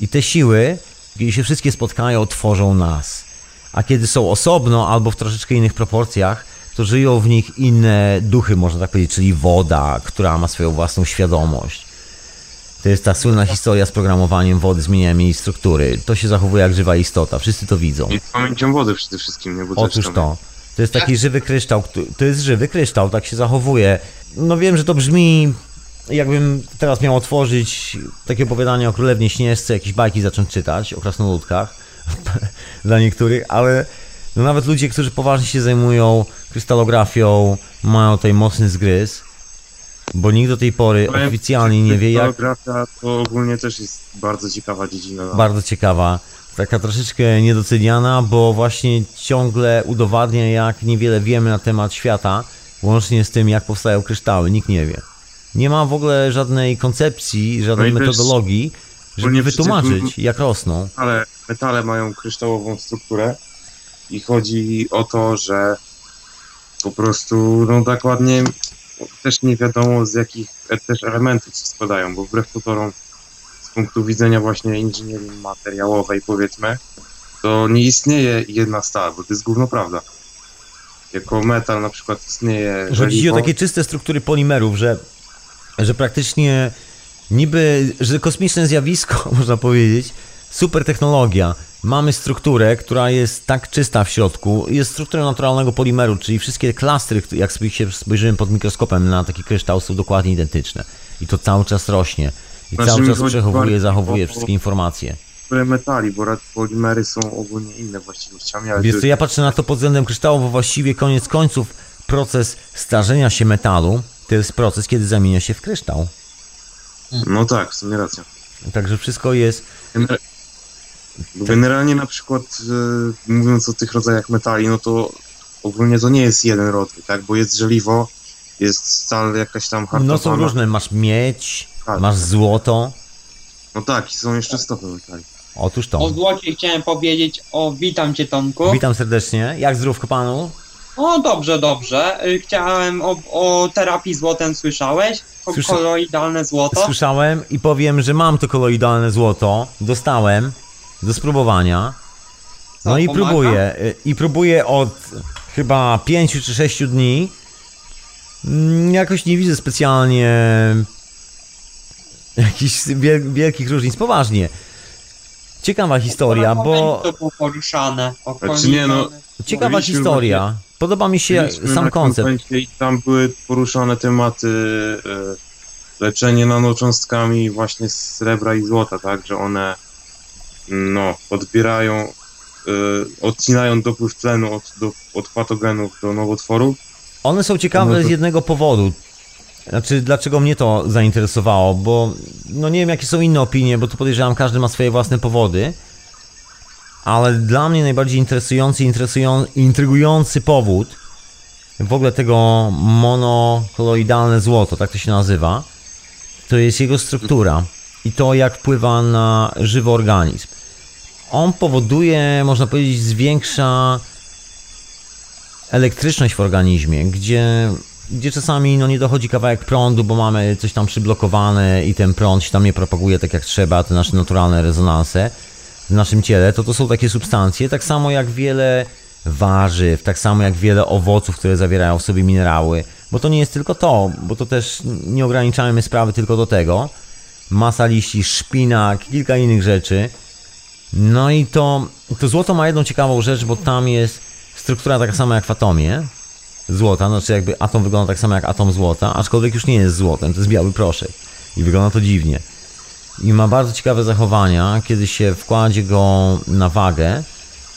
I 0.00 0.08
te 0.08 0.22
siły, 0.22 0.78
kiedy 1.18 1.32
się 1.32 1.44
wszystkie 1.44 1.72
spotkają, 1.72 2.26
tworzą 2.26 2.74
nas. 2.74 3.24
A 3.72 3.82
kiedy 3.82 4.06
są 4.06 4.30
osobno 4.30 4.88
albo 4.88 5.10
w 5.10 5.16
troszeczkę 5.16 5.54
innych 5.54 5.74
proporcjach, 5.74 6.44
to 6.74 6.84
żyją 6.84 7.20
w 7.20 7.28
nich 7.28 7.58
inne 7.58 8.18
duchy, 8.22 8.56
można 8.56 8.80
tak 8.80 8.90
powiedzieć, 8.90 9.14
czyli 9.14 9.34
woda, 9.34 10.00
która 10.04 10.38
ma 10.38 10.48
swoją 10.48 10.70
własną 10.70 11.04
świadomość. 11.04 11.86
To 12.82 12.88
jest 12.88 13.04
ta 13.04 13.14
słynna 13.14 13.46
historia 13.46 13.86
z 13.86 13.92
programowaniem 13.92 14.58
wody, 14.58 14.82
zmienianiem 14.82 15.20
jej 15.20 15.34
struktury. 15.34 15.98
To 16.06 16.14
się 16.14 16.28
zachowuje 16.28 16.62
jak 16.62 16.74
żywa 16.74 16.96
istota, 16.96 17.38
wszyscy 17.38 17.66
to 17.66 17.78
widzą. 17.78 18.08
I 18.08 18.20
z 18.20 18.30
pamięcią 18.32 18.72
wody 18.72 18.94
przede 18.94 19.18
wszystkim, 19.18 19.56
nie? 19.56 19.64
Bo 19.64 19.74
też 19.74 19.84
Otóż 19.84 20.14
to. 20.14 20.36
To 20.76 20.82
jest 20.82 20.92
taki 20.92 21.16
żywy 21.16 21.40
kryształ, 21.40 21.82
to 22.16 22.24
jest 22.24 22.40
żywy 22.40 22.68
kryształ, 22.68 23.10
tak 23.10 23.26
się 23.26 23.36
zachowuje. 23.36 23.98
No 24.36 24.56
wiem, 24.56 24.76
że 24.76 24.84
to 24.84 24.94
brzmi 24.94 25.52
jakbym 26.10 26.62
teraz 26.78 27.00
miał 27.00 27.16
otworzyć 27.16 27.98
takie 28.26 28.44
opowiadanie 28.44 28.88
o 28.88 28.92
Królewnie 28.92 29.30
Śnieżce, 29.30 29.74
jakieś 29.74 29.92
bajki 29.92 30.20
zacząć 30.20 30.48
czytać 30.48 30.94
o 30.94 31.00
krasnoludkach 31.00 31.74
dla 32.84 33.00
niektórych, 33.00 33.44
ale 33.48 33.86
no 34.36 34.42
nawet 34.42 34.66
ludzie, 34.66 34.88
którzy 34.88 35.10
poważnie 35.10 35.46
się 35.46 35.60
zajmują 35.60 36.24
krystalografią, 36.50 37.56
mają 37.82 38.16
tutaj 38.16 38.34
mocny 38.34 38.68
zgryz, 38.68 39.22
bo 40.14 40.30
nikt 40.30 40.48
do 40.48 40.56
tej 40.56 40.72
pory 40.72 41.06
Powiem 41.06 41.28
oficjalnie 41.28 41.82
nie 41.82 41.98
wie 41.98 42.12
jak 42.12 42.36
Krystallografia 42.36 42.86
to 43.00 43.20
ogólnie 43.20 43.58
też 43.58 43.80
jest 43.80 44.00
bardzo 44.14 44.50
ciekawa 44.50 44.88
dziedzina. 44.88 45.34
bardzo 45.34 45.62
ciekawa. 45.62 46.20
taka 46.56 46.78
troszeczkę 46.78 47.42
niedoceniana, 47.42 48.22
bo 48.22 48.52
właśnie 48.52 49.02
ciągle 49.16 49.82
udowadnia, 49.86 50.50
jak 50.50 50.82
niewiele 50.82 51.20
wiemy 51.20 51.50
na 51.50 51.58
temat 51.58 51.94
świata, 51.94 52.44
łącznie 52.82 53.24
z 53.24 53.30
tym, 53.30 53.48
jak 53.48 53.64
powstają 53.64 54.02
kryształy. 54.02 54.50
Nikt 54.50 54.68
nie 54.68 54.86
wie. 54.86 55.09
Nie 55.54 55.70
ma 55.70 55.86
w 55.86 55.92
ogóle 55.92 56.32
żadnej 56.32 56.76
koncepcji, 56.76 57.62
żadnej 57.62 57.92
No 57.92 58.00
metodologii, 58.00 58.72
żeby 59.16 59.42
wszyscy- 59.42 59.50
wytłumaczyć, 59.50 60.18
jak 60.18 60.38
rosną. 60.38 60.88
Ale 60.96 61.26
metale 61.48 61.84
mają 61.84 62.14
kryształową 62.14 62.78
strukturę 62.78 63.36
i 64.10 64.20
chodzi 64.20 64.88
o 64.90 65.04
to, 65.04 65.36
że 65.36 65.76
po 66.82 66.90
prostu 66.90 67.66
no 67.70 67.82
dokładnie 67.82 68.44
też 69.22 69.42
nie 69.42 69.56
wiadomo 69.56 70.06
z 70.06 70.14
jakich 70.14 70.48
e- 70.68 70.76
też 70.78 71.04
elementów 71.04 71.54
się 71.56 71.66
składają, 71.66 72.14
bo 72.14 72.24
wbrew 72.24 72.48
pozorom 72.48 72.92
z 73.62 73.70
punktu 73.70 74.04
widzenia 74.04 74.40
właśnie 74.40 74.78
inżynierii 74.78 75.30
materiałowej 75.30 76.22
powiedzmy, 76.22 76.78
to 77.42 77.68
nie 77.68 77.82
istnieje 77.82 78.44
jedna 78.48 78.82
stal, 78.82 79.12
bo 79.16 79.22
to 79.24 79.34
jest 79.34 79.42
gówno 79.42 79.66
prawda. 79.66 80.00
Jako 81.12 81.42
metal 81.42 81.82
na 81.82 81.90
przykład 81.90 82.26
istnieje 82.28 82.88
Chodzi 82.98 83.30
o 83.30 83.34
takie 83.34 83.54
czyste 83.54 83.84
struktury 83.84 84.20
polimerów, 84.20 84.76
że, 84.76 84.96
że 85.84 85.94
praktycznie 85.94 86.70
niby, 87.30 87.92
że 88.00 88.20
kosmiczne 88.20 88.66
zjawisko, 88.66 89.28
można 89.38 89.56
powiedzieć, 89.56 90.12
super 90.50 90.84
technologia. 90.84 91.54
Mamy 91.82 92.12
strukturę, 92.12 92.76
która 92.76 93.10
jest 93.10 93.46
tak 93.46 93.70
czysta 93.70 94.04
w 94.04 94.10
środku, 94.10 94.66
jest 94.70 94.90
strukturą 94.92 95.24
naturalnego 95.24 95.72
polimeru, 95.72 96.16
czyli 96.16 96.38
wszystkie 96.38 96.74
klastry, 96.74 97.22
jak 97.32 97.52
sobie 97.52 97.70
się 97.70 97.92
spojrzymy 97.92 98.36
pod 98.36 98.50
mikroskopem 98.50 99.08
na 99.08 99.24
taki 99.24 99.44
kryształ, 99.44 99.80
są 99.80 99.94
dokładnie 99.96 100.32
identyczne. 100.32 100.84
I 101.20 101.26
to 101.26 101.38
cały 101.38 101.64
czas 101.64 101.88
rośnie. 101.88 102.32
I 102.72 102.74
Znaczy, 102.74 102.90
cały 102.90 103.06
czas 103.06 103.22
przechowuje, 103.22 103.80
zachowuje 103.80 104.26
wszystkie 104.26 104.52
informacje. 104.52 105.16
które 105.46 105.64
metali, 105.64 106.10
bo 106.12 106.24
polimery 106.54 107.04
są 107.04 107.20
ogólnie 107.40 107.74
inne 107.74 108.00
właściwościami, 108.00 108.70
ale 108.70 108.82
Wiesz 108.82 108.94
to- 108.94 109.00
co, 109.00 109.06
ja 109.06 109.16
patrzę 109.16 109.42
na 109.42 109.52
to 109.52 109.62
pod 109.62 109.78
względem 109.78 110.04
kryształu, 110.04 110.40
bo 110.40 110.48
właściwie 110.48 110.94
koniec 110.94 111.28
końców 111.28 111.74
proces 112.06 112.56
starzenia 112.74 113.30
się 113.30 113.44
metalu 113.44 114.02
to 114.30 114.34
jest 114.34 114.52
proces, 114.52 114.86
kiedy 114.88 115.06
zamienia 115.06 115.40
się 115.40 115.54
w 115.54 115.60
kryształ. 115.60 116.06
no 117.26 117.44
tak, 117.44 117.70
w 117.70 117.74
sumie 117.74 117.96
racja. 117.96 118.24
Także 118.72 118.98
wszystko 118.98 119.32
jest. 119.32 119.62
Gener- 119.94 120.18
Generalnie 121.36 121.94
na 121.94 122.06
przykład 122.06 122.42
e, 123.28 123.32
mówiąc 123.32 123.68
o 123.68 123.72
tych 123.72 123.92
rodzajach 123.92 124.28
metali, 124.28 124.68
no 124.68 124.78
to 124.78 125.12
ogólnie 125.62 125.98
to 125.98 126.08
nie 126.08 126.22
jest 126.22 126.44
jeden 126.44 126.68
rodzaj, 126.68 127.02
tak? 127.06 127.22
Bo 127.22 127.36
jest 127.36 127.56
żeliwo, 127.56 128.08
jest 128.60 128.86
stal 128.86 129.34
jakaś 129.36 129.68
tam 129.68 129.86
hartowana. 129.86 130.12
No 130.12 130.18
są 130.18 130.36
różne. 130.36 130.66
Masz 130.66 130.90
miedź, 130.90 131.68
Tak. 131.86 132.00
masz 132.00 132.16
złoto. 132.16 132.92
No 133.74 133.82
tak, 133.82 134.12
i 134.12 134.14
są 134.14 134.34
jeszcze 134.34 134.58
stopy 134.58 134.86
metali. 134.86 135.24
Otóż 135.54 135.86
O 135.86 135.90
to. 135.90 136.10
złocie 136.14 136.52
chciałem 136.52 136.82
powiedzieć, 136.82 137.40
o 137.52 137.72
witam 137.72 138.14
cię 138.14 138.26
Tomku. 138.26 138.72
Witam 138.72 138.94
serdecznie. 138.94 139.56
Jak 139.58 139.76
zdrówko 139.76 140.06
panu? 140.06 140.50
O 140.96 141.18
dobrze, 141.18 141.58
dobrze. 141.58 142.26
Y, 142.26 142.38
Chciałem 142.40 143.02
o, 143.02 143.16
o 143.32 143.68
terapii 143.74 144.14
złotem 144.14 144.54
słyszałeś? 144.54 145.18
O 145.46 145.52
Słysza- 145.52 145.74
koloidalne 145.74 146.44
złoto? 146.44 146.84
Słyszałem 146.84 147.44
i 147.50 147.58
powiem, 147.58 148.02
że 148.02 148.14
mam 148.14 148.38
to 148.38 148.48
koloidalne 148.48 149.10
złoto. 149.10 149.66
Dostałem 149.80 150.52
do 151.02 151.14
spróbowania. 151.14 151.92
No 152.84 152.90
Co, 152.92 152.98
i 152.98 153.06
pomaga? 153.06 153.24
próbuję. 153.26 153.76
y, 153.80 153.94
I 154.04 154.14
próbuję 154.14 154.66
od 154.66 154.88
chyba 155.54 155.98
5 156.04 156.32
czy 156.44 156.54
6 156.54 156.86
dni. 156.86 157.32
Mm, 158.44 158.94
Jakoś 158.94 159.26
nie 159.26 159.36
widzę 159.36 159.56
specjalnie 159.56 160.30
jakichś 162.36 162.86
wiel- 162.86 163.32
wielkich 163.32 163.70
różnic. 163.70 163.96
Poważnie. 163.96 164.48
Ciekawa 165.62 166.00
historia, 166.00 166.54
bo 166.54 167.00
To 167.04 167.12
było 167.12 167.30
poruszane. 167.38 168.12
Znaczy 168.42 168.68
nie, 168.68 168.86
no, 168.86 169.08
ciekawa 169.46 169.82
historia. 169.82 170.54
Podoba 170.80 171.08
mi 171.08 171.20
się 171.20 171.42
Byliśmy 171.42 171.74
sam 171.74 171.90
koncept. 171.90 172.50
I 172.50 172.66
tam 172.78 172.98
były 172.98 173.32
poruszane 173.48 173.96
tematy 173.96 174.48
e, 176.00 176.04
leczenie 176.04 176.46
nanocząstkami 176.46 177.50
właśnie 177.50 177.88
z 177.88 177.96
srebra 177.96 178.54
i 178.54 178.62
złota, 178.62 178.98
tak? 178.98 179.26
Że 179.26 179.36
one 179.36 179.74
no, 180.68 181.14
odbierają, 181.30 181.94
e, 181.94 182.10
odcinają 183.20 183.82
dopływ 183.82 184.14
tlenu 184.14 184.54
od, 184.54 184.72
do, 184.80 184.92
od 185.14 185.28
patogenów 185.28 185.98
do 186.02 186.12
nowotworów. 186.12 186.76
One 187.22 187.44
są 187.44 187.58
ciekawe 187.58 187.92
No 187.92 187.98
to- 188.00 188.06
z 188.06 188.10
jednego 188.10 188.42
powodu. 188.42 188.92
Znaczy, 189.68 190.00
dlaczego 190.00 190.40
mnie 190.40 190.56
to 190.56 190.84
zainteresowało, 190.86 191.74
bo 191.74 192.12
no 192.48 192.68
nie 192.68 192.80
wiem, 192.80 192.88
jakie 192.88 193.06
są 193.06 193.20
inne 193.20 193.40
opinie, 193.40 193.78
bo 193.78 193.88
tu 193.88 193.96
podejrzewam, 193.96 194.34
każdy 194.34 194.58
ma 194.58 194.68
swoje 194.68 194.90
własne 194.90 195.18
powody. 195.18 195.72
Ale 197.04 197.32
dla 197.32 197.68
mnie 197.68 197.82
najbardziej 197.82 198.18
interesujący, 198.18 198.84
interesują, 198.84 199.44
intrygujący 199.56 200.40
powód 200.40 200.88
w 201.80 201.92
ogóle 201.92 202.12
tego 202.12 202.68
monokoloidalne 202.72 204.40
złoto, 204.40 204.76
tak 204.76 204.90
to 204.90 204.98
się 204.98 205.10
nazywa, 205.10 205.62
to 206.48 206.56
jest 206.56 206.80
jego 206.80 206.98
struktura 206.98 207.62
i 208.04 208.12
to, 208.12 208.34
jak 208.34 208.58
wpływa 208.58 209.02
na 209.02 209.54
żywy 209.56 209.90
organizm. 209.90 210.46
On 211.30 211.52
powoduje, 211.52 212.42
można 212.44 212.66
powiedzieć, 212.66 213.00
zwiększa 213.02 214.00
elektryczność 215.70 216.34
w 216.34 216.40
organizmie, 216.40 217.04
gdzie, 217.04 217.72
gdzie 218.10 218.32
czasami 218.32 218.78
no, 218.78 218.86
nie 218.86 218.98
dochodzi 218.98 219.28
kawałek 219.28 219.64
prądu, 219.64 220.04
bo 220.04 220.14
mamy 220.14 220.56
coś 220.56 220.72
tam 220.72 220.86
przyblokowane 220.86 221.86
i 221.86 221.94
ten 221.94 222.14
prąd 222.14 222.44
się 222.44 222.50
tam 222.50 222.64
nie 222.64 222.72
propaguje 222.72 223.18
tak 223.18 223.32
jak 223.32 223.44
trzeba, 223.44 223.84
te 223.84 223.94
nasze 223.94 224.16
naturalne 224.16 224.62
rezonanse 224.62 225.30
w 225.90 225.92
naszym 225.92 226.22
ciele, 226.22 226.52
to 226.52 226.64
to 226.64 226.74
są 226.74 226.88
takie 226.88 227.08
substancje, 227.08 227.68
tak 227.68 227.84
samo 227.84 228.10
jak 228.10 228.30
wiele 228.30 228.86
warzyw, 229.26 230.02
tak 230.02 230.18
samo 230.18 230.42
jak 230.42 230.54
wiele 230.54 230.86
owoców, 230.86 231.36
które 231.36 231.56
zawierają 231.56 231.98
w 231.98 232.02
sobie 232.02 232.22
minerały, 232.22 232.84
bo 233.12 233.18
to 233.18 233.28
nie 233.28 233.38
jest 233.38 233.52
tylko 233.52 233.74
to, 233.74 234.10
bo 234.22 234.36
to 234.36 234.46
też 234.46 234.82
nie 235.06 235.24
ograniczamy 235.24 235.82
sprawy 235.82 236.12
tylko 236.12 236.36
do 236.36 236.46
tego. 236.46 236.88
Masa 237.50 237.86
liści, 237.86 238.24
szpinak, 238.24 239.00
kilka 239.00 239.36
innych 239.36 239.62
rzeczy. 239.62 240.10
No 240.92 241.30
i 241.30 241.46
to, 241.46 241.86
to 242.18 242.28
złoto 242.28 242.54
ma 242.54 242.66
jedną 242.66 242.84
ciekawą 242.84 243.22
rzecz, 243.22 243.44
bo 243.44 243.56
tam 243.56 243.88
jest 243.88 244.20
struktura 244.56 244.98
taka 244.98 245.12
sama 245.12 245.34
jak 245.34 245.44
w 245.44 245.50
atomie 245.50 246.02
złota, 246.68 247.08
znaczy 247.08 247.32
jakby 247.32 247.60
atom 247.62 247.82
wygląda 247.84 248.12
tak 248.12 248.18
samo 248.18 248.34
jak 248.34 248.44
atom 248.44 248.72
złota, 248.72 249.14
aczkolwiek 249.14 249.54
już 249.54 249.66
nie 249.66 249.74
jest 249.74 249.96
złotem, 249.96 250.34
to 250.34 250.40
jest 250.40 250.50
biały 250.50 250.72
proszek 250.72 251.10
i 251.56 251.64
wygląda 251.64 251.90
to 251.90 252.00
dziwnie. 252.00 252.40
I 253.20 253.32
ma 253.32 253.48
bardzo 253.48 253.72
ciekawe 253.72 254.04
zachowania, 254.04 254.82
kiedy 254.84 255.06
się 255.06 255.34
wkładzie 255.34 255.82
go 255.82 256.38
na 256.46 256.68
wagę, 256.68 257.22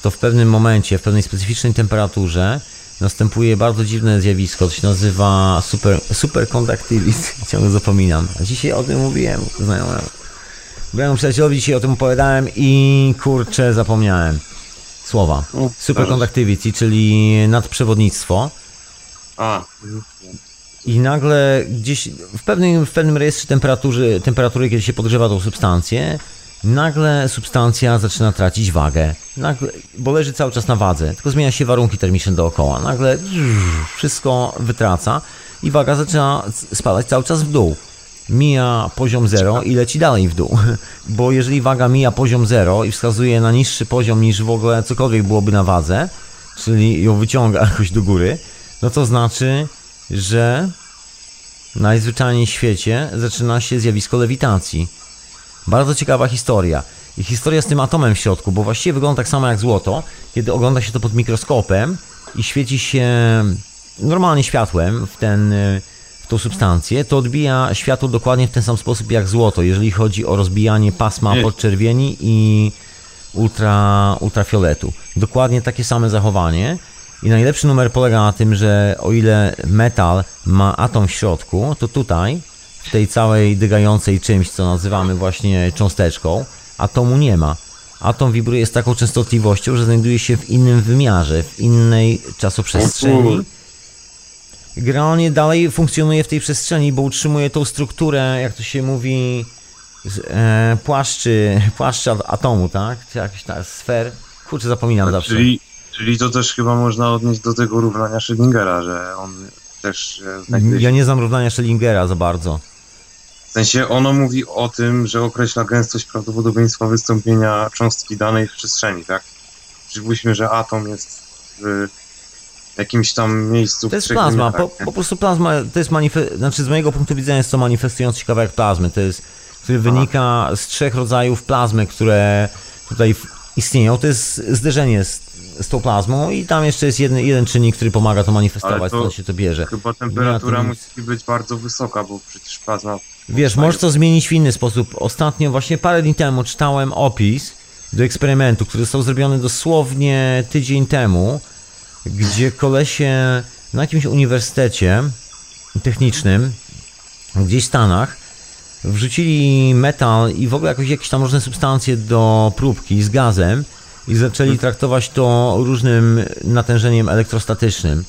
to 0.02 0.12
w 0.12 0.18
pewnym 0.18 0.50
momencie, 0.50 0.98
w 0.98 1.02
pewnej 1.02 1.24
specyficznej 1.24 1.74
temperaturze 1.74 2.62
następuje 3.02 3.58
bardzo 3.58 3.86
dziwne 3.86 4.22
zjawisko, 4.22 4.66
to 4.66 4.72
się 4.74 4.88
nazywa 4.88 5.62
super, 5.62 6.02
superconductivity, 6.14 7.28
ciągle 7.50 7.70
zapominam. 7.70 8.28
A 8.40 8.44
dzisiaj 8.44 8.72
o 8.72 8.84
tym 8.84 9.00
mówiłem 9.00 9.42
znajomemu. 9.60 10.10
Byłem 10.94 11.16
przyjacielowi 11.16 11.56
dzisiaj 11.56 11.76
o 11.76 11.80
tym 11.80 11.92
opowiadałem 11.92 12.48
i 12.56 13.16
kurczę 13.24 13.74
zapomniałem 13.74 14.40
słowa. 15.06 15.44
Superconductivity, 15.78 16.74
czyli 16.74 17.34
nadprzewodnictwo. 17.48 18.50
A. 19.38 19.64
I 20.86 21.00
nagle 21.00 21.66
gdzieś 21.70 22.10
w 22.38 22.44
pewnym, 22.44 22.86
w 22.86 22.92
pewnym 22.92 23.18
rejestrze 23.18 23.48
temperatury, 23.48 24.22
temperatury, 24.22 24.70
kiedy 24.70 24.82
się 24.82 24.94
podgrzewa 24.94 25.30
tą 25.30 25.40
substancję, 25.40 26.20
nagle 26.64 27.30
substancja 27.30 28.00
zaczyna 28.00 28.32
tracić 28.32 28.72
wagę. 28.72 29.16
Nagle, 29.38 29.72
bo 29.98 30.12
leży 30.12 30.34
cały 30.34 30.52
czas 30.52 30.68
na 30.68 30.76
wadze, 30.76 31.14
tylko 31.14 31.32
zmienia 31.32 31.52
się 31.52 31.66
warunki 31.66 31.98
termiczne 31.98 32.32
dookoła. 32.32 32.80
Nagle 32.80 33.18
wszystko 33.96 34.56
wytraca 34.60 35.22
i 35.64 35.72
waga 35.72 35.96
zaczyna 35.96 36.44
spadać 36.74 37.06
cały 37.06 37.24
czas 37.24 37.44
w 37.44 37.52
dół. 37.52 37.76
Mija 38.30 38.90
poziom 38.96 39.28
0 39.28 39.62
i 39.62 39.76
leci 39.76 40.00
dalej 40.00 40.30
w 40.30 40.36
dół. 40.36 40.58
Bo 41.18 41.32
jeżeli 41.32 41.62
waga 41.62 41.88
mija 41.88 42.12
poziom 42.12 42.46
0 42.46 42.84
i 42.84 42.92
wskazuje 42.92 43.42
na 43.42 43.52
niższy 43.52 43.86
poziom 43.86 44.22
niż 44.22 44.44
w 44.44 44.50
ogóle 44.50 44.84
cokolwiek 44.84 45.24
byłoby 45.24 45.52
na 45.52 45.64
wadze, 45.64 46.10
czyli 46.58 47.04
ją 47.04 47.16
wyciąga 47.16 47.62
jakoś 47.70 47.92
do 47.92 48.02
góry, 48.02 48.38
no 48.82 48.90
to 48.90 49.06
znaczy, 49.06 49.68
że 50.12 50.70
najzwyczajniej 51.76 52.46
w 52.46 52.50
świecie 52.50 53.10
zaczyna 53.16 53.62
się 53.62 53.80
zjawisko 53.80 54.18
lewitacji. 54.18 54.88
Bardzo 55.68 55.96
ciekawa 55.96 56.28
historia. 56.28 56.84
I 57.18 57.24
historia 57.24 57.62
z 57.62 57.66
tym 57.66 57.80
atomem 57.80 58.16
w 58.16 58.20
środku, 58.20 58.52
bo 58.52 58.64
właściwie 58.64 58.94
wygląda 58.94 59.18
tak 59.18 59.28
samo 59.28 59.48
jak 59.48 59.60
złoto, 59.60 60.04
kiedy 60.36 60.54
ogląda 60.54 60.82
się 60.82 60.92
to 60.92 61.00
pod 61.00 61.14
mikroskopem 61.14 61.98
i 62.36 62.44
świeci 62.44 62.80
się 62.80 63.08
normalnie 64.00 64.44
światłem 64.44 65.08
w, 65.08 65.18
ten, 65.18 65.54
y, 65.54 65.82
w 66.22 66.28
tą 66.28 66.38
substancję, 66.38 67.06
to 67.06 67.18
odbija 67.18 67.70
światło 67.74 68.10
dokładnie 68.10 68.48
w 68.48 68.52
ten 68.52 68.64
sam 68.64 68.78
sposób 68.78 69.12
jak 69.12 69.28
złoto, 69.28 69.62
jeżeli 69.62 69.92
chodzi 69.92 70.26
o 70.26 70.36
rozbijanie 70.36 70.92
pasma 70.92 71.36
podczerwieni 71.42 72.18
i 72.20 72.72
ultra, 73.34 74.18
ultrafioletu. 74.20 74.94
Dokładnie 75.16 75.62
takie 75.62 75.84
same 75.84 76.10
zachowanie. 76.10 76.78
I 77.24 77.30
najlepszy 77.30 77.68
numer 77.68 77.92
polega 77.92 78.24
na 78.24 78.34
tym, 78.34 78.56
że 78.56 78.96
o 79.00 79.12
ile 79.12 79.56
metal 79.68 80.24
ma 80.46 80.78
atom 80.78 81.08
w 81.08 81.12
środku, 81.12 81.76
to 81.80 81.88
tutaj, 81.88 82.42
w 82.84 82.92
tej 82.92 83.08
całej 83.08 83.58
dygającej 83.58 84.20
czymś, 84.20 84.50
co 84.50 84.66
nazywamy 84.66 85.16
właśnie 85.16 85.72
cząsteczką, 85.76 86.46
atomu 86.78 87.18
nie 87.18 87.38
ma. 87.38 87.56
atom 88.00 88.32
wibruje 88.32 88.66
z 88.66 88.72
taką 88.72 88.96
częstotliwością, 88.96 89.78
że 89.78 89.86
znajduje 89.86 90.20
się 90.20 90.38
w 90.38 90.50
innym 90.50 90.82
wymiarze, 90.82 91.44
w 91.44 91.60
innej 91.60 92.22
czasoprzestrzeni. 92.38 93.40
Generalnie 94.78 95.32
dalej 95.32 95.72
funkcjonuje 95.72 96.24
w 96.24 96.28
tej 96.28 96.40
przestrzeni, 96.40 96.94
bo 96.94 97.02
utrzymuje 97.02 97.50
tą 97.50 97.66
strukturę, 97.66 98.40
jak 98.42 98.54
to 98.54 98.64
się 98.64 98.84
mówi, 98.84 99.46
e, 100.28 100.78
płaszczy, 100.84 101.62
płaszcza 101.78 102.18
atomu, 102.26 102.70
tak? 102.70 102.98
Czy 103.12 103.18
jakiś 103.18 103.44
ta 103.44 103.64
sfer. 103.64 104.12
Kurczę, 104.50 104.68
zapominam 104.68 105.12
zawsze. 105.12 105.30
Czyli, 105.30 105.60
czyli 105.98 106.18
to 106.18 106.30
też 106.30 106.54
chyba 106.54 106.76
można 106.76 107.14
odnieść 107.14 107.40
do 107.40 107.54
tego 107.54 107.82
równania 107.82 108.18
Schrödingera, 108.18 108.84
że 108.84 109.18
on 109.18 109.34
też 109.82 110.24
Ja 110.80 110.92
nie 110.92 111.04
znam 111.04 111.20
równania 111.20 111.50
Schellingera 111.50 112.08
za 112.08 112.16
bardzo. 112.16 112.60
W 113.48 113.52
sensie 113.52 113.88
ono 113.88 114.14
mówi 114.14 114.46
o 114.46 114.70
tym, 114.70 115.08
że 115.08 115.24
określa 115.24 115.64
gęstość 115.64 116.06
prawdopodobieństwa 116.06 116.88
wystąpienia 116.88 117.70
cząstki 117.74 118.18
danej 118.18 118.48
w 118.48 118.52
przestrzeni, 118.52 119.06
tak? 119.06 119.24
Przypuśćmy, 119.88 120.36
że 120.36 120.50
atom 120.50 120.88
jest 120.88 121.24
w 121.62 121.88
jakimś 122.78 123.14
tam 123.14 123.52
miejscu 123.52 123.90
To 123.90 123.96
jest 123.96 124.08
plazma, 124.08 124.52
wymiarach, 124.52 124.78
po, 124.78 124.86
po 124.86 124.92
prostu 124.92 125.18
plazma, 125.18 125.52
to 125.74 125.80
jest 125.80 125.92
manifest, 125.92 126.38
znaczy 126.38 126.64
z 126.64 126.70
mojego 126.70 126.92
punktu 126.92 127.16
widzenia 127.16 127.38
jest 127.38 127.52
to 127.52 127.58
manifestujący 127.58 128.20
się 128.20 128.26
kawałek 128.26 128.52
plazmy, 128.52 128.90
to 128.90 129.02
jest, 129.02 129.22
który 129.64 129.80
wynika 129.80 130.50
z 130.56 130.68
trzech 130.68 130.96
rodzajów 130.96 131.44
plazmy, 131.44 131.88
które 131.88 132.50
tutaj 132.90 133.16
istnieją, 133.58 133.98
to 133.98 134.08
jest 134.08 134.48
zderzenie 134.50 135.04
z, 135.04 135.22
z 135.62 135.68
tą 135.68 135.82
plazmą 135.82 136.30
i 136.30 136.46
tam 136.46 136.66
jeszcze 136.66 136.86
jest 136.86 137.00
jeden, 137.00 137.20
jeden 137.20 137.46
czynnik, 137.46 137.76
który 137.76 137.92
pomaga 137.92 138.24
to 138.24 138.32
manifestować, 138.32 138.92
to 138.92 139.00
stąd 139.00 139.14
się 139.14 139.24
to 139.24 139.34
bierze. 139.34 139.66
Chyba 139.66 139.94
temperatura 139.94 140.64
nic. 140.64 140.68
musi 140.68 141.08
być 141.08 141.24
bardzo 141.24 141.58
wysoka, 141.58 142.04
bo 142.04 142.20
przecież 142.28 142.60
plazma... 142.60 143.00
Wiesz, 143.30 143.56
możesz 143.56 143.82
to 143.82 143.92
zmienić 143.92 144.28
w 144.28 144.32
inny 144.32 144.52
sposób. 144.52 144.96
Ostatnio, 144.96 145.52
właśnie 145.52 145.78
parę 145.78 146.02
dni 146.02 146.16
temu, 146.16 146.44
czytałem 146.44 146.94
opis 146.94 147.52
do 147.94 148.04
eksperymentu, 148.04 148.66
który 148.66 148.84
został 148.84 149.02
zrobiony 149.02 149.40
dosłownie 149.40 150.44
tydzień 150.50 150.88
temu, 150.88 151.42
gdzie 152.06 152.52
kolesie 152.52 153.44
na 153.74 153.82
jakimś 153.82 154.06
uniwersytecie 154.06 155.04
technicznym, 155.84 156.54
gdzieś 157.36 157.64
w 157.64 157.68
Stanach, 157.68 158.23
wrzucili 158.84 159.74
metal 159.76 160.32
i 160.32 160.48
w 160.48 160.54
ogóle 160.54 160.72
jakieś, 160.72 160.90
jakieś 160.90 161.10
tam 161.10 161.22
różne 161.22 161.42
substancje 161.42 161.98
do 161.98 162.52
próbki 162.56 163.04
z 163.04 163.10
gazem 163.10 163.64
i 164.08 164.16
zaczęli 164.16 164.58
traktować 164.58 165.10
to 165.10 165.56
różnym 165.60 166.26
natężeniem 166.44 167.10
elektrostatycznym 167.10 168.04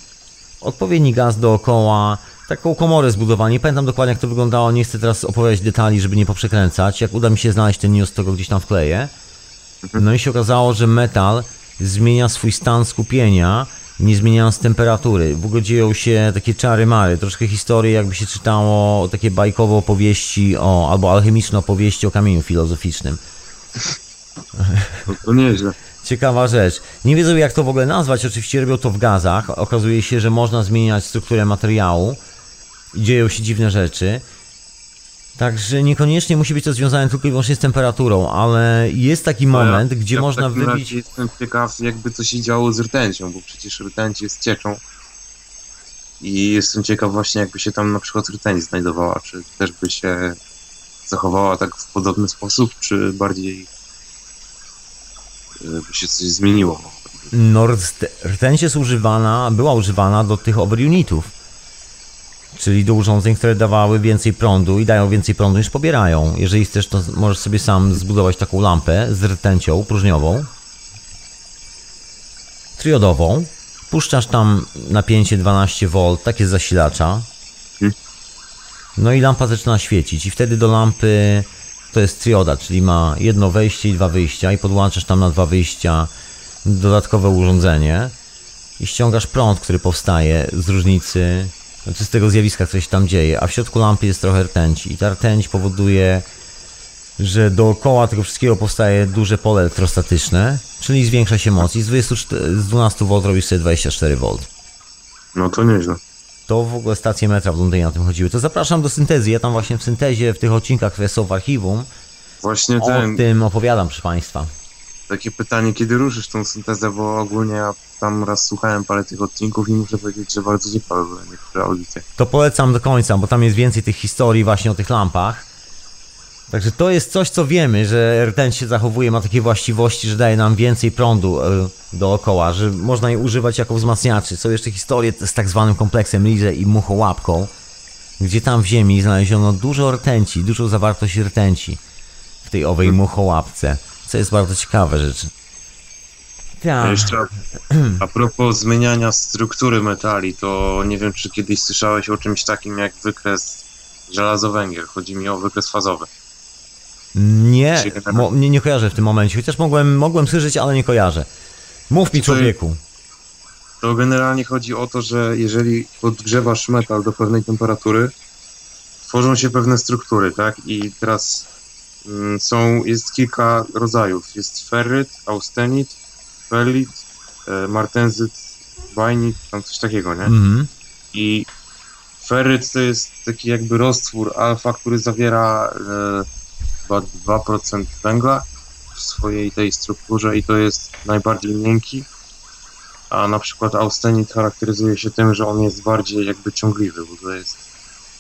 odpowiedni 0.64 1.12
gaz 1.12 1.38
dookoła, 1.38 2.18
taką 2.48 2.74
komorę 2.74 3.10
zbudowali. 3.10 3.52
Nie 3.52 3.60
pamiętam 3.60 3.86
dokładnie 3.86 4.12
jak 4.12 4.20
to 4.20 4.28
wyglądało, 4.28 4.72
nie 4.72 4.84
chcę 4.84 4.98
teraz 4.98 5.24
opowiadać 5.24 5.60
detali, 5.60 6.00
żeby 6.00 6.16
nie 6.16 6.26
poprzekręcać. 6.26 7.00
Jak 7.00 7.14
uda 7.14 7.30
mi 7.30 7.38
się 7.38 7.52
znaleźć 7.52 7.80
ten 7.80 7.92
news, 7.92 8.12
to 8.12 8.24
go 8.24 8.32
gdzieś 8.32 8.48
tam 8.48 8.60
wkleję. 8.60 9.08
No 10.00 10.14
i 10.14 10.18
się 10.18 10.30
okazało, 10.30 10.74
że 10.74 10.86
metal 10.86 11.44
zmienia 11.80 12.28
swój 12.28 12.52
stan 12.52 12.84
skupienia, 12.84 13.66
nie 14.00 14.16
zmieniając 14.16 14.58
temperatury. 14.58 15.36
W 15.36 15.46
ogóle 15.46 15.62
dzieją 15.62 15.92
się 15.92 16.30
takie 16.34 16.54
czary 16.54 16.86
mary, 16.86 17.18
troszkę 17.18 17.46
historii 17.46 17.92
jakby 17.92 18.14
się 18.14 18.26
czytało 18.26 19.08
takie 19.08 19.30
bajkowe 19.30 19.74
opowieści 19.74 20.56
o, 20.56 20.88
albo 20.90 21.12
alchemiczne 21.12 21.58
opowieści 21.58 22.06
o 22.06 22.10
kamieniu 22.10 22.42
filozoficznym. 22.42 23.18
To, 25.24 25.34
nieźle. 25.34 25.72
Ciekawa 26.04 26.48
rzecz. 26.48 26.80
Nie 27.04 27.16
wiedzą 27.16 27.36
jak 27.36 27.52
to 27.52 27.64
w 27.64 27.68
ogóle 27.68 27.86
nazwać, 27.86 28.26
oczywiście 28.26 28.60
robią 28.60 28.78
to 28.78 28.90
w 28.90 28.98
gazach. 28.98 29.58
Okazuje 29.58 30.02
się, 30.02 30.20
że 30.20 30.30
można 30.30 30.62
zmieniać 30.62 31.04
strukturę 31.04 31.44
materiału 31.44 32.16
i 32.94 33.02
dzieją 33.02 33.28
się 33.28 33.42
dziwne 33.42 33.70
rzeczy. 33.70 34.20
Także 35.38 35.82
niekoniecznie 35.82 36.36
musi 36.36 36.54
być 36.54 36.64
to 36.64 36.72
związane 36.72 37.08
tylko 37.08 37.28
i 37.28 37.30
wyłącznie 37.30 37.56
z 37.56 37.58
temperaturą, 37.58 38.30
ale 38.30 38.88
jest 38.92 39.24
taki 39.24 39.46
moment, 39.46 39.90
No 39.90 39.96
ja- 39.96 40.02
gdzie 40.02 40.14
ja 40.14 40.20
w 40.20 40.24
można 40.24 40.48
razie 40.48 40.60
wybić. 40.66 40.92
Jestem 40.92 41.28
ciekaw, 41.38 41.80
jakby 41.80 42.10
co 42.10 42.24
się 42.24 42.40
działo 42.40 42.72
z 42.72 42.80
rtęcią, 42.80 43.32
bo 43.32 43.40
przecież 43.46 43.80
rtęć 43.80 44.22
jest 44.22 44.40
cieczą. 44.40 44.76
I 46.22 46.50
jestem 46.52 46.84
ciekaw 46.84 47.12
właśnie, 47.12 47.40
jakby 47.40 47.58
się 47.58 47.72
tam 47.72 47.92
na 47.92 48.00
przykład 48.00 48.28
rtęć 48.28 48.64
znajdowała, 48.64 49.20
czy 49.24 49.42
też 49.58 49.72
by 49.72 49.90
się 49.90 50.34
zachowała 51.06 51.56
tak 51.56 51.76
w 51.76 51.86
podobny 51.86 52.28
sposób, 52.28 52.70
czy 52.80 53.12
bardziej 53.12 53.66
e, 55.64 55.66
by 55.88 55.94
się 55.94 56.08
coś 56.08 56.28
zmieniło. 56.28 56.82
No, 57.32 57.66
rt- 57.66 58.06
rtęć 58.24 58.62
jest 58.62 58.76
używana, 58.76 59.50
była 59.52 59.74
używana 59.74 60.24
do 60.24 60.36
tych 60.36 60.58
overunitów. 60.58 61.24
Czyli 62.58 62.84
do 62.84 62.94
urządzeń, 62.94 63.34
które 63.34 63.54
dawały 63.54 64.00
więcej 64.00 64.32
prądu 64.32 64.78
i 64.78 64.86
dają 64.86 65.08
więcej 65.08 65.34
prądu 65.34 65.58
niż 65.58 65.70
pobierają. 65.70 66.34
Jeżeli 66.36 66.64
chcesz, 66.64 66.88
to 66.88 67.02
możesz 67.14 67.38
sobie 67.38 67.58
sam 67.58 67.94
zbudować 67.94 68.36
taką 68.36 68.60
lampę 68.60 69.14
z 69.14 69.24
rtęcią 69.24 69.84
próżniową, 69.84 70.44
triodową. 72.78 73.44
Puszczasz 73.90 74.26
tam 74.26 74.66
napięcie 74.90 75.38
12V, 75.38 76.18
takie 76.18 76.46
z 76.46 76.50
zasilacza. 76.50 77.20
No 78.98 79.12
i 79.12 79.20
lampa 79.20 79.46
zaczyna 79.46 79.78
świecić 79.78 80.26
i 80.26 80.30
wtedy 80.30 80.56
do 80.56 80.68
lampy 80.68 81.44
to 81.92 82.00
jest 82.00 82.22
trioda, 82.22 82.56
czyli 82.56 82.82
ma 82.82 83.14
jedno 83.18 83.50
wejście 83.50 83.88
i 83.88 83.92
dwa 83.92 84.08
wyjścia 84.08 84.52
i 84.52 84.58
podłączasz 84.58 85.04
tam 85.04 85.20
na 85.20 85.30
dwa 85.30 85.46
wyjścia 85.46 86.08
dodatkowe 86.66 87.28
urządzenie 87.28 88.10
i 88.80 88.86
ściągasz 88.86 89.26
prąd, 89.26 89.60
który 89.60 89.78
powstaje 89.78 90.50
z 90.52 90.68
różnicy, 90.68 91.48
z 91.86 92.08
tego 92.08 92.30
zjawiska, 92.30 92.66
się 92.66 92.88
tam 92.90 93.08
dzieje, 93.08 93.40
a 93.40 93.46
w 93.46 93.52
środku 93.52 93.78
lampy 93.78 94.06
jest 94.06 94.20
trochę 94.20 94.42
rtęci 94.42 94.92
i 94.92 94.96
ta 94.96 95.10
rtęć 95.10 95.48
powoduje, 95.48 96.22
że 97.20 97.50
dookoła 97.50 98.08
tego 98.08 98.22
wszystkiego 98.22 98.56
powstaje 98.56 99.06
duże 99.06 99.38
pole 99.38 99.60
elektrostatyczne, 99.60 100.58
czyli 100.80 101.04
zwiększa 101.04 101.38
się 101.38 101.50
moc 101.50 101.76
i 101.76 101.82
z, 101.82 101.86
24, 101.86 102.60
z 102.60 102.68
12V 102.68 103.24
robisz 103.24 103.44
sobie 103.44 103.64
24V. 103.64 104.38
No 105.36 105.50
to 105.50 105.64
nieźle. 105.64 105.94
To 106.46 106.64
w 106.64 106.74
ogóle 106.74 106.96
stacje 106.96 107.28
metra 107.28 107.52
w 107.52 107.58
Londynie 107.58 107.84
na 107.84 107.90
tym 107.90 108.04
chodziły. 108.04 108.30
To 108.30 108.40
zapraszam 108.40 108.82
do 108.82 108.88
syntezy. 108.88 109.30
Ja 109.30 109.40
tam 109.40 109.52
właśnie 109.52 109.78
w 109.78 109.82
syntezie, 109.82 110.34
w 110.34 110.38
tych 110.38 110.52
odcinkach, 110.52 110.92
które 110.92 111.08
są 111.08 111.24
w 111.24 111.32
archiwum, 111.32 111.84
Właśnie 112.44 112.76
o 112.76 112.86
ten, 112.86 113.16
tym 113.16 113.42
opowiadam, 113.42 113.88
proszę 113.88 114.02
Państwa. 114.02 114.46
Takie 115.08 115.30
pytanie, 115.30 115.74
kiedy 115.74 115.98
ruszysz 115.98 116.28
tą 116.28 116.44
syntezę, 116.44 116.90
bo 116.90 117.20
ogólnie 117.20 117.54
ja 117.54 117.74
tam 118.00 118.24
raz 118.24 118.44
słuchałem 118.44 118.84
parę 118.84 119.04
tych 119.04 119.22
odcinków 119.22 119.68
i 119.68 119.72
muszę 119.72 119.98
powiedzieć, 119.98 120.32
że 120.32 120.42
bardzo 120.42 120.72
ciekawe 120.72 121.04
były 121.04 121.20
niektóre 121.30 121.64
audycje. 121.64 122.02
To 122.16 122.26
polecam 122.26 122.72
do 122.72 122.80
końca, 122.80 123.18
bo 123.18 123.26
tam 123.26 123.42
jest 123.42 123.56
więcej 123.56 123.82
tych 123.82 123.96
historii 123.96 124.44
właśnie 124.44 124.70
o 124.70 124.74
tych 124.74 124.90
lampach. 124.90 125.54
Także 126.50 126.72
to 126.72 126.90
jest 126.90 127.12
coś, 127.12 127.30
co 127.30 127.46
wiemy, 127.46 127.86
że 127.86 128.26
rtęć 128.26 128.56
się 128.56 128.66
zachowuje, 128.66 129.10
ma 129.10 129.20
takie 129.20 129.40
właściwości, 129.40 130.08
że 130.08 130.16
daje 130.16 130.36
nam 130.36 130.54
więcej 130.56 130.92
prądu 130.92 131.42
e, 131.42 131.68
dookoła, 131.92 132.52
że 132.52 132.70
można 132.70 133.10
je 133.10 133.18
używać 133.18 133.58
jako 133.58 133.74
wzmacniaczy. 133.74 134.36
Są 134.36 134.50
jeszcze 134.50 134.70
historie 134.70 135.12
z 135.26 135.32
tak 135.32 135.48
zwanym 135.48 135.74
kompleksem 135.74 136.26
Lize 136.26 136.54
i 136.54 136.66
muchołapką, 136.66 137.46
gdzie 138.20 138.40
tam 138.40 138.62
w 138.62 138.66
ziemi 138.66 139.02
znaleziono 139.02 139.52
dużo 139.52 139.92
rtęci, 139.92 140.44
dużą 140.44 140.68
zawartość 140.68 141.16
rtęci 141.16 141.78
w 142.44 142.50
tej 142.50 142.64
owej 142.64 142.92
muchołapce, 142.92 143.76
co 144.06 144.18
jest 144.18 144.30
bardzo 144.30 144.54
ciekawe 144.56 144.98
rzeczy. 144.98 145.26
A 146.60 146.64
Tak. 146.64 146.90
jeszcze 146.90 147.16
a, 147.18 147.26
a 148.00 148.06
propos 148.06 148.58
zmieniania 148.58 149.12
struktury 149.12 149.82
metali, 149.82 150.34
to 150.34 150.82
nie 150.86 150.98
wiem, 150.98 151.12
czy 151.12 151.30
kiedyś 151.30 151.62
słyszałeś 151.62 152.08
o 152.08 152.16
czymś 152.18 152.44
takim 152.44 152.78
jak 152.78 152.92
wykres 153.04 153.64
żelazo-węgiel. 154.12 154.86
Chodzi 154.86 155.16
mi 155.16 155.28
o 155.28 155.38
wykres 155.38 155.68
fazowy. 155.70 156.06
Nie, 157.14 157.84
mo, 158.12 158.30
nie, 158.34 158.50
nie 158.50 158.60
kojarzę 158.60 158.90
w 158.90 158.94
tym 158.94 159.04
momencie, 159.04 159.36
chociaż 159.36 159.58
mogłem, 159.58 159.96
mogłem 159.96 160.28
słyszeć, 160.28 160.56
ale 160.56 160.74
nie 160.74 160.84
kojarzę. 160.84 161.24
Mów 161.90 162.12
mi 162.12 162.20
to 162.20 162.26
człowieku. 162.26 162.76
To 163.80 163.94
generalnie 163.94 164.44
chodzi 164.44 164.74
o 164.74 164.86
to, 164.86 165.02
że 165.02 165.36
jeżeli 165.38 165.88
podgrzewasz 166.00 166.68
metal 166.68 167.02
do 167.02 167.12
pewnej 167.12 167.44
temperatury, 167.44 168.10
tworzą 169.08 169.36
się 169.36 169.50
pewne 169.50 169.78
struktury, 169.78 170.32
tak? 170.32 170.56
I 170.66 170.92
teraz 171.00 171.46
są, 172.38 172.84
jest 172.84 173.12
kilka 173.12 173.64
rodzajów. 173.74 174.36
Jest 174.36 174.68
ferryt, 174.68 175.08
austenit, 175.26 175.96
fellit, 176.48 176.88
e, 177.48 177.68
martenzyt, 177.68 178.32
bainit, 178.96 179.36
tam 179.50 179.62
coś 179.62 179.78
takiego, 179.78 180.14
nie? 180.14 180.24
Mhm. 180.24 180.66
I 181.14 181.46
ferryt 182.26 182.72
to 182.72 182.80
jest 182.80 183.10
taki 183.24 183.48
jakby 183.48 183.78
roztwór 183.78 184.32
alfa, 184.36 184.72
który 184.72 184.98
zawiera 184.98 185.72
e, 185.72 186.24
chyba 186.82 187.00
2% 187.26 187.84
węgla 188.02 188.42
w 188.94 189.00
swojej 189.00 189.52
tej 189.52 189.72
strukturze 189.72 190.36
i 190.36 190.42
to 190.42 190.56
jest 190.56 190.90
najbardziej 191.06 191.54
miękki. 191.54 192.04
A 193.10 193.28
na 193.28 193.38
przykład 193.38 193.74
austenit 193.74 194.32
charakteryzuje 194.32 194.98
się 194.98 195.10
tym, 195.10 195.34
że 195.34 195.46
on 195.46 195.62
jest 195.62 195.82
bardziej 195.82 196.26
jakby 196.26 196.52
ciągliwy, 196.52 197.06
bo 197.06 197.16
to 197.22 197.34
jest 197.34 197.56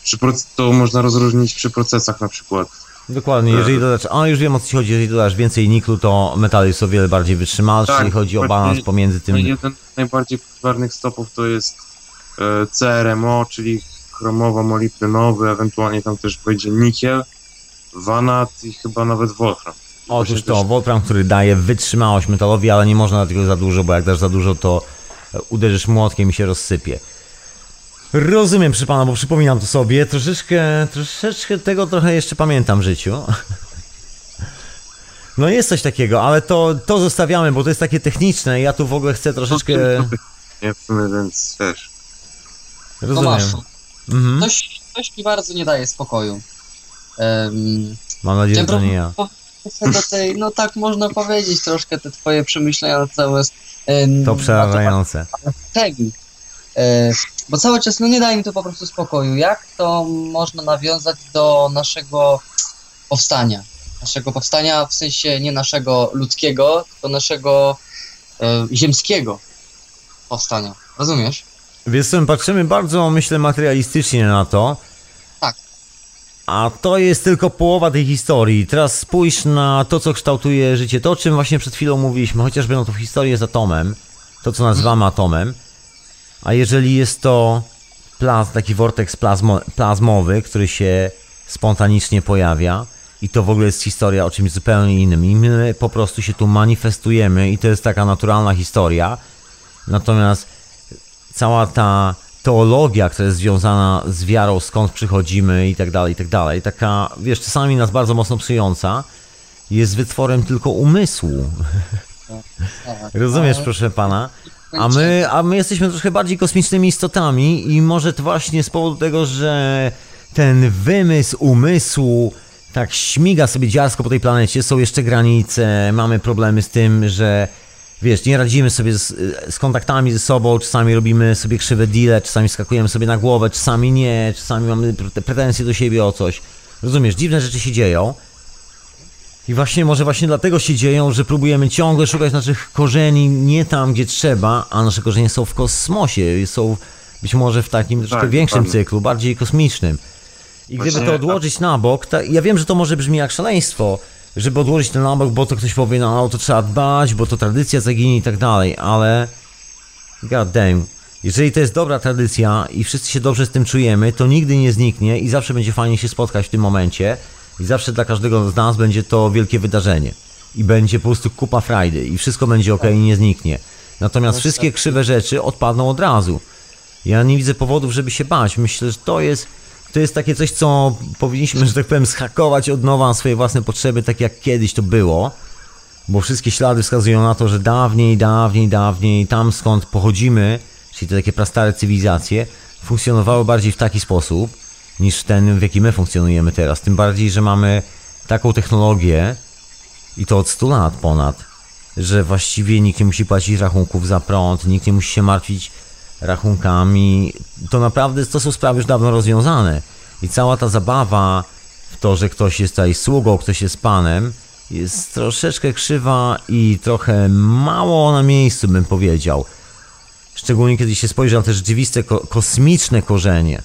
przy 0.04 0.18
to 0.56 0.72
można 0.72 1.02
rozróżnić 1.02 1.54
przy 1.54 1.70
procesach 1.70 2.20
na 2.20 2.28
przykład. 2.28 2.68
Dokładnie, 3.08 3.52
Tak. 3.52 3.58
jeżeli 3.58 3.80
dodasz, 3.80 4.06
a 4.10 4.28
już 4.28 4.38
wiem 4.38 4.54
o 4.54 4.60
co 4.60 4.66
ci 4.66 4.76
chodzi, 4.76 4.90
jeżeli 4.90 5.08
dodasz 5.08 5.34
więcej 5.36 5.68
niklu, 5.68 5.98
to 5.98 6.34
metal 6.36 6.66
jest 6.66 6.82
o 6.82 6.88
wiele 6.88 7.08
bardziej 7.08 7.36
wytrzymalszy, 7.36 7.92
Tak, 7.92 8.12
chodzi 8.12 8.38
o 8.38 8.48
balans 8.48 8.80
pomiędzy 8.80 9.20
tym... 9.20 9.34
No 9.34 9.38
jeden 9.48 9.72
z 9.92 9.96
najbardziej 9.96 10.38
popularnych 10.38 10.94
stopów 10.94 11.32
to 11.34 11.46
jest 11.46 11.76
e, 12.38 12.66
CRMO, 12.66 13.46
czyli 13.50 13.80
chromowo-molibdenowy, 14.12 15.48
ewentualnie 15.52 16.02
tam 16.02 16.16
też 16.16 16.38
wejdzie 16.46 16.70
nikiel, 16.70 17.24
wanat 17.94 18.64
i 18.64 18.72
chyba 18.72 19.04
nawet 19.04 19.32
wolfram. 19.32 19.74
Otóż 20.08 20.42
to, 20.42 20.64
Wolfram, 20.64 21.00
który 21.00 21.24
daje 21.24 21.56
wytrzymałość 21.56 22.28
metalowi, 22.28 22.70
ale 22.70 22.86
nie 22.86 22.94
można 22.94 23.18
dać 23.18 23.28
tego 23.28 23.44
za 23.44 23.56
dużo, 23.56 23.84
bo 23.84 23.94
jak 23.94 24.04
dasz 24.04 24.18
za 24.18 24.28
dużo, 24.28 24.54
to 24.54 24.82
e, 25.34 25.38
uderzysz 25.48 25.88
młotkiem 25.88 26.30
i 26.30 26.32
się 26.32 26.46
rozsypie. 26.46 27.00
Rozumiem, 28.14 28.72
przy 28.72 28.86
pana, 28.86 29.06
bo 29.06 29.12
przypominam 29.12 29.60
to 29.60 29.66
sobie, 29.66 30.06
troszeczkę, 30.06 30.86
troszeczkę 30.92 31.58
tego 31.58 31.86
trochę 31.86 32.14
jeszcze 32.14 32.36
pamiętam 32.36 32.80
w 32.80 32.82
życiu. 32.82 33.16
No 35.38 35.48
jest 35.48 35.68
coś 35.68 35.82
takiego, 35.82 36.22
ale 36.22 36.42
to, 36.42 36.74
to 36.86 36.98
zostawiamy, 36.98 37.52
bo 37.52 37.62
to 37.62 37.68
jest 37.68 37.80
takie 37.80 38.00
techniczne. 38.00 38.60
Ja 38.60 38.72
tu 38.72 38.86
w 38.86 38.92
ogóle 38.94 39.14
chcę 39.14 39.34
troszeczkę. 39.34 39.72
Nie 40.62 40.74
w 40.74 40.78
sumie, 40.78 41.08
więc 41.16 41.56
też. 41.56 41.90
Rozumiem. 43.02 43.24
Tomaszu, 43.24 43.62
Mhm. 44.12 44.40
coś, 44.40 44.80
coś 44.96 45.16
mi 45.16 45.24
bardzo 45.24 45.54
nie 45.54 45.64
daje 45.64 45.86
spokoju. 45.86 46.40
Um, 47.18 47.96
Mam 48.22 48.36
nadzieję, 48.38 48.60
że 48.60 48.66
to 48.66 48.80
nie 48.80 48.92
ja. 48.92 49.12
do 49.92 50.02
tej, 50.10 50.36
no 50.38 50.50
tak 50.50 50.76
można 50.76 51.08
powiedzieć, 51.08 51.62
troszkę 51.62 51.98
te 51.98 52.10
twoje 52.10 52.44
przemyślenia 52.44 52.98
na 52.98 53.06
temat 53.06 53.46
em, 53.86 54.24
To 54.24 54.36
przerażające. 54.36 55.26
tego. 55.72 56.02
E, 56.76 57.10
bo 57.48 57.58
cały 57.58 57.80
czas, 57.80 58.00
no 58.00 58.06
nie 58.06 58.20
daje 58.20 58.36
mi 58.36 58.44
to 58.44 58.52
po 58.52 58.62
prostu 58.62 58.86
spokoju. 58.86 59.36
Jak 59.36 59.66
to 59.76 60.04
można 60.32 60.62
nawiązać 60.62 61.16
do 61.32 61.70
naszego 61.72 62.40
powstania? 63.08 63.62
Naszego 64.00 64.32
powstania 64.32 64.86
w 64.86 64.94
sensie 64.94 65.40
nie 65.40 65.52
naszego 65.52 66.10
ludzkiego, 66.12 66.84
tylko 66.92 67.08
naszego 67.08 67.76
e, 68.40 68.66
ziemskiego 68.72 69.38
powstania. 70.28 70.74
Rozumiesz? 70.98 71.44
Wiesz 71.86 72.06
patrzymy 72.26 72.64
bardzo, 72.64 73.10
myślę, 73.10 73.38
materialistycznie 73.38 74.26
na 74.26 74.44
to. 74.44 74.76
Tak. 75.40 75.56
A 76.46 76.70
to 76.80 76.98
jest 76.98 77.24
tylko 77.24 77.50
połowa 77.50 77.90
tej 77.90 78.06
historii. 78.06 78.66
Teraz 78.66 78.98
spójrz 78.98 79.44
na 79.44 79.84
to, 79.88 80.00
co 80.00 80.12
kształtuje 80.12 80.76
życie. 80.76 81.00
To, 81.00 81.10
o 81.10 81.16
czym 81.16 81.34
właśnie 81.34 81.58
przed 81.58 81.74
chwilą 81.74 81.96
mówiliśmy, 81.96 82.42
chociażby 82.42 82.74
no 82.74 82.84
to 82.84 82.92
historię 82.92 83.36
z 83.36 83.42
atomem, 83.42 83.96
to, 84.42 84.52
co 84.52 84.64
nazywamy 84.64 85.04
atomem. 85.04 85.54
A 86.44 86.52
jeżeli 86.52 86.94
jest 86.94 87.20
to 87.20 87.62
plaz, 88.18 88.52
taki 88.52 88.74
vortex 88.74 89.16
plazmo, 89.16 89.60
plazmowy, 89.76 90.42
który 90.42 90.68
się 90.68 91.10
spontanicznie 91.46 92.22
pojawia, 92.22 92.86
i 93.22 93.28
to 93.28 93.42
w 93.42 93.50
ogóle 93.50 93.66
jest 93.66 93.82
historia 93.82 94.24
o 94.24 94.30
czymś 94.30 94.52
zupełnie 94.52 95.02
innym. 95.02 95.24
I 95.24 95.36
my 95.36 95.74
po 95.78 95.88
prostu 95.88 96.22
się 96.22 96.34
tu 96.34 96.46
manifestujemy, 96.46 97.50
i 97.50 97.58
to 97.58 97.68
jest 97.68 97.84
taka 97.84 98.04
naturalna 98.04 98.54
historia. 98.54 99.18
Natomiast 99.88 100.46
cała 101.34 101.66
ta 101.66 102.14
teologia, 102.42 103.10
która 103.10 103.26
jest 103.26 103.38
związana 103.38 104.02
z 104.08 104.24
wiarą, 104.24 104.60
skąd 104.60 104.92
przychodzimy 104.92 105.68
i 105.68 105.76
tak 105.76 105.90
dalej, 105.90 106.12
i 106.12 106.16
tak 106.16 106.28
dalej, 106.28 106.62
taka, 106.62 107.10
wiesz, 107.20 107.40
czasami 107.40 107.76
nas 107.76 107.90
bardzo 107.90 108.14
mocno 108.14 108.36
psująca, 108.36 109.04
jest 109.70 109.96
wytworem 109.96 110.42
tylko 110.42 110.70
umysłu. 110.70 111.50
Rozumiesz, 113.14 113.58
proszę 113.64 113.90
pana? 113.90 114.28
A 114.78 114.88
my, 114.88 115.26
a 115.30 115.42
my 115.42 115.56
jesteśmy 115.56 115.88
troszkę 115.88 116.10
bardziej 116.10 116.38
kosmicznymi 116.38 116.88
istotami 116.88 117.72
i 117.74 117.82
może 117.82 118.12
to 118.12 118.22
właśnie 118.22 118.62
z 118.62 118.70
powodu 118.70 118.96
tego, 118.96 119.26
że 119.26 119.92
ten 120.34 120.70
wymysł 120.70 121.36
umysłu 121.40 122.32
tak 122.72 122.92
śmiga 122.92 123.46
sobie 123.46 123.68
dziarsko 123.68 124.02
po 124.02 124.10
tej 124.10 124.20
planecie, 124.20 124.62
są 124.62 124.78
jeszcze 124.78 125.02
granice, 125.02 125.90
mamy 125.92 126.18
problemy 126.18 126.62
z 126.62 126.68
tym, 126.68 127.08
że 127.08 127.48
wiesz, 128.02 128.24
nie 128.24 128.38
radzimy 128.38 128.70
sobie 128.70 128.98
z, 128.98 129.14
z 129.54 129.58
kontaktami 129.58 130.12
ze 130.12 130.18
sobą, 130.18 130.58
czasami 130.58 130.94
robimy 130.94 131.34
sobie 131.34 131.58
krzywe 131.58 131.86
deale, 131.86 132.20
czasami 132.20 132.48
skakujemy 132.48 132.88
sobie 132.88 133.06
na 133.06 133.16
głowę, 133.16 133.50
czasami 133.50 133.92
nie, 133.92 134.34
czasami 134.36 134.68
mamy 134.68 134.92
pre- 134.92 135.22
pretensje 135.22 135.64
do 135.64 135.72
siebie 135.72 136.04
o 136.04 136.12
coś. 136.12 136.42
Rozumiesz, 136.82 137.14
dziwne 137.14 137.40
rzeczy 137.40 137.60
się 137.60 137.72
dzieją. 137.72 138.14
I 139.48 139.54
właśnie, 139.54 139.84
może 139.84 140.04
właśnie 140.04 140.28
dlatego 140.28 140.58
się 140.58 140.74
dzieją, 140.74 141.12
że 141.12 141.24
próbujemy 141.24 141.68
ciągle 141.68 142.06
szukać 142.06 142.32
naszych 142.32 142.72
korzeni 142.72 143.28
nie 143.28 143.64
tam, 143.64 143.92
gdzie 143.92 144.06
trzeba, 144.06 144.66
a 144.70 144.82
nasze 144.82 145.02
korzenie 145.02 145.28
są 145.28 145.44
w 145.44 145.54
kosmosie, 145.54 146.46
są 146.46 146.76
być 147.22 147.34
może 147.34 147.62
w 147.62 147.68
takim 147.68 148.00
troszkę 148.00 148.20
Tak, 148.20 148.30
większym 148.30 148.66
cyklu, 148.66 149.00
bardziej 149.00 149.36
kosmicznym. 149.36 149.98
I 150.68 150.74
gdyby 150.76 150.90
Właśnie- 150.90 151.06
to 151.06 151.14
odłożyć 151.14 151.60
na 151.60 151.78
bok, 151.78 152.06
ta, 152.06 152.22
ja 152.22 152.42
wiem, 152.42 152.58
że 152.58 152.64
to 152.64 152.74
może 152.74 152.96
brzmi 152.96 153.18
jak 153.18 153.30
szaleństwo, 153.30 153.98
żeby 154.36 154.60
odłożyć 154.60 154.90
to 154.90 155.00
na 155.00 155.16
bok, 155.16 155.30
bo 155.30 155.46
to 155.46 155.56
ktoś 155.56 155.74
powie, 155.74 155.98
no 155.98 156.28
to 156.28 156.38
trzeba 156.38 156.62
dbać, 156.62 157.14
bo 157.14 157.26
to 157.26 157.36
tradycja 157.36 157.80
zaginie 157.80 158.16
i 158.16 158.22
tak 158.22 158.36
dalej, 158.36 158.76
ale 158.78 159.28
god 160.22 160.50
damn, 160.50 160.84
jeżeli 161.24 161.52
to 161.52 161.60
jest 161.60 161.74
dobra 161.74 161.98
tradycja 161.98 162.66
i 162.70 162.84
wszyscy 162.84 163.10
się 163.10 163.20
dobrze 163.20 163.46
z 163.46 163.50
tym 163.50 163.64
czujemy, 163.64 164.12
to 164.12 164.26
nigdy 164.26 164.56
nie 164.56 164.72
zniknie 164.72 165.18
i 165.18 165.28
zawsze 165.28 165.54
będzie 165.54 165.72
fajnie 165.72 165.98
się 165.98 166.08
spotkać 166.08 166.46
w 166.46 166.48
tym 166.48 166.60
momencie 166.60 167.16
i 167.60 167.64
zawsze 167.64 167.92
dla 167.92 168.04
każdego 168.04 168.50
z 168.50 168.56
nas 168.56 168.76
będzie 168.76 169.02
to 169.02 169.30
wielkie 169.30 169.58
wydarzenie 169.58 170.14
i 170.56 170.64
będzie 170.64 170.98
po 170.98 171.08
prostu 171.08 171.30
kupa 171.30 171.60
frajdy 171.60 172.06
i 172.06 172.18
wszystko 172.18 172.46
będzie 172.46 172.74
ok 172.74 172.82
i 172.92 172.98
nie 172.98 173.16
zniknie. 173.16 173.58
Natomiast 174.00 174.38
wszystkie 174.38 174.72
krzywe 174.72 175.04
rzeczy 175.04 175.42
odpadną 175.42 175.88
od 175.88 176.00
razu. 176.00 176.40
Ja 177.04 177.22
nie 177.22 177.36
widzę 177.36 177.54
powodów, 177.54 177.92
żeby 177.92 178.10
się 178.10 178.24
bać. 178.24 178.58
Myślę, 178.58 178.90
że 178.90 178.98
to 179.04 179.20
jest, 179.20 179.46
to 179.92 180.00
jest 180.00 180.14
takie 180.14 180.34
coś, 180.34 180.50
co 180.50 180.96
powinniśmy, 181.18 181.66
że 181.66 181.72
tak 181.72 181.86
powiem, 181.86 182.06
schakować 182.06 182.70
od 182.70 182.84
nowa 182.84 183.08
na 183.08 183.14
swoje 183.14 183.36
własne 183.36 183.62
potrzeby, 183.62 184.02
tak 184.02 184.20
jak 184.20 184.40
kiedyś 184.40 184.74
to 184.74 184.82
było. 184.82 185.30
Bo 186.08 186.20
wszystkie 186.20 186.50
ślady 186.50 186.82
wskazują 186.82 187.22
na 187.22 187.34
to, 187.34 187.48
że 187.48 187.58
dawniej, 187.58 188.16
dawniej, 188.16 188.68
dawniej, 188.68 189.26
tam 189.26 189.52
skąd 189.52 189.86
pochodzimy, 189.86 190.58
czyli 190.94 191.08
te 191.08 191.16
takie 191.16 191.32
prastare 191.32 191.72
cywilizacje, 191.72 192.46
funkcjonowały 192.84 193.44
bardziej 193.44 193.72
w 193.72 193.76
taki 193.76 194.00
sposób, 194.00 194.50
niż 195.00 195.22
ten, 195.22 195.58
w 195.58 195.62
jaki 195.62 195.80
my 195.80 195.92
funkcjonujemy 195.92 196.52
teraz. 196.52 196.80
Tym 196.80 196.96
bardziej, 196.96 197.30
że 197.30 197.40
mamy 197.40 197.82
taką 198.26 198.52
technologię, 198.52 199.36
i 200.16 200.26
to 200.26 200.38
od 200.38 200.48
100 200.48 200.68
lat 200.68 200.94
ponad, 200.94 201.44
że 201.96 202.24
właściwie 202.24 202.80
nikt 202.80 203.00
nie 203.00 203.06
musi 203.06 203.26
płacić 203.26 203.60
rachunków 203.60 204.06
za 204.06 204.20
prąd, 204.20 204.66
nikt 204.66 204.86
nie 204.86 204.92
musi 204.92 205.12
się 205.12 205.22
martwić 205.22 205.70
rachunkami. 206.20 207.32
To 207.70 207.80
naprawdę 207.80 208.26
to 208.26 208.40
są 208.40 208.52
sprawy 208.52 208.76
już 208.76 208.86
dawno 208.86 209.10
rozwiązane. 209.10 209.82
I 210.22 210.28
cała 210.28 210.56
ta 210.56 210.68
zabawa 210.68 211.44
w 211.90 211.96
to, 211.96 212.16
że 212.16 212.28
ktoś 212.28 212.60
jest 212.60 212.74
tutaj 212.74 212.94
sługą, 212.94 213.38
ktoś 213.38 213.62
jest 213.62 213.82
panem, 213.82 214.32
jest 214.70 215.14
troszeczkę 215.14 215.72
krzywa 215.72 216.38
i 216.48 216.78
trochę 216.82 217.28
mało 217.28 218.12
na 218.12 218.22
miejscu, 218.22 218.68
bym 218.68 218.84
powiedział. 218.84 219.44
Szczególnie 220.34 220.78
kiedy 220.78 220.94
się 220.94 221.08
spojrzy 221.08 221.36
na 221.36 221.42
te 221.42 221.54
rzeczywiste 221.54 222.02
ko- 222.02 222.26
kosmiczne 222.28 223.02
korzenie 223.02 223.62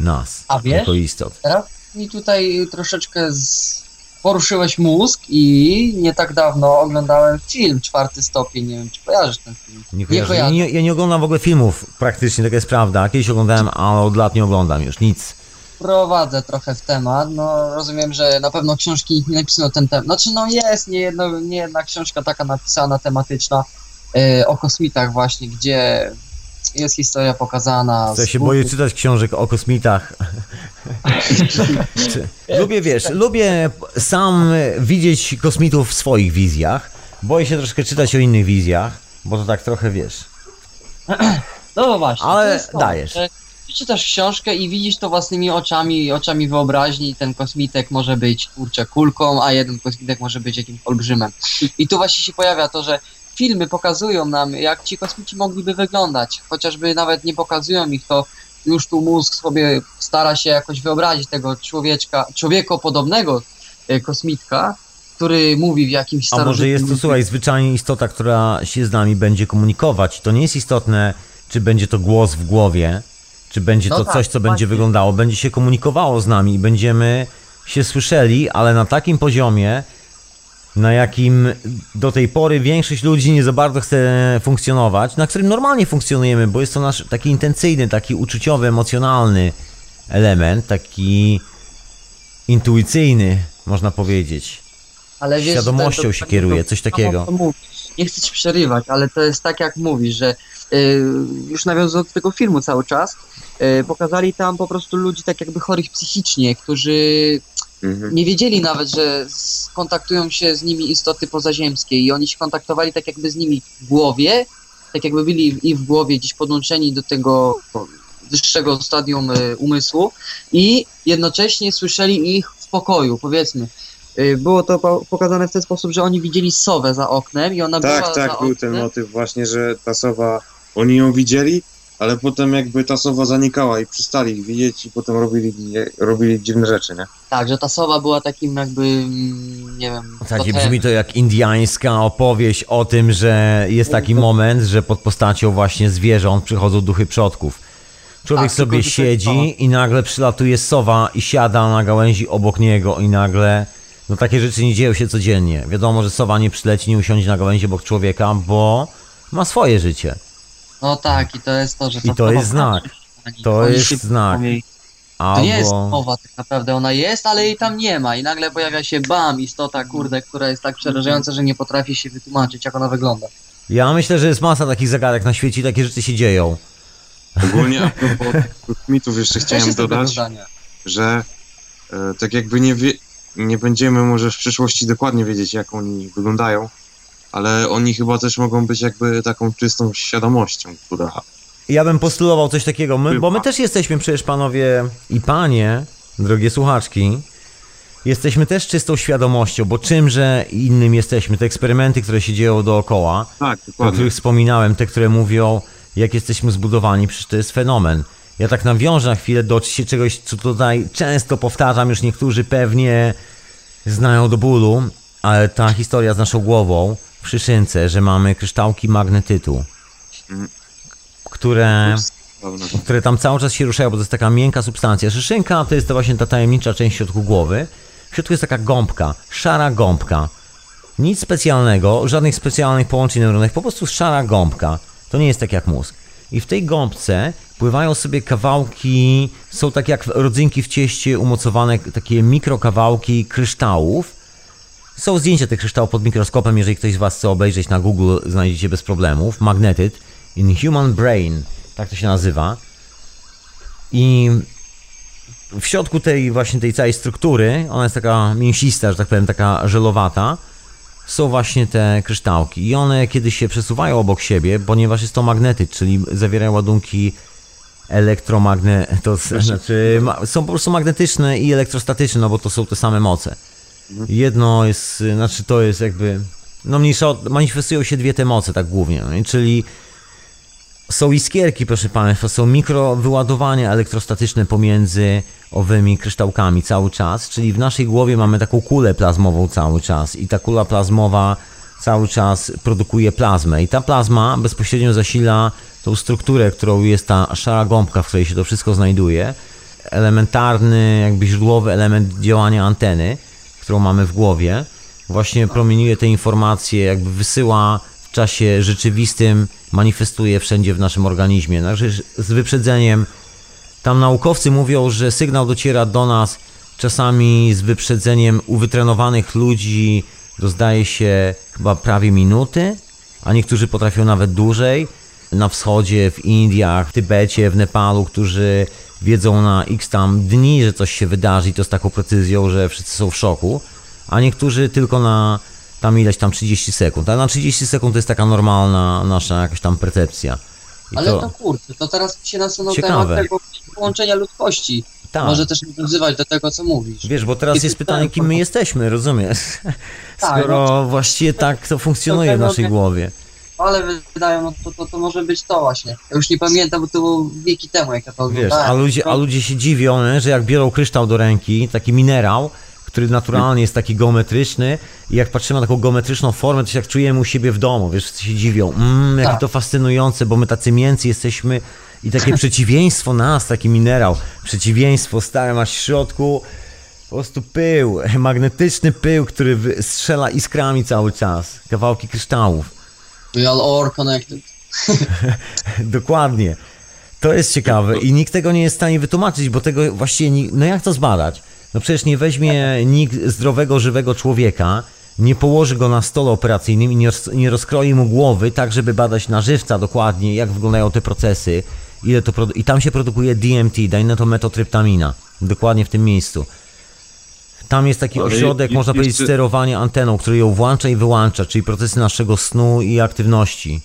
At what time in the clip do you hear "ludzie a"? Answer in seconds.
358.72-359.14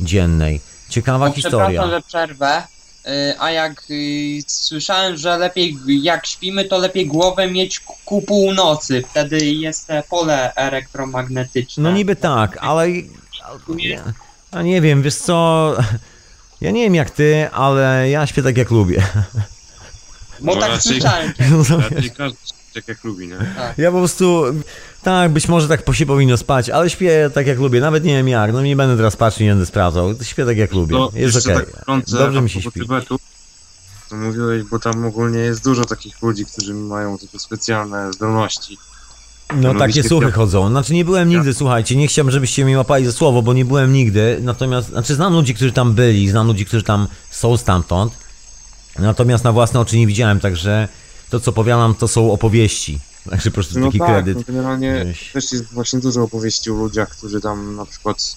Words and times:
dziennej. 0.00 0.60
Ciekawa 0.88 1.28
No, 1.28 1.34
historia. 1.34 1.66
Przepraszam, 1.66 1.90
że 1.90 2.02
przerwę. 2.02 2.62
y, 3.06 3.34
A 3.38 3.50
jak 3.50 3.82
y, 3.90 4.38
słyszałem, 4.46 5.16
że 5.16 5.38
lepiej 5.38 5.76
jak 5.86 6.26
śpimy, 6.26 6.64
to 6.64 6.78
lepiej 6.78 7.06
głowę 7.06 7.50
mieć 7.50 7.80
ku- 7.80 8.22
północy. 8.22 9.02
Wtedy 9.10 9.46
jest 9.46 9.86
te 9.86 10.02
pole 10.10 10.54
elektromagnetyczne. 10.54 11.82
No 11.82 11.92
niby 11.96 12.16
tak, 12.16 12.58
ale... 12.60 12.86
Ja, 13.78 14.04
a 14.50 14.62
nie 14.62 14.80
wiem, 14.80 15.02
wiesz 15.02 15.14
co... 15.16 15.76
Ja 16.60 16.70
nie 16.70 16.82
wiem 16.84 16.94
jak 16.94 17.10
ty, 17.10 17.48
ale 17.52 18.10
ja 18.10 18.26
śpię 18.26 18.42
tak 18.42 18.56
jak 18.56 18.70
lubię. 18.70 19.02
Bo 20.40 20.54
No 20.54 20.60
tak 20.60 20.70
raczej- 20.70 20.92
słyszałem. 20.92 21.32
Raczej 21.90 22.10
każdy 22.10 22.38
tak 22.74 22.88
jak 22.88 23.04
lubi, 23.04 23.28
nie? 23.28 23.38
Ja 23.78 23.92
po 23.92 23.98
prostu... 23.98 24.44
Tak, 25.02 25.32
być 25.32 25.48
może 25.48 25.68
tak 25.68 25.82
po 25.82 25.92
się 25.92 26.06
powinno 26.06 26.36
spać, 26.36 26.70
ale 26.70 26.90
śpię 26.90 27.30
tak 27.34 27.46
jak 27.46 27.58
lubię. 27.58 27.80
Nawet 27.80 28.04
nie 28.04 28.16
wiem 28.16 28.28
jak, 28.28 28.52
no 28.52 28.62
nie 28.62 28.76
będę 28.76 28.96
teraz 28.96 29.16
patrzył, 29.16 29.44
nie 29.44 29.50
będę 29.50 29.66
sprawdzał. 29.66 30.14
Śpię 30.22 30.46
tak 30.46 30.56
jak 30.56 30.72
lubię. 30.72 30.96
To 30.96 31.10
Jest 31.14 31.36
okej. 31.36 31.56
tak 31.56 31.80
wtrącę 31.80 32.18
Dobrze 32.18 32.42
mi 32.42 32.50
się 32.50 32.62
śpi. 32.62 32.80
Tybetu, 32.80 33.18
to 34.10 34.16
mówiłeś, 34.16 34.62
bo 34.62 34.78
tam 34.78 35.06
ogólnie 35.06 35.38
jest 35.38 35.64
dużo 35.64 35.84
takich 35.84 36.22
ludzi, 36.22 36.44
którzy 36.46 36.74
mają 36.74 37.18
takie 37.18 37.38
specjalne 37.38 38.12
zdolności. 38.12 38.78
No 39.56 39.74
takie 39.74 40.02
słuchy 40.02 40.32
chodzą. 40.32 40.68
Znaczy 40.68 40.94
nie 40.94 41.04
byłem 41.04 41.28
nigdy, 41.28 41.54
słuchajcie, 41.54 41.96
nie 41.96 42.08
chciałbym, 42.08 42.32
żebyście 42.32 42.64
mnie 42.64 42.78
łapali 42.78 43.06
za 43.06 43.12
słowo, 43.12 43.42
bo 43.42 43.52
nie 43.52 43.64
byłem 43.64 43.92
nigdy. 43.92 44.38
Natomiast, 44.42 44.88
znaczy 44.88 45.14
znam 45.14 45.32
ludzi, 45.32 45.54
którzy 45.54 45.72
tam 45.72 45.92
byli, 45.92 46.28
znam 46.28 46.46
ludzi, 46.46 46.66
którzy 46.66 46.82
tam 46.82 47.08
są 47.30 47.56
stamtąd. 47.56 48.12
Natomiast 48.98 49.44
na 49.44 49.52
własne 49.52 49.80
oczy 49.80 49.98
nie 49.98 50.06
widziałem, 50.06 50.40
także 50.40 50.88
to 51.34 51.40
co 51.40 51.52
powiadam 51.52 51.94
to 51.94 52.08
są 52.08 52.32
opowieści. 52.32 52.98
Także 53.30 53.50
po 53.50 53.54
prostu 53.54 53.80
No 53.80 53.86
taki 53.86 53.98
tak, 53.98 54.08
kredyt. 54.08 54.36
no 54.36 54.44
generalnie 54.46 55.14
też 55.32 55.52
jest 55.52 55.64
właśnie 55.64 56.00
dużo 56.00 56.22
opowieści 56.22 56.70
o 56.70 56.74
ludziach, 56.74 57.10
którzy 57.10 57.40
tam 57.40 57.76
na 57.76 57.86
przykład 57.86 58.36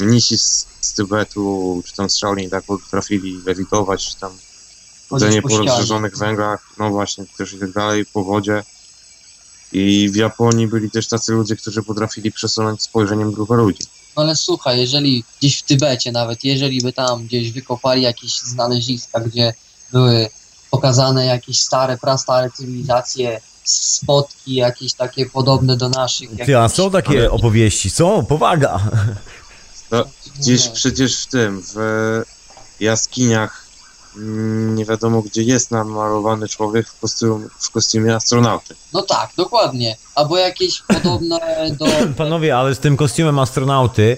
mnisi 0.00 0.38
z, 0.38 0.66
z 0.80 0.92
Tybetu, 0.92 1.82
czy 1.86 1.96
tam 1.96 2.10
z 2.10 2.14
Shaolin 2.14 2.50
tak 2.50 2.64
potrafili 2.64 3.40
lewitować, 3.46 4.06
czy 4.06 4.16
tam 4.16 4.32
chodzenie 5.10 5.42
po 5.42 5.48
po 5.48 5.58
rozżarzonych 5.58 6.16
węglach, 6.18 6.66
no 6.78 6.90
właśnie, 6.90 7.24
też 7.38 7.52
i 7.52 7.58
tak 7.58 7.72
dalej, 7.72 8.06
po 8.12 8.24
wodzie. 8.24 8.62
I 9.72 10.10
w 10.12 10.16
Japonii 10.16 10.66
byli 10.66 10.90
też 10.90 11.08
tacy 11.08 11.32
ludzie, 11.32 11.56
którzy 11.56 11.82
potrafili 11.82 12.32
przesunąć 12.32 12.82
spojrzeniem 12.82 13.32
grupę 13.32 13.54
ludzi. 13.54 13.84
No 14.16 14.22
ale 14.22 14.36
słuchaj, 14.36 14.80
jeżeli 14.80 15.24
gdzieś 15.38 15.58
w 15.58 15.62
Tybecie 15.62 16.12
nawet, 16.12 16.44
jeżeli 16.44 16.80
by 16.80 16.92
tam 16.92 17.26
gdzieś 17.26 17.52
wykopali 17.52 18.02
jakieś 18.02 18.38
znaleziska, 18.38 19.20
gdzie 19.20 19.54
były 19.92 20.28
pokazane 20.70 21.26
jakieś 21.26 21.60
stare, 21.60 21.98
prastare 21.98 22.50
cywilizacje, 22.50 23.40
spotki 23.64 24.54
jakieś 24.54 24.92
takie 24.94 25.26
podobne 25.26 25.76
do 25.76 25.88
naszych. 25.88 26.30
Ty, 26.46 26.58
a 26.58 26.62
jakieś- 26.62 26.76
są 26.76 26.90
takie 26.90 27.18
Ale- 27.18 27.30
opowieści, 27.30 27.90
są, 27.90 28.26
powaga. 28.26 28.80
No, 29.90 30.04
gdzieś 30.38 30.66
Nie. 30.66 30.72
przecież 30.72 31.22
w 31.22 31.26
tym, 31.26 31.62
w 31.74 31.76
jaskiniach, 32.80 33.66
mm, 34.16 34.74
nie 34.74 34.84
wiadomo 34.84 35.22
gdzie 35.22 35.42
jest 35.42 35.70
namalowany 35.70 36.48
człowiek 36.48 36.88
w, 36.88 37.00
kostium, 37.00 37.48
w 37.60 37.70
kostiumie 37.70 38.14
astronauty. 38.16 38.74
No 38.92 39.02
tak, 39.02 39.30
dokładnie. 39.36 39.96
Albo 40.14 40.36
jakieś 40.38 40.82
podobne 40.82 41.70
do... 41.78 41.86
Panowie, 42.16 42.56
ale 42.56 42.74
z 42.74 42.78
tym 42.78 42.96
kostiumem 42.96 43.38
astronauty, 43.38 44.16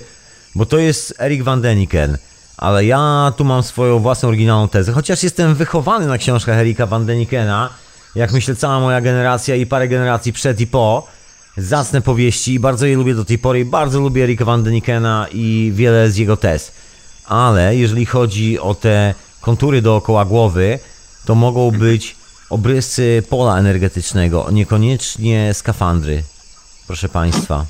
bo 0.55 0.67
to 0.67 0.79
jest 0.79 1.15
Erik 1.21 1.43
van 1.45 1.63
Deniken, 1.63 2.19
ale 2.57 2.85
ja 2.85 3.33
tu 3.37 3.45
mam 3.45 3.63
swoją 3.63 3.99
własną 3.99 4.29
oryginalną 4.29 4.69
tezę, 4.69 4.93
chociaż 4.93 5.23
jestem 5.23 5.55
wychowany 5.55 6.07
na 6.07 6.19
książkach 6.19 6.59
Erika 6.59 6.87
van 6.87 7.07
Denikena, 7.07 7.71
jak 8.15 8.33
myślę 8.33 8.57
cała 8.57 8.81
moja 8.81 9.01
generacja 9.01 9.57
i 9.57 9.67
parę 9.67 9.89
generacji 9.89 10.33
przed 10.33 10.61
i 10.61 10.67
po, 10.67 11.07
zacne 11.57 12.03
powieści 12.03 12.55
i 12.55 12.61
bardzo 12.61 12.87
je 12.87 12.97
lubię 12.97 13.15
do 13.15 13.25
tej 13.25 13.39
pory. 13.39 13.65
Bardzo 13.65 14.01
lubię 14.01 14.25
Erika 14.25 14.45
van 14.45 14.63
Denikena 14.63 15.27
i 15.33 15.73
wiele 15.75 16.11
z 16.11 16.17
jego 16.17 16.37
tez. 16.37 16.73
Ale 17.27 17.77
jeżeli 17.77 18.07
chodzi 18.07 18.59
o 18.59 18.75
te 18.75 19.15
kontury 19.41 19.83
dookoła 19.83 20.25
głowy, 20.25 20.79
to 21.25 21.35
mogą 21.35 21.71
być 21.71 22.17
obrysy 22.51 23.23
pola 23.29 23.59
energetycznego, 23.59 24.51
niekoniecznie 24.51 25.55
skafandry, 25.55 26.23
proszę 26.87 27.09
Państwa. 27.09 27.67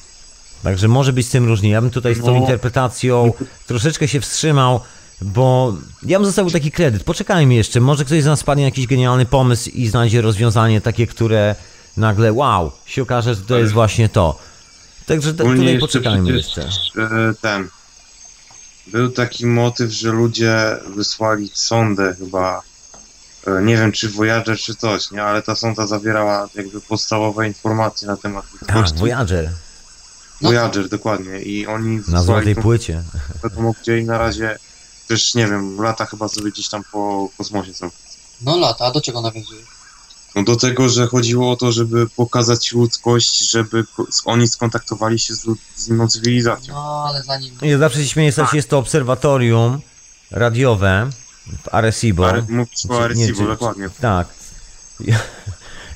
Także 0.63 0.89
może 0.89 1.13
być 1.13 1.27
z 1.27 1.31
tym 1.31 1.47
różnie. 1.47 1.71
Ja 1.71 1.81
bym 1.81 1.91
tutaj 1.91 2.15
z 2.15 2.21
tą 2.21 2.27
No. 2.35 2.37
interpretacją 2.41 3.33
troszeczkę 3.67 4.09
się 4.09 4.21
wstrzymał, 4.21 4.81
bo 5.21 5.75
ja 6.03 6.19
bym 6.19 6.27
zostawił 6.27 6.51
taki 6.51 6.71
kredyt. 6.71 7.05
Poczekajmy 7.05 7.55
jeszcze, 7.55 7.81
może 7.81 8.05
ktoś 8.05 8.23
z 8.23 8.27
nas 8.27 8.41
spadnie 8.41 8.65
jakiś 8.65 8.87
genialny 8.87 9.27
pomysł 9.27 9.71
i 9.71 9.89
znajdzie 9.89 10.21
rozwiązanie 10.23 10.81
takie, 10.81 11.07
które 11.07 11.55
nagle 11.97 12.33
wow, 12.33 12.73
się 12.87 13.03
okaże, 13.03 13.35
że 13.35 13.41
to 13.41 13.59
jest 13.59 13.73
właśnie 13.73 14.09
to. 14.09 14.39
Także 15.07 15.35
tutaj 15.35 15.79
poczekajmy 15.79 16.33
jeszcze. 16.33 16.63
e, 16.63 16.69
Ten. 17.41 17.69
Był 18.87 19.11
taki 19.11 19.47
motyw, 19.47 19.91
że 19.93 20.13
ludzie 20.13 20.57
wysłali 20.97 21.51
sondę 21.55 22.15
chyba, 22.19 22.63
e, 23.47 23.63
nie 23.63 23.77
wiem 23.77 23.93
czy 23.93 24.09
Voyager 24.09 24.59
czy 24.59 24.75
coś, 24.75 25.11
nie? 25.11 25.23
Ale 25.23 25.43
ta 25.43 25.55
sonda 25.57 25.87
zawierała 25.87 26.49
jakby 26.55 26.81
podstawowe 26.81 27.47
informacje 27.47 28.09
na 28.09 28.17
temat 28.17 28.45
Tak, 28.45 28.77
ludzkości. 28.77 28.95
Voyager, 30.43 30.71
Voyager, 30.73 30.89
dokładnie. 30.89 31.43
I 31.43 31.67
oni 31.67 32.01
na 32.09 32.23
złotej 32.23 32.55
tą 32.55 32.63
płycie. 32.63 33.03
wiadomo 33.45 33.75
gdzie 33.83 33.99
i 33.99 34.05
na 34.05 34.19
razie 34.19 34.59
też 35.09 35.35
nie 35.35 35.47
wiem, 35.47 35.81
lata 35.81 36.07
chyba 36.07 36.29
sobie 36.29 36.51
gdzieś 36.51 36.69
tam 36.69 36.83
po 36.93 37.29
kosmosie 37.39 37.75
są. 37.75 37.91
No 38.41 38.57
lata, 38.57 38.85
a 38.85 38.91
do 38.91 39.01
czego 39.01 39.21
nawiązuje? 39.21 39.63
No 40.35 40.43
do 40.43 40.57
tego, 40.57 40.89
że 40.89 41.07
chodziło 41.07 41.53
o 41.53 41.57
to, 41.57 41.73
żeby 41.73 42.09
pokazać 42.09 42.73
ludzkość, 42.73 43.51
żeby 43.51 43.85
oni 44.25 44.49
skontaktowali 44.49 45.19
się 45.19 45.35
z, 45.35 45.47
z 45.77 45.89
inną 45.89 46.09
cywilizacją. 46.09 46.75
No 46.75 47.05
ale 47.09 47.23
zanim... 47.23 47.55
Ja 47.63 47.79
zawsze 47.79 48.03
się 48.03 48.09
śmieję, 48.09 48.33
że 48.33 48.47
jest 48.53 48.69
to 48.69 48.79
obserwatorium 48.79 49.81
radiowe 50.31 51.11
w 51.65 51.75
Arecibo. 51.75 52.29
Ale 52.29 52.43
mówisz 52.43 52.85
o 52.85 52.89
Znaczy, 52.89 53.15
nie, 53.15 53.25
Arecibo, 53.25 53.39
czy- 53.39 53.47
dokładnie. 53.47 53.91
Tak. 54.01 54.29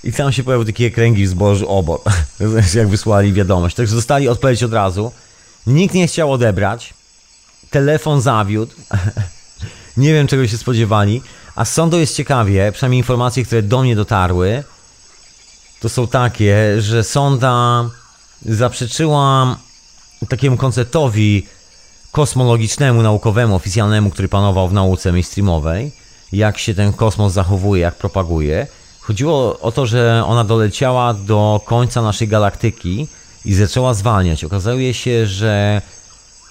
I 0.06 0.12
tam 0.12 0.32
się 0.32 0.44
pojawiły 0.44 0.66
takie 0.66 0.90
kręgi 0.90 1.26
w 1.26 1.28
zbożu 1.28 1.68
obok, 1.68 2.04
jak 2.74 2.88
wysłali 2.88 3.32
wiadomość. 3.32 3.76
Także 3.76 3.94
dostali 3.94 4.28
odpowiedź 4.28 4.62
od 4.62 4.72
razu. 4.72 5.12
Nikt 5.66 5.94
nie 5.94 6.06
chciał 6.06 6.32
odebrać. 6.32 6.94
Telefon 7.70 8.20
zawiódł. 8.20 8.74
nie 9.96 10.12
wiem, 10.12 10.26
czego 10.26 10.46
się 10.48 10.58
spodziewali. 10.58 11.22
A 11.54 11.64
z 11.64 11.72
sądu 11.72 11.98
jest 11.98 12.16
ciekawie, 12.16 12.72
przynajmniej 12.72 12.98
informacje, 12.98 13.44
które 13.44 13.62
do 13.62 13.82
mnie 13.82 13.96
dotarły, 13.96 14.64
to 15.80 15.88
są 15.88 16.06
takie, 16.06 16.82
że 16.82 17.04
sonda 17.04 17.84
zaprzeczyła 18.42 19.56
takiemu 20.28 20.56
konceptowi 20.56 21.46
kosmologicznemu, 22.12 23.02
naukowemu, 23.02 23.54
oficjalnemu, 23.54 24.10
który 24.10 24.28
panował 24.28 24.68
w 24.68 24.72
nauce 24.72 25.12
mainstreamowej, 25.12 25.92
jak 26.32 26.58
się 26.58 26.74
ten 26.74 26.92
kosmos 26.92 27.32
zachowuje, 27.32 27.82
jak 27.82 27.94
propaguje. 27.94 28.66
Chodziło 29.06 29.58
o 29.60 29.72
to, 29.72 29.86
że 29.86 30.24
ona 30.26 30.44
doleciała 30.44 31.14
do 31.14 31.60
końca 31.64 32.02
naszej 32.02 32.28
galaktyki 32.28 33.08
i 33.44 33.54
zaczęła 33.54 33.94
zwalniać. 33.94 34.44
Okazuje 34.44 34.94
się, 34.94 35.26
że 35.26 35.82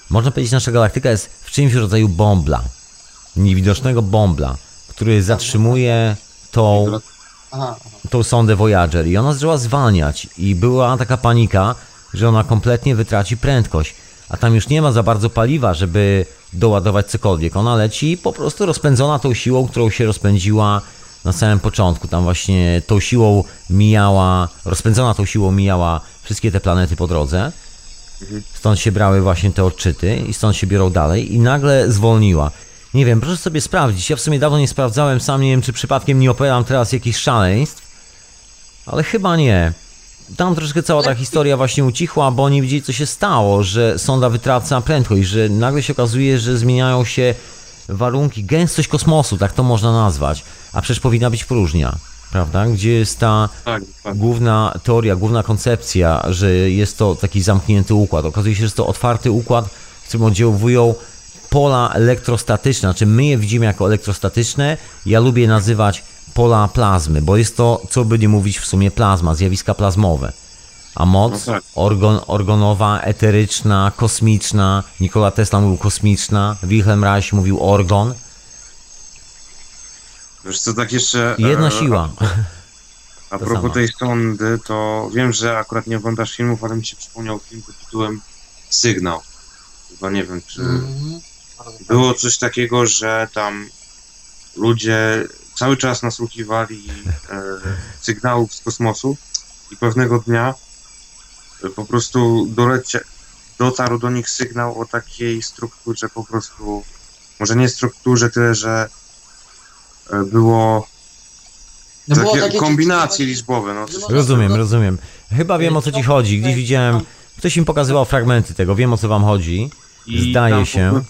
można 0.10 0.32
powiedzieć, 0.32 0.52
nasza 0.52 0.72
galaktyka 0.72 1.10
jest 1.10 1.30
w 1.44 1.52
czymś 1.52 1.74
w 1.74 1.78
rodzaju 1.78 2.10
bombla. 2.10 2.62
Niewidocznego 3.36 4.02
bombla, 4.02 4.56
który 4.88 5.24
zatrzymuje 5.24 6.16
tą 6.52 6.86
tą 8.10 8.24
sondę 8.24 8.56
Voyager 8.56 9.08
i 9.08 9.18
ona 9.18 9.34
zaczęła 9.34 9.58
zwalniać 9.58 10.28
i 10.38 10.56
była 10.56 10.98
taka 10.98 11.18
panika, 11.18 11.76
że 12.14 12.30
ona 12.30 12.44
kompletnie 12.44 12.96
wytraci 12.96 13.38
prędkość, 13.38 13.96
a 14.30 14.38
tam 14.38 14.56
już 14.56 14.68
nie 14.68 14.82
ma 14.82 14.92
za 14.92 15.04
bardzo 15.04 15.30
paliwa, 15.30 15.74
żeby 15.74 16.26
doładować 16.54 17.08
cokolwiek. 17.08 17.56
Ona 17.56 17.76
leci 17.76 18.18
po 18.18 18.34
prostu 18.34 18.66
rozpędzona 18.66 19.20
tą 19.20 19.34
siłą, 19.34 19.68
którą 19.68 19.90
się 19.90 20.06
rozpędziła 20.06 20.82
na 21.26 21.34
samym 21.34 21.60
początku. 21.60 22.08
Tam 22.08 22.24
właśnie 22.24 22.82
tą 22.88 23.00
siłą 23.00 23.44
mijała, 23.70 24.50
rozpędzona 24.66 25.14
tą 25.14 25.26
siłą 25.26 25.52
mijała 25.52 26.02
wszystkie 26.24 26.52
te 26.52 26.60
planety 26.60 26.96
po 26.96 27.08
drodze. 27.08 27.52
Stąd 28.54 28.80
się 28.80 28.92
brały 28.92 29.22
właśnie 29.22 29.52
te 29.52 29.64
odczyty 29.64 30.16
i 30.16 30.34
stąd 30.34 30.56
się 30.56 30.68
biorą 30.68 30.90
dalej 30.90 31.34
i 31.34 31.40
nagle 31.40 31.92
zwolniła. 31.92 32.52
Nie 32.94 33.06
wiem, 33.06 33.22
proszę 33.22 33.38
sobie 33.38 33.62
sprawdzić. 33.62 34.10
Ja 34.10 34.16
w 34.16 34.22
sumie 34.22 34.40
dawno 34.40 34.60
nie 34.60 34.68
sprawdzałem, 34.68 35.20
sam 35.22 35.42
nie 35.42 35.50
wiem, 35.50 35.62
czy 35.62 35.74
przypadkiem 35.74 36.20
nie 36.20 36.32
opowiadam 36.32 36.64
teraz 36.64 36.94
jakichś 36.94 37.20
szaleństw, 37.20 37.82
ale 38.86 39.04
chyba 39.04 39.36
nie. 39.36 39.74
Tam 40.38 40.56
troszkę 40.56 40.84
cała 40.84 41.04
ta 41.04 41.16
historia 41.16 41.58
właśnie 41.58 41.86
ucichła, 41.86 42.32
bo 42.32 42.44
oni 42.44 42.62
widzieli, 42.62 42.82
co 42.82 42.94
się 42.94 43.06
stało, 43.06 43.64
że 43.64 44.00
sonda 44.00 44.30
wytraca 44.30 44.82
prędkość, 44.82 45.30
że 45.30 45.50
nagle 45.50 45.84
się 45.84 45.94
okazuje, 45.94 46.40
że 46.40 46.58
zmieniają 46.58 47.06
się 47.06 47.36
warunki, 47.90 48.44
gęstość 48.44 48.88
kosmosu, 48.88 49.38
tak 49.38 49.54
to 49.54 49.64
można 49.64 49.92
nazwać. 49.92 50.44
A 50.76 50.82
przecież 50.82 51.00
powinna 51.00 51.30
być 51.30 51.44
próżnia. 51.46 51.96
prawda? 52.32 52.66
Gdzie 52.68 52.92
jest 52.92 53.20
ta 53.20 53.50
Tak, 53.66 53.84
tak. 54.04 54.18
główna 54.18 54.74
teoria, 54.84 55.16
główna 55.16 55.44
koncepcja, 55.44 56.24
że 56.30 56.52
jest 56.54 56.98
to 56.98 57.16
taki 57.16 57.42
zamknięty 57.42 57.94
układ. 57.94 58.26
Okazuje 58.26 58.56
się, 58.56 58.60
że 58.60 58.66
jest 58.66 58.76
to 58.78 58.88
otwarty 58.88 59.32
układ, 59.32 59.66
w 60.04 60.08
którym 60.08 60.26
oddziałują 60.26 60.96
pola 61.50 61.90
elektrostatyczne, 61.94 62.90
znaczy 62.90 63.06
my 63.06 63.26
je 63.26 63.38
widzimy 63.38 63.66
jako 63.66 63.86
elektrostatyczne, 63.88 64.78
ja 65.06 65.20
lubię 65.20 65.48
nazywać 65.48 66.04
pola 66.34 66.68
plazmy, 66.68 67.22
bo 67.22 67.38
jest 67.38 67.58
to, 67.58 67.82
co 67.90 68.06
by 68.06 68.20
nie 68.20 68.30
mówić 68.30 68.60
w 68.60 68.66
sumie 68.66 68.92
plazma, 68.92 69.36
zjawiska 69.36 69.74
plazmowe. 69.74 70.34
A 70.96 71.06
moc 71.06 71.48
No 71.48 71.54
tak. 71.54 71.64
orgon, 71.76 72.20
organowa, 72.28 73.00
eteryczna, 73.02 73.92
kosmiczna, 73.96 74.84
Nikola 75.00 75.32
Tesla 75.32 75.60
mówił 75.62 75.78
kosmiczna, 75.78 76.56
Wilhelm 76.64 77.04
Reich 77.04 77.34
mówił 77.34 77.64
orgon, 77.72 78.14
Wiesz 80.46 80.60
co, 80.60 80.74
tak 80.74 80.92
jeszcze... 80.92 81.36
jedna 81.38 81.68
e, 81.68 81.72
siła. 81.72 82.10
A 83.30 83.38
propos 83.50 83.54
samo. 83.54 83.70
tej 83.70 83.88
sondy, 83.88 84.60
to 84.66 85.10
wiem, 85.14 85.34
że 85.34 85.58
akurat 85.58 85.88
nie 85.88 85.98
oglądasz 85.98 86.36
filmów, 86.36 86.64
ale 86.64 86.76
mi 86.76 86.86
się 86.86 86.96
przypomniał 86.96 87.40
film 87.40 87.62
pod 87.62 87.78
tytułem 87.80 88.22
Sygnał. 88.70 89.22
Chyba 89.90 90.10
nie 90.10 90.24
wiem, 90.24 90.42
czy 90.48 90.62
Mhm. 90.62 91.22
było 91.88 92.14
coś 92.14 92.38
takiego, 92.38 92.86
że 92.86 93.28
tam 93.34 93.70
ludzie 94.56 95.28
cały 95.56 95.78
czas 95.78 96.04
nasłuchiwali 96.04 96.90
e, 97.30 97.42
sygnałów 98.02 98.54
z 98.54 98.62
kosmosu 98.62 99.18
i 99.72 99.78
pewnego 99.78 100.20
dnia 100.20 100.54
e, 101.64 101.70
po 101.70 101.86
prostu 101.86 102.46
dolecie, 102.50 103.00
dotarł 103.58 104.00
do 104.00 104.10
nich 104.10 104.30
sygnał 104.30 104.80
o 104.82 104.86
takiej 104.86 105.42
strukturze 105.44 106.10
po 106.10 106.24
prostu, 106.24 106.84
może 107.40 107.56
nie 107.56 107.70
strukturze, 107.70 108.30
tyle, 108.30 108.56
że 108.56 108.90
było 110.26 110.88
No 112.08 112.16
takie 112.16 112.42
takie 112.42 112.58
kombinacje 112.58 113.26
liczbowe, 113.26 113.74
no 113.74 113.88
coś 113.88 114.04
Rozumiem, 114.10 114.54
rozumiem. 114.56 114.98
Chyba 115.38 115.58
wiem 115.58 115.78
o 115.78 115.82
co 115.82 115.92
ci 115.92 116.04
chodzi. 116.04 116.40
Gdzieś 116.40 116.56
widziałem, 116.56 117.02
ktoś 117.38 117.58
im 117.58 117.66
pokazywał 117.66 118.06
fragmenty 118.06 118.54
tego, 118.54 118.76
wiem 118.76 118.94
o 118.94 118.98
co 118.98 119.08
wam 119.08 119.24
chodzi. 119.24 119.70
I 120.08 120.32
Zdaje 120.32 120.56
tam 120.56 120.66
się. 120.66 121.02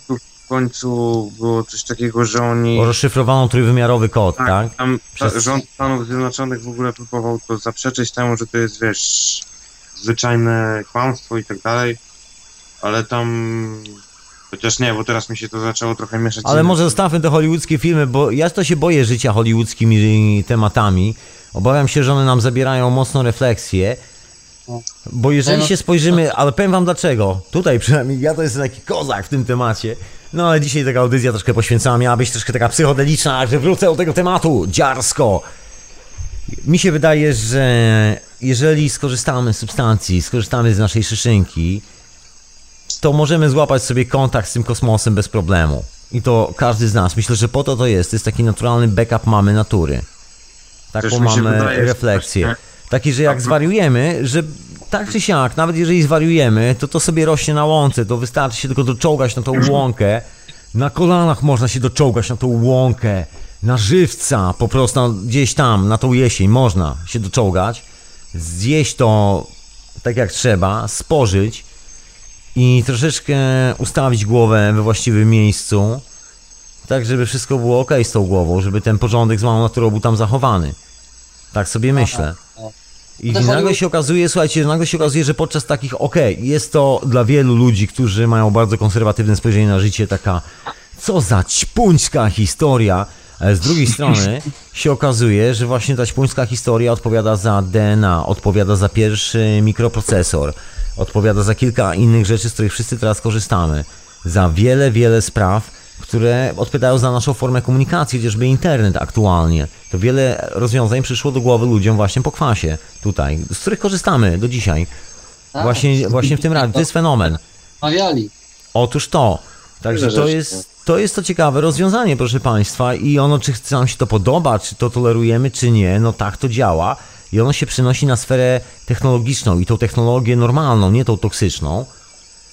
W 0.45 0.47
końcu 0.47 1.31
było 1.37 1.63
coś 1.63 1.83
takiego, 1.83 2.25
że 2.25 2.39
oni. 2.43 2.79
O 2.79 2.85
rozszyfrowaną 2.85 3.49
trójwymiarowy 3.49 4.09
kod, 4.09 4.37
tak? 4.37 4.75
Tam 4.75 4.99
Przez- 5.13 5.43
rząd 5.43 5.69
Stanów 5.69 6.05
Zjednoczonych 6.07 6.63
w 6.63 6.67
ogóle 6.67 6.93
próbował 6.93 7.39
to 7.47 7.57
zaprzeczyć 7.57 8.11
temu, 8.11 8.37
że 8.37 8.47
to 8.47 8.57
jest, 8.57 8.81
wiesz, 8.81 9.41
zwyczajne 9.95 10.83
kłamstwo 10.91 11.37
i 11.37 11.43
tak 11.45 11.59
dalej, 11.61 11.97
ale 12.81 13.03
tam. 13.03 13.83
Chociaż 14.51 14.79
nie, 14.79 14.93
bo 14.93 15.03
teraz 15.03 15.29
mi 15.29 15.37
się 15.37 15.49
to 15.49 15.59
zaczęło 15.59 15.95
trochę 15.95 16.19
mieszać. 16.19 16.43
Ale 16.47 16.63
może 16.63 16.83
zostawmy 16.83 17.21
te 17.21 17.29
hollywoodzkie 17.29 17.77
filmy, 17.77 18.07
bo 18.07 18.31
ja 18.31 18.49
to 18.49 18.63
się 18.63 18.75
boję 18.75 19.05
życia 19.05 19.33
hollywoodzkimi 19.33 20.43
tematami. 20.47 21.15
Obawiam 21.53 21.87
się, 21.87 22.03
że 22.03 22.13
one 22.13 22.25
nam 22.25 22.41
zabierają 22.41 22.89
mocno 22.89 23.23
refleksję. 23.23 23.97
Bo 25.11 25.31
jeżeli 25.31 25.59
No. 25.59 25.67
się 25.67 25.77
spojrzymy, 25.77 26.33
ale 26.33 26.51
powiem 26.51 26.71
wam 26.71 26.85
dlaczego. 26.85 27.41
Tutaj 27.51 27.79
przynajmniej 27.79 28.19
ja 28.19 28.35
to 28.35 28.43
jestem 28.43 28.61
taki 28.61 28.81
kozak 28.81 29.25
w 29.25 29.29
tym 29.29 29.45
temacie. 29.45 29.95
No 30.33 30.49
ale 30.49 30.61
dzisiaj 30.61 30.85
taka 30.85 30.99
audycja 30.99 31.31
troszkę 31.31 31.53
poświęcona 31.53 31.97
miała 31.97 32.17
być 32.17 32.31
troszkę 32.31 32.53
taka 32.53 32.69
psychodeliczna, 32.69 33.45
że 33.45 33.59
wrócę 33.59 33.85
do 33.85 33.95
tego 33.95 34.13
tematu, 34.13 34.65
dziarsko. 34.67 35.41
Mi 36.65 36.79
się 36.79 36.91
wydaje, 36.91 37.33
że 37.33 38.19
jeżeli 38.41 38.89
skorzystamy 38.89 39.53
z 39.53 39.57
substancji, 39.57 40.21
skorzystamy 40.21 40.73
z 40.75 40.79
naszej 40.79 41.03
szyszynki, 41.03 41.81
to 43.05 43.13
możemy 43.13 43.49
złapać 43.49 43.83
sobie 43.83 44.05
kontakt 44.05 44.49
z 44.49 44.53
tym 44.53 44.63
kosmosem 44.63 45.15
bez 45.15 45.29
problemu. 45.29 45.83
I 46.11 46.21
to 46.21 46.53
każdy 46.57 46.87
z 46.87 46.93
nas. 46.93 47.15
Myślę, 47.17 47.35
że 47.35 47.47
po 47.47 47.63
to 47.63 47.75
to 47.75 47.85
jest. 47.87 48.09
To 48.11 48.15
jest 48.15 48.25
taki 48.25 48.43
naturalny 48.43 48.87
backup 48.87 49.25
mamy 49.27 49.53
natury. 49.53 50.01
Taką 50.91 51.09
Też 51.09 51.19
mamy 51.19 51.51
wydaje, 51.57 51.79
że 51.79 51.85
refleksję. 51.85 52.45
właśnie- 52.45 52.63
Taki, 52.89 53.13
że 53.13 53.23
jak 53.23 53.41
zwariujemy, 53.41 54.19
że 54.23 54.43
tak 54.89 55.11
czy 55.11 55.21
siak, 55.21 55.57
nawet 55.57 55.75
jeżeli 55.75 56.03
zwariujemy, 56.03 56.75
to 56.79 56.87
to 56.87 56.99
sobie 56.99 57.25
rośnie 57.25 57.53
na 57.53 57.65
łące. 57.65 58.05
To 58.05 58.17
wystarczy 58.17 58.57
się 58.61 58.67
tylko 58.67 58.83
doczołgać 58.83 59.35
na 59.35 59.41
tą 59.41 59.53
łąkę. 59.69 60.21
Na 60.73 60.89
kolanach 60.89 61.43
można 61.43 61.67
się 61.67 61.79
doczołgać 61.79 62.29
na 62.29 62.35
tą 62.37 62.47
łąkę. 62.63 63.25
Na 63.63 63.77
żywca, 63.77 64.53
po 64.57 64.67
prostu 64.67 64.99
na- 64.99 65.13
gdzieś 65.25 65.53
tam, 65.53 65.87
na 65.87 65.97
tą 65.97 66.13
jesień 66.13 66.47
można 66.47 66.95
się 67.07 67.19
doczołgać. 67.19 67.81
Zjeść 68.35 68.95
to 68.95 69.47
tak 70.03 70.17
jak 70.17 70.31
trzeba, 70.31 70.87
spożyć 70.87 71.65
i 72.55 72.83
troszeczkę 72.85 73.37
ustawić 73.77 74.25
głowę 74.25 74.73
we 74.75 74.81
właściwym 74.81 75.29
miejscu, 75.29 76.01
tak 76.87 77.05
żeby 77.05 77.25
wszystko 77.25 77.57
było 77.57 77.79
ok 77.79 77.91
z 78.03 78.11
tą 78.11 78.25
głową, 78.25 78.61
żeby 78.61 78.81
ten 78.81 78.99
porządek 78.99 79.39
z 79.39 79.43
małą 79.43 79.61
naturą 79.61 79.89
był 79.89 79.99
tam 79.99 80.17
zachowany. 80.17 80.73
Tak 81.53 81.69
sobie 81.69 81.93
myślę. 81.93 82.35
I 83.19 83.33
To 83.33 83.41
nagle 83.41 83.75
się 83.75 83.87
okazuje, 83.87 84.29
słuchajcie, 84.29 84.65
nagle 84.65 84.87
się 84.87 84.97
okazuje, 84.97 85.23
że 85.23 85.33
podczas 85.33 85.65
takich, 85.65 86.01
okej, 86.01 86.47
jest 86.47 86.71
to 86.71 87.01
dla 87.05 87.25
wielu 87.25 87.55
ludzi, 87.55 87.87
którzy 87.87 88.27
mają 88.27 88.51
bardzo 88.51 88.77
konserwatywne 88.77 89.35
spojrzenie 89.35 89.67
na 89.67 89.79
życie, 89.79 90.07
taka 90.07 90.41
co 90.97 91.21
za 91.21 91.43
ćpuńska 91.43 92.29
historia, 92.29 93.05
ale 93.39 93.55
z 93.55 93.59
drugiej 93.59 93.87
strony 93.93 94.41
się 94.73 94.91
okazuje, 94.91 95.53
że 95.55 95.65
właśnie 95.65 95.95
ta 95.95 96.05
ćpuńska 96.05 96.45
historia 96.45 96.91
odpowiada 96.91 97.35
za 97.35 97.61
DNA, 97.61 98.25
odpowiada 98.25 98.75
za 98.75 98.89
pierwszy 98.89 99.59
mikroprocesor, 99.61 100.53
odpowiada 100.97 101.43
za 101.43 101.55
kilka 101.55 101.95
innych 101.95 102.25
rzeczy, 102.25 102.49
z 102.49 102.53
których 102.53 102.73
wszyscy 102.73 102.99
teraz 102.99 103.21
korzystamy, 103.21 103.85
za 104.25 104.49
wiele, 104.49 104.91
wiele 104.91 105.21
spraw, 105.21 105.71
które 105.99 106.53
odpowiadają 106.57 106.97
za 106.97 107.11
naszą 107.11 107.33
formę 107.33 107.61
komunikacji, 107.61 108.19
chociażby 108.19 108.47
internet 108.47 108.97
aktualnie. 108.97 109.67
To 109.91 109.99
wiele 109.99 110.49
rozwiązań 110.51 111.01
przyszło 111.01 111.31
do 111.31 111.41
głowy 111.41 111.65
ludziom 111.65 111.95
właśnie 111.95 112.21
po 112.21 112.31
kwasie 112.31 112.77
tutaj, 113.01 113.39
z 113.53 113.59
których 113.59 113.79
korzystamy 113.79 114.37
do 114.37 114.47
dzisiaj. 114.47 114.87
Tak. 115.53 115.63
Właśnie, 115.63 116.09
właśnie 116.09 116.37
w 116.37 116.41
tym 116.41 116.53
radiu. 116.53 116.73
To 116.73 116.79
jest 116.79 116.91
fenomen. 116.91 117.37
Mawiali. 117.81 118.29
Otóż 118.73 119.07
to. 119.07 119.39
Także 119.81 120.11
to 120.11 120.27
jest, 120.27 120.69
to 120.85 120.97
jest 120.97 121.15
to 121.15 121.23
ciekawe 121.23 121.61
rozwiązanie, 121.61 122.17
proszę 122.17 122.39
Państwa. 122.39 122.95
I 122.95 123.19
ono, 123.19 123.39
czy 123.39 123.53
nam 123.71 123.87
się 123.87 123.97
to 123.97 124.07
podoba, 124.07 124.59
czy 124.59 124.75
to 124.75 124.89
tolerujemy, 124.89 125.51
czy 125.51 125.71
nie, 125.71 125.99
no 125.99 126.13
tak 126.13 126.37
to 126.37 126.49
działa. 126.49 126.95
I 127.35 127.41
ono 127.41 127.53
się 127.53 127.65
przenosi 127.65 128.05
na 128.05 128.15
sferę 128.15 128.61
technologiczną 128.85 129.59
i 129.59 129.65
tą 129.65 129.77
technologię 129.77 130.35
normalną, 130.35 130.91
nie 130.91 131.05
tą 131.05 131.17
toksyczną. 131.17 131.85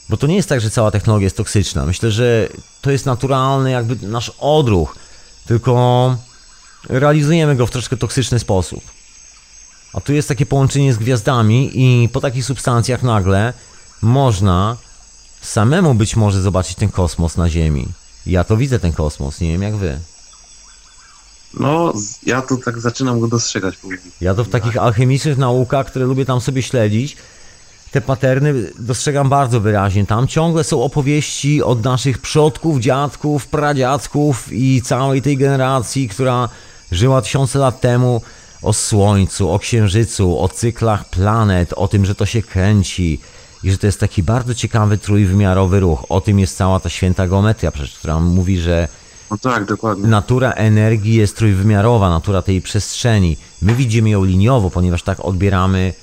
Bo 0.08 0.16
to 0.16 0.26
nie 0.26 0.36
jest 0.36 0.48
tak, 0.48 0.60
że 0.60 0.70
cała 0.70 0.90
technologia 0.90 1.26
jest 1.26 1.36
toksyczna. 1.36 1.86
Myślę, 1.86 2.10
że 2.10 2.48
to 2.80 2.90
jest 2.90 3.06
naturalny 3.06 3.70
jakby 3.70 4.06
nasz 4.06 4.32
odruch, 4.38 4.96
tylko 5.46 6.16
realizujemy 6.88 7.56
go 7.56 7.66
w 7.66 7.70
troszkę 7.70 7.96
toksyczny 7.96 8.38
sposób. 8.38 8.84
A 9.92 10.00
tu 10.00 10.12
jest 10.12 10.28
takie 10.28 10.46
połączenie 10.46 10.94
z 10.94 10.98
gwiazdami 10.98 11.70
i 11.74 12.08
po 12.08 12.20
takich 12.20 12.44
substancjach 12.44 13.02
nagle 13.02 13.52
można 14.02 14.76
samemu 15.42 15.94
być 15.94 16.16
może 16.16 16.42
zobaczyć 16.42 16.74
ten 16.74 16.88
kosmos 16.88 17.36
na 17.36 17.50
Ziemi. 17.50 17.88
Ja 18.26 18.44
to 18.44 18.56
widzę 18.56 18.78
ten 18.78 18.92
kosmos, 18.92 19.40
nie 19.40 19.52
wiem 19.52 19.62
jak 19.62 19.76
wy. 19.76 19.98
No, 21.60 21.92
ja 22.26 22.42
to 22.42 22.56
tak 22.56 22.80
zaczynam 22.80 23.20
go 23.20 23.28
dostrzegać. 23.28 23.74
Ja 24.20 24.34
to 24.34 24.44
w 24.44 24.48
takich 24.48 24.76
alchemicznych 24.76 25.38
naukach, 25.38 25.86
które 25.86 26.04
lubię 26.04 26.24
tam 26.24 26.40
sobie 26.40 26.62
śledzić, 26.62 27.16
te 27.90 28.00
paterny 28.00 28.54
dostrzegam 28.78 29.28
bardzo 29.28 29.60
wyraźnie. 29.60 30.06
Tam 30.06 30.28
ciągle 30.28 30.64
są 30.64 30.82
opowieści 30.82 31.62
od 31.62 31.84
naszych 31.84 32.18
przodków, 32.18 32.80
dziadków, 32.80 33.46
pradziadków 33.46 34.52
i 34.52 34.82
całej 34.82 35.22
tej 35.22 35.36
generacji, 35.36 36.08
która 36.08 36.48
żyła 36.92 37.22
tysiące 37.22 37.58
lat 37.58 37.80
temu 37.80 38.22
o 38.62 38.72
Słońcu, 38.72 39.50
o 39.50 39.58
Księżycu, 39.58 40.38
o 40.40 40.48
cyklach 40.48 41.04
planet, 41.04 41.72
o 41.72 41.88
tym, 41.88 42.06
że 42.06 42.14
to 42.14 42.26
się 42.26 42.42
kręci 42.42 43.20
i 43.62 43.70
że 43.70 43.78
to 43.78 43.86
jest 43.86 44.00
taki 44.00 44.22
bardzo 44.22 44.54
ciekawy 44.54 44.98
trójwymiarowy 44.98 45.80
ruch. 45.80 46.04
O 46.08 46.20
tym 46.20 46.38
jest 46.38 46.56
cała 46.56 46.80
ta 46.80 46.88
święta 46.88 47.26
geometria, 47.26 47.70
przecież, 47.70 47.98
która 47.98 48.20
mówi, 48.20 48.58
że 48.58 48.88
No 49.32 49.38
tak, 49.38 49.64
dokładnie. 49.64 50.08
natura 50.08 50.50
energii 50.50 51.14
jest 51.14 51.36
trójwymiarowa, 51.36 52.10
natura 52.10 52.42
tej 52.42 52.60
przestrzeni. 52.60 53.36
My 53.62 53.74
widzimy 53.74 54.10
ją 54.10 54.24
liniowo, 54.24 54.70
ponieważ 54.70 55.02
tak 55.02 55.20
odbieramy 55.20 55.94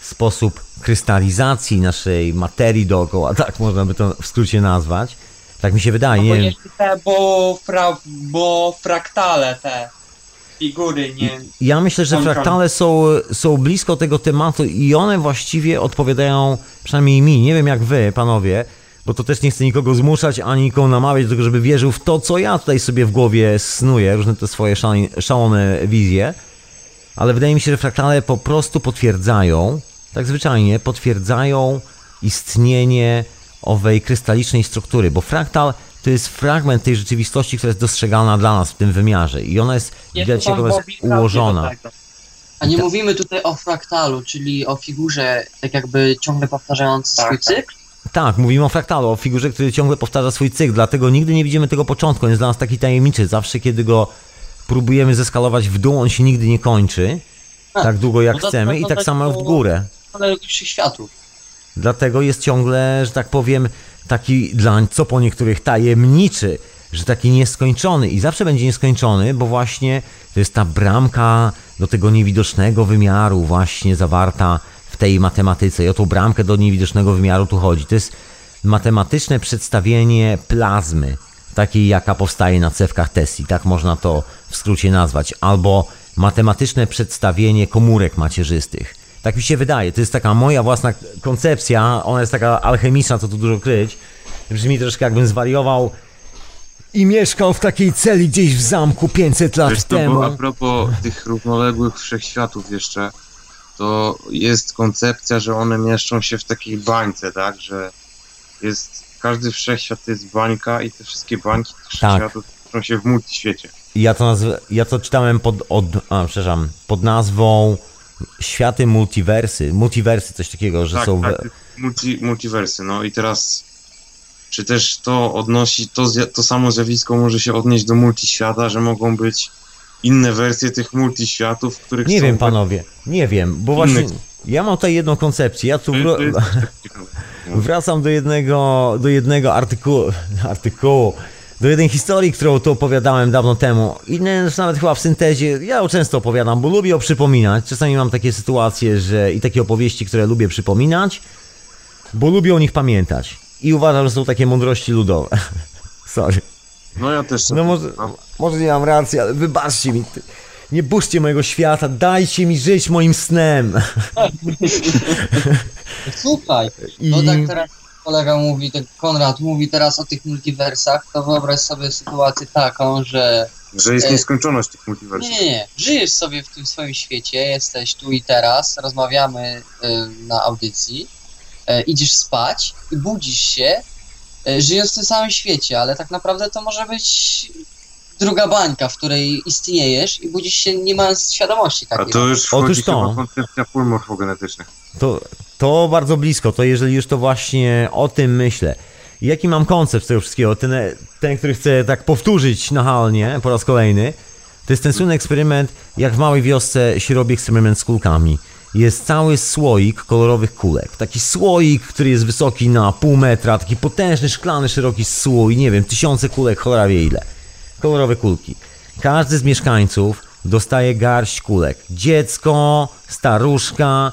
sposób 0.00 0.60
krystalizacji 0.80 1.80
naszej 1.80 2.34
materii 2.34 2.86
dookoła, 2.86 3.34
tak 3.34 3.60
można 3.60 3.84
by 3.84 3.94
to 3.94 4.16
w 4.22 4.26
skrócie 4.26 4.60
nazwać. 4.60 5.16
Tak 5.60 5.74
mi 5.74 5.80
się 5.80 5.92
wydaje, 5.92 6.22
No 6.22 6.28
bo 6.28 6.36
nie 6.36 6.54
te, 6.78 6.98
bo, 7.04 7.58
fra, 7.64 7.96
bo 8.06 8.76
fraktale 8.82 9.58
te 9.62 9.88
figury, 10.58 11.14
nie? 11.14 11.40
Ja 11.60 11.80
myślę, 11.80 12.04
że 12.04 12.22
fraktale 12.22 12.68
są, 12.68 13.04
są 13.32 13.56
blisko 13.56 13.96
tego 13.96 14.18
tematu 14.18 14.64
i 14.64 14.94
one 14.94 15.18
właściwie 15.18 15.80
odpowiadają, 15.80 16.58
przynajmniej 16.84 17.22
mi, 17.22 17.40
nie 17.40 17.54
wiem 17.54 17.66
jak 17.66 17.84
wy, 17.84 18.12
panowie, 18.14 18.64
bo 19.06 19.14
to 19.14 19.24
też 19.24 19.42
nie 19.42 19.50
chcę 19.50 19.64
nikogo 19.64 19.94
zmuszać, 19.94 20.40
ani 20.40 20.62
nikogo 20.62 20.88
namawiać 20.88 21.24
do 21.24 21.30
tego, 21.30 21.42
żeby 21.42 21.60
wierzył 21.60 21.92
w 21.92 22.00
to, 22.00 22.20
co 22.20 22.38
ja 22.38 22.58
tutaj 22.58 22.80
sobie 22.80 23.06
w 23.06 23.10
głowie 23.10 23.58
snuję, 23.58 24.16
różne 24.16 24.36
te 24.36 24.48
swoje 24.48 24.76
szalone, 25.20 25.78
wizje, 25.86 26.34
ale 27.16 27.34
wydaje 27.34 27.54
mi 27.54 27.60
się, 27.60 27.70
że 27.70 27.76
fraktale 27.76 28.22
po 28.22 28.36
prostu 28.36 28.80
potwierdzają, 28.80 29.80
tak 30.14 30.26
zwyczajnie, 30.26 30.78
potwierdzają 30.78 31.80
istnienie 32.22 33.24
owej 33.62 34.00
krystalicznej 34.00 34.64
struktury, 34.64 35.10
bo 35.10 35.20
fraktal 35.20 35.74
to 36.02 36.10
jest 36.10 36.28
fragment 36.28 36.82
tej 36.82 36.96
rzeczywistości, 36.96 37.58
która 37.58 37.68
jest 37.68 37.80
dostrzegalna 37.80 38.38
dla 38.38 38.58
nas 38.58 38.70
w 38.70 38.74
tym 38.74 38.92
wymiarze 38.92 39.42
i 39.42 39.60
ona 39.60 39.74
jest, 39.74 39.92
Jest 40.14 40.28
widać 40.28 40.46
jak 40.46 40.58
ona 40.58 40.68
jest 40.68 40.88
ułożona. 41.00 41.70
A 42.60 42.66
nie 42.66 42.78
mówimy 42.78 43.14
tutaj 43.14 43.42
o 43.42 43.54
fraktalu, 43.54 44.22
czyli 44.22 44.66
o 44.66 44.76
figurze 44.76 45.46
tak 45.60 45.74
jakby 45.74 46.16
ciągle 46.20 46.48
powtarzający 46.48 47.16
swój 47.16 47.38
cykl? 47.38 47.74
Tak, 48.12 48.38
mówimy 48.38 48.64
o 48.64 48.68
fraktalu, 48.68 49.08
o 49.08 49.16
figurze, 49.16 49.50
który 49.50 49.72
ciągle 49.72 49.96
powtarza 49.96 50.30
swój 50.30 50.50
cykl, 50.50 50.72
dlatego 50.72 51.10
nigdy 51.10 51.34
nie 51.34 51.44
widzimy 51.44 51.68
tego 51.68 51.84
początku, 51.84 52.26
on 52.26 52.30
jest 52.30 52.40
dla 52.40 52.48
nas 52.48 52.56
taki 52.56 52.78
tajemniczy. 52.78 53.26
Zawsze, 53.26 53.60
kiedy 53.60 53.84
go 53.84 54.08
próbujemy 54.66 55.14
zeskalować 55.14 55.68
w 55.68 55.78
dół, 55.78 56.00
on 56.00 56.08
się 56.08 56.22
nigdy 56.22 56.46
nie 56.46 56.58
kończy, 56.58 57.20
A, 57.74 57.82
tak 57.82 57.98
długo 57.98 58.22
jak 58.22 58.42
no 58.42 58.48
chcemy 58.48 58.78
i 58.78 58.82
tak 58.82 58.96
tak 58.96 59.02
samo 59.02 59.32
w 59.32 59.42
górę. 59.42 59.84
Ale 60.12 60.36
światów. 60.42 61.10
Dlatego 61.76 62.22
jest 62.22 62.40
ciągle, 62.40 63.02
że 63.06 63.12
tak 63.12 63.28
powiem, 63.28 63.68
taki 64.08 64.54
dla 64.54 64.86
co 64.90 65.04
po 65.04 65.20
niektórych 65.20 65.60
tajemniczy, 65.60 66.58
że 66.92 67.04
taki 67.04 67.30
nieskończony 67.30 68.08
i 68.08 68.20
zawsze 68.20 68.44
będzie 68.44 68.64
nieskończony, 68.64 69.34
bo 69.34 69.46
właśnie 69.46 70.02
to 70.34 70.40
jest 70.40 70.54
ta 70.54 70.64
bramka 70.64 71.52
do 71.80 71.86
tego 71.86 72.10
niewidocznego 72.10 72.84
wymiaru 72.84 73.42
właśnie 73.44 73.96
zawarta 73.96 74.60
w 74.96 74.98
tej 74.98 75.20
matematyce. 75.20 75.84
I 75.84 75.88
o 75.88 75.94
tą 75.94 76.06
bramkę 76.06 76.44
do 76.44 76.56
niewidocznego 76.56 77.12
wymiaru 77.12 77.46
tu 77.46 77.58
chodzi. 77.58 77.86
To 77.86 77.94
jest 77.94 78.12
matematyczne 78.64 79.40
przedstawienie 79.40 80.38
plazmy, 80.48 81.16
takiej 81.54 81.88
jaka 81.88 82.14
powstaje 82.14 82.60
na 82.60 82.70
cewkach 82.70 83.08
Tesli, 83.08 83.46
tak 83.46 83.64
można 83.64 83.96
to 83.96 84.22
w 84.48 84.56
skrócie 84.56 84.90
nazwać, 84.90 85.34
albo 85.40 85.88
matematyczne 86.16 86.86
przedstawienie 86.86 87.66
komórek 87.66 88.16
macierzystych. 88.16 88.94
Tak 89.22 89.36
mi 89.36 89.42
się 89.42 89.56
wydaje, 89.56 89.92
to 89.92 90.00
jest 90.00 90.12
taka 90.12 90.34
moja 90.34 90.62
własna 90.62 90.92
koncepcja, 91.20 92.02
ona 92.04 92.20
jest 92.20 92.32
taka 92.32 92.60
alchemiczna, 92.60 93.18
co 93.18 93.28
tu 93.28 93.36
dużo 93.36 93.60
kryć. 93.60 93.98
Brzmi 94.50 94.78
troszkę 94.78 95.04
jakbym 95.04 95.26
zwariował 95.26 95.90
i 96.94 97.06
mieszkał 97.06 97.52
w 97.52 97.60
takiej 97.60 97.92
celi 97.92 98.28
gdzieś 98.28 98.56
w 98.56 98.60
zamku 98.62 99.08
500 99.08 99.56
lat 99.56 99.70
Wiesz 99.70 99.82
co, 99.82 99.88
temu. 99.88 100.14
bo 100.14 100.26
a 100.26 100.30
propos 100.30 100.90
tych 101.02 101.26
równoległych 101.26 101.98
wszechświatów 101.98 102.70
jeszcze, 102.70 103.10
to 103.78 104.18
jest 104.30 104.72
koncepcja, 104.72 105.40
że 105.40 105.54
one 105.56 105.78
mieszczą 105.78 106.22
się 106.22 106.38
w 106.38 106.44
takiej 106.44 106.78
bańce, 106.78 107.32
tak, 107.32 107.60
że 107.60 107.90
jest, 108.62 109.04
każdy 109.20 109.50
wszechświat 109.52 110.04
to 110.04 110.10
jest 110.10 110.26
bańka 110.26 110.82
i 110.82 110.90
te 110.92 111.04
wszystkie 111.04 111.38
bańki 111.38 111.72
wszechświatów 111.88 112.44
mieszczą 112.64 112.82
się 112.82 112.98
w 112.98 113.04
multiświecie. 113.04 113.68
Ja 113.94 114.14
to, 114.14 114.24
nazw- 114.34 114.58
ja 114.70 114.84
to 114.84 114.98
czytałem 114.98 115.40
pod, 115.40 115.54
od, 115.68 115.84
a, 116.08 116.24
przepraszam, 116.26 116.68
pod 116.86 117.02
nazwą 117.02 117.76
Światy 118.40 118.86
Multiversy. 118.86 119.72
Multiversy, 119.72 120.34
coś 120.34 120.48
takiego, 120.48 120.86
że 120.86 120.96
tak, 120.96 121.06
są. 121.06 121.22
tak, 121.22 121.48
multi, 121.78 122.18
multiwersy, 122.22 122.82
no 122.84 123.02
i 123.02 123.12
teraz 123.12 123.64
czy 124.50 124.64
też 124.64 124.98
to 124.98 125.34
odnosi, 125.34 125.88
to, 125.88 126.02
zja- 126.04 126.26
to 126.26 126.42
samo 126.42 126.72
zjawisko 126.72 127.16
może 127.16 127.40
się 127.40 127.54
odnieść 127.54 127.84
do 127.84 127.94
multiświata, 127.94 128.68
że 128.68 128.80
mogą 128.80 129.16
być 129.16 129.50
inne 130.06 130.32
wersje 130.32 130.70
tych 130.70 130.92
multiświatów, 130.92 131.78
których 131.78 132.06
Nie 132.06 132.20
wiem, 132.22 132.38
panowie, 132.38 132.84
nie 133.06 133.28
wiem, 133.28 133.56
bo 133.58 133.74
właśnie 133.74 134.00
Innych. 134.00 134.18
ja 134.44 134.62
mam 134.62 134.76
tutaj 134.76 134.94
jedną 134.94 135.16
koncepcję. 135.16 135.68
Ja 135.68 135.78
tu 135.78 135.92
tak 136.34 136.44
wracam 137.64 138.02
do 138.02 138.08
jednego, 138.08 138.96
do 139.00 139.08
jednego 139.08 139.54
artykułu, 139.54 140.04
artykułu, 140.50 141.12
do 141.60 141.68
jednej 141.68 141.88
historii, 141.88 142.32
którą 142.32 142.60
tu 142.60 142.72
opowiadałem 142.72 143.30
dawno 143.30 143.54
temu. 143.54 143.94
I 144.06 144.20
nawet 144.58 144.78
chyba 144.78 144.94
w 144.94 145.00
syntezie, 145.00 145.46
ja 145.46 145.76
ją 145.76 145.88
często 145.88 146.18
opowiadam, 146.18 146.60
bo 146.60 146.68
lubię 146.68 146.90
ją 146.90 146.98
przypominać. 146.98 147.64
Czasami 147.64 147.96
mam 147.96 148.10
takie 148.10 148.32
sytuacje, 148.32 149.00
że 149.00 149.32
i 149.32 149.40
takie 149.40 149.62
opowieści, 149.62 150.06
które 150.06 150.26
lubię 150.26 150.48
przypominać, 150.48 151.22
bo 152.14 152.30
lubię 152.30 152.54
o 152.54 152.58
nich 152.58 152.72
pamiętać. 152.72 153.36
I 153.62 153.74
uważam, 153.74 154.08
że 154.08 154.10
są 154.10 154.24
takie 154.24 154.46
mądrości 154.46 154.92
ludowe. 154.92 155.28
Sorry. 156.06 156.40
No 156.98 157.12
ja 157.12 157.22
też. 157.24 157.50
No 157.50 157.64
może, 157.64 157.92
może 158.38 158.58
nie 158.58 158.68
mam 158.68 158.84
racji, 158.84 159.18
ale 159.20 159.34
wybaczcie 159.34 159.92
mi. 159.92 160.04
ty- 160.04 160.22
Nie 160.72 160.82
burzcie 160.82 161.20
mojego 161.20 161.42
świata, 161.42 161.88
dajcie 161.88 162.46
mi 162.46 162.58
żyć 162.58 162.88
moim 162.90 163.14
snem. 163.14 163.72
Słuchaj, 166.16 166.70
I- 167.00 167.10
no 167.10 167.22
tak 167.22 167.38
teraz 167.46 167.70
kolega 168.04 168.36
mówi, 168.36 168.70
tak 168.72 168.82
Konrad 168.98 169.40
mówi 169.40 169.68
teraz 169.68 169.98
o 169.98 170.04
tych 170.04 170.24
multiversach, 170.24 171.06
to 171.12 171.22
wyobraź 171.22 171.60
sobie 171.60 171.92
sytuację 171.92 172.46
taką, 172.52 173.04
że 173.04 173.48
Że 173.74 173.94
jest 173.94 174.06
e, 174.06 174.10
nieskończoność 174.12 174.68
tych 174.68 174.86
multiversów. 174.86 175.30
Nie, 175.30 175.40
nie, 175.40 175.50
nie. 175.50 175.68
Żyjesz 175.76 176.12
sobie 176.12 176.42
w 176.42 176.48
tym 176.48 176.66
swoim 176.66 176.94
świecie, 176.94 177.38
jesteś 177.38 177.94
tu 177.94 178.12
i 178.12 178.22
teraz, 178.22 178.78
rozmawiamy 178.82 179.62
y, 179.84 179.88
na 180.26 180.42
audycji, 180.42 181.08
y, 181.70 181.82
idziesz 181.82 182.12
spać 182.12 182.74
i 182.92 182.96
budzisz 182.96 183.40
się, 183.40 183.82
żyjąc 184.58 184.92
w 184.92 184.94
tym 184.94 185.04
samym 185.04 185.30
świecie, 185.30 185.80
ale 185.80 185.96
tak 185.96 186.10
naprawdę 186.10 186.50
to 186.50 186.62
może 186.62 186.86
być 186.86 187.52
druga 188.18 188.48
bańka, 188.48 188.88
w 188.88 188.96
której 188.96 189.42
istniejesz 189.46 190.22
i 190.22 190.28
budzisz 190.28 190.54
się 190.54 190.78
nie 190.78 190.94
mając 190.94 191.32
świadomości 191.32 191.86
A 191.90 191.96
takiej. 191.96 192.12
to 192.12 192.18
już 192.26 192.38
Otóż 192.38 192.46
wchodzi 192.48 192.82
to. 192.82 193.02
chyba 193.02 193.14
koncepcja 193.14 193.64
pól 193.64 193.84
morfogenetycznych. 193.84 194.68
To, 194.98 195.20
to 195.58 195.88
bardzo 195.90 196.16
blisko, 196.16 196.52
to 196.52 196.62
jeżeli 196.62 196.94
już 196.94 197.06
to 197.06 197.18
właśnie 197.18 197.88
o 197.92 198.08
tym 198.08 198.36
myślę. 198.36 198.74
Jaki 199.22 199.48
mam 199.48 199.66
koncept 199.66 200.08
tego 200.08 200.20
wszystkiego? 200.20 200.56
Ten, 200.56 200.72
ten, 201.20 201.38
który 201.38 201.54
chcę 201.54 201.84
tak 201.84 202.04
powtórzyć 202.04 202.70
nachalnie 202.70 203.40
po 203.42 203.50
raz 203.50 203.64
kolejny, 203.64 204.12
to 204.66 204.72
jest 204.72 204.82
ten 204.82 204.92
słynny 204.92 205.14
eksperyment, 205.14 205.72
jak 205.96 206.14
w 206.14 206.18
małej 206.18 206.42
wiosce 206.42 207.00
się 207.00 207.14
robi 207.14 207.34
eksperyment 207.34 207.78
z 207.78 207.84
kulkami. 207.84 208.38
Jest 208.74 209.06
cały 209.06 209.36
słoik 209.36 210.02
kolorowych 210.02 210.54
kulek. 210.54 210.96
Taki 210.96 211.20
słoik, 211.20 211.82
który 211.82 212.10
jest 212.10 212.26
wysoki 212.26 212.68
na 212.68 212.92
pół 212.92 213.16
metra, 213.16 213.58
taki 213.58 213.76
potężny, 213.76 214.28
szklany, 214.28 214.68
szeroki 214.68 215.04
słój, 215.04 215.56
nie 215.56 215.70
wiem, 215.70 215.84
tysiące 215.84 216.28
kulek, 216.28 216.58
cholera 216.60 216.88
wie 216.88 217.04
ile. 217.04 217.20
Kolorowe 217.80 218.16
kulki. 218.16 218.54
Każdy 219.00 219.38
z 219.38 219.42
mieszkańców 219.42 220.22
dostaje 220.44 220.94
garść 220.94 221.40
kulek. 221.40 221.78
Dziecko, 221.90 222.88
staruszka, 223.08 224.12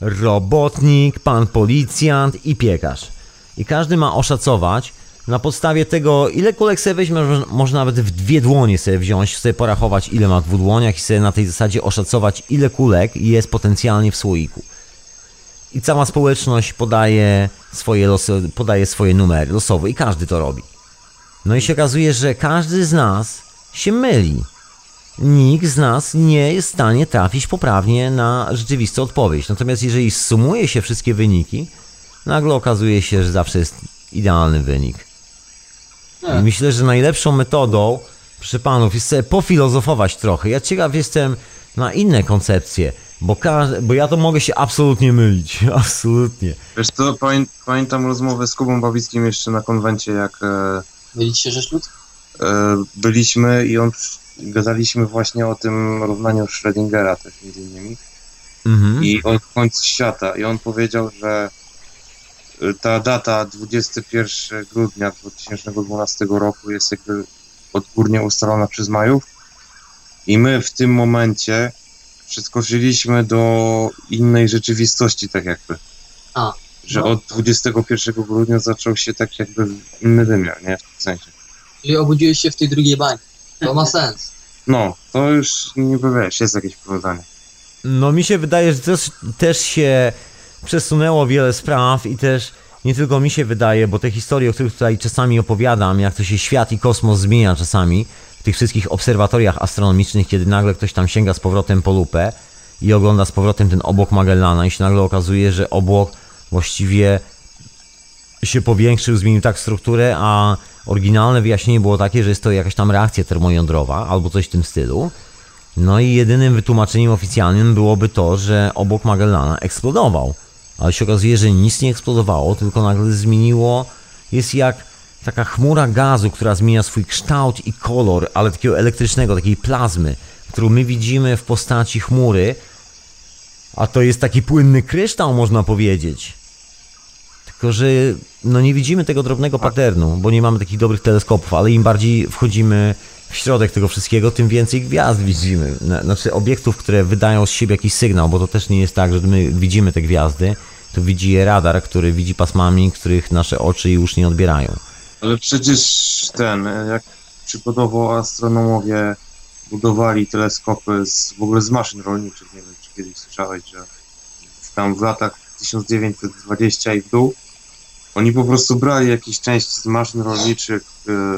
robotnik, 0.00 1.18
pan 1.18 1.46
policjant 1.46 2.46
i 2.46 2.56
piekarz. 2.56 3.08
I 3.56 3.64
każdy 3.64 3.96
ma 3.96 4.14
oszacować 4.14 4.92
na 5.30 5.38
podstawie 5.38 5.86
tego, 5.86 6.28
ile 6.28 6.52
kulek 6.52 6.80
sobie 6.80 6.94
weźmie, 6.94 7.14
może- 7.20 7.44
może 7.50 7.74
nawet 7.74 8.00
w 8.00 8.10
dwie 8.10 8.40
dłonie 8.40 8.78
sobie 8.78 8.98
wziąć, 8.98 9.36
sobie 9.36 9.54
porachować, 9.54 10.08
ile 10.08 10.28
ma 10.28 10.40
w 10.40 10.56
dłoniach 10.58 10.96
i 10.96 11.00
sobie 11.00 11.20
na 11.20 11.32
tej 11.32 11.46
zasadzie 11.46 11.82
oszacować, 11.82 12.42
ile 12.50 12.70
kulek 12.70 13.16
jest 13.16 13.50
potencjalnie 13.50 14.12
w 14.12 14.16
słoiku. 14.16 14.62
I 15.74 15.80
cała 15.80 16.06
społeczność 16.06 16.72
podaje 16.72 17.48
swoje, 17.72 18.06
losy, 18.06 18.50
podaje 18.54 18.86
swoje 18.86 19.14
numery 19.14 19.52
losowe 19.52 19.90
i 19.90 19.94
każdy 19.94 20.26
to 20.26 20.38
robi. 20.38 20.62
No 21.46 21.56
i 21.56 21.60
się 21.60 21.72
okazuje, 21.72 22.12
że 22.12 22.34
każdy 22.34 22.84
z 22.86 22.92
nas 22.92 23.42
się 23.72 23.92
myli. 23.92 24.44
Nikt 25.18 25.66
z 25.66 25.76
nas 25.76 26.14
nie 26.14 26.52
jest 26.52 26.68
w 26.68 26.72
stanie 26.72 27.06
trafić 27.06 27.46
poprawnie 27.46 28.10
na 28.10 28.48
rzeczywistą 28.52 29.02
odpowiedź. 29.02 29.48
Natomiast 29.48 29.82
jeżeli 29.82 30.10
sumuje 30.10 30.68
się 30.68 30.82
wszystkie 30.82 31.14
wyniki, 31.14 31.66
nagle 32.26 32.54
okazuje 32.54 33.02
się, 33.02 33.24
że 33.24 33.32
zawsze 33.32 33.58
jest 33.58 33.74
idealny 34.12 34.62
wynik. 34.62 35.09
I 36.22 36.42
myślę, 36.42 36.72
że 36.72 36.84
najlepszą 36.84 37.32
metodą, 37.32 37.98
proszę 38.38 38.58
panów, 38.58 38.94
jest 38.94 39.08
sobie 39.08 39.22
pofilozofować 39.22 40.16
trochę. 40.16 40.48
Ja 40.48 40.60
ciekaw 40.60 40.94
jestem 40.94 41.36
na 41.76 41.92
inne 41.92 42.22
koncepcje, 42.22 42.92
bo, 43.20 43.36
każ- 43.36 43.80
bo 43.82 43.94
ja 43.94 44.08
to 44.08 44.16
mogę 44.16 44.40
się 44.40 44.54
absolutnie 44.54 45.12
mylić. 45.12 45.58
Absolutnie. 45.74 46.54
Wiesz 46.76 46.86
co, 46.94 47.14
pamię 47.14 47.44
pamiętam 47.66 48.06
rozmowę 48.06 48.46
z 48.46 48.54
Kubą 48.54 48.80
Bawickim 48.80 49.26
jeszcze 49.26 49.50
na 49.50 49.60
konwencie, 49.62 50.12
jak 50.12 50.32
e, 50.42 50.82
Mylicie 51.14 51.50
rzecz 51.50 51.72
ludzka? 51.72 51.92
e, 52.40 52.46
byliśmy 52.96 53.66
i 53.66 53.78
on 53.78 53.90
gadaliśmy 54.38 55.06
właśnie 55.06 55.46
o 55.46 55.54
tym 55.54 56.02
równaniu 56.02 56.44
Schrödingera 56.44 57.16
też 57.16 57.34
między 57.44 57.60
innymi 57.60 57.96
Mhm. 58.66 59.04
i 59.04 59.22
o 59.22 59.40
końcu 59.54 59.82
świata 59.84 60.36
i 60.36 60.44
on 60.44 60.58
powiedział, 60.58 61.10
że 61.20 61.28
e, 61.28 61.50
ta 62.80 63.00
data 63.00 63.44
21 63.44 64.66
grudnia 64.72 65.10
2012 65.10 66.26
roku 66.30 66.70
jest 66.70 66.90
jakby 66.90 67.24
odgórnie 67.72 68.22
ustalona 68.22 68.66
przez 68.66 68.88
Majów 68.88 69.24
i 70.26 70.38
my 70.38 70.62
w 70.62 70.70
tym 70.70 70.94
momencie 70.94 71.72
przeskoczyliśmy 72.28 73.24
do 73.24 73.90
innej 74.10 74.48
rzeczywistości 74.48 75.28
tak 75.28 75.44
jakby. 75.44 75.78
A, 76.34 76.52
Że 76.84 77.00
no. 77.00 77.06
od 77.06 77.24
21 77.28 78.14
grudnia 78.14 78.58
zaczął 78.58 78.96
się 78.96 79.14
tak 79.14 79.38
jakby 79.38 79.66
inny 80.02 80.24
wymiar, 80.24 80.62
nie? 80.62 80.78
W 80.78 80.82
tym 80.82 80.90
sensie. 80.98 81.30
Czyli 81.82 81.96
obudziłeś 81.96 82.38
się 82.38 82.50
w 82.50 82.56
tej 82.56 82.68
drugiej 82.68 82.96
bańce. 82.96 83.24
To 83.60 83.74
ma 83.74 83.86
sens. 83.86 84.32
No, 84.66 84.96
to 85.12 85.30
już 85.30 85.70
niby 85.76 86.20
wiesz, 86.20 86.40
jest 86.40 86.54
jakieś 86.54 86.76
powiązanie. 86.76 87.22
No 87.84 88.12
mi 88.12 88.24
się 88.24 88.38
wydaje, 88.38 88.72
że 88.74 88.80
też, 88.80 89.10
też 89.38 89.60
się 89.60 90.12
przesunęło 90.64 91.26
wiele 91.26 91.52
spraw 91.52 92.06
i 92.06 92.16
też 92.16 92.52
nie 92.84 92.94
tylko 92.94 93.20
mi 93.20 93.30
się 93.30 93.44
wydaje, 93.44 93.88
bo 93.88 93.98
te 93.98 94.10
historie, 94.10 94.50
o 94.50 94.52
których 94.52 94.72
tutaj 94.72 94.98
czasami 94.98 95.38
opowiadam, 95.38 96.00
jak 96.00 96.14
to 96.14 96.24
się 96.24 96.38
świat 96.38 96.72
i 96.72 96.78
kosmos 96.78 97.18
zmienia 97.18 97.56
czasami 97.56 98.06
w 98.40 98.42
tych 98.42 98.56
wszystkich 98.56 98.92
obserwatoriach 98.92 99.62
astronomicznych, 99.62 100.28
kiedy 100.28 100.46
nagle 100.46 100.74
ktoś 100.74 100.92
tam 100.92 101.08
sięga 101.08 101.34
z 101.34 101.40
powrotem 101.40 101.82
po 101.82 101.92
lupę 101.92 102.32
i 102.82 102.92
ogląda 102.92 103.24
z 103.24 103.32
powrotem 103.32 103.70
ten 103.70 103.80
obłok 103.84 104.12
Magellana 104.12 104.66
i 104.66 104.70
się 104.70 104.84
nagle 104.84 105.02
okazuje, 105.02 105.52
że 105.52 105.70
obłok 105.70 106.12
właściwie 106.50 107.20
się 108.44 108.62
powiększył, 108.62 109.16
zmienił 109.16 109.40
tak 109.40 109.58
strukturę, 109.58 110.16
a 110.18 110.56
oryginalne 110.86 111.42
wyjaśnienie 111.42 111.80
było 111.80 111.98
takie, 111.98 112.22
że 112.22 112.28
jest 112.28 112.42
to 112.42 112.50
jakaś 112.50 112.74
tam 112.74 112.90
reakcja 112.90 113.24
termojądrowa 113.24 114.06
albo 114.06 114.30
coś 114.30 114.46
w 114.46 114.50
tym 114.50 114.64
stylu. 114.64 115.10
No 115.76 116.00
i 116.00 116.12
jedynym 116.12 116.54
wytłumaczeniem 116.54 117.12
oficjalnym 117.12 117.74
byłoby 117.74 118.08
to, 118.08 118.36
że 118.36 118.70
obok 118.74 119.04
Magellana 119.04 119.58
eksplodował. 119.58 120.34
Ale 120.80 120.92
się 120.92 121.04
okazuje, 121.04 121.36
że 121.36 121.50
nic 121.50 121.80
nie 121.80 121.90
eksplodowało, 121.90 122.54
tylko 122.54 122.82
nagle 122.82 123.12
zmieniło. 123.12 123.86
Jest 124.32 124.54
jak 124.54 124.84
taka 125.24 125.44
chmura 125.44 125.88
gazu, 125.88 126.30
która 126.30 126.54
zmienia 126.54 126.82
swój 126.82 127.04
kształt 127.04 127.66
i 127.66 127.72
kolor, 127.72 128.30
ale 128.34 128.50
takiego 128.50 128.78
elektrycznego, 128.78 129.34
takiej 129.34 129.56
plazmy, 129.56 130.16
którą 130.52 130.68
my 130.68 130.84
widzimy 130.84 131.36
w 131.36 131.42
postaci 131.42 132.00
chmury. 132.00 132.54
A 133.76 133.86
to 133.86 134.02
jest 134.02 134.20
taki 134.20 134.42
płynny 134.42 134.82
kryształ, 134.82 135.34
można 135.34 135.62
powiedzieć. 135.62 136.32
Tylko, 137.46 137.72
że 137.72 137.86
no 138.44 138.60
nie 138.60 138.74
widzimy 138.74 139.04
tego 139.04 139.22
drobnego 139.22 139.58
paternu, 139.58 140.16
bo 140.16 140.30
nie 140.30 140.42
mamy 140.42 140.58
takich 140.58 140.78
dobrych 140.78 141.00
teleskopów, 141.00 141.54
ale 141.54 141.70
im 141.70 141.82
bardziej 141.82 142.26
wchodzimy 142.26 142.94
w 143.30 143.36
środek 143.36 143.72
tego 143.72 143.88
wszystkiego, 143.88 144.30
tym 144.30 144.48
więcej 144.48 144.82
gwiazd 144.82 145.20
widzimy. 145.20 145.74
Na- 145.80 146.02
Znaczy 146.02 146.32
obiektów, 146.32 146.76
które 146.76 147.04
wydają 147.04 147.46
z 147.46 147.50
siebie 147.50 147.74
jakiś 147.74 147.94
sygnał, 147.94 148.28
bo 148.28 148.38
to 148.38 148.48
też 148.48 148.68
nie 148.68 148.80
jest 148.80 148.94
tak, 148.94 149.12
że 149.12 149.20
my 149.20 149.48
widzimy 149.52 149.92
te 149.92 150.02
gwiazdy, 150.02 150.56
to 150.92 151.02
widzi 151.02 151.30
je 151.30 151.44
radar, 151.44 151.82
który 151.82 152.12
widzi 152.12 152.34
pasmami, 152.34 152.92
których 152.92 153.30
nasze 153.30 153.58
oczy 153.58 153.90
już 153.90 154.16
nie 154.16 154.28
odbierają. 154.28 154.76
Ale 155.20 155.38
przecież 155.38 155.80
ten, 156.34 156.68
jak 156.88 157.02
przykładowo 157.46 158.18
astronomowie 158.18 159.16
budowali 159.70 160.26
teleskopy 160.26 161.06
z, 161.06 161.32
w 161.38 161.42
ogóle 161.42 161.60
z 161.62 161.70
maszyn 161.70 162.00
rolniczych, 162.00 162.54
nie 162.54 162.62
wiem 162.62 162.74
czy 162.82 162.90
kiedyś 162.96 163.16
słyszałeś, 163.16 163.62
że 163.72 163.84
tam 164.74 164.94
w 164.94 165.00
latach 165.02 165.34
1920 165.58 166.94
i 166.94 167.02
w 167.02 167.10
dół, 167.10 167.34
oni 168.14 168.32
po 168.32 168.44
prostu 168.44 168.76
brali 168.76 169.10
jakieś 169.10 169.40
części 169.40 169.80
z 169.80 169.86
maszyn 169.86 170.22
rolniczych, 170.22 170.82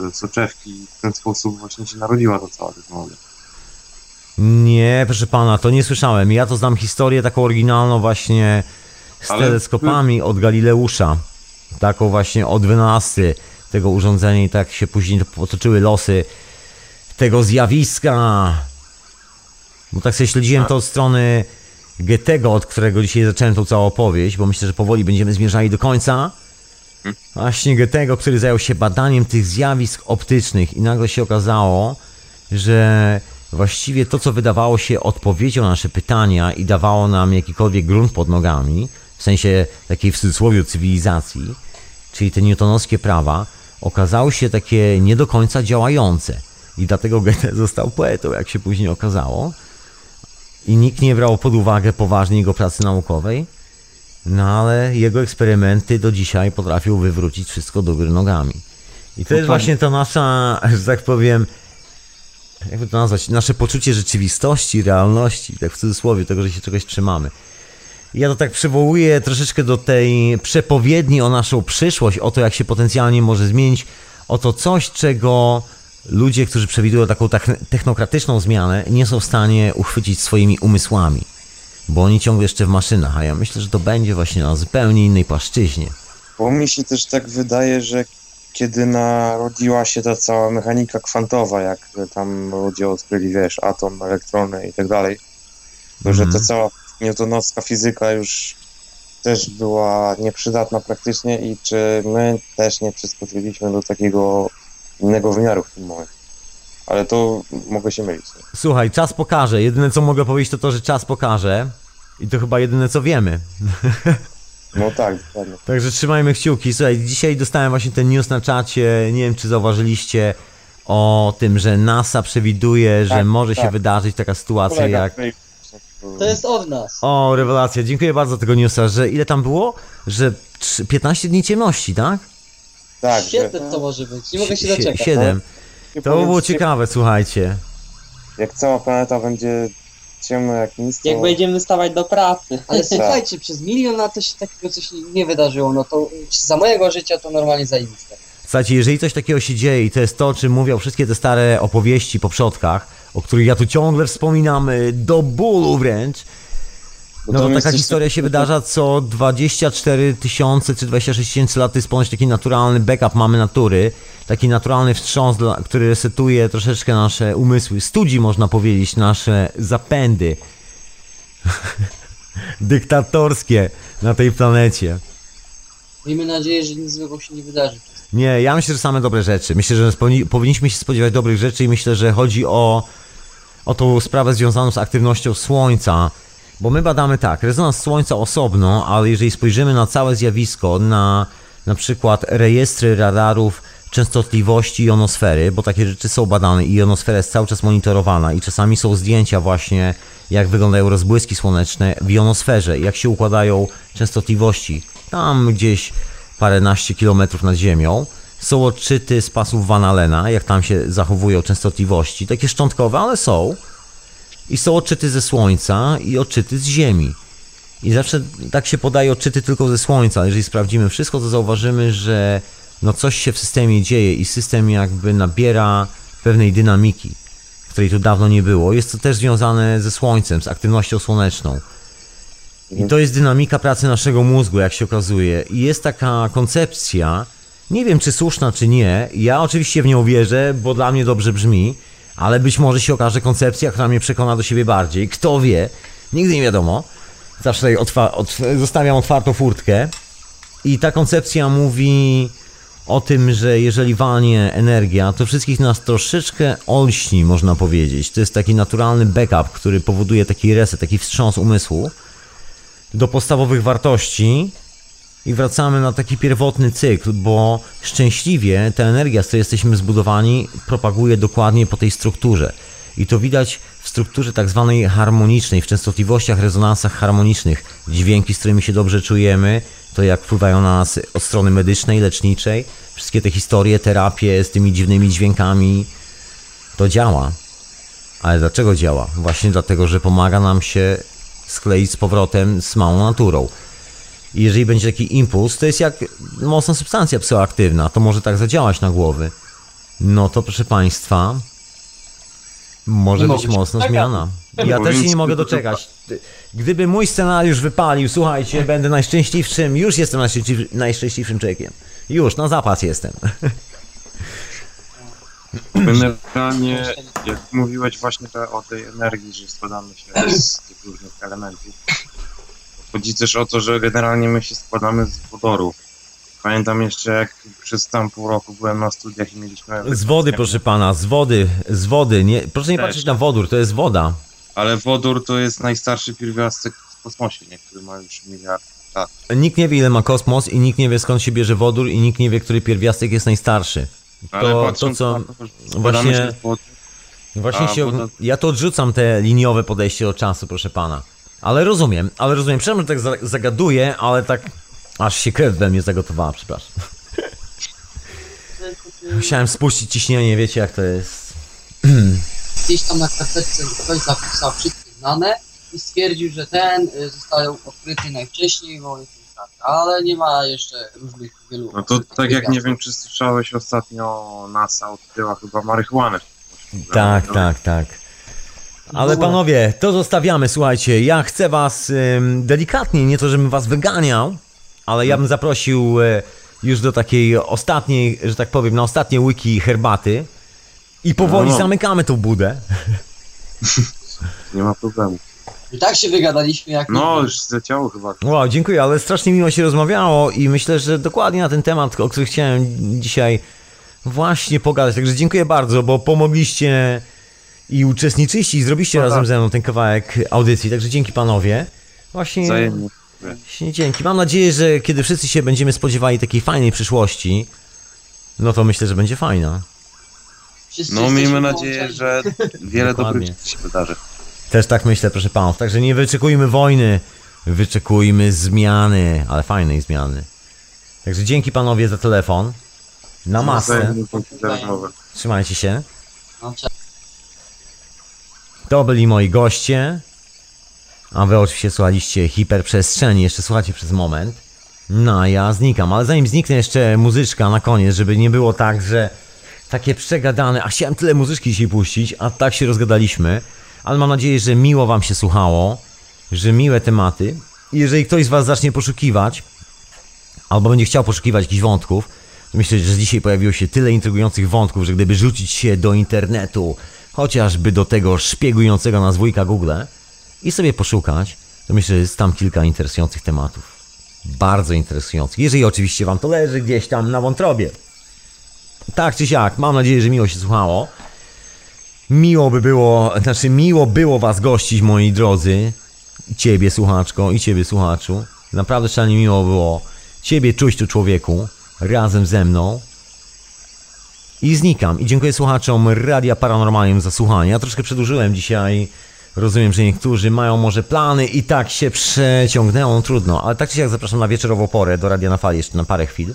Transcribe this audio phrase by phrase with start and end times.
[0.06, 3.16] e, soczewki i w ten sposób właśnie się narodziła ta cała technologia.
[4.38, 6.32] Nie, proszę pana, to nie słyszałem.
[6.32, 8.62] Ja to znam historię taką oryginalną właśnie
[9.20, 11.16] z Ale- teleskopami od Galileusza.
[11.78, 13.34] Taką właśnie od wynalazcy
[13.72, 16.24] tego urządzenia i tak się później potoczyły losy
[17.16, 18.54] tego zjawiska.
[19.92, 21.44] Bo tak sobie śledziłem to od strony
[22.00, 25.78] Goethego, od którego dzisiaj zacząłem tą całą opowieść, bo myślę, że powoli będziemy zmierzali do
[25.78, 26.30] końca.
[27.34, 31.96] Właśnie Goethego, który zajął się badaniem tych zjawisk optycznych i nagle się okazało,
[32.52, 33.20] że
[33.52, 38.28] właściwie to, co wydawało się odpowiedzią na nasze pytania i dawało nam jakikolwiek grunt pod
[38.28, 41.54] nogami, w sensie takiej w cudzysłowie cywilizacji,
[42.12, 43.46] czyli te newtonowskie prawa,
[43.80, 46.40] okazało się takie nie do końca działające.
[46.78, 49.52] I dlatego Goethe został poetą, jak się później okazało.
[50.66, 53.46] I nikt nie brał pod uwagę poważnie jego pracy naukowej,
[54.26, 58.54] no ale jego eksperymenty do dzisiaj potrafią wywrócić wszystko do góry nogami.
[59.16, 61.46] I to jest właśnie ta nasza, że tak powiem,
[62.70, 67.30] jakby to nazwać, nasze poczucie rzeczywistości, realności, tak w cudzysłowie, tego, że się czegoś trzymamy.
[68.14, 72.64] Ja to tak przywołuję troszeczkę do tej przepowiedni o naszą przyszłość, o to, jak się
[72.64, 73.86] potencjalnie może zmienić,
[74.28, 75.62] o to coś, czego
[76.08, 81.22] ludzie, którzy przewidują taką techn- technokratyczną zmianę, nie są w stanie uchwycić swoimi umysłami,
[81.88, 85.06] bo oni ciągle jeszcze w maszynach, a ja myślę, że to będzie właśnie na zupełnie
[85.06, 85.86] innej płaszczyźnie.
[86.38, 88.04] Bo mi się też tak wydaje, że
[88.52, 91.78] kiedy narodziła się ta cała mechanika kwantowa, jak
[92.14, 95.18] tam ludzie odkryli, wiesz, atom, elektrony i tak dalej,
[96.04, 96.68] to że ta cała
[97.00, 98.56] newtonowska fizyka już
[99.22, 104.50] też była nieprzydatna praktycznie i czy my też nie przeskoczyliśmy do takiego
[105.00, 106.21] innego wymiaru w tym momencie.
[106.92, 108.24] Ale to mogę się mylić.
[108.56, 109.62] Słuchaj, czas pokaże.
[109.62, 111.70] Jedyne co mogę powiedzieć to to, że czas pokaże.
[112.20, 113.38] I to chyba jedyne co wiemy.
[114.76, 115.54] No tak, dokładnie.
[115.66, 116.72] Także trzymajmy kciuki.
[116.74, 119.10] Słuchaj, dzisiaj dostałem właśnie ten news na czacie.
[119.12, 120.34] Nie wiem, czy zauważyliście
[120.86, 123.72] o tym, że NASA przewiduje, że Tak, może się tak.
[123.72, 125.12] wydarzyć taka sytuacja Kolega jak.
[125.12, 125.32] tutaj-
[126.18, 126.98] To jest od nas.
[127.02, 127.82] O, rewelacja.
[127.82, 129.74] Dziękuję bardzo za tego newsa, że ile tam było?
[130.06, 132.20] Że trzy- 15 dni ciemności, tak?
[133.00, 134.32] Tak, Świetne to może być.
[134.32, 135.00] Nie mogę się Sie- doczekać.
[135.06, 135.40] Siedem.
[135.96, 137.56] Nie To powiem było ci, ciekawe, słuchajcie.
[138.38, 139.68] Jak cała planeta będzie
[140.22, 141.08] ciemna jak nic, to...
[141.08, 142.58] Jak będziemy stawać do pracy.
[142.68, 142.88] Ale Tak.
[142.88, 145.72] słuchajcie, przez milion lat to się takiego coś nie wydarzyło.
[145.72, 148.16] No to za mojego życia to normalnie zajebiste.
[148.42, 151.14] Słuchajcie, jeżeli coś takiego się dzieje i to jest to, o czym mówią wszystkie te
[151.14, 156.16] stare opowieści po przodkach, o których ja tu ciągle wspominam y, do bólu wręcz,
[157.26, 161.72] Bo no to taka historia się takiego- wydarza co 24 tysiące czy 26 tysięcy lat,
[161.72, 163.92] to jest ponoć taki naturalny backup mamy natury,
[164.26, 170.36] taki naturalny wstrząs, który resetuje troszeczkę nasze umysły, studzi można powiedzieć, nasze zapędy
[172.60, 173.70] dyktatorskie
[174.02, 174.98] na tej planecie.
[176.06, 177.80] Miejmy nadzieję, że nic złego się nie wydarzy.
[178.12, 179.54] Nie, ja myślę, że same dobre rzeczy.
[179.54, 179.92] Myślę, że
[180.30, 182.88] powinniśmy się spodziewać dobrych rzeczy i myślę, że chodzi o,
[183.64, 186.10] o tą sprawę związaną z aktywnością Słońca.
[186.62, 191.26] Bo my badamy tak, rezonans Słońca osobno, ale jeżeli spojrzymy na całe zjawisko, na
[191.66, 197.46] na przykład rejestry radarów częstotliwości jonosfery, bo takie rzeczy są badane i jonosfera jest cały
[197.46, 199.94] czas monitorowana i czasami są zdjęcia właśnie
[200.30, 205.92] jak wyglądają rozbłyski słoneczne w jonosferze, jak się układają częstotliwości tam gdzieś
[206.38, 208.06] paręnaście kilometrów nad ziemią.
[208.38, 213.54] Są odczyty z pasów Van Allena, jak tam się zachowują częstotliwości, takie szczątkowe, ale są.
[214.50, 217.14] I są odczyty ze Słońca i odczyty z Ziemi.
[217.82, 218.20] I zawsze
[218.50, 220.26] tak się podaje odczyty tylko ze Słońca.
[220.26, 222.40] Jeżeli sprawdzimy wszystko, to zauważymy, że
[222.82, 225.86] no coś się w systemie dzieje i system jakby nabiera
[226.24, 227.10] pewnej dynamiki,
[227.70, 228.72] której tu dawno nie było.
[228.72, 231.60] Jest to też związane ze Słońcem, z aktywnością słoneczną.
[232.70, 235.44] I to jest dynamika pracy naszego mózgu, jak się okazuje.
[235.50, 237.26] I jest taka koncepcja,
[237.70, 239.08] nie wiem czy słuszna, czy nie.
[239.14, 241.74] Ja oczywiście w nią wierzę, bo dla mnie dobrze brzmi,
[242.16, 245.08] ale być może się okaże koncepcja, która mnie przekona do siebie bardziej.
[245.08, 245.68] Kto wie?
[246.12, 246.84] Nigdy nie wiadomo.
[247.42, 249.88] Zawsze otwa- otw- zostawiam otwartą furtkę.
[250.64, 252.28] I ta koncepcja mówi
[252.86, 258.10] o tym, że jeżeli walnie energia, to wszystkich nas troszeczkę olśni, można powiedzieć.
[258.10, 261.90] To jest taki naturalny backup, który powoduje taki reset, taki wstrząs umysłu
[262.94, 264.52] do podstawowych wartości
[265.26, 271.16] i wracamy na taki pierwotny cykl, bo szczęśliwie ta energia, z której jesteśmy zbudowani, propaguje
[271.16, 272.52] dokładnie po tej strukturze.
[272.96, 277.64] I to widać w strukturze tak zwanej harmonicznej, w częstotliwościach, rezonansach harmonicznych.
[277.88, 279.62] Dźwięki, z którymi się dobrze czujemy,
[279.94, 284.72] to jak wpływają na nas od strony medycznej, leczniczej, wszystkie te historie, terapie z tymi
[284.72, 285.86] dziwnymi dźwiękami,
[286.76, 287.32] to działa.
[288.22, 289.06] Ale dlaczego działa?
[289.16, 290.96] Właśnie dlatego, że pomaga nam się
[291.46, 293.48] skleić z powrotem z małą naturą.
[294.34, 295.94] I jeżeli będzie taki impuls, to jest jak
[296.42, 299.30] mocna substancja psychoaktywna, to może tak zadziałać na głowy.
[300.00, 301.34] No to proszę Państwa,
[302.86, 303.90] może być mocna doczekać.
[303.90, 304.28] zmiana.
[304.56, 305.90] Ja też się nie mogę doczekać.
[306.54, 311.72] Gdyby mój scenariusz wypalił, słuchajcie, będę najszczęśliwszym, już jestem najszczęśliwszym, najszczęśliwszym człowiekiem.
[312.08, 313.12] Już, na zapas jestem.
[315.74, 316.94] Generalnie,
[317.26, 321.74] jak mówiłeś właśnie o tej energii, że składamy się z tych różnych elementów,
[322.92, 325.74] chodzi też o to, że generalnie my się składamy z wodoru.
[326.42, 329.96] Pamiętam jeszcze, jak przez tam pół roku byłem na studiach i mieliśmy...
[329.96, 332.24] Z wody, proszę pana, z wody, z wody.
[332.24, 332.86] Nie, proszę nie Też.
[332.86, 334.12] patrzeć na wodór, to jest woda.
[334.54, 337.58] Ale wodór to jest najstarszy pierwiastek w kosmosie, nie?
[337.58, 338.62] który ma już miliard
[338.94, 339.10] lat.
[339.36, 341.98] Nikt nie wie, ile ma kosmos i nikt nie wie, skąd się bierze wodór i
[342.00, 343.86] nikt nie wie, który pierwiastek jest najstarszy.
[344.30, 345.20] Ale To, to patrząc co...
[345.72, 346.62] to, Właśnie, się wody,
[347.36, 347.84] właśnie się...
[347.90, 351.02] woda- Ja to odrzucam, te liniowe podejście do czasu, proszę pana.
[351.42, 352.58] Ale rozumiem, ale rozumiem.
[352.58, 354.42] Przepraszam, że tak za- zagaduję, ale tak...
[354.98, 356.72] Aż się krew we mnie zagotowała, przepraszam.
[359.12, 361.32] Musiałem spuścić ciśnienie, wiecie jak to jest.
[362.64, 365.34] Gdzieś tam na karteczce ktoś zapisał wszystkie znane
[365.72, 369.48] i stwierdził, że ten y, został odkryty najwcześniej, bo jest tak.
[369.60, 371.72] Ale nie ma jeszcze różnych wielu.
[371.74, 376.20] No to tak jak nie wiem, czy słyszałeś ostatnio NASA odkryła chyba marihuanę.
[376.92, 377.86] Tak, tak, tak.
[378.94, 384.36] Ale panowie, to zostawiamy, słuchajcie, ja chcę was ym, delikatnie, nie to żebym was wyganiał,
[384.86, 386.22] ale ja bym zaprosił e,
[386.62, 390.24] już do takiej ostatniej, że tak powiem, na ostatnie łyki herbaty
[391.04, 391.56] i powoli No.
[391.58, 392.56] zamykamy tą budę.
[394.54, 395.18] Nie ma problemu.
[395.72, 397.22] I tak się wygadaliśmy jak No, nigdy.
[397.24, 398.14] już zleciało chyba.
[398.24, 402.08] Wow, dziękuję, ale strasznie miło się rozmawiało i myślę, że dokładnie na ten temat, o
[402.08, 402.66] którym chciałem
[403.00, 403.40] dzisiaj
[404.04, 404.94] właśnie pogadać.
[404.94, 407.00] Także dziękuję bardzo, bo pomogliście
[407.70, 409.26] i uczestniczyliście i zrobiliście No razem tak.
[409.26, 410.70] ze mną ten kawałek audycji.
[410.70, 411.66] Także dzięki panowie.
[412.12, 412.44] Właśnie.
[412.44, 412.88] Wzajemnie.
[413.20, 414.04] Właśnie dzięki.
[414.04, 417.46] Mam nadzieję, że kiedy wszyscy się będziemy spodziewali takiej fajnej przyszłości,
[418.38, 419.60] no to myślę, że będzie fajna.
[420.70, 421.98] Wszyscy No, miejmy nadzieję, połączeni.
[421.98, 422.22] że
[422.62, 423.20] wiele Dokładnie.
[423.20, 423.96] dobrych rzeczy się wydarzy.
[424.50, 425.56] Też tak myślę, proszę panów.
[425.56, 427.00] Także nie wyczekujmy wojny,
[427.46, 430.24] wyczekujmy zmiany, ale fajnej zmiany.
[431.04, 432.52] Także dzięki panowie za telefon.
[433.26, 433.94] Na masę.
[435.14, 435.82] Trzymajcie się.
[438.72, 440.00] To byli moi goście.
[441.10, 443.22] A wy oczywiście słuchaliście hiperprzestrzeni.
[443.22, 444.34] Jeszcze słuchacie przez moment.
[444.90, 445.92] No, ja znikam.
[445.92, 449.10] Ale zanim zniknę jeszcze muzyczka na koniec, żeby nie było tak, że
[449.70, 450.62] takie przegadane.
[450.62, 453.40] A chciałem tyle muzyczki dzisiaj puścić, a tak się rozgadaliśmy.
[453.84, 455.78] Ale mam nadzieję, że miło wam się słuchało,
[456.32, 457.36] że miłe tematy.
[457.72, 459.42] Jeżeli ktoś z was zacznie poszukiwać,
[460.48, 462.08] albo będzie chciał poszukiwać jakichś wątków,
[462.52, 466.76] to myślę, że dzisiaj pojawiło się tyle intrygujących wątków, że gdyby rzucić się do internetu,
[467.12, 469.72] chociażby do tego szpiegującego nas wujka Google
[470.42, 471.36] i sobie poszukać,
[471.68, 473.82] to myślę, że jest tam kilka interesujących tematów.
[474.24, 475.38] Bardzo interesujących.
[475.38, 477.70] Jeżeli oczywiście wam to leży gdzieś tam na wątrobie.
[478.94, 480.88] Tak czy siak, mam nadzieję, że miło się słuchało.
[482.10, 485.72] Miło by było, znaczy miło było was gościć, moi drodzy.
[486.36, 488.24] Ciebie, słuchaczko, i ciebie, słuchaczu.
[488.52, 489.82] Naprawdę szalenie miło było
[490.22, 491.48] ciebie czuć tu, człowieku,
[491.80, 492.80] razem ze mną.
[494.42, 495.00] I znikam.
[495.00, 497.50] I dziękuję słuchaczom Radia Paranormalium za słuchanie.
[497.50, 498.88] Ja troszkę przedłużyłem dzisiaj.
[499.36, 503.44] Rozumiem, że niektórzy mają może plany i tak się przeciągnęło, no trudno.
[503.44, 506.06] Ale tak czy siak zapraszam na wieczorową porę do Radia na Fali jeszcze na parę
[506.06, 506.34] chwil.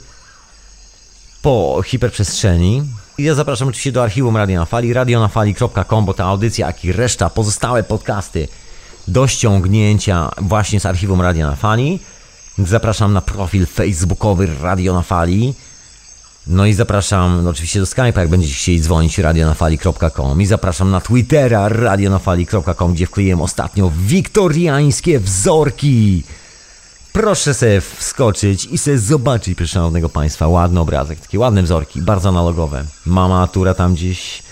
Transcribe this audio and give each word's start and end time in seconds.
Po 1.42 1.82
hiperprzestrzeni. 1.86 2.84
I 3.18 3.24
ja 3.24 3.36
zapraszam 3.36 3.68
oczywiście 3.68 3.92
do 3.92 4.04
archiwum 4.04 4.38
Radia 4.38 4.60
na 4.60 4.66
Fali, 4.66 4.94
radionafali.com, 4.94 6.06
bo 6.06 6.14
ta 6.14 6.26
audycja, 6.26 6.68
jak 6.68 6.86
i 6.86 6.92
reszta, 6.92 7.30
pozostałe 7.30 7.84
podcasty 7.84 8.48
do 9.08 9.28
ściągnięcia 9.28 10.32
właśnie 10.42 10.80
z 10.80 10.86
archiwum 10.86 11.22
Radia 11.22 11.48
na 11.48 11.56
Fali. 11.56 12.00
Zapraszam 12.58 13.14
na 13.14 13.22
profil 13.22 13.66
facebookowy 13.66 14.50
Radio 14.62 14.94
na 14.94 15.02
Fali. 15.02 15.54
No 16.50 16.66
i 16.66 16.74
zapraszam 16.74 17.44
no 17.44 17.50
oczywiście 17.50 17.80
do 17.80 17.86
Skype'a, 17.86 18.20
jak 18.20 18.30
będziecie 18.30 18.54
chcieli 18.54 18.82
dzwonić, 18.82 19.18
radionafali.com 19.18 20.42
i 20.42 20.46
zapraszam 20.46 20.92
na 20.92 21.02
Twittera, 21.02 21.70
radionafali.com, 21.70 22.94
gdzie 22.94 23.08
wkleiłem 23.08 23.42
ostatnio 23.42 23.92
wiktoriańskie 23.98 25.20
wzorki. 25.20 26.24
Proszę 27.14 27.54
sobie 27.54 27.82
wskoczyć 27.82 28.66
i 28.66 28.78
sobie 28.78 29.00
zobaczyć, 29.00 29.58
proszę 29.58 29.74
szanownego 29.74 30.10
Państwa, 30.10 30.48
ładny 30.48 30.80
obrazek, 30.80 31.20
takie 31.20 31.40
ładne 31.40 31.64
wzorki, 31.64 32.02
bardzo 32.02 32.30
analogowe. 32.30 32.86
Mama 33.06 33.48
Tura 33.48 33.74
tam 33.74 33.94
gdzieś 33.94 34.44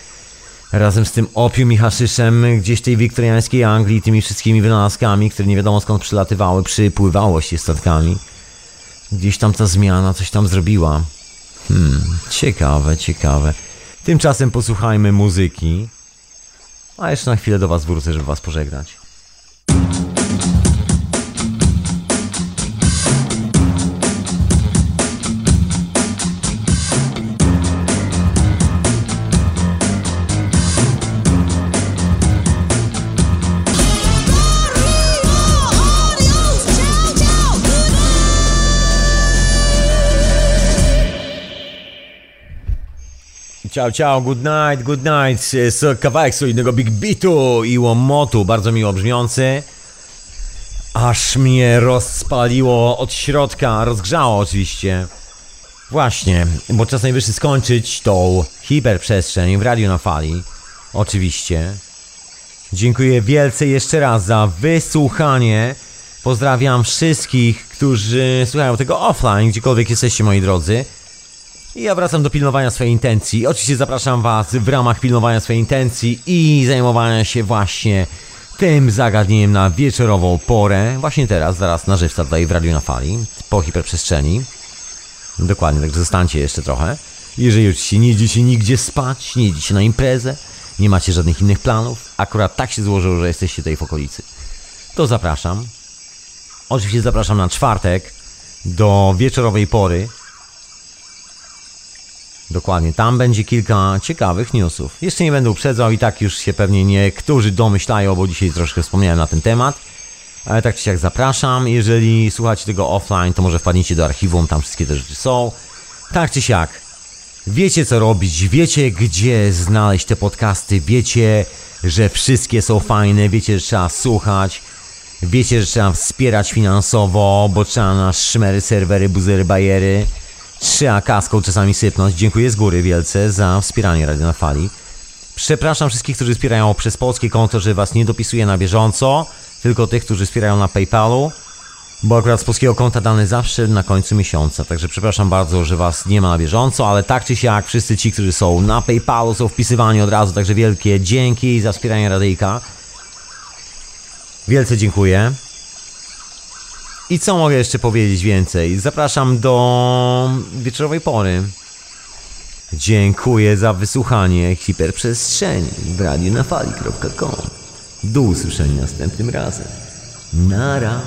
razem 0.72 1.06
z 1.06 1.12
tym 1.12 1.28
opium 1.34 1.72
i 1.72 1.78
haszyszem 1.78 2.46
gdzieś 2.60 2.82
tej 2.82 2.98
wiktoriańskiej 2.98 3.64
Anglii, 3.64 4.02
tymi 4.02 4.22
wszystkimi 4.22 4.62
wynalazkami, 4.62 5.30
które 5.30 5.48
nie 5.48 5.56
wiadomo 5.56 5.82
skąd 5.82 6.02
przylatywały, 6.02 6.64
przypływało 6.64 7.42
się 7.42 7.58
statkami. 7.58 8.18
Gdzieś 9.12 9.38
tam 9.38 9.54
ta 9.54 9.66
zmiana 9.66 10.14
coś 10.14 10.30
tam 10.30 10.48
zrobiła. 10.48 11.02
Hmm, 11.68 12.02
ciekawe, 12.30 12.98
ciekawe. 12.98 13.54
Tymczasem 14.04 14.52
posłuchajmy 14.52 15.12
muzyki. 15.12 15.88
A 16.98 17.12
jeszcze 17.12 17.32
na 17.32 17.36
chwilę 17.36 17.60
do 17.60 17.68
Was 17.68 17.86
wrócę, 17.86 18.14
żeby 18.14 18.26
Was 18.26 18.42
pożegnać. 18.42 18.98
Ciao, 43.76 43.92
ciao, 43.92 44.22
good 44.22 44.38
night, 44.38 44.84
good 44.84 45.04
night. 45.04 45.54
Jest 45.54 45.86
kawałek 46.00 46.36
solidnego 46.36 46.74
Big 46.74 46.90
Beatu 46.90 47.64
i 47.64 47.80
łomotu, 47.80 48.46
bardzo 48.46 48.72
miło 48.72 48.94
brzmiący. 48.94 49.64
Aż 50.94 51.36
mnie 51.36 51.80
rozpaliło 51.80 52.98
od 52.98 53.14
środka, 53.14 53.86
rozgrzało 53.86 54.38
oczywiście. 54.40 55.08
Właśnie, 55.92 56.48
bo 56.70 56.86
czas 56.86 57.04
najwyższy 57.04 57.34
skończyć 57.34 58.02
tą 58.02 58.44
hiperprzestrzeń 58.62 59.58
w 59.58 59.62
radiu 59.62 59.88
na 59.88 59.98
fali. 59.98 60.44
Oczywiście. 60.94 61.74
Dziękuję 62.74 63.22
wielce 63.22 63.68
jeszcze 63.68 64.00
raz 64.00 64.26
za 64.26 64.48
wysłuchanie. 64.60 65.76
Pozdrawiam 66.24 66.84
wszystkich, 66.84 67.68
którzy 67.68 68.46
słuchają 68.46 68.78
tego 68.78 69.00
offline, 69.00 69.50
gdziekolwiek 69.50 69.90
jesteście 69.90 70.24
moi 70.24 70.42
drodzy. 70.42 70.86
I 71.76 71.82
ja 71.82 71.96
wracam 71.96 72.24
do 72.24 72.30
pilnowania 72.30 72.72
swojej 72.72 72.94
intencji. 72.94 73.48
Oczywiście 73.48 73.76
zapraszam 73.76 74.22
Was 74.22 74.56
w 74.56 74.70
ramach 74.70 75.00
pilnowania 75.00 75.40
swojej 75.40 75.60
intencji 75.60 76.22
i 76.26 76.66
zajmowania 76.68 77.26
się 77.26 77.44
właśnie 77.44 78.08
tym 78.58 78.92
zagadnieniem 78.92 79.52
na 79.52 79.70
wieczorową 79.70 80.40
porę. 80.48 80.98
Właśnie 81.00 81.28
teraz, 81.28 81.58
zaraz 81.58 81.88
na 81.88 81.98
żywca 81.98 82.24
tutaj 82.24 82.46
w 82.46 82.52
Radiu 82.52 82.72
na 82.72 82.80
Fali, 82.80 83.26
po 83.50 83.62
hiperprzestrzeni. 83.62 84.44
Dokładnie, 85.40 85.82
także 85.82 86.00
zostańcie 86.00 86.40
jeszcze 86.40 86.62
trochę. 86.62 86.98
Jeżeli 87.38 87.68
oczywiście 87.68 88.00
nie 88.00 88.10
idziecie 88.10 88.44
nigdzie 88.44 88.78
spać, 88.78 89.36
nie 89.36 89.48
idziecie 89.48 89.74
na 89.74 89.82
imprezę, 89.82 90.38
nie 90.80 90.90
macie 90.90 91.14
żadnych 91.14 91.42
innych 91.42 91.60
planów, 91.60 92.14
akurat 92.18 92.56
tak 92.56 92.72
się 92.72 92.84
złożyło, 92.84 93.20
że 93.20 93.28
jesteście 93.28 93.62
tutaj 93.62 93.78
w 93.78 93.84
okolicy, 93.84 94.24
to 94.96 95.08
zapraszam. 95.08 95.66
Oczywiście 96.70 97.02
zapraszam 97.02 97.38
na 97.38 97.50
czwartek 97.50 98.14
do 98.66 99.16
wieczorowej 99.18 99.68
pory. 99.68 100.08
Dokładnie, 102.52 102.94
tam 102.94 103.18
będzie 103.18 103.44
kilka 103.44 104.00
ciekawych 104.04 104.54
newsów. 104.54 104.98
Jeszcze 105.02 105.24
nie 105.24 105.32
będę 105.32 105.50
uprzedzał 105.50 105.92
i 105.92 105.98
tak 105.98 106.22
już 106.22 106.38
się 106.38 106.54
pewnie 106.54 106.86
niektórzy 106.86 107.52
domyślają, 107.52 108.16
bo 108.16 108.28
dzisiaj 108.28 108.52
troszkę 108.52 108.84
wspomniałem 108.84 109.18
na 109.18 109.28
ten 109.28 109.42
temat. 109.42 109.80
Ale 110.46 110.62
tak 110.62 110.76
czy 110.76 110.84
siak 110.84 110.98
zapraszam. 110.98 111.68
Jeżeli 111.68 112.32
słuchacie 112.32 112.66
tego 112.66 112.90
offline, 112.90 113.34
to 113.34 113.42
może 113.42 113.60
wpadnijcie 113.60 113.96
do 113.96 114.06
archiwum, 114.06 114.48
tam 114.48 114.62
wszystkie 114.62 114.86
te 114.86 114.96
rzeczy 114.96 115.16
są. 115.16 115.52
Tak 116.14 116.32
czy 116.32 116.42
siak, 116.42 116.70
wiecie 117.48 117.86
co 117.86 118.00
robić, 118.00 118.48
wiecie 118.48 118.92
gdzie 118.92 119.54
znaleźć 119.54 120.06
te 120.06 120.16
podcasty, 120.16 120.82
wiecie, 120.82 121.46
że 121.84 122.10
wszystkie 122.10 122.62
są 122.62 122.80
fajne, 122.80 123.30
wiecie, 123.30 123.60
że 123.60 123.66
trzeba 123.66 123.90
słuchać, 123.90 124.62
wiecie, 125.24 125.62
że 125.62 125.68
trzeba 125.68 125.92
wspierać 125.92 126.52
finansowo, 126.52 127.50
bo 127.54 127.66
trzeba 127.66 127.96
na 127.96 128.14
szmery, 128.14 128.62
serwery, 128.62 129.10
buzery, 129.10 129.46
bajery. 129.46 130.06
Trzeba 130.66 131.02
kaską 131.02 131.42
czasami 131.42 131.74
sypnąć. 131.74 132.16
Dziękuję 132.16 132.50
z 132.50 132.56
góry 132.56 132.82
wielce 132.82 133.32
za 133.32 133.62
wspieranie 133.62 134.06
Radio 134.06 134.26
na 134.26 134.34
Fali. 134.34 134.70
Przepraszam 135.36 135.90
wszystkich, 135.90 136.16
którzy 136.16 136.34
wspierają 136.34 136.74
przez 136.74 136.98
polskie 136.98 137.30
konto, 137.30 137.60
że 137.60 137.74
was 137.74 137.94
nie 137.94 138.06
dopisuję 138.06 138.46
na 138.46 138.58
bieżąco, 138.58 139.26
tylko 139.64 139.88
tych, 139.88 140.06
którzy 140.06 140.26
wspierają 140.26 140.58
na 140.58 140.68
PayPalu, 140.68 141.32
bo 142.04 142.18
akurat 142.18 142.42
z 142.42 142.44
polskiego 142.44 142.76
konta 142.76 143.02
dane 143.02 143.28
zawsze 143.28 143.68
na 143.68 143.84
końcu 143.84 144.16
miesiąca. 144.16 144.66
Także 144.66 144.88
przepraszam 144.88 145.30
bardzo, 145.30 145.66
że 145.66 145.78
was 145.78 146.06
nie 146.06 146.22
ma 146.22 146.30
na 146.30 146.38
bieżąco, 146.38 146.90
ale 146.90 147.04
tak 147.04 147.26
czy 147.26 147.36
siak 147.36 147.68
wszyscy 147.68 147.98
ci, 147.98 148.12
którzy 148.12 148.32
są 148.32 148.62
na 148.62 148.82
PayPalu 148.82 149.34
są 149.34 149.48
wpisywani 149.48 150.02
od 150.02 150.10
razu, 150.10 150.34
także 150.34 150.56
wielkie 150.56 151.00
dzięki 151.00 151.62
za 151.62 151.72
wspieranie 151.72 152.10
Radyjka. 152.10 152.62
Wielce 154.48 154.78
dziękuję. 154.78 155.32
I 157.10 157.20
co 157.20 157.38
mogę 157.38 157.56
jeszcze 157.56 157.80
powiedzieć 157.80 158.24
więcej? 158.24 158.80
Zapraszam 158.80 159.40
do 159.40 160.30
wieczorowej 160.54 161.02
pory. 161.02 161.44
Dziękuję 162.74 163.58
za 163.58 163.74
wysłuchanie 163.74 164.56
hiperprzestrzeni 164.56 165.70
w 165.98 166.02
radiu 166.02 166.34
na. 166.34 167.50
Do 168.04 168.22
usłyszenia 168.22 168.82
następnym 168.82 169.30
razem. 169.30 169.68
Nara. 170.34 171.02